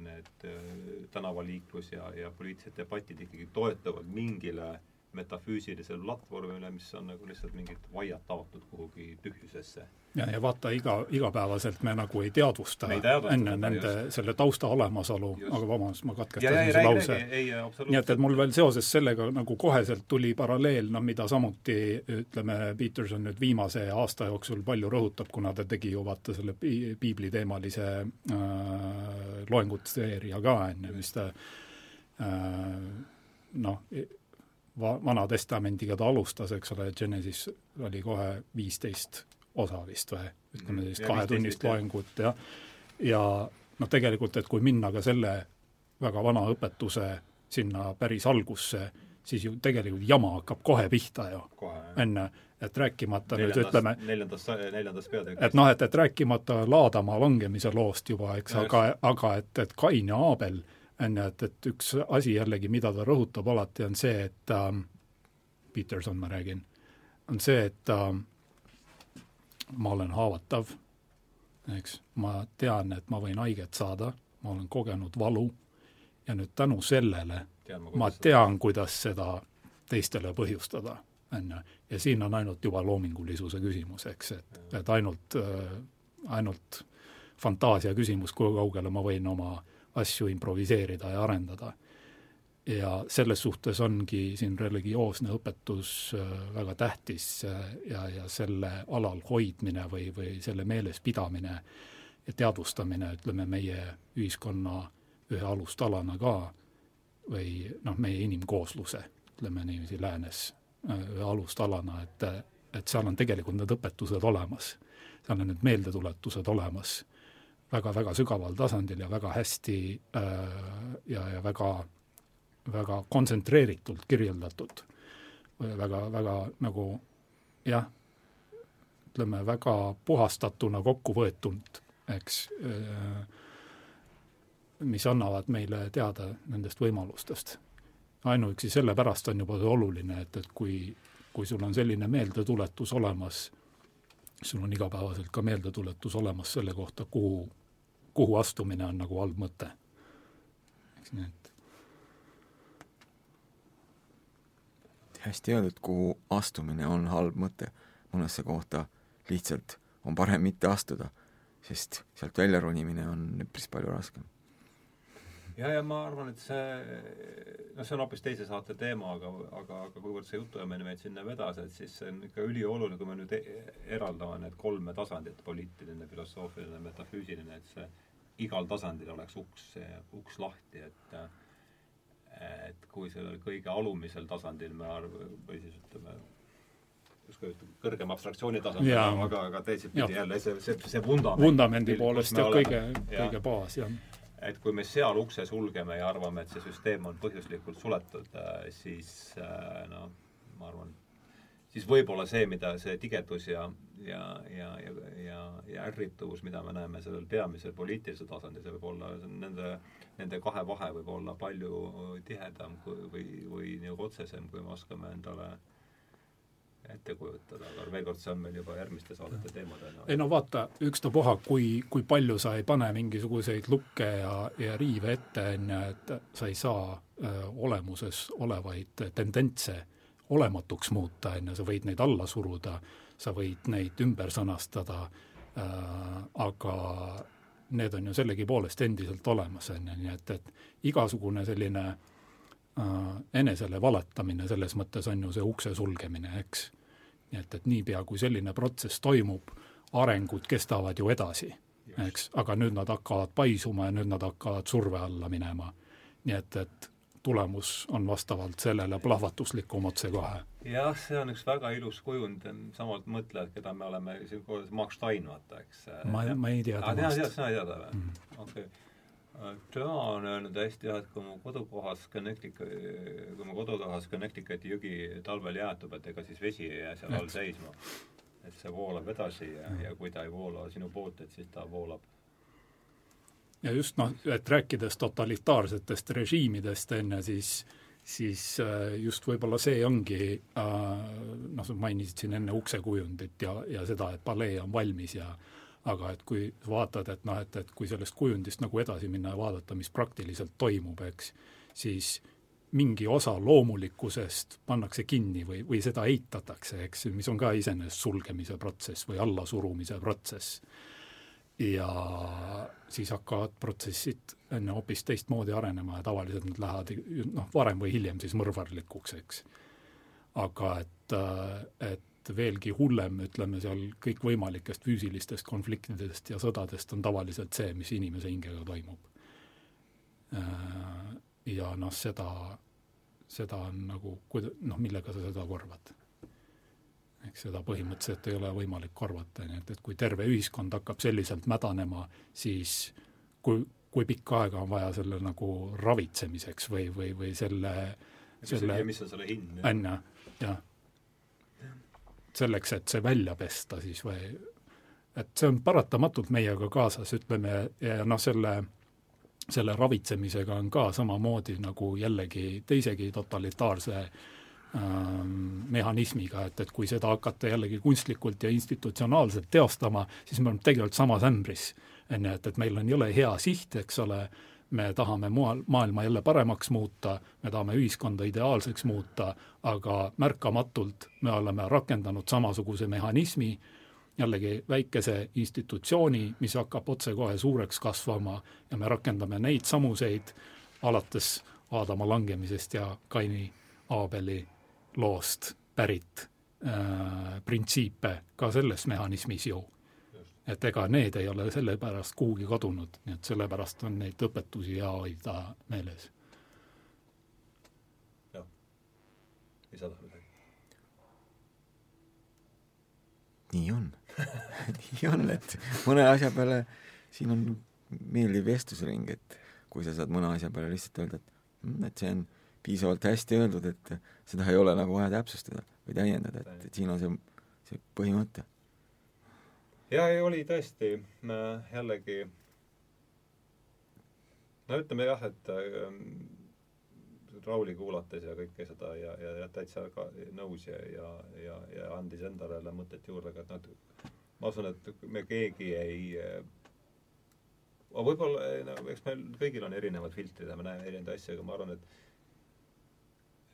need 0.05 0.45
äh, 0.45 0.69
tänavaliiklus 1.11 1.91
ja, 1.95 2.11
ja 2.15 2.31
poliitilised 2.37 2.77
debatid 2.77 3.25
ikkagi 3.25 3.49
toetuvad 3.55 4.07
mingile 4.13 4.75
metafüüsilisele 5.13 6.01
platvormile, 6.03 6.69
mis 6.71 6.93
on 6.93 7.07
nagu 7.09 7.27
lihtsalt 7.27 7.53
mingid 7.53 7.77
vaiad 7.93 8.21
taotud 8.27 8.61
kuhugi 8.69 9.17
tühjusesse. 9.23 9.85
Ja, 10.15 10.25
ja 10.31 10.41
vaata, 10.41 10.69
iga, 10.69 11.05
igapäevaselt 11.09 11.83
me 11.85 11.93
nagu 11.93 12.21
ei 12.21 12.31
teadvusta 12.33 12.87
ei 12.93 13.01
teadvusta 13.01 13.33
enne 13.33 13.55
nende, 13.57 13.91
selle 14.13 14.33
tausta 14.33 14.67
olemasolu, 14.73 15.31
aga 15.51 15.67
vabandust, 15.67 16.05
ma 16.09 16.15
katkestasin 16.17 16.71
su 16.73 16.83
lause. 16.85 17.17
nii 17.89 17.99
et, 17.99 18.09
et 18.09 18.21
mul 18.21 18.37
veel 18.37 18.53
seoses 18.53 18.89
sellega 18.91 19.29
nagu 19.33 19.57
koheselt 19.61 20.07
tuli 20.07 20.33
paralleel, 20.37 20.89
noh 20.93 21.03
mida 21.05 21.27
samuti 21.29 21.77
ütleme, 22.17 22.57
Peterson 22.77 23.25
nüüd 23.29 23.41
viimase 23.41 23.85
aasta 23.93 24.29
jooksul 24.31 24.63
palju 24.65 24.89
rõhutab, 24.89 25.29
kuna 25.31 25.53
ta 25.53 25.65
tegi 25.69 25.93
ju 25.93 26.05
vaata 26.05 26.33
selle 26.37 26.57
piibliteemalise 26.57 27.89
äh, 28.01 28.39
loengute 29.49 29.93
seeria 29.93 30.41
ka, 30.41 30.57
ju, 30.73 30.93
mis 30.97 31.13
ta 31.13 31.29
äh, 31.29 32.73
noh, 33.53 33.83
va-, 34.79 34.97
Vana 35.05 35.27
Testamendiga 35.27 35.97
ta 35.97 36.07
alustas, 36.09 36.51
eks 36.55 36.71
ole, 36.75 36.91
Genesis 36.97 37.49
oli 37.79 38.01
kohe 38.01 38.31
viisteist 38.55 39.23
osa 39.59 39.83
vist 39.87 40.11
või 40.13 40.27
ütleme 40.55 40.83
sellist 40.83 41.05
kahetunnist 41.07 41.63
loengut 41.63 42.19
ja 42.23 42.33
ja 42.99 43.21
noh, 43.79 43.89
tegelikult, 43.89 44.37
et 44.37 44.47
kui 44.47 44.61
minna 44.63 44.91
ka 44.91 45.01
selle 45.01 45.33
väga 46.01 46.23
vana 46.23 46.43
õpetuse 46.51 47.09
sinna 47.49 47.93
päris 47.99 48.27
algusse, 48.29 48.89
siis 49.23 49.45
ju 49.45 49.55
tegelikult 49.61 50.05
jama 50.07 50.35
hakkab 50.37 50.61
kohe 50.63 50.89
pihta 50.89 51.29
ju. 51.31 51.41
enne, 51.97 52.29
et 52.61 52.77
rääkimata 52.77 53.37
neljandas, 53.37 53.57
nüüd 53.57 53.67
ütleme 53.67 53.95
neljandas, 54.05 54.47
neljandas 54.71 55.07
peatükis. 55.07 55.43
et 55.45 55.53
noh, 55.53 55.69
et, 55.71 55.81
et 55.81 55.95
rääkimata 55.95 56.63
Laadamaa 56.69 57.19
langemise 57.19 57.71
loost 57.73 58.09
juba, 58.09 58.35
eks, 58.37 58.55
aga, 58.55 58.83
aga 59.01 59.35
et, 59.41 59.51
et 59.63 59.73
Kain 59.79 60.11
ja 60.11 60.19
Aabel, 60.29 60.61
on 60.99 61.17
ju, 61.17 61.23
et, 61.23 61.43
et 61.43 61.65
üks 61.71 61.95
asi 62.09 62.33
jällegi, 62.33 62.67
mida 62.67 62.91
ta 62.93 63.05
rõhutab 63.07 63.47
alati, 63.47 63.85
on 63.87 63.95
see, 63.95 64.25
et 64.25 64.51
ähm, 64.51 64.81
Peterson 65.73 66.17
ma 66.17 66.27
räägin, 66.27 66.61
on 67.29 67.39
see, 67.39 67.65
et 67.65 67.89
ähm, 67.93 68.23
ma 69.77 69.93
olen 69.95 70.11
haavatav, 70.11 70.73
eks, 71.77 72.01
ma 72.15 72.43
tean, 72.57 72.93
et 72.93 73.09
ma 73.09 73.21
võin 73.21 73.39
haiget 73.39 73.73
saada, 73.73 74.11
ma 74.41 74.51
olen 74.55 74.67
kogenud 74.67 75.15
valu 75.19 75.47
ja 76.27 76.35
nüüd 76.35 76.51
tänu 76.55 76.81
sellele 76.81 77.45
tean 77.65 77.81
ma, 77.81 77.91
ma 77.95 78.11
tean, 78.11 78.59
kuidas 78.59 79.01
seda 79.01 79.37
teistele 79.89 80.33
põhjustada, 80.33 80.97
on 81.37 81.51
ju. 81.51 81.63
ja 81.89 81.99
siin 81.99 82.23
on 82.23 82.33
ainult 82.33 82.65
juba 82.65 82.83
loomingulisuse 82.85 83.59
küsimus, 83.61 84.05
eks, 84.05 84.31
et, 84.31 84.61
et 84.81 84.89
ainult 84.89 85.35
äh,, 85.35 85.73
ainult 86.27 86.83
fantaasia 87.39 87.93
küsimus, 87.95 88.33
kui 88.35 88.51
kaugele 88.53 88.89
ma 88.89 89.03
võin 89.05 89.27
oma 89.27 89.53
asju 89.95 90.27
improviseerida 90.27 91.09
ja 91.09 91.23
arendada 91.23 91.73
ja 92.77 93.05
selles 93.07 93.41
suhtes 93.41 93.79
ongi 93.79 94.37
siin 94.37 94.59
religioosne 94.59 95.31
õpetus 95.33 96.13
äh, 96.13 96.53
väga 96.53 96.75
tähtis 96.75 97.45
äh, 97.45 97.73
ja, 97.89 98.07
ja 98.09 98.27
selle 98.29 98.71
alal 98.87 99.21
hoidmine 99.29 99.87
või, 99.91 100.09
või 100.15 100.37
selle 100.41 100.65
meeles 100.65 100.99
pidamine 101.01 101.55
ja 102.27 102.33
teadvustamine, 102.33 103.13
ütleme, 103.17 103.45
meie 103.45 103.79
ühiskonna 104.17 104.83
ühe 105.31 105.45
alustalana 105.45 106.17
ka 106.17 106.35
või 107.29 107.71
noh, 107.83 107.97
meie 107.97 108.21
inimkoosluse, 108.25 109.01
ütleme 109.33 109.65
niiviisi 109.65 110.01
läänes, 110.01 110.43
äh, 110.89 111.05
ühe 111.15 111.25
alustalana, 111.25 112.03
et, 112.03 112.27
et 112.73 112.87
seal 112.87 113.07
on 113.07 113.17
tegelikult 113.17 113.57
need 113.57 113.77
õpetused 113.77 114.23
olemas. 114.23 114.75
seal 115.25 115.41
on 115.41 115.47
need 115.47 115.65
meeldetuletused 115.65 116.47
olemas 116.47 116.99
väga-väga 117.71 118.13
sügaval 118.17 118.55
tasandil 118.57 118.99
ja 118.99 119.09
väga 119.09 119.31
hästi 119.35 119.79
äh, 120.15 120.23
ja, 121.07 121.29
ja 121.29 121.43
väga 121.43 121.73
väga 122.73 123.03
kontsentreeritult 123.09 124.05
kirjeldatud, 124.07 124.81
väga, 125.59 126.09
väga 126.09 126.47
nagu 126.59 126.99
jah, 127.65 127.85
ütleme 129.09 129.45
väga 129.45 129.95
puhastatuna 130.05 130.81
kokku 130.83 131.13
võetult, 131.13 131.81
eks, 132.15 132.41
mis 134.79 135.07
annavad 135.07 135.47
meile 135.47 135.89
teada 135.89 136.33
nendest 136.47 136.81
võimalustest. 136.81 137.57
ainuüksi 138.23 138.69
sellepärast 138.69 139.27
on 139.27 139.39
juba 139.39 139.57
see 139.57 139.67
oluline, 139.67 140.21
et, 140.21 140.37
et 140.37 140.47
kui, 140.53 140.95
kui 141.33 141.45
sul 141.45 141.63
on 141.63 141.73
selline 141.73 142.07
meeldetuletus 142.07 142.93
olemas, 142.93 143.51
sul 144.41 144.63
on 144.63 144.73
igapäevaselt 144.73 145.29
ka 145.31 145.41
meeldetuletus 145.41 146.15
olemas 146.15 146.53
selle 146.53 146.73
kohta, 146.73 147.05
kuhu, 147.05 147.49
kuhu 148.13 148.35
astumine 148.39 148.85
on 148.85 148.97
nagu 148.97 149.19
halb 149.19 149.37
mõte. 149.37 149.71
eks 150.99 151.11
nii, 151.11 151.25
et 151.25 151.53
hästi 155.19 155.53
öeldud, 155.53 155.79
kuhu 155.81 156.19
astumine 156.29 156.87
on 156.87 157.07
halb 157.07 157.35
mõte. 157.35 157.71
mõnesse 158.13 158.43
kohta 158.43 158.85
lihtsalt 159.29 159.77
on 160.03 160.15
parem 160.15 160.41
mitte 160.41 160.67
astuda, 160.67 161.11
sest 161.61 162.03
sealt 162.15 162.37
välja 162.37 162.59
ronimine 162.59 163.03
on 163.09 163.41
üpris 163.43 163.67
palju 163.69 163.91
raskem. 163.91 164.23
Ja, 165.59 165.73
ja 165.75 165.83
ma 165.85 166.03
arvan, 166.07 166.31
et 166.33 166.41
see, 166.41 166.61
noh, 167.75 167.85
see 167.85 167.95
on 167.95 168.03
hoopis 168.03 168.23
teise 168.25 168.47
saate 168.47 168.75
teema, 168.79 169.13
aga, 169.17 169.31
aga, 169.61 169.81
aga 169.89 170.03
kuivõrd 170.03 170.27
see 170.27 170.39
jutuajamine 170.39 170.87
meid 170.87 171.01
sinna 171.03 171.25
vedas, 171.27 171.59
et 171.63 171.73
siis 171.75 171.97
see 172.01 172.11
on 172.13 172.23
ikka 172.29 172.45
ülioluline, 172.47 172.97
kui 172.99 173.09
me 173.09 173.17
nüüd 173.19 173.35
e-, 173.37 173.43
eraldame 173.97 174.39
need 174.45 174.57
kolme 174.59 174.95
tasandit, 174.97 175.43
poliitiline, 175.45 176.07
filosoofiline, 176.11 176.81
metafüüsiline, 176.87 177.59
et 177.59 177.75
see 177.75 177.87
igal 178.45 178.67
tasandil 178.71 179.11
oleks 179.13 179.35
uks, 179.41 179.69
uks 180.15 180.39
lahti, 180.39 180.87
et 180.87 181.15
et 182.39 182.85
kui 182.93 183.09
sellel 183.11 183.39
kõige 183.43 183.67
alumisel 183.67 184.27
tasandil 184.29 184.71
me 184.77 184.85
arv-, 184.87 185.15
või 185.47 185.57
siis 185.59 185.73
ütleme, 185.81 186.13
justkui 187.27 187.51
kõrgema 187.83 188.15
abstraktsiooni 188.15 188.61
tasandil, 188.63 188.95
aga, 189.25 189.41
aga 189.49 189.61
teisipidi 189.65 190.15
jälle 190.15 190.39
see, 190.39 190.55
see, 190.63 190.77
see 190.85 191.01
vundament. 191.03 191.43
vundamendi 191.43 191.97
poolest 191.99 192.37
jah, 192.37 192.47
kõige, 192.53 192.81
kõige 193.11 193.43
baas, 193.43 193.75
jah. 193.81 193.91
Et 194.41 194.59
kui 194.63 194.73
me 194.75 194.85
seal 194.87 195.17
ukse 195.19 195.45
sulgeme 195.45 195.99
ja 195.99 196.09
arvame, 196.09 196.41
et 196.41 196.55
see 196.55 196.63
süsteem 196.63 197.05
on 197.09 197.19
põhjuslikult 197.21 197.79
suletud, 197.81 198.27
äh, 198.35 198.65
siis 198.73 199.11
äh, 199.37 199.85
noh, 199.91 200.09
ma 200.59 200.71
arvan, 200.71 200.91
siis 201.73 201.87
võib-olla 201.87 202.25
see, 202.29 202.45
mida 202.49 202.73
see 202.81 202.97
tigedus 203.01 203.47
ja, 203.47 203.67
ja, 204.05 204.23
ja, 204.53 204.73
ja, 204.83 204.93
ja, 205.23 205.41
ja 205.69 205.87
ärrituvus, 205.91 206.43
mida 206.43 206.63
me 206.65 206.73
näeme 206.77 207.01
sellel 207.05 207.27
peamisel 207.29 207.75
poliitilisel 207.77 208.29
tasandil, 208.29 208.63
see 208.63 208.77
võib 208.77 208.91
olla 208.93 209.15
nende 209.27 209.77
nende 210.19 210.39
kahe 210.43 210.63
vahe 210.67 210.91
võib 210.97 211.09
olla 211.15 211.35
palju 211.39 211.81
tihedam 212.27 212.77
kui, 212.83 213.03
või, 213.13 213.25
või 213.53 213.75
nagu 213.83 214.07
otsesem, 214.09 214.49
kui 214.51 214.63
me 214.63 214.73
oskame 214.75 215.13
endale 215.15 215.53
ette 216.93 217.15
kujutada, 217.15 217.67
aga 217.69 217.91
veel 217.91 218.05
kord, 218.07 218.19
see 218.21 218.31
on 218.31 218.41
meil 218.43 218.55
juba 218.59 218.75
järgmiste 218.77 219.15
saadete 219.15 219.53
teemadena. 219.53 220.07
ei 220.07 220.17
no 220.17 220.29
vaata, 220.29 220.67
ükstapuha, 220.81 221.35
kui, 221.47 221.83
kui 221.89 222.03
palju 222.03 222.39
sa 222.39 222.55
ei 222.55 222.63
pane 222.63 222.91
mingisuguseid 222.93 223.69
lukke 223.69 224.09
ja, 224.23 224.33
ja 224.57 224.77
riive 224.77 225.13
ette, 225.13 225.45
on 225.55 225.69
ju, 225.69 225.79
et 225.93 226.13
sa 226.33 226.47
ei 226.47 226.55
saa 226.55 227.01
öö, 227.23 227.45
olemuses 227.69 228.27
olevaid 228.37 229.07
tendentse 229.15 229.77
olematuks 230.29 230.91
muuta, 230.91 231.35
on 231.37 231.51
ju, 231.51 231.55
sa 231.55 231.65
võid 231.65 231.89
neid 231.89 231.99
alla 232.05 232.27
suruda, 232.27 232.79
sa 233.17 233.33
võid 233.35 233.69
neid 233.73 234.01
ümber 234.01 234.31
sõnastada 234.33 235.01
äh,, 235.03 236.23
aga 236.45 236.75
need 237.69 237.93
on 237.93 238.07
ju 238.07 238.13
sellegipoolest 238.13 238.81
endiselt 238.81 239.27
olemas, 239.27 239.69
on 239.69 239.87
ju, 239.87 239.97
nii 240.03 240.13
et, 240.13 240.29
et 240.29 240.87
igasugune 240.89 241.45
selline 241.45 241.85
äh, 241.89 243.15
enesele 243.33 243.81
valetamine 243.81 244.47
selles 244.47 244.75
mõttes 244.79 245.09
on 245.11 245.23
ju 245.23 245.33
see 245.35 245.45
ukse 245.45 245.73
sulgemine, 245.75 246.33
eks. 246.39 246.69
Nii 247.31 247.41
et, 247.41 247.53
et 247.53 247.65
niipea, 247.65 248.03
kui 248.03 248.19
selline 248.19 248.53
protsess 248.53 249.01
toimub, 249.01 249.51
arengud 249.93 250.47
kestavad 250.47 250.99
ju 250.99 251.09
edasi, 251.09 251.49
eks, 252.05 252.29
aga 252.37 252.55
nüüd 252.55 252.77
nad 252.77 252.89
hakkavad 252.89 253.33
paisuma 253.35 253.89
ja 253.89 253.95
nüüd 253.97 254.09
nad 254.09 254.23
hakkavad 254.23 254.67
surve 254.67 254.99
alla 254.99 255.29
minema. 255.29 255.73
nii 256.23 256.35
et, 256.35 256.55
et 256.55 256.89
tulemus 257.23 257.87
on 257.91 258.07
vastavalt 258.07 258.59
sellele 258.59 258.99
plahvatuslikum 258.99 259.85
otsekohe. 259.85 260.41
jah, 260.65 260.97
see 260.97 261.19
on 261.19 261.29
üks 261.33 261.45
väga 261.47 261.71
ilus 261.77 262.01
kujund, 262.01 262.45
samad 262.75 263.07
mõtlejad, 263.07 263.53
keda 263.55 263.73
me 263.73 263.85
oleme 263.85 264.19
siin 264.27 264.43
koos, 264.43 264.69
Mark 264.71 264.91
Stein, 264.91 265.27
vaata, 265.27 265.59
eks. 265.63 265.87
ma, 266.05 266.23
ma 266.35 266.49
ei 266.49 266.63
tea 266.63 266.81
temast. 266.81 267.33
sina 267.35 267.49
ei 267.49 267.55
tea 267.57 267.65
teda 267.65 267.79
või? 267.85 267.99
Mhm. 267.99 268.41
okei. 268.45 268.65
Tema 269.71 269.93
on 270.11 270.25
öelnud 270.25 270.57
hästi 270.57 270.87
jah, 270.87 270.99
et 270.99 271.09
kui 271.13 271.23
mu 271.23 271.37
kodukohas 271.43 272.05
Connecticut, 272.13 272.69
kui 273.37 273.47
mu 273.47 273.55
kodukohas 273.57 274.07
Connecticuti 274.11 274.73
jõgi 274.73 274.93
talvel 275.23 275.59
jäätub, 275.61 275.93
et 275.97 276.07
ega 276.11 276.23
siis 276.27 276.41
vesi 276.41 276.67
ei 276.67 276.81
jää 276.83 276.95
seal 276.99 277.17
all 277.19 277.29
seisma. 277.31 277.73
et 278.47 278.55
see 278.55 278.71
voolab 278.71 279.07
edasi 279.11 279.45
ja, 279.51 279.67
ja 279.83 279.91
kui 279.95 280.09
ta 280.11 280.23
ei 280.23 280.31
voola 280.31 280.69
sinu 280.71 280.89
poolt, 280.89 281.21
et 281.21 281.31
siis 281.31 281.47
ta 281.51 281.65
voolab. 281.69 282.01
Ja 283.63 283.71
just 283.75 283.97
noh, 283.99 284.13
et 284.25 284.49
rääkides 284.49 284.97
totalitaarsetest 284.97 286.09
režiimidest, 286.15 286.91
ju, 286.91 287.21
siis 287.23 287.65
siis 288.09 288.43
äh, 288.63 288.95
just 288.97 289.25
võib-olla 289.27 289.59
see 289.61 289.83
ongi 289.85 290.33
äh, 290.57 290.65
noh, 291.55 291.65
sa 291.65 291.75
mainisid 291.75 292.23
siin 292.23 292.35
enne 292.39 292.55
uksekujundit 292.55 293.43
ja, 293.45 293.53
ja 293.67 293.85
seda, 293.85 294.13
et 294.15 294.23
palee 294.25 294.59
on 294.61 294.71
valmis 294.73 295.15
ja 295.19 295.27
aga 295.89 296.13
et 296.13 296.25
kui 296.27 296.47
vaatad, 296.67 297.09
et 297.13 297.23
noh, 297.27 297.39
et, 297.41 297.61
et 297.61 297.71
kui 297.75 297.87
sellest 297.89 298.15
kujundist 298.17 298.61
nagu 298.63 298.81
edasi 298.81 299.09
minna 299.11 299.33
ja 299.33 299.39
vaadata, 299.39 299.77
mis 299.77 299.89
praktiliselt 299.93 300.53
toimub, 300.57 301.01
eks, 301.09 301.33
siis 301.77 302.19
mingi 302.77 303.07
osa 303.07 303.33
loomulikkusest 303.41 304.59
pannakse 304.69 305.03
kinni 305.09 305.43
või, 305.47 305.63
või 305.65 305.81
seda 305.81 306.05
eitatakse, 306.05 306.83
eks, 306.85 307.07
mis 307.15 307.29
on 307.31 307.37
ka 307.39 307.51
iseenesest 307.57 308.05
sulgemise 308.05 308.57
protsess 308.61 309.07
või 309.09 309.17
allasurumise 309.23 309.97
protsess 310.03 310.61
ja 311.59 311.89
siis 312.89 313.09
hakkavad 313.11 313.55
protsessid 313.59 314.35
enne 314.55 314.71
hoopis 314.71 315.03
teistmoodi 315.03 315.51
arenema 315.51 315.97
ja 315.97 316.03
tavaliselt 316.03 316.45
nad 316.45 316.61
lähevad 316.63 316.93
noh, 317.33 317.49
varem 317.53 317.81
või 317.81 317.91
hiljem 317.93 318.21
siis 318.21 318.35
mõrvarlikuks, 318.37 319.15
eks. 319.19 319.41
aga 320.39 320.75
et, 320.85 321.17
et 321.89 322.05
veelgi 322.35 322.73
hullem, 322.77 323.21
ütleme 323.25 323.61
seal 323.63 323.85
kõikvõimalikest 324.03 324.85
füüsilistest 324.85 325.47
konfliktidest 325.47 326.33
ja 326.33 326.39
sõdadest 326.41 326.93
on 326.95 327.01
tavaliselt 327.05 327.53
see, 327.55 327.73
mis 327.77 327.91
inimese 327.95 328.29
hingega 328.31 328.63
toimub. 328.67 329.07
Ja 331.49 331.71
noh, 331.79 331.93
seda, 331.95 332.27
seda 333.27 333.63
on 333.69 333.87
nagu, 333.89 334.19
noh, 334.61 334.77
millega 334.77 335.15
sa 335.15 335.23
seda 335.23 335.45
korvad 335.49 335.95
eks 337.27 337.47
seda 337.47 337.61
põhimõtteliselt 337.65 338.29
ei 338.31 338.37
ole 338.37 338.51
võimalik 338.55 338.93
korvata, 338.95 339.43
nii 339.47 339.59
et, 339.59 339.73
et 339.75 339.81
kui 339.83 339.97
terve 339.99 340.27
ühiskond 340.29 340.73
hakkab 340.77 341.01
selliselt 341.03 341.49
mädanema, 341.51 342.05
siis 342.33 342.93
kui, 343.45 343.63
kui 343.91 344.07
pikka 344.09 344.43
aega 344.45 344.61
on 344.63 344.71
vaja 344.71 344.93
selle 344.99 345.19
nagu 345.23 345.49
ravitsemiseks 345.79 346.69
või, 346.71 346.87
või, 346.95 347.11
või 347.19 347.33
selle, 347.37 347.73
selle 348.43 348.79
ja 348.79 348.87
mis 348.87 349.01
on 349.03 349.11
selle 349.11 349.27
hind? 349.29 349.59
on 349.67 349.83
ju, 349.85 349.95
jah. 350.45 350.61
Selleks, 352.35 352.73
et 352.73 352.87
see 352.87 353.03
välja 353.03 353.35
pesta 353.35 353.81
siis 353.81 354.03
või 354.05 354.19
et 355.19 355.31
see 355.35 355.47
on 355.49 355.61
paratamatult 355.61 356.29
meiega 356.29 356.69
kaasas, 356.71 357.13
ütleme, 357.13 357.69
ja 357.81 358.03
noh, 358.05 358.19
selle 358.19 358.61
selle 359.49 359.73
ravitsemisega 359.73 360.53
on 360.61 360.67
ka 360.69 360.91
samamoodi 360.93 361.55
nagu 361.57 361.95
jällegi 361.97 362.61
teisegi 362.69 363.07
totalitaarse 363.11 363.95
äh, 363.97 364.11
Ähm, 364.75 365.65
mehhanismiga, 365.71 366.43
et, 366.45 366.59
et 366.61 366.71
kui 366.71 366.85
seda 366.85 367.09
hakata 367.09 367.49
jällegi 367.49 367.79
kunstlikult 367.81 368.43
ja 368.45 368.51
institutsionaalselt 368.53 369.47
teostama, 369.49 370.03
siis 370.29 370.39
me 370.39 370.51
oleme 370.51 370.61
tegelikult 370.61 370.93
samas 370.93 371.23
ämbris. 371.25 371.73
on 372.13 372.25
ju, 372.25 372.33
et, 372.33 372.47
et 372.47 372.57
meil 372.57 372.77
on 372.77 372.89
jõle 372.89 373.07
hea 373.15 373.31
siht, 373.41 373.75
eks 373.81 373.97
ole, 373.99 374.19
me 374.71 374.93
tahame 374.93 375.29
moal, 375.29 375.63
maailma 375.67 376.03
jälle 376.03 376.21
paremaks 376.21 376.69
muuta, 376.69 377.19
me 377.43 377.51
tahame 377.51 377.73
ühiskonda 377.73 378.23
ideaalseks 378.23 378.85
muuta, 378.85 379.35
aga 379.63 380.11
märkamatult 380.17 381.09
me 381.21 381.31
oleme 381.31 381.69
rakendanud 381.69 382.23
samasuguse 382.29 382.87
mehhanismi, 382.87 383.59
jällegi 384.17 384.63
väikese 384.69 385.29
institutsiooni, 385.35 386.35
mis 386.39 386.55
hakkab 386.55 386.89
otsekohe 386.89 387.37
suureks 387.37 387.79
kasvama 387.79 388.41
ja 388.71 388.77
me 388.77 388.89
rakendame 388.89 389.39
neid 389.39 389.65
samuseid, 389.65 390.33
alates 390.81 391.43
Aadama 391.71 392.09
langemisest 392.09 392.73
ja 392.73 392.97
Kaini 393.07 393.53
Aabeli 393.89 394.47
loost 394.97 395.53
pärit 395.75 396.29
äh, 396.67 397.43
printsiipe 397.45 398.21
ka 398.35 398.51
selles 398.51 398.87
mehhanismis 398.87 399.47
ju. 399.47 399.65
Et 400.49 400.69
ega 400.69 400.87
need 400.91 401.15
ei 401.19 401.27
ole 401.29 401.49
sellepärast 401.53 402.15
kuhugi 402.17 402.47
kadunud, 402.49 403.01
nii 403.05 403.17
et 403.17 403.29
sellepärast 403.31 403.83
on 403.87 403.99
neid 404.01 404.27
õpetusi 404.29 404.79
hea 404.79 404.91
hoida 404.91 405.35
meeles. 405.69 406.09
jah, 408.33 408.45
lisada 409.71 409.95
midagi? 410.01 410.25
nii 413.53 413.71
on 413.73 413.87
nii 414.77 415.09
on, 415.09 415.29
et 415.33 415.57
mõne 415.87 416.05
asja 416.09 416.31
peale 416.35 416.63
siin 417.13 417.31
on 417.33 417.45
meeldiv 418.13 418.45
vestlusring, 418.49 419.09
et 419.15 419.39
kui 419.69 419.85
sa 419.85 419.93
saad 419.95 420.11
mõne 420.13 420.29
asja 420.33 420.51
peale 420.53 420.69
lihtsalt 420.73 421.01
öelda, 421.03 421.19
et 421.19 421.65
mm, 421.65 421.89
et 421.89 422.03
see 422.03 422.13
on 422.13 422.23
piisavalt 422.65 423.07
hästi 423.07 423.39
öeldud, 423.39 423.65
et 423.71 423.91
seda 424.27 424.47
ei 424.51 424.59
ole 424.59 424.75
nagu 424.77 424.97
vaja 424.97 425.09
täpsustada 425.13 425.63
või 425.87 425.97
täiendada, 425.97 426.43
et, 426.43 426.65
et 426.67 426.79
siin 426.79 426.91
on 426.91 426.99
see, 427.01 427.11
see 427.69 427.81
põhimõte. 427.97 428.45
Ja 429.91 430.07
ei, 430.09 430.21
oli 430.21 430.43
tõesti 430.47 430.91
jällegi 431.73 432.19
no 434.69 434.77
ütleme 434.83 435.07
jah, 435.09 435.23
et 435.29 435.49
äh, 435.53 435.95
Rauli 437.45 437.73
kuulates 437.75 438.23
ja 438.27 438.35
kõike 438.37 438.65
seda 438.67 438.93
ja, 438.99 439.15
ja, 439.21 439.33
ja 439.43 439.47
täitsa 439.53 439.87
ka 439.95 440.09
nõus 440.37 440.67
ja, 440.67 440.77
ja, 440.93 441.09
ja, 441.41 441.57
ja 441.75 441.91
andis 441.97 442.21
endale 442.27 442.61
mõtet 442.75 443.07
juurde 443.07 443.33
ka, 443.33 443.45
et 443.45 443.53
noh, 443.55 444.11
ma 444.39 444.51
usun, 444.51 444.69
et 444.69 445.05
me 445.07 445.23
keegi 445.27 445.71
ei 445.77 446.03
võib-olla, 447.89 448.43
no 448.67 448.75
eks 448.91 449.01
meil 449.07 449.23
kõigil 449.39 449.65
on 449.65 449.73
erinevad 449.73 450.13
filtrid 450.13 450.49
ja 450.49 450.57
me 450.59 450.67
näeme 450.67 450.85
erinevaid 450.85 451.17
asju, 451.17 451.37
aga 451.37 451.47
ma 451.47 451.55
arvan, 451.57 451.73
et 451.77 451.97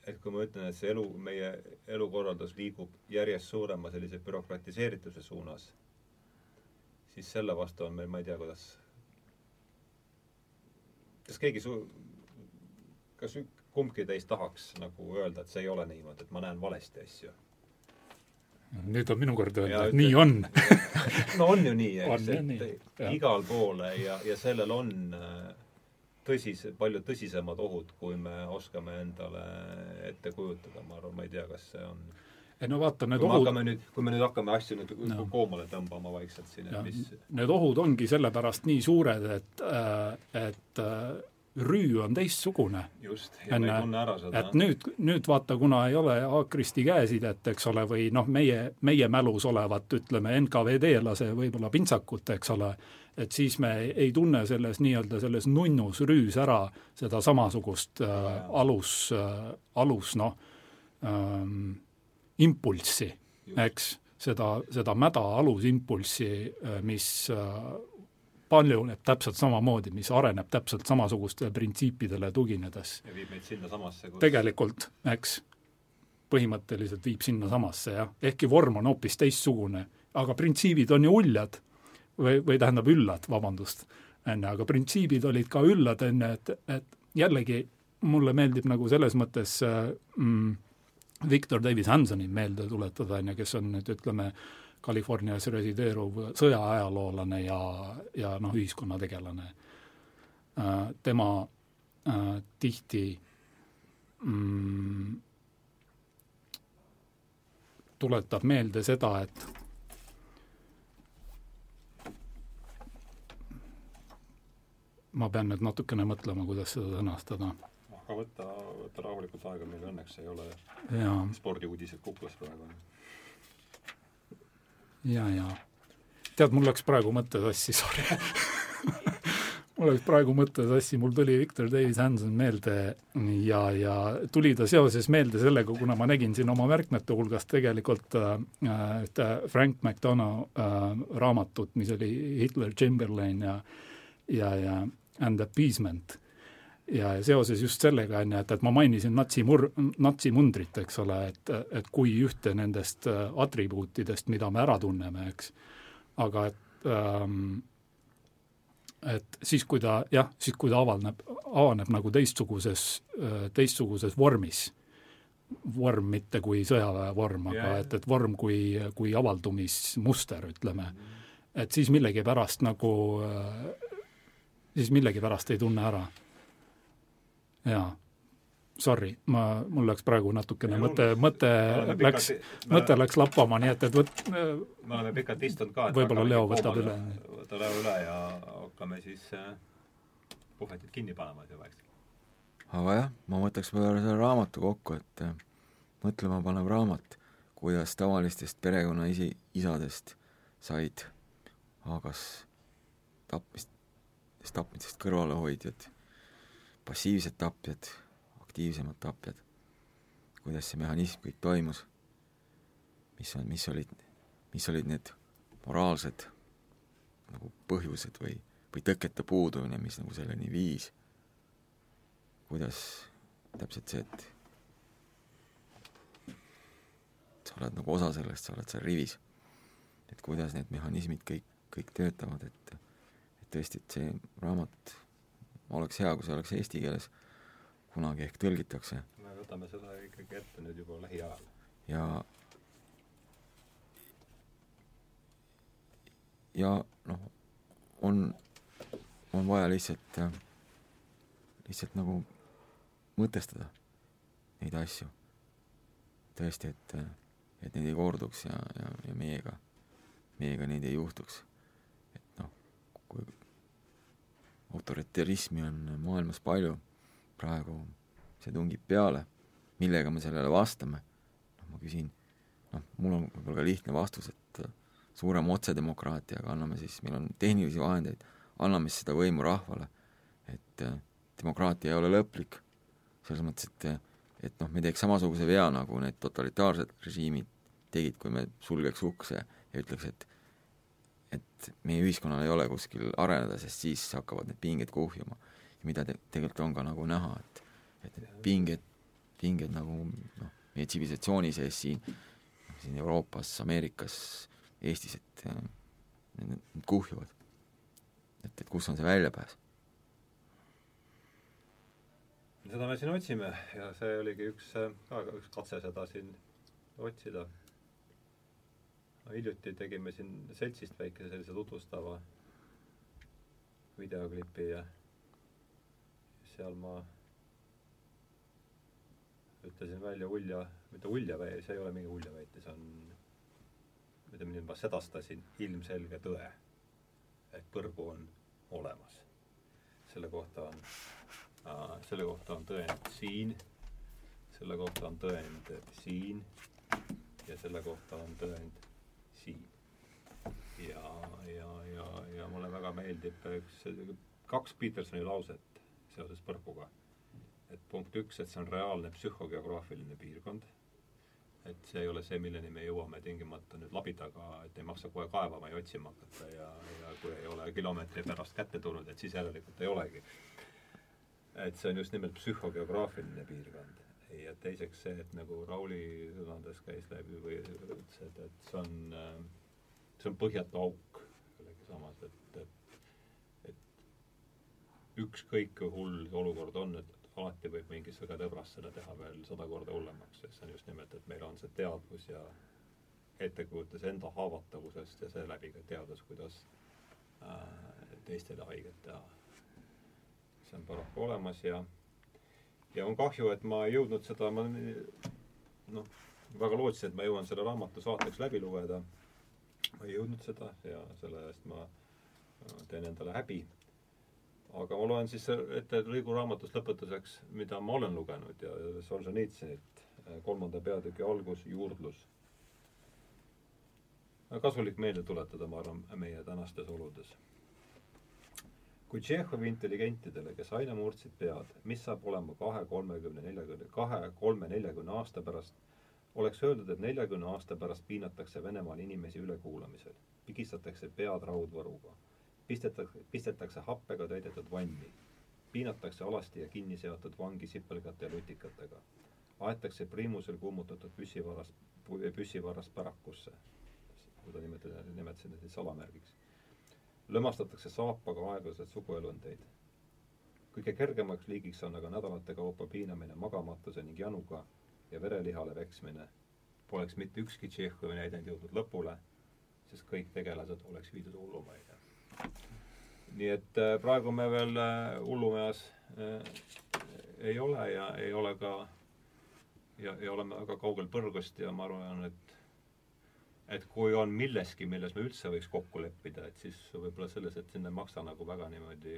et 0.05 0.19
kui 0.21 0.33
ma 0.33 0.43
ütlen, 0.45 0.67
et 0.69 0.77
see 0.77 0.91
elu, 0.91 1.05
meie 1.17 1.47
elukorraldus 1.95 2.51
liigub 2.57 2.91
järjest 3.09 3.49
suurema 3.49 3.89
sellise 3.93 4.19
bürokratiseerituse 4.21 5.23
suunas, 5.25 5.71
siis 7.15 7.31
selle 7.37 7.55
vastu 7.57 7.87
on 7.87 7.95
meil, 7.95 8.11
ma 8.11 8.19
ei 8.21 8.27
tea, 8.27 8.37
kuidas, 8.39 8.65
kas 11.27 11.39
keegi 11.41 11.63
su-, 11.63 11.85
kas 13.19 13.37
kumbki 13.75 14.05
teist 14.07 14.29
tahaks 14.31 14.73
nagu 14.81 15.15
öelda, 15.17 15.43
et 15.43 15.51
see 15.51 15.63
ei 15.65 15.71
ole 15.71 15.87
niimoodi, 15.89 16.27
et 16.27 16.35
ma 16.35 16.43
näen 16.45 16.61
valesti 16.61 17.03
asju? 17.07 17.33
nüüd 18.91 19.07
on 19.13 19.19
minu 19.21 19.35
kord 19.37 19.55
öelda, 19.61 19.85
et 19.87 19.95
nii 19.95 20.15
on. 20.19 20.39
No 21.39 21.51
on 21.53 21.61
ju 21.63 21.71
nii, 21.77 21.99
eks, 22.01 22.27
et 22.33 23.01
igal 23.13 23.43
pool 23.47 23.83
ja, 24.01 24.17
ja 24.25 24.35
sellel 24.39 24.71
on 24.73 24.89
äh, 25.15 25.51
tõsise, 26.27 26.73
palju 26.79 27.01
tõsisemad 27.05 27.59
ohud, 27.61 27.93
kui 27.99 28.17
me 28.19 28.33
oskame 28.51 28.97
endale 29.03 29.43
ette 30.09 30.31
kujutada, 30.35 30.83
ma 30.87 30.97
arvan, 30.99 31.15
ma 31.15 31.27
ei 31.27 31.31
tea, 31.31 31.45
kas 31.47 31.69
see 31.71 31.83
on 31.85 32.01
ei 32.61 32.71
no 32.71 32.79
vaata, 32.79 33.07
need 33.09 33.19
kui 33.21 33.29
ohud 33.29 33.47
hakkame 33.47 33.63
nüüd, 33.67 33.85
kui 33.93 34.03
me 34.05 34.15
nüüd 34.15 34.25
hakkame 34.25 34.55
asju 34.55 34.79
nüüd 34.79 34.91
no. 35.11 35.27
koomale 35.31 35.67
tõmbama 35.71 36.13
vaikselt 36.15 36.49
siin, 36.51 36.71
et 36.71 36.83
mis 36.87 37.13
Need 37.35 37.51
ohud 37.51 37.79
ongi 37.83 38.07
sellepärast 38.09 38.67
nii 38.69 38.81
suured, 38.85 39.29
et, 39.37 39.63
äh, 39.67 40.43
et 40.47 40.83
äh, 40.83 41.15
rüü 41.55 42.01
on 42.03 42.13
teistsugune. 42.13 42.85
just, 43.03 43.33
ja 43.49 43.59
me 43.59 43.67
ei 43.67 43.81
tunne 43.81 43.97
ära 43.97 44.17
seda. 44.19 44.39
et 44.39 44.53
nüüd, 44.53 44.89
nüüd 44.97 45.27
vaata, 45.27 45.57
kuna 45.57 45.87
ei 45.87 45.95
ole 45.95 46.17
Aakristi 46.23 46.83
käesidet, 46.83 47.47
eks 47.47 47.67
ole, 47.71 47.85
või 47.89 48.09
noh, 48.11 48.27
meie, 48.27 48.73
meie 48.81 49.07
mälus 49.07 49.45
olevat, 49.45 49.93
ütleme, 49.93 50.35
NKVD-lase 50.41 51.31
võib-olla 51.35 51.69
pintsakut, 51.69 52.29
eks 52.35 52.51
ole, 52.55 52.73
et 53.17 53.31
siis 53.31 53.59
me 53.59 53.77
ei 53.95 54.11
tunne 54.11 54.45
selles 54.45 54.81
nii-öelda 54.83 55.19
selles 55.23 55.47
nunnus 55.47 56.01
rüüs 56.03 56.35
ära 56.37 56.65
seda 56.95 57.21
samasugust 57.23 58.03
äh, 58.03 58.27
alus 58.51 59.13
äh,, 59.15 59.53
alus 59.75 60.15
noh 60.19 60.35
ähm,, 61.03 61.84
impulssi, 62.43 63.09
eks, 63.57 63.95
seda, 64.17 64.55
seda 64.71 64.95
mäda 64.95 65.23
alusimpulssi 65.39 66.29
äh,, 66.29 66.79
mis 66.83 67.29
äh, 67.33 67.37
paljuneb 68.49 69.01
täpselt 69.05 69.37
samamoodi, 69.39 69.91
mis 69.95 70.11
areneb 70.11 70.49
täpselt 70.51 70.85
samasugustele 70.85 71.51
printsiipidele 71.51 72.31
tuginedes. 72.31 73.01
ja 73.05 73.15
viib 73.15 73.29
meid 73.33 73.43
sinnasamasse 73.43 74.09
kus... 74.09 74.19
tegelikult, 74.21 74.89
eks, 75.13 75.37
põhimõtteliselt 76.31 77.05
viib 77.05 77.21
sinnasamasse, 77.25 77.93
jah, 77.99 78.11
ehkki 78.21 78.49
vorm 78.49 78.81
on 78.81 78.91
hoopis 78.91 79.17
teistsugune, 79.21 79.85
aga 80.13 80.35
printsiibid 80.37 80.91
on 80.91 81.07
ju 81.07 81.15
uljad. 81.21 81.61
Või, 82.15 82.37
või 82.47 82.55
tähendab 82.55 82.87
üllad, 82.87 83.25
vabandust, 83.27 83.81
enne, 84.23 84.47
aga 84.47 84.63
printsiibid 84.63 85.25
olid 85.27 85.49
ka 85.51 85.59
üllad 85.67 85.99
enne, 86.05 86.29
et, 86.37 86.51
et 86.71 86.85
jällegi 87.11 87.57
mulle 88.07 88.31
meeldib 88.37 88.69
nagu 88.71 88.87
selles 88.87 89.17
mõttes 89.19 89.57
äh, 89.67 89.89
mm, 90.15 90.53
Victor 91.29 91.63
Davis 91.63 91.87
Hansonit 91.87 92.31
meelde 92.31 92.67
tuletada, 92.69 93.19
on 93.19 93.31
ju, 93.31 93.35
kes 93.35 93.55
on 93.59 93.71
nüüd 93.75 93.89
ütleme, 93.95 94.29
Californias 94.85 95.47
resideeruv 95.49 96.17
sõjaajaloolane 96.37 97.39
ja, 97.41 97.59
ja 98.13 98.35
noh, 98.39 98.53
ühiskonnategelane 98.53 99.47
äh,. 100.61 100.91
tema 101.03 101.29
äh, 102.05 102.27
tihti 102.59 103.19
mm, 104.21 105.15
tuletab 107.99 108.43
meelde 108.43 108.83
seda, 108.85 109.11
et 109.25 109.47
ma 115.15 115.29
pean 115.31 115.49
nüüd 115.49 115.63
natukene 115.63 116.05
mõtlema, 116.07 116.45
kuidas 116.45 116.75
seda 116.75 116.99
sõnastada. 116.99 117.53
Aga 118.05 118.17
võta, 118.21 118.47
võta 118.85 119.05
rahulikult 119.05 119.45
aega, 119.51 119.67
meil 119.69 119.85
õnneks 119.89 120.19
ei 120.21 120.27
ole 120.29 120.49
spordiuudised 121.33 122.01
kuklas 122.05 122.35
praegu. 122.39 122.67
ja, 125.09 125.25
ja. 125.33 125.47
tead, 126.35 126.53
mul 126.53 126.67
läks 126.69 126.85
praegu 126.85 127.13
mõte 127.15 127.41
sassi, 127.41 127.73
sorry 127.73 128.05
mul 129.77 129.89
läks 129.89 130.05
praegu 130.05 130.35
mõte 130.37 130.67
sassi, 130.69 130.99
mul 131.01 131.15
tuli 131.17 131.39
Victor 131.41 131.71
Davis 131.73 131.97
Hanson 132.01 132.35
meelde 132.37 132.75
ja, 133.41 133.63
ja 133.73 133.95
tuli 134.33 134.53
ta 134.57 134.69
seoses 134.69 135.09
meelde 135.09 135.41
sellega, 135.41 135.73
kuna 135.73 135.97
ma 135.97 136.07
nägin 136.09 136.35
siin 136.37 136.51
oma 136.53 136.69
märkmete 136.69 137.17
hulgas 137.17 137.49
tegelikult 137.49 138.19
äh, 138.21 138.37
ühte 139.01 139.31
Frank 139.49 139.81
McDonough 139.81 140.61
äh, 140.61 140.93
raamatut, 141.17 141.73
mis 141.79 141.89
oli 141.95 142.11
Hitler 142.43 142.77
Chamberlain 142.77 143.41
ja 143.49 143.57
ja, 144.29 144.55
ja 144.57 144.77
And 145.19 145.39
Appeasement 145.39 146.17
ja 146.91 147.15
seoses 147.23 147.61
just 147.61 147.81
sellega, 147.81 148.19
on 148.21 148.35
ju, 148.35 148.41
et, 148.43 148.51
et 148.51 148.65
ma 148.65 148.73
mainisin 148.75 149.15
natsi 149.15 149.43
mur-, 149.43 149.71
natsimundrit, 149.97 150.77
eks 150.83 150.99
ole, 151.03 151.21
et, 151.31 151.53
et 151.79 151.87
kui 151.91 152.13
ühte 152.25 152.53
nendest 152.57 153.07
äh, 153.11 153.23
atribuutidest, 153.45 154.29
mida 154.33 154.51
me 154.53 154.61
ära 154.65 154.77
tunneme, 154.81 155.29
eks, 155.33 155.53
aga 156.25 156.49
et 156.51 156.89
ähm, 156.89 157.57
et 159.05 159.37
siis, 159.43 159.65
kui 159.69 159.79
ta 159.81 159.99
jah, 160.11 160.31
siis 160.41 160.55
kui 160.57 160.71
ta 160.71 160.79
avaneb, 160.81 161.19
avaneb 161.45 161.91
nagu 161.93 162.11
teistsuguses, 162.13 162.85
teistsuguses 163.53 164.17
vormis, 164.17 164.63
vorm 165.75 166.09
mitte 166.15 166.41
kui 166.41 166.63
sõjaväevorm, 166.65 167.51
aga 167.51 167.59
yeah. 167.59 167.81
et, 167.83 167.93
et 167.99 168.07
vorm 168.09 168.33
kui, 168.39 168.57
kui 168.97 169.13
avaldumismuster, 169.17 170.49
ütleme, 170.55 170.89
et 171.55 171.71
siis 171.71 171.91
millegipärast 171.93 172.65
nagu, 172.65 172.91
siis 174.75 174.91
millegipärast 174.95 175.53
ei 175.53 175.61
tunne 175.61 175.85
ära. 175.85 176.01
Jaa 177.65 177.93
sorry, 178.77 179.15
ma, 179.31 179.63
mul 179.69 179.87
läks 179.87 180.03
praegu 180.05 180.31
natukene 180.35 180.77
mõte, 180.79 181.07
mõte 181.19 181.49
läks, 182.01 182.31
mõte 182.71 182.97
läks 182.97 183.17
lappama, 183.19 183.59
nii 183.63 183.71
et, 183.71 183.85
et 183.87 183.95
võt-. 183.95 184.23
me 184.31 184.43
oleme 184.89 185.13
pikalt 185.15 185.43
istunud 185.47 185.73
ka. 185.75 185.87
võib-olla 185.95 186.25
Leo 186.27 186.43
võtab 186.51 186.79
üle. 186.81 186.95
võta 187.39 187.59
Leo 187.61 187.79
üle 187.79 187.95
ja 188.03 188.17
hakkame 188.49 188.99
siis 189.03 189.23
äh, 189.37 189.53
puhvetid 190.59 190.91
kinni 190.91 191.15
panema 191.15 191.47
juba, 191.49 191.69
eks. 191.69 191.79
aga 192.81 192.97
jah, 192.99 193.11
ma 193.31 193.41
võtaks 193.45 193.71
võib-olla 193.73 194.03
selle 194.03 194.19
raamatu 194.19 194.65
kokku, 194.67 194.99
et 194.99 195.25
äh, 195.25 195.35
mõtlema 196.03 196.41
panev 196.43 196.67
raamat, 196.71 197.19
kuidas 197.55 197.95
tavalistest 197.95 198.59
perekonnaisi, 198.61 199.31
isadest 199.55 200.17
said 200.63 201.07
Haagas 201.85 202.45
tapmist, 203.29 203.69
tapmisest 204.53 204.97
kõrvalehoidjad, 205.01 205.87
passiivsed 206.85 207.37
tapjad 207.37 207.93
aktiivsemad 208.55 208.95
tapjad, 208.99 209.35
kuidas 210.43 210.69
see 210.69 210.79
mehhanism 210.79 211.19
kõik 211.25 211.41
toimus, 211.43 211.81
mis 213.19 213.33
on, 213.35 213.43
mis 213.51 213.65
olid, 213.67 213.89
mis 214.53 214.67
olid 214.71 214.87
need 214.87 215.11
moraalsed 215.65 216.23
nagu 217.33 217.51
põhjused 217.67 218.15
või, 218.23 218.37
või 218.71 218.85
tõkete 218.87 219.27
puudumine, 219.27 219.75
mis 219.83 219.99
nagu 219.99 220.15
selleni 220.15 220.47
viis, 220.53 220.87
kuidas 222.47 222.79
täpselt 223.59 223.91
see, 223.91 224.07
et 224.07 224.27
sa 227.43 227.59
oled 227.59 227.75
nagu 227.81 227.95
osa 227.97 228.13
sellest, 228.15 228.47
sa 228.47 228.55
oled 228.55 228.71
seal 228.71 228.87
rivis, 228.87 229.19
et 230.15 230.23
kuidas 230.23 230.55
need 230.55 230.71
mehhanismid 230.71 231.27
kõik, 231.27 231.51
kõik 231.75 231.91
töötavad, 231.91 232.47
et 232.47 232.77
et 233.43 233.51
tõesti, 233.51 233.83
et 233.83 233.99
see 233.99 234.13
raamat 234.39 234.95
oleks 235.69 235.99
hea, 235.99 236.15
kui 236.15 236.25
see 236.25 236.35
oleks 236.35 236.53
eesti 236.53 236.81
keeles 236.83 237.09
kunagi 237.93 238.25
ehk 238.27 238.37
tõlgitakse. 238.41 239.01
me 239.23 239.35
võtame 239.39 239.69
seda 239.71 239.93
ikkagi 240.07 240.41
ette 240.41 240.63
nüüd 240.63 240.81
juba 240.83 240.99
lähiajal. 241.05 241.45
ja 241.87 242.05
ja 246.55 246.71
noh, 247.05 247.19
on, 248.01 248.35
on 249.33 249.47
vaja 249.47 249.69
lihtsalt, 249.69 250.19
lihtsalt 251.67 251.95
nagu 251.99 252.21
mõtestada 253.19 253.67
neid 254.61 254.75
asju. 254.79 255.07
tõesti, 256.35 256.73
et, 256.73 256.95
et 257.63 257.75
neid 257.75 257.87
ei 257.87 257.95
korduks 257.95 258.45
ja, 258.45 258.59
ja, 258.79 258.91
ja 259.07 259.15
meiega, 259.15 259.55
meiega 260.39 260.67
neid 260.67 260.83
ei 260.83 260.93
juhtuks. 260.97 261.43
et 262.15 262.39
noh, 262.39 262.51
kui 263.07 263.23
autoritarismi 264.75 265.63
on 265.65 265.79
maailmas 266.03 266.41
palju. 266.43 266.75
Praegu 267.39 267.81
see 268.43 268.53
tungib 268.55 268.83
peale, 268.87 269.25
millega 269.81 270.11
me 270.13 270.21
sellele 270.23 270.51
vastame, 270.51 271.01
noh, 271.59 271.69
ma 271.73 271.81
küsin, 271.81 272.07
noh, 272.71 272.83
mul 273.01 273.17
on 273.17 273.25
võib-olla 273.33 273.57
ka 273.57 273.65
lihtne 273.67 273.95
vastus, 273.95 274.29
et 274.31 274.61
äh, 274.63 274.71
suurem 275.17 275.49
otsedemokraatiaga 275.55 276.53
anname 276.53 276.77
siis, 276.79 277.01
meil 277.03 277.17
on 277.19 277.27
tehnilisi 277.41 277.81
vahendeid, 277.81 278.23
anname 278.63 278.91
siis 278.91 279.03
seda 279.03 279.17
võimu 279.17 279.43
rahvale, 279.47 279.89
et 280.51 280.85
äh, 280.85 280.95
demokraatia 281.41 281.91
ei 281.91 281.99
ole 281.99 282.13
lõplik, 282.13 282.61
selles 283.27 283.43
mõttes, 283.45 283.71
et 283.71 283.97
et 284.45 284.53
noh, 284.61 284.69
me 284.69 284.81
teeks 284.83 285.01
samasuguse 285.01 285.45
vea, 285.47 285.63
nagu 285.73 285.97
need 286.03 286.19
totalitaarsed 286.21 286.91
režiimid 287.01 287.47
tegid, 287.93 288.17
kui 288.21 288.29
me 288.29 288.45
sulgeks 288.61 289.01
ukse 289.07 289.39
ja 289.39 289.81
ütleks, 289.81 290.05
et 290.11 290.25
et 291.33 291.69
meie 291.83 292.03
ühiskonnal 292.05 292.43
ei 292.45 292.51
ole 292.53 292.67
kuskil 292.69 293.09
areneda, 293.17 293.57
sest 293.57 293.87
siis 293.87 294.03
hakkavad 294.17 294.49
need 294.49 294.59
pinged 294.61 294.91
kuhjuma 294.93 295.37
mida 295.85 296.05
te, 296.05 296.17
tegelikult 296.33 296.63
on 296.65 296.75
ka 296.75 296.85
nagu 296.85 297.05
näha, 297.09 297.33
et 297.39 297.61
et 298.05 298.17
need 298.21 298.41
pinged, 298.45 298.81
pinged 299.41 299.71
nagu 299.73 300.03
noh, 300.05 300.49
meie 300.75 300.85
tsivilisatsiooni 300.85 301.49
sees 301.55 301.79
siin, 301.81 302.01
siin 302.83 302.97
Euroopas, 303.01 303.49
Ameerikas, 303.63 304.17
Eestis, 304.85 305.15
et 305.17 305.45
need, 305.47 306.59
need 306.75 306.85
kuhjuvad. 306.89 307.31
et, 308.45 308.51
et 308.61 308.69
kus 308.69 308.89
on 308.91 308.97
see 308.97 309.07
väljapääs? 309.07 309.57
seda 312.65 312.89
me 312.89 312.97
siin 312.97 313.13
otsime 313.13 313.49
ja 313.77 313.89
see 313.97 314.19
oligi 314.21 314.51
üks, 314.51 314.71
ka 315.09 315.21
üks 315.39 315.49
katse 315.53 315.81
seda 315.81 316.05
siin 316.09 316.29
otsida. 316.97 317.45
Hiljuti 319.33 319.73
tegime 319.73 320.11
siin 320.11 320.31
seltsist 320.53 320.99
väikese 320.99 321.29
sellise 321.29 321.53
tutvustava 321.53 322.19
videoklipi 323.99 324.69
ja 324.69 324.83
seal 326.55 326.75
ma 326.75 326.95
ütlesin 329.65 330.01
välja 330.01 330.27
ulja, 330.27 330.65
mitte 330.91 331.07
uljaväe, 331.07 331.61
see 331.61 331.73
ei 331.75 331.81
ole 331.81 331.91
mingi 331.91 332.09
uljaväite, 332.09 332.61
see 332.61 332.71
on, 332.73 332.85
ütleme 334.33 334.53
nii, 334.53 334.63
ma 334.67 334.75
sedastasin 334.77 335.41
ilmselge 335.65 336.19
tõe, 336.25 336.49
et 337.57 337.69
põrgu 337.73 338.09
on 338.13 338.27
olemas. 338.79 339.21
selle 340.13 340.29
kohta 340.31 340.63
on 340.69 340.77
äh,, 341.67 341.95
selle 342.09 342.23
kohta 342.23 342.55
on 342.55 342.65
tõend 342.69 343.09
siin, 343.17 343.55
selle 344.59 344.77
kohta 344.79 345.07
on 345.09 345.17
tõend 345.19 345.71
siin 346.03 346.43
ja 347.47 347.57
selle 347.57 347.81
kohta 347.83 348.15
on 348.15 348.37
tõend. 348.39 348.84
Ja, 350.79 351.29
ja, 351.47 351.71
ja, 351.93 352.07
ja 352.37 352.47
mulle 352.51 352.71
väga 352.71 352.91
meeldib 352.97 353.47
üks, 353.57 353.81
kaks 354.49 354.75
Petersoni 354.79 355.23
lauset 355.23 355.81
seoses 356.15 356.41
põrguga. 356.47 356.87
et 357.73 357.81
punkt 357.91 358.15
üks, 358.15 358.39
et 358.39 358.49
see 358.49 358.61
on 358.61 358.67
reaalne 358.71 359.09
psühhogeograafiline 359.11 360.15
piirkond, 360.21 360.67
et 361.65 361.89
see 361.89 362.03
ei 362.03 362.07
ole 362.07 362.21
see, 362.23 362.37
milleni 362.39 362.69
me 362.71 362.83
jõuame 362.85 363.19
tingimata 363.25 363.79
nüüd 363.81 363.95
labidaga, 363.95 364.45
et 364.67 364.77
ei 364.77 364.85
maksa 364.85 365.09
kohe 365.09 365.25
kaevama 365.33 365.71
ja 365.71 365.79
otsima 365.81 366.13
hakata 366.13 366.49
ja, 366.53 366.67
ja 367.01 367.13
kui 367.23 367.33
ei 367.33 367.49
ole 367.51 367.71
kilomeetri 367.73 368.23
pärast 368.27 368.55
kätte 368.55 368.79
tulnud, 368.79 369.09
et 369.09 369.19
siis 369.19 369.33
järelikult 369.33 369.81
ei 369.81 369.91
olegi. 369.91 370.23
et 371.65 371.77
see 371.79 371.89
on 371.89 371.97
just 372.03 372.13
nimelt 372.13 372.37
psühhogeograafiline 372.37 373.45
piirkond. 373.49 374.01
ja 374.43 374.55
teiseks 374.61 375.03
see, 375.07 375.19
et 375.25 375.33
nagu 375.33 375.63
Rauli 375.67 376.31
sõnades 376.37 376.81
käis 376.85 377.11
läbi 377.11 377.41
või 377.43 377.59
ütles, 377.63 378.21
et, 378.29 378.39
et 378.45 378.69
see 378.69 378.81
on, 378.83 378.95
see 380.25 380.31
on 380.33 380.37
põhjatu 380.41 380.79
auk 380.81 381.19
jällegi 381.59 381.85
samas, 381.85 382.21
et, 382.25 382.57
et 383.69 383.75
ükskõik 385.21 385.75
kui 385.77 385.89
hull 385.93 386.23
see 386.25 386.39
olukord 386.39 386.75
on, 386.81 386.95
et 386.97 387.11
alati 387.37 387.69
võib 387.69 387.91
mingi 387.91 388.13
sõgetõbras 388.15 388.71
seda 388.73 388.89
teha 388.95 389.13
veel 389.19 389.43
sada 389.45 389.67
korda 389.69 389.93
hullemaks, 389.93 390.39
sest 390.41 390.57
see 390.57 390.65
on 390.65 390.71
just 390.73 390.87
nimelt, 390.89 391.13
et 391.13 391.27
meil 391.29 391.43
on 391.45 391.59
see 391.61 391.69
teadvus 391.77 392.25
ja 392.31 392.41
ettekujutus 393.45 394.03
enda 394.09 394.31
haavatavusest 394.37 395.21
ja 395.21 395.29
seeläbi 395.29 395.69
ka 395.75 395.83
teadus, 395.91 396.23
kuidas 396.29 396.61
äh, 397.43 398.07
teistele 398.25 398.65
haiget 398.71 399.01
teha. 399.03 399.21
see 400.65 400.79
on 400.79 400.85
paraku 400.87 401.23
olemas 401.23 401.63
ja, 401.63 401.83
ja 402.95 403.05
on 403.05 403.15
kahju, 403.15 403.51
et 403.53 403.63
ma 403.63 403.83
ei 403.85 403.93
jõudnud 403.93 404.25
seda, 404.25 404.49
ma 404.51 404.63
noh, 405.93 406.09
väga 406.59 406.79
lootsin, 406.81 407.11
et 407.11 407.19
ma 407.19 407.27
jõuan 407.27 407.45
selle 407.45 407.67
raamatu 407.67 408.01
saateks 408.01 408.39
läbi 408.41 408.63
lugeda. 408.63 409.03
Ma 409.99 410.05
ei 410.09 410.15
jõudnud 410.17 410.43
seda 410.45 410.71
ja 410.83 411.01
selle 411.21 411.45
eest 411.49 411.65
ma 411.71 411.85
teen 412.89 413.05
endale 413.11 413.31
häbi 413.35 413.61
aga 414.81 414.97
ma 414.99 415.05
loen 415.09 415.27
siis 415.31 415.45
ette 415.79 416.01
lõigu 416.03 416.33
raamatust 416.35 416.75
lõpetuseks, 416.75 417.35
mida 417.59 417.77
ma 417.79 417.93
olen 417.99 418.15
lugenud 418.17 418.63
ja 418.65 418.71
Solženitsõnit, 419.07 420.01
kolmanda 420.47 420.81
peatüki 420.83 421.23
algus, 421.23 421.61
juurdlus. 421.71 422.25
kasulik 424.65 424.97
meelde 425.03 425.23
tuletada, 425.27 425.67
ma 425.67 425.79
arvan, 425.79 426.03
meie 426.15 426.43
tänastes 426.43 426.89
oludes. 426.89 427.31
kui 429.09 429.21
Tšehhovi 429.21 429.67
intelligentidele, 429.69 430.53
kes 430.55 430.71
aina 430.73 430.95
murdsid 430.95 431.31
pead, 431.39 431.71
mis 431.83 432.01
saab 432.03 432.25
olema 432.27 432.55
kahe, 432.59 432.85
kolmekümne, 432.89 433.41
neljakümne, 433.41 433.85
kahe, 433.95 434.31
kolme, 434.39 434.67
neljakümne 434.67 435.11
aasta 435.11 435.41
pärast, 435.41 435.73
oleks 436.35 436.63
öeldud, 436.63 436.89
et 436.89 436.99
neljakümne 436.99 437.45
aasta 437.47 437.75
pärast 437.79 438.03
piinatakse 438.07 438.63
Venemaal 438.63 438.99
inimesi 438.99 439.39
ülekuulamisel, 439.39 440.13
pigistatakse 440.45 441.07
pead 441.19 441.43
raudvõruga, 441.47 442.11
pistetakse, 442.67 443.21
pistetakse 443.31 443.83
happega 443.87 444.27
täidetud 444.27 444.67
vanni, 444.71 445.11
piinatakse 445.71 446.23
alasti 446.27 446.59
ja 446.63 446.67
kinni 446.73 446.97
seotud 446.97 447.37
vangi 447.39 447.67
sipelgate 447.67 448.25
ja 448.25 448.31
lutikatega, 448.33 448.99
aetakse 449.69 450.05
priimusel 450.15 450.57
kummutatud 450.57 451.11
püssivaras, 451.21 451.71
püssivaras 452.35 452.89
pärakusse, 452.99 453.51
seda 454.45 454.61
nimetada, 454.65 455.03
nimetasin 455.15 455.55
neid 455.55 455.71
salamärgiks. 455.77 456.33
Lömastatakse 457.29 457.89
saapaga 457.89 458.51
aeglaselt 458.55 458.89
suguelundeid. 458.97 459.63
kõige 460.75 460.91
kergemaks 460.93 461.47
liigiks 461.47 461.83
on 461.87 461.95
aga 461.95 462.09
nädalate 462.11 462.53
kaupa 462.55 462.87
piinamine 462.87 463.35
magamatuse 463.35 464.01
ning 464.03 464.19
januga 464.19 464.65
ja 465.11 465.21
verelihale 465.21 465.73
peksmine. 465.75 466.27
Poleks 466.89 467.15
mitte 467.17 467.41
ükski 467.41 467.69
Tšehhovi 467.69 468.15
näidend 468.19 468.47
jõudnud 468.49 468.73
lõpule, 468.77 469.15
sest 469.89 470.05
kõik 470.09 470.29
tegelased 470.33 470.83
oleks 470.91 471.13
viidud 471.13 471.35
hullumaile. 471.39 471.97
nii 473.35 473.49
et 473.51 473.77
äh, 473.83 473.95
praegu 474.01 474.31
me 474.31 474.45
veel 474.51 474.77
äh, 474.79 475.17
hullumajas 475.19 475.79
äh, 476.17 477.01
ei 477.39 477.59
ole 477.59 477.89
ja 477.91 478.05
ei 478.17 478.33
ole 478.33 478.53
ka 478.55 478.87
ja, 479.99 480.13
ja 480.21 480.31
oleme 480.31 480.55
väga 480.61 480.77
kaugel 480.77 481.07
põrgust 481.11 481.59
ja 481.59 481.71
ma 481.71 481.83
arvan, 481.89 482.25
et 482.29 482.53
et 483.75 483.85
kui 483.89 484.13
on 484.13 484.29
milleski, 484.29 484.85
milles 484.85 485.15
me 485.15 485.25
üldse 485.25 485.49
võiks 485.49 485.67
kokku 485.73 486.01
leppida, 486.01 486.45
et 486.47 486.59
siis 486.61 486.77
võib-olla 486.93 487.27
selles, 487.33 487.57
et 487.57 487.71
sinna 487.73 487.89
ei 487.89 487.95
maksa 487.97 488.23
nagu 488.23 488.45
väga 488.47 488.69
niimoodi 488.69 489.17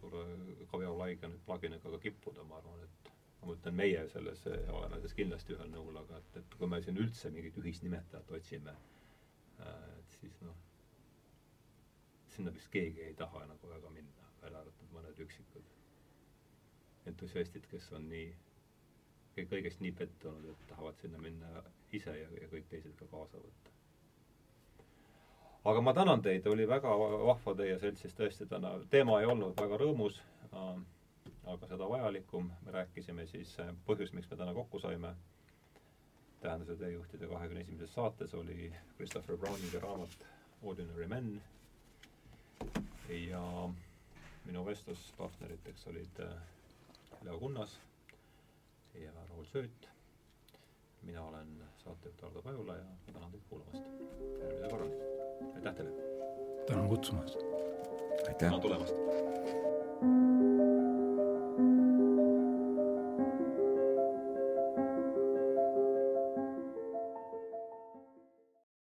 suure 0.00 0.24
kaviolaiga 0.72 1.28
nüüd 1.28 1.44
plaginaga 1.46 1.92
ka 1.94 2.00
kippuda, 2.02 2.44
ma 2.48 2.58
arvan, 2.58 2.80
et 2.86 3.10
ma 3.40 3.50
mõtlen, 3.52 3.74
meie 3.78 4.04
selles 4.12 4.40
oleme 4.50 4.98
selles 4.98 5.14
kindlasti 5.18 5.54
ühel 5.54 5.70
nõul, 5.72 5.96
aga 6.02 6.18
et, 6.22 6.38
et 6.42 6.56
kui 6.58 6.68
me 6.70 6.80
siin 6.82 6.98
üldse 6.98 7.30
mingit 7.34 7.58
ühist 7.62 7.84
nimetajat 7.86 8.30
otsime, 8.38 8.74
et 9.62 10.16
siis 10.20 10.40
noh, 10.46 10.56
sinna 12.34 12.52
vist 12.54 12.70
keegi 12.74 13.04
ei 13.08 13.14
taha 13.18 13.44
nagu 13.50 13.70
väga 13.70 13.90
minna, 13.94 14.26
välja 14.42 14.60
arvatud 14.64 14.92
mõned 14.96 15.22
üksikud 15.26 15.74
entusiastid, 17.08 17.64
kes 17.70 17.88
on 17.96 18.08
nii 18.10 18.28
kõigest 19.48 19.78
nii 19.84 19.92
pettunud, 19.94 20.46
et 20.50 20.62
tahavad 20.70 20.96
sinna 20.98 21.18
minna 21.22 21.62
ise 21.94 22.14
ja, 22.18 22.28
ja 22.40 22.48
kõik 22.50 22.66
teised 22.72 22.94
ka 22.98 23.06
kaasa 23.12 23.38
võtta. 23.38 23.74
aga 25.70 25.80
ma 25.84 25.92
tänan 25.94 26.22
teid, 26.24 26.46
oli 26.50 26.66
väga 26.68 26.94
vahva 26.98 27.54
teie 27.60 27.78
seltsis 27.78 28.14
tõesti 28.18 28.46
täna, 28.50 28.72
teema 28.90 29.20
ei 29.20 29.26
olnud 29.30 29.54
väga 29.60 29.78
rõõmus 29.82 30.18
äh,, 30.50 30.80
aga 31.48 31.66
seda 31.66 31.88
vajalikum, 31.88 32.50
me 32.64 32.72
rääkisime 32.72 33.26
siis 33.26 33.54
äh,, 33.60 33.74
põhjus, 33.86 34.12
miks 34.12 34.30
me 34.30 34.36
täna 34.36 34.54
kokku 34.54 34.80
saime, 34.82 35.14
tähenduse 36.40 36.76
teejuhtide 36.76 37.26
kahekümne 37.26 37.60
esimeses 37.64 37.94
saates 37.94 38.34
oli 38.34 38.72
Christopher 38.96 39.36
Browningi 39.36 39.80
raamat 39.82 40.18
Ordinary 40.62 41.06
Men 41.08 41.42
ja 43.08 43.68
minu 44.44 44.64
vestluspartneriteks 44.66 45.86
olid 45.86 46.20
äh, 46.20 46.28
Leo 47.22 47.38
Kunnas 47.38 47.78
ja 48.94 49.10
Raul 49.30 49.44
Sööt. 49.44 49.88
mina 51.02 51.22
olen 51.22 51.64
saatejuht 51.84 52.24
Ardo 52.24 52.42
Pajula 52.42 52.76
ja 52.76 52.84
tänan 53.12 53.30
teid 53.30 53.42
kuulamast. 53.48 53.84
järgmise 54.42 54.68
korrani. 54.70 54.94
aitäh 55.54 55.74
teile! 55.74 55.90
tänan 56.66 56.88
kutsumast! 56.88 57.36
aitäh! 58.26 58.38
tänan 58.38 58.60
tulemast! 58.60 58.94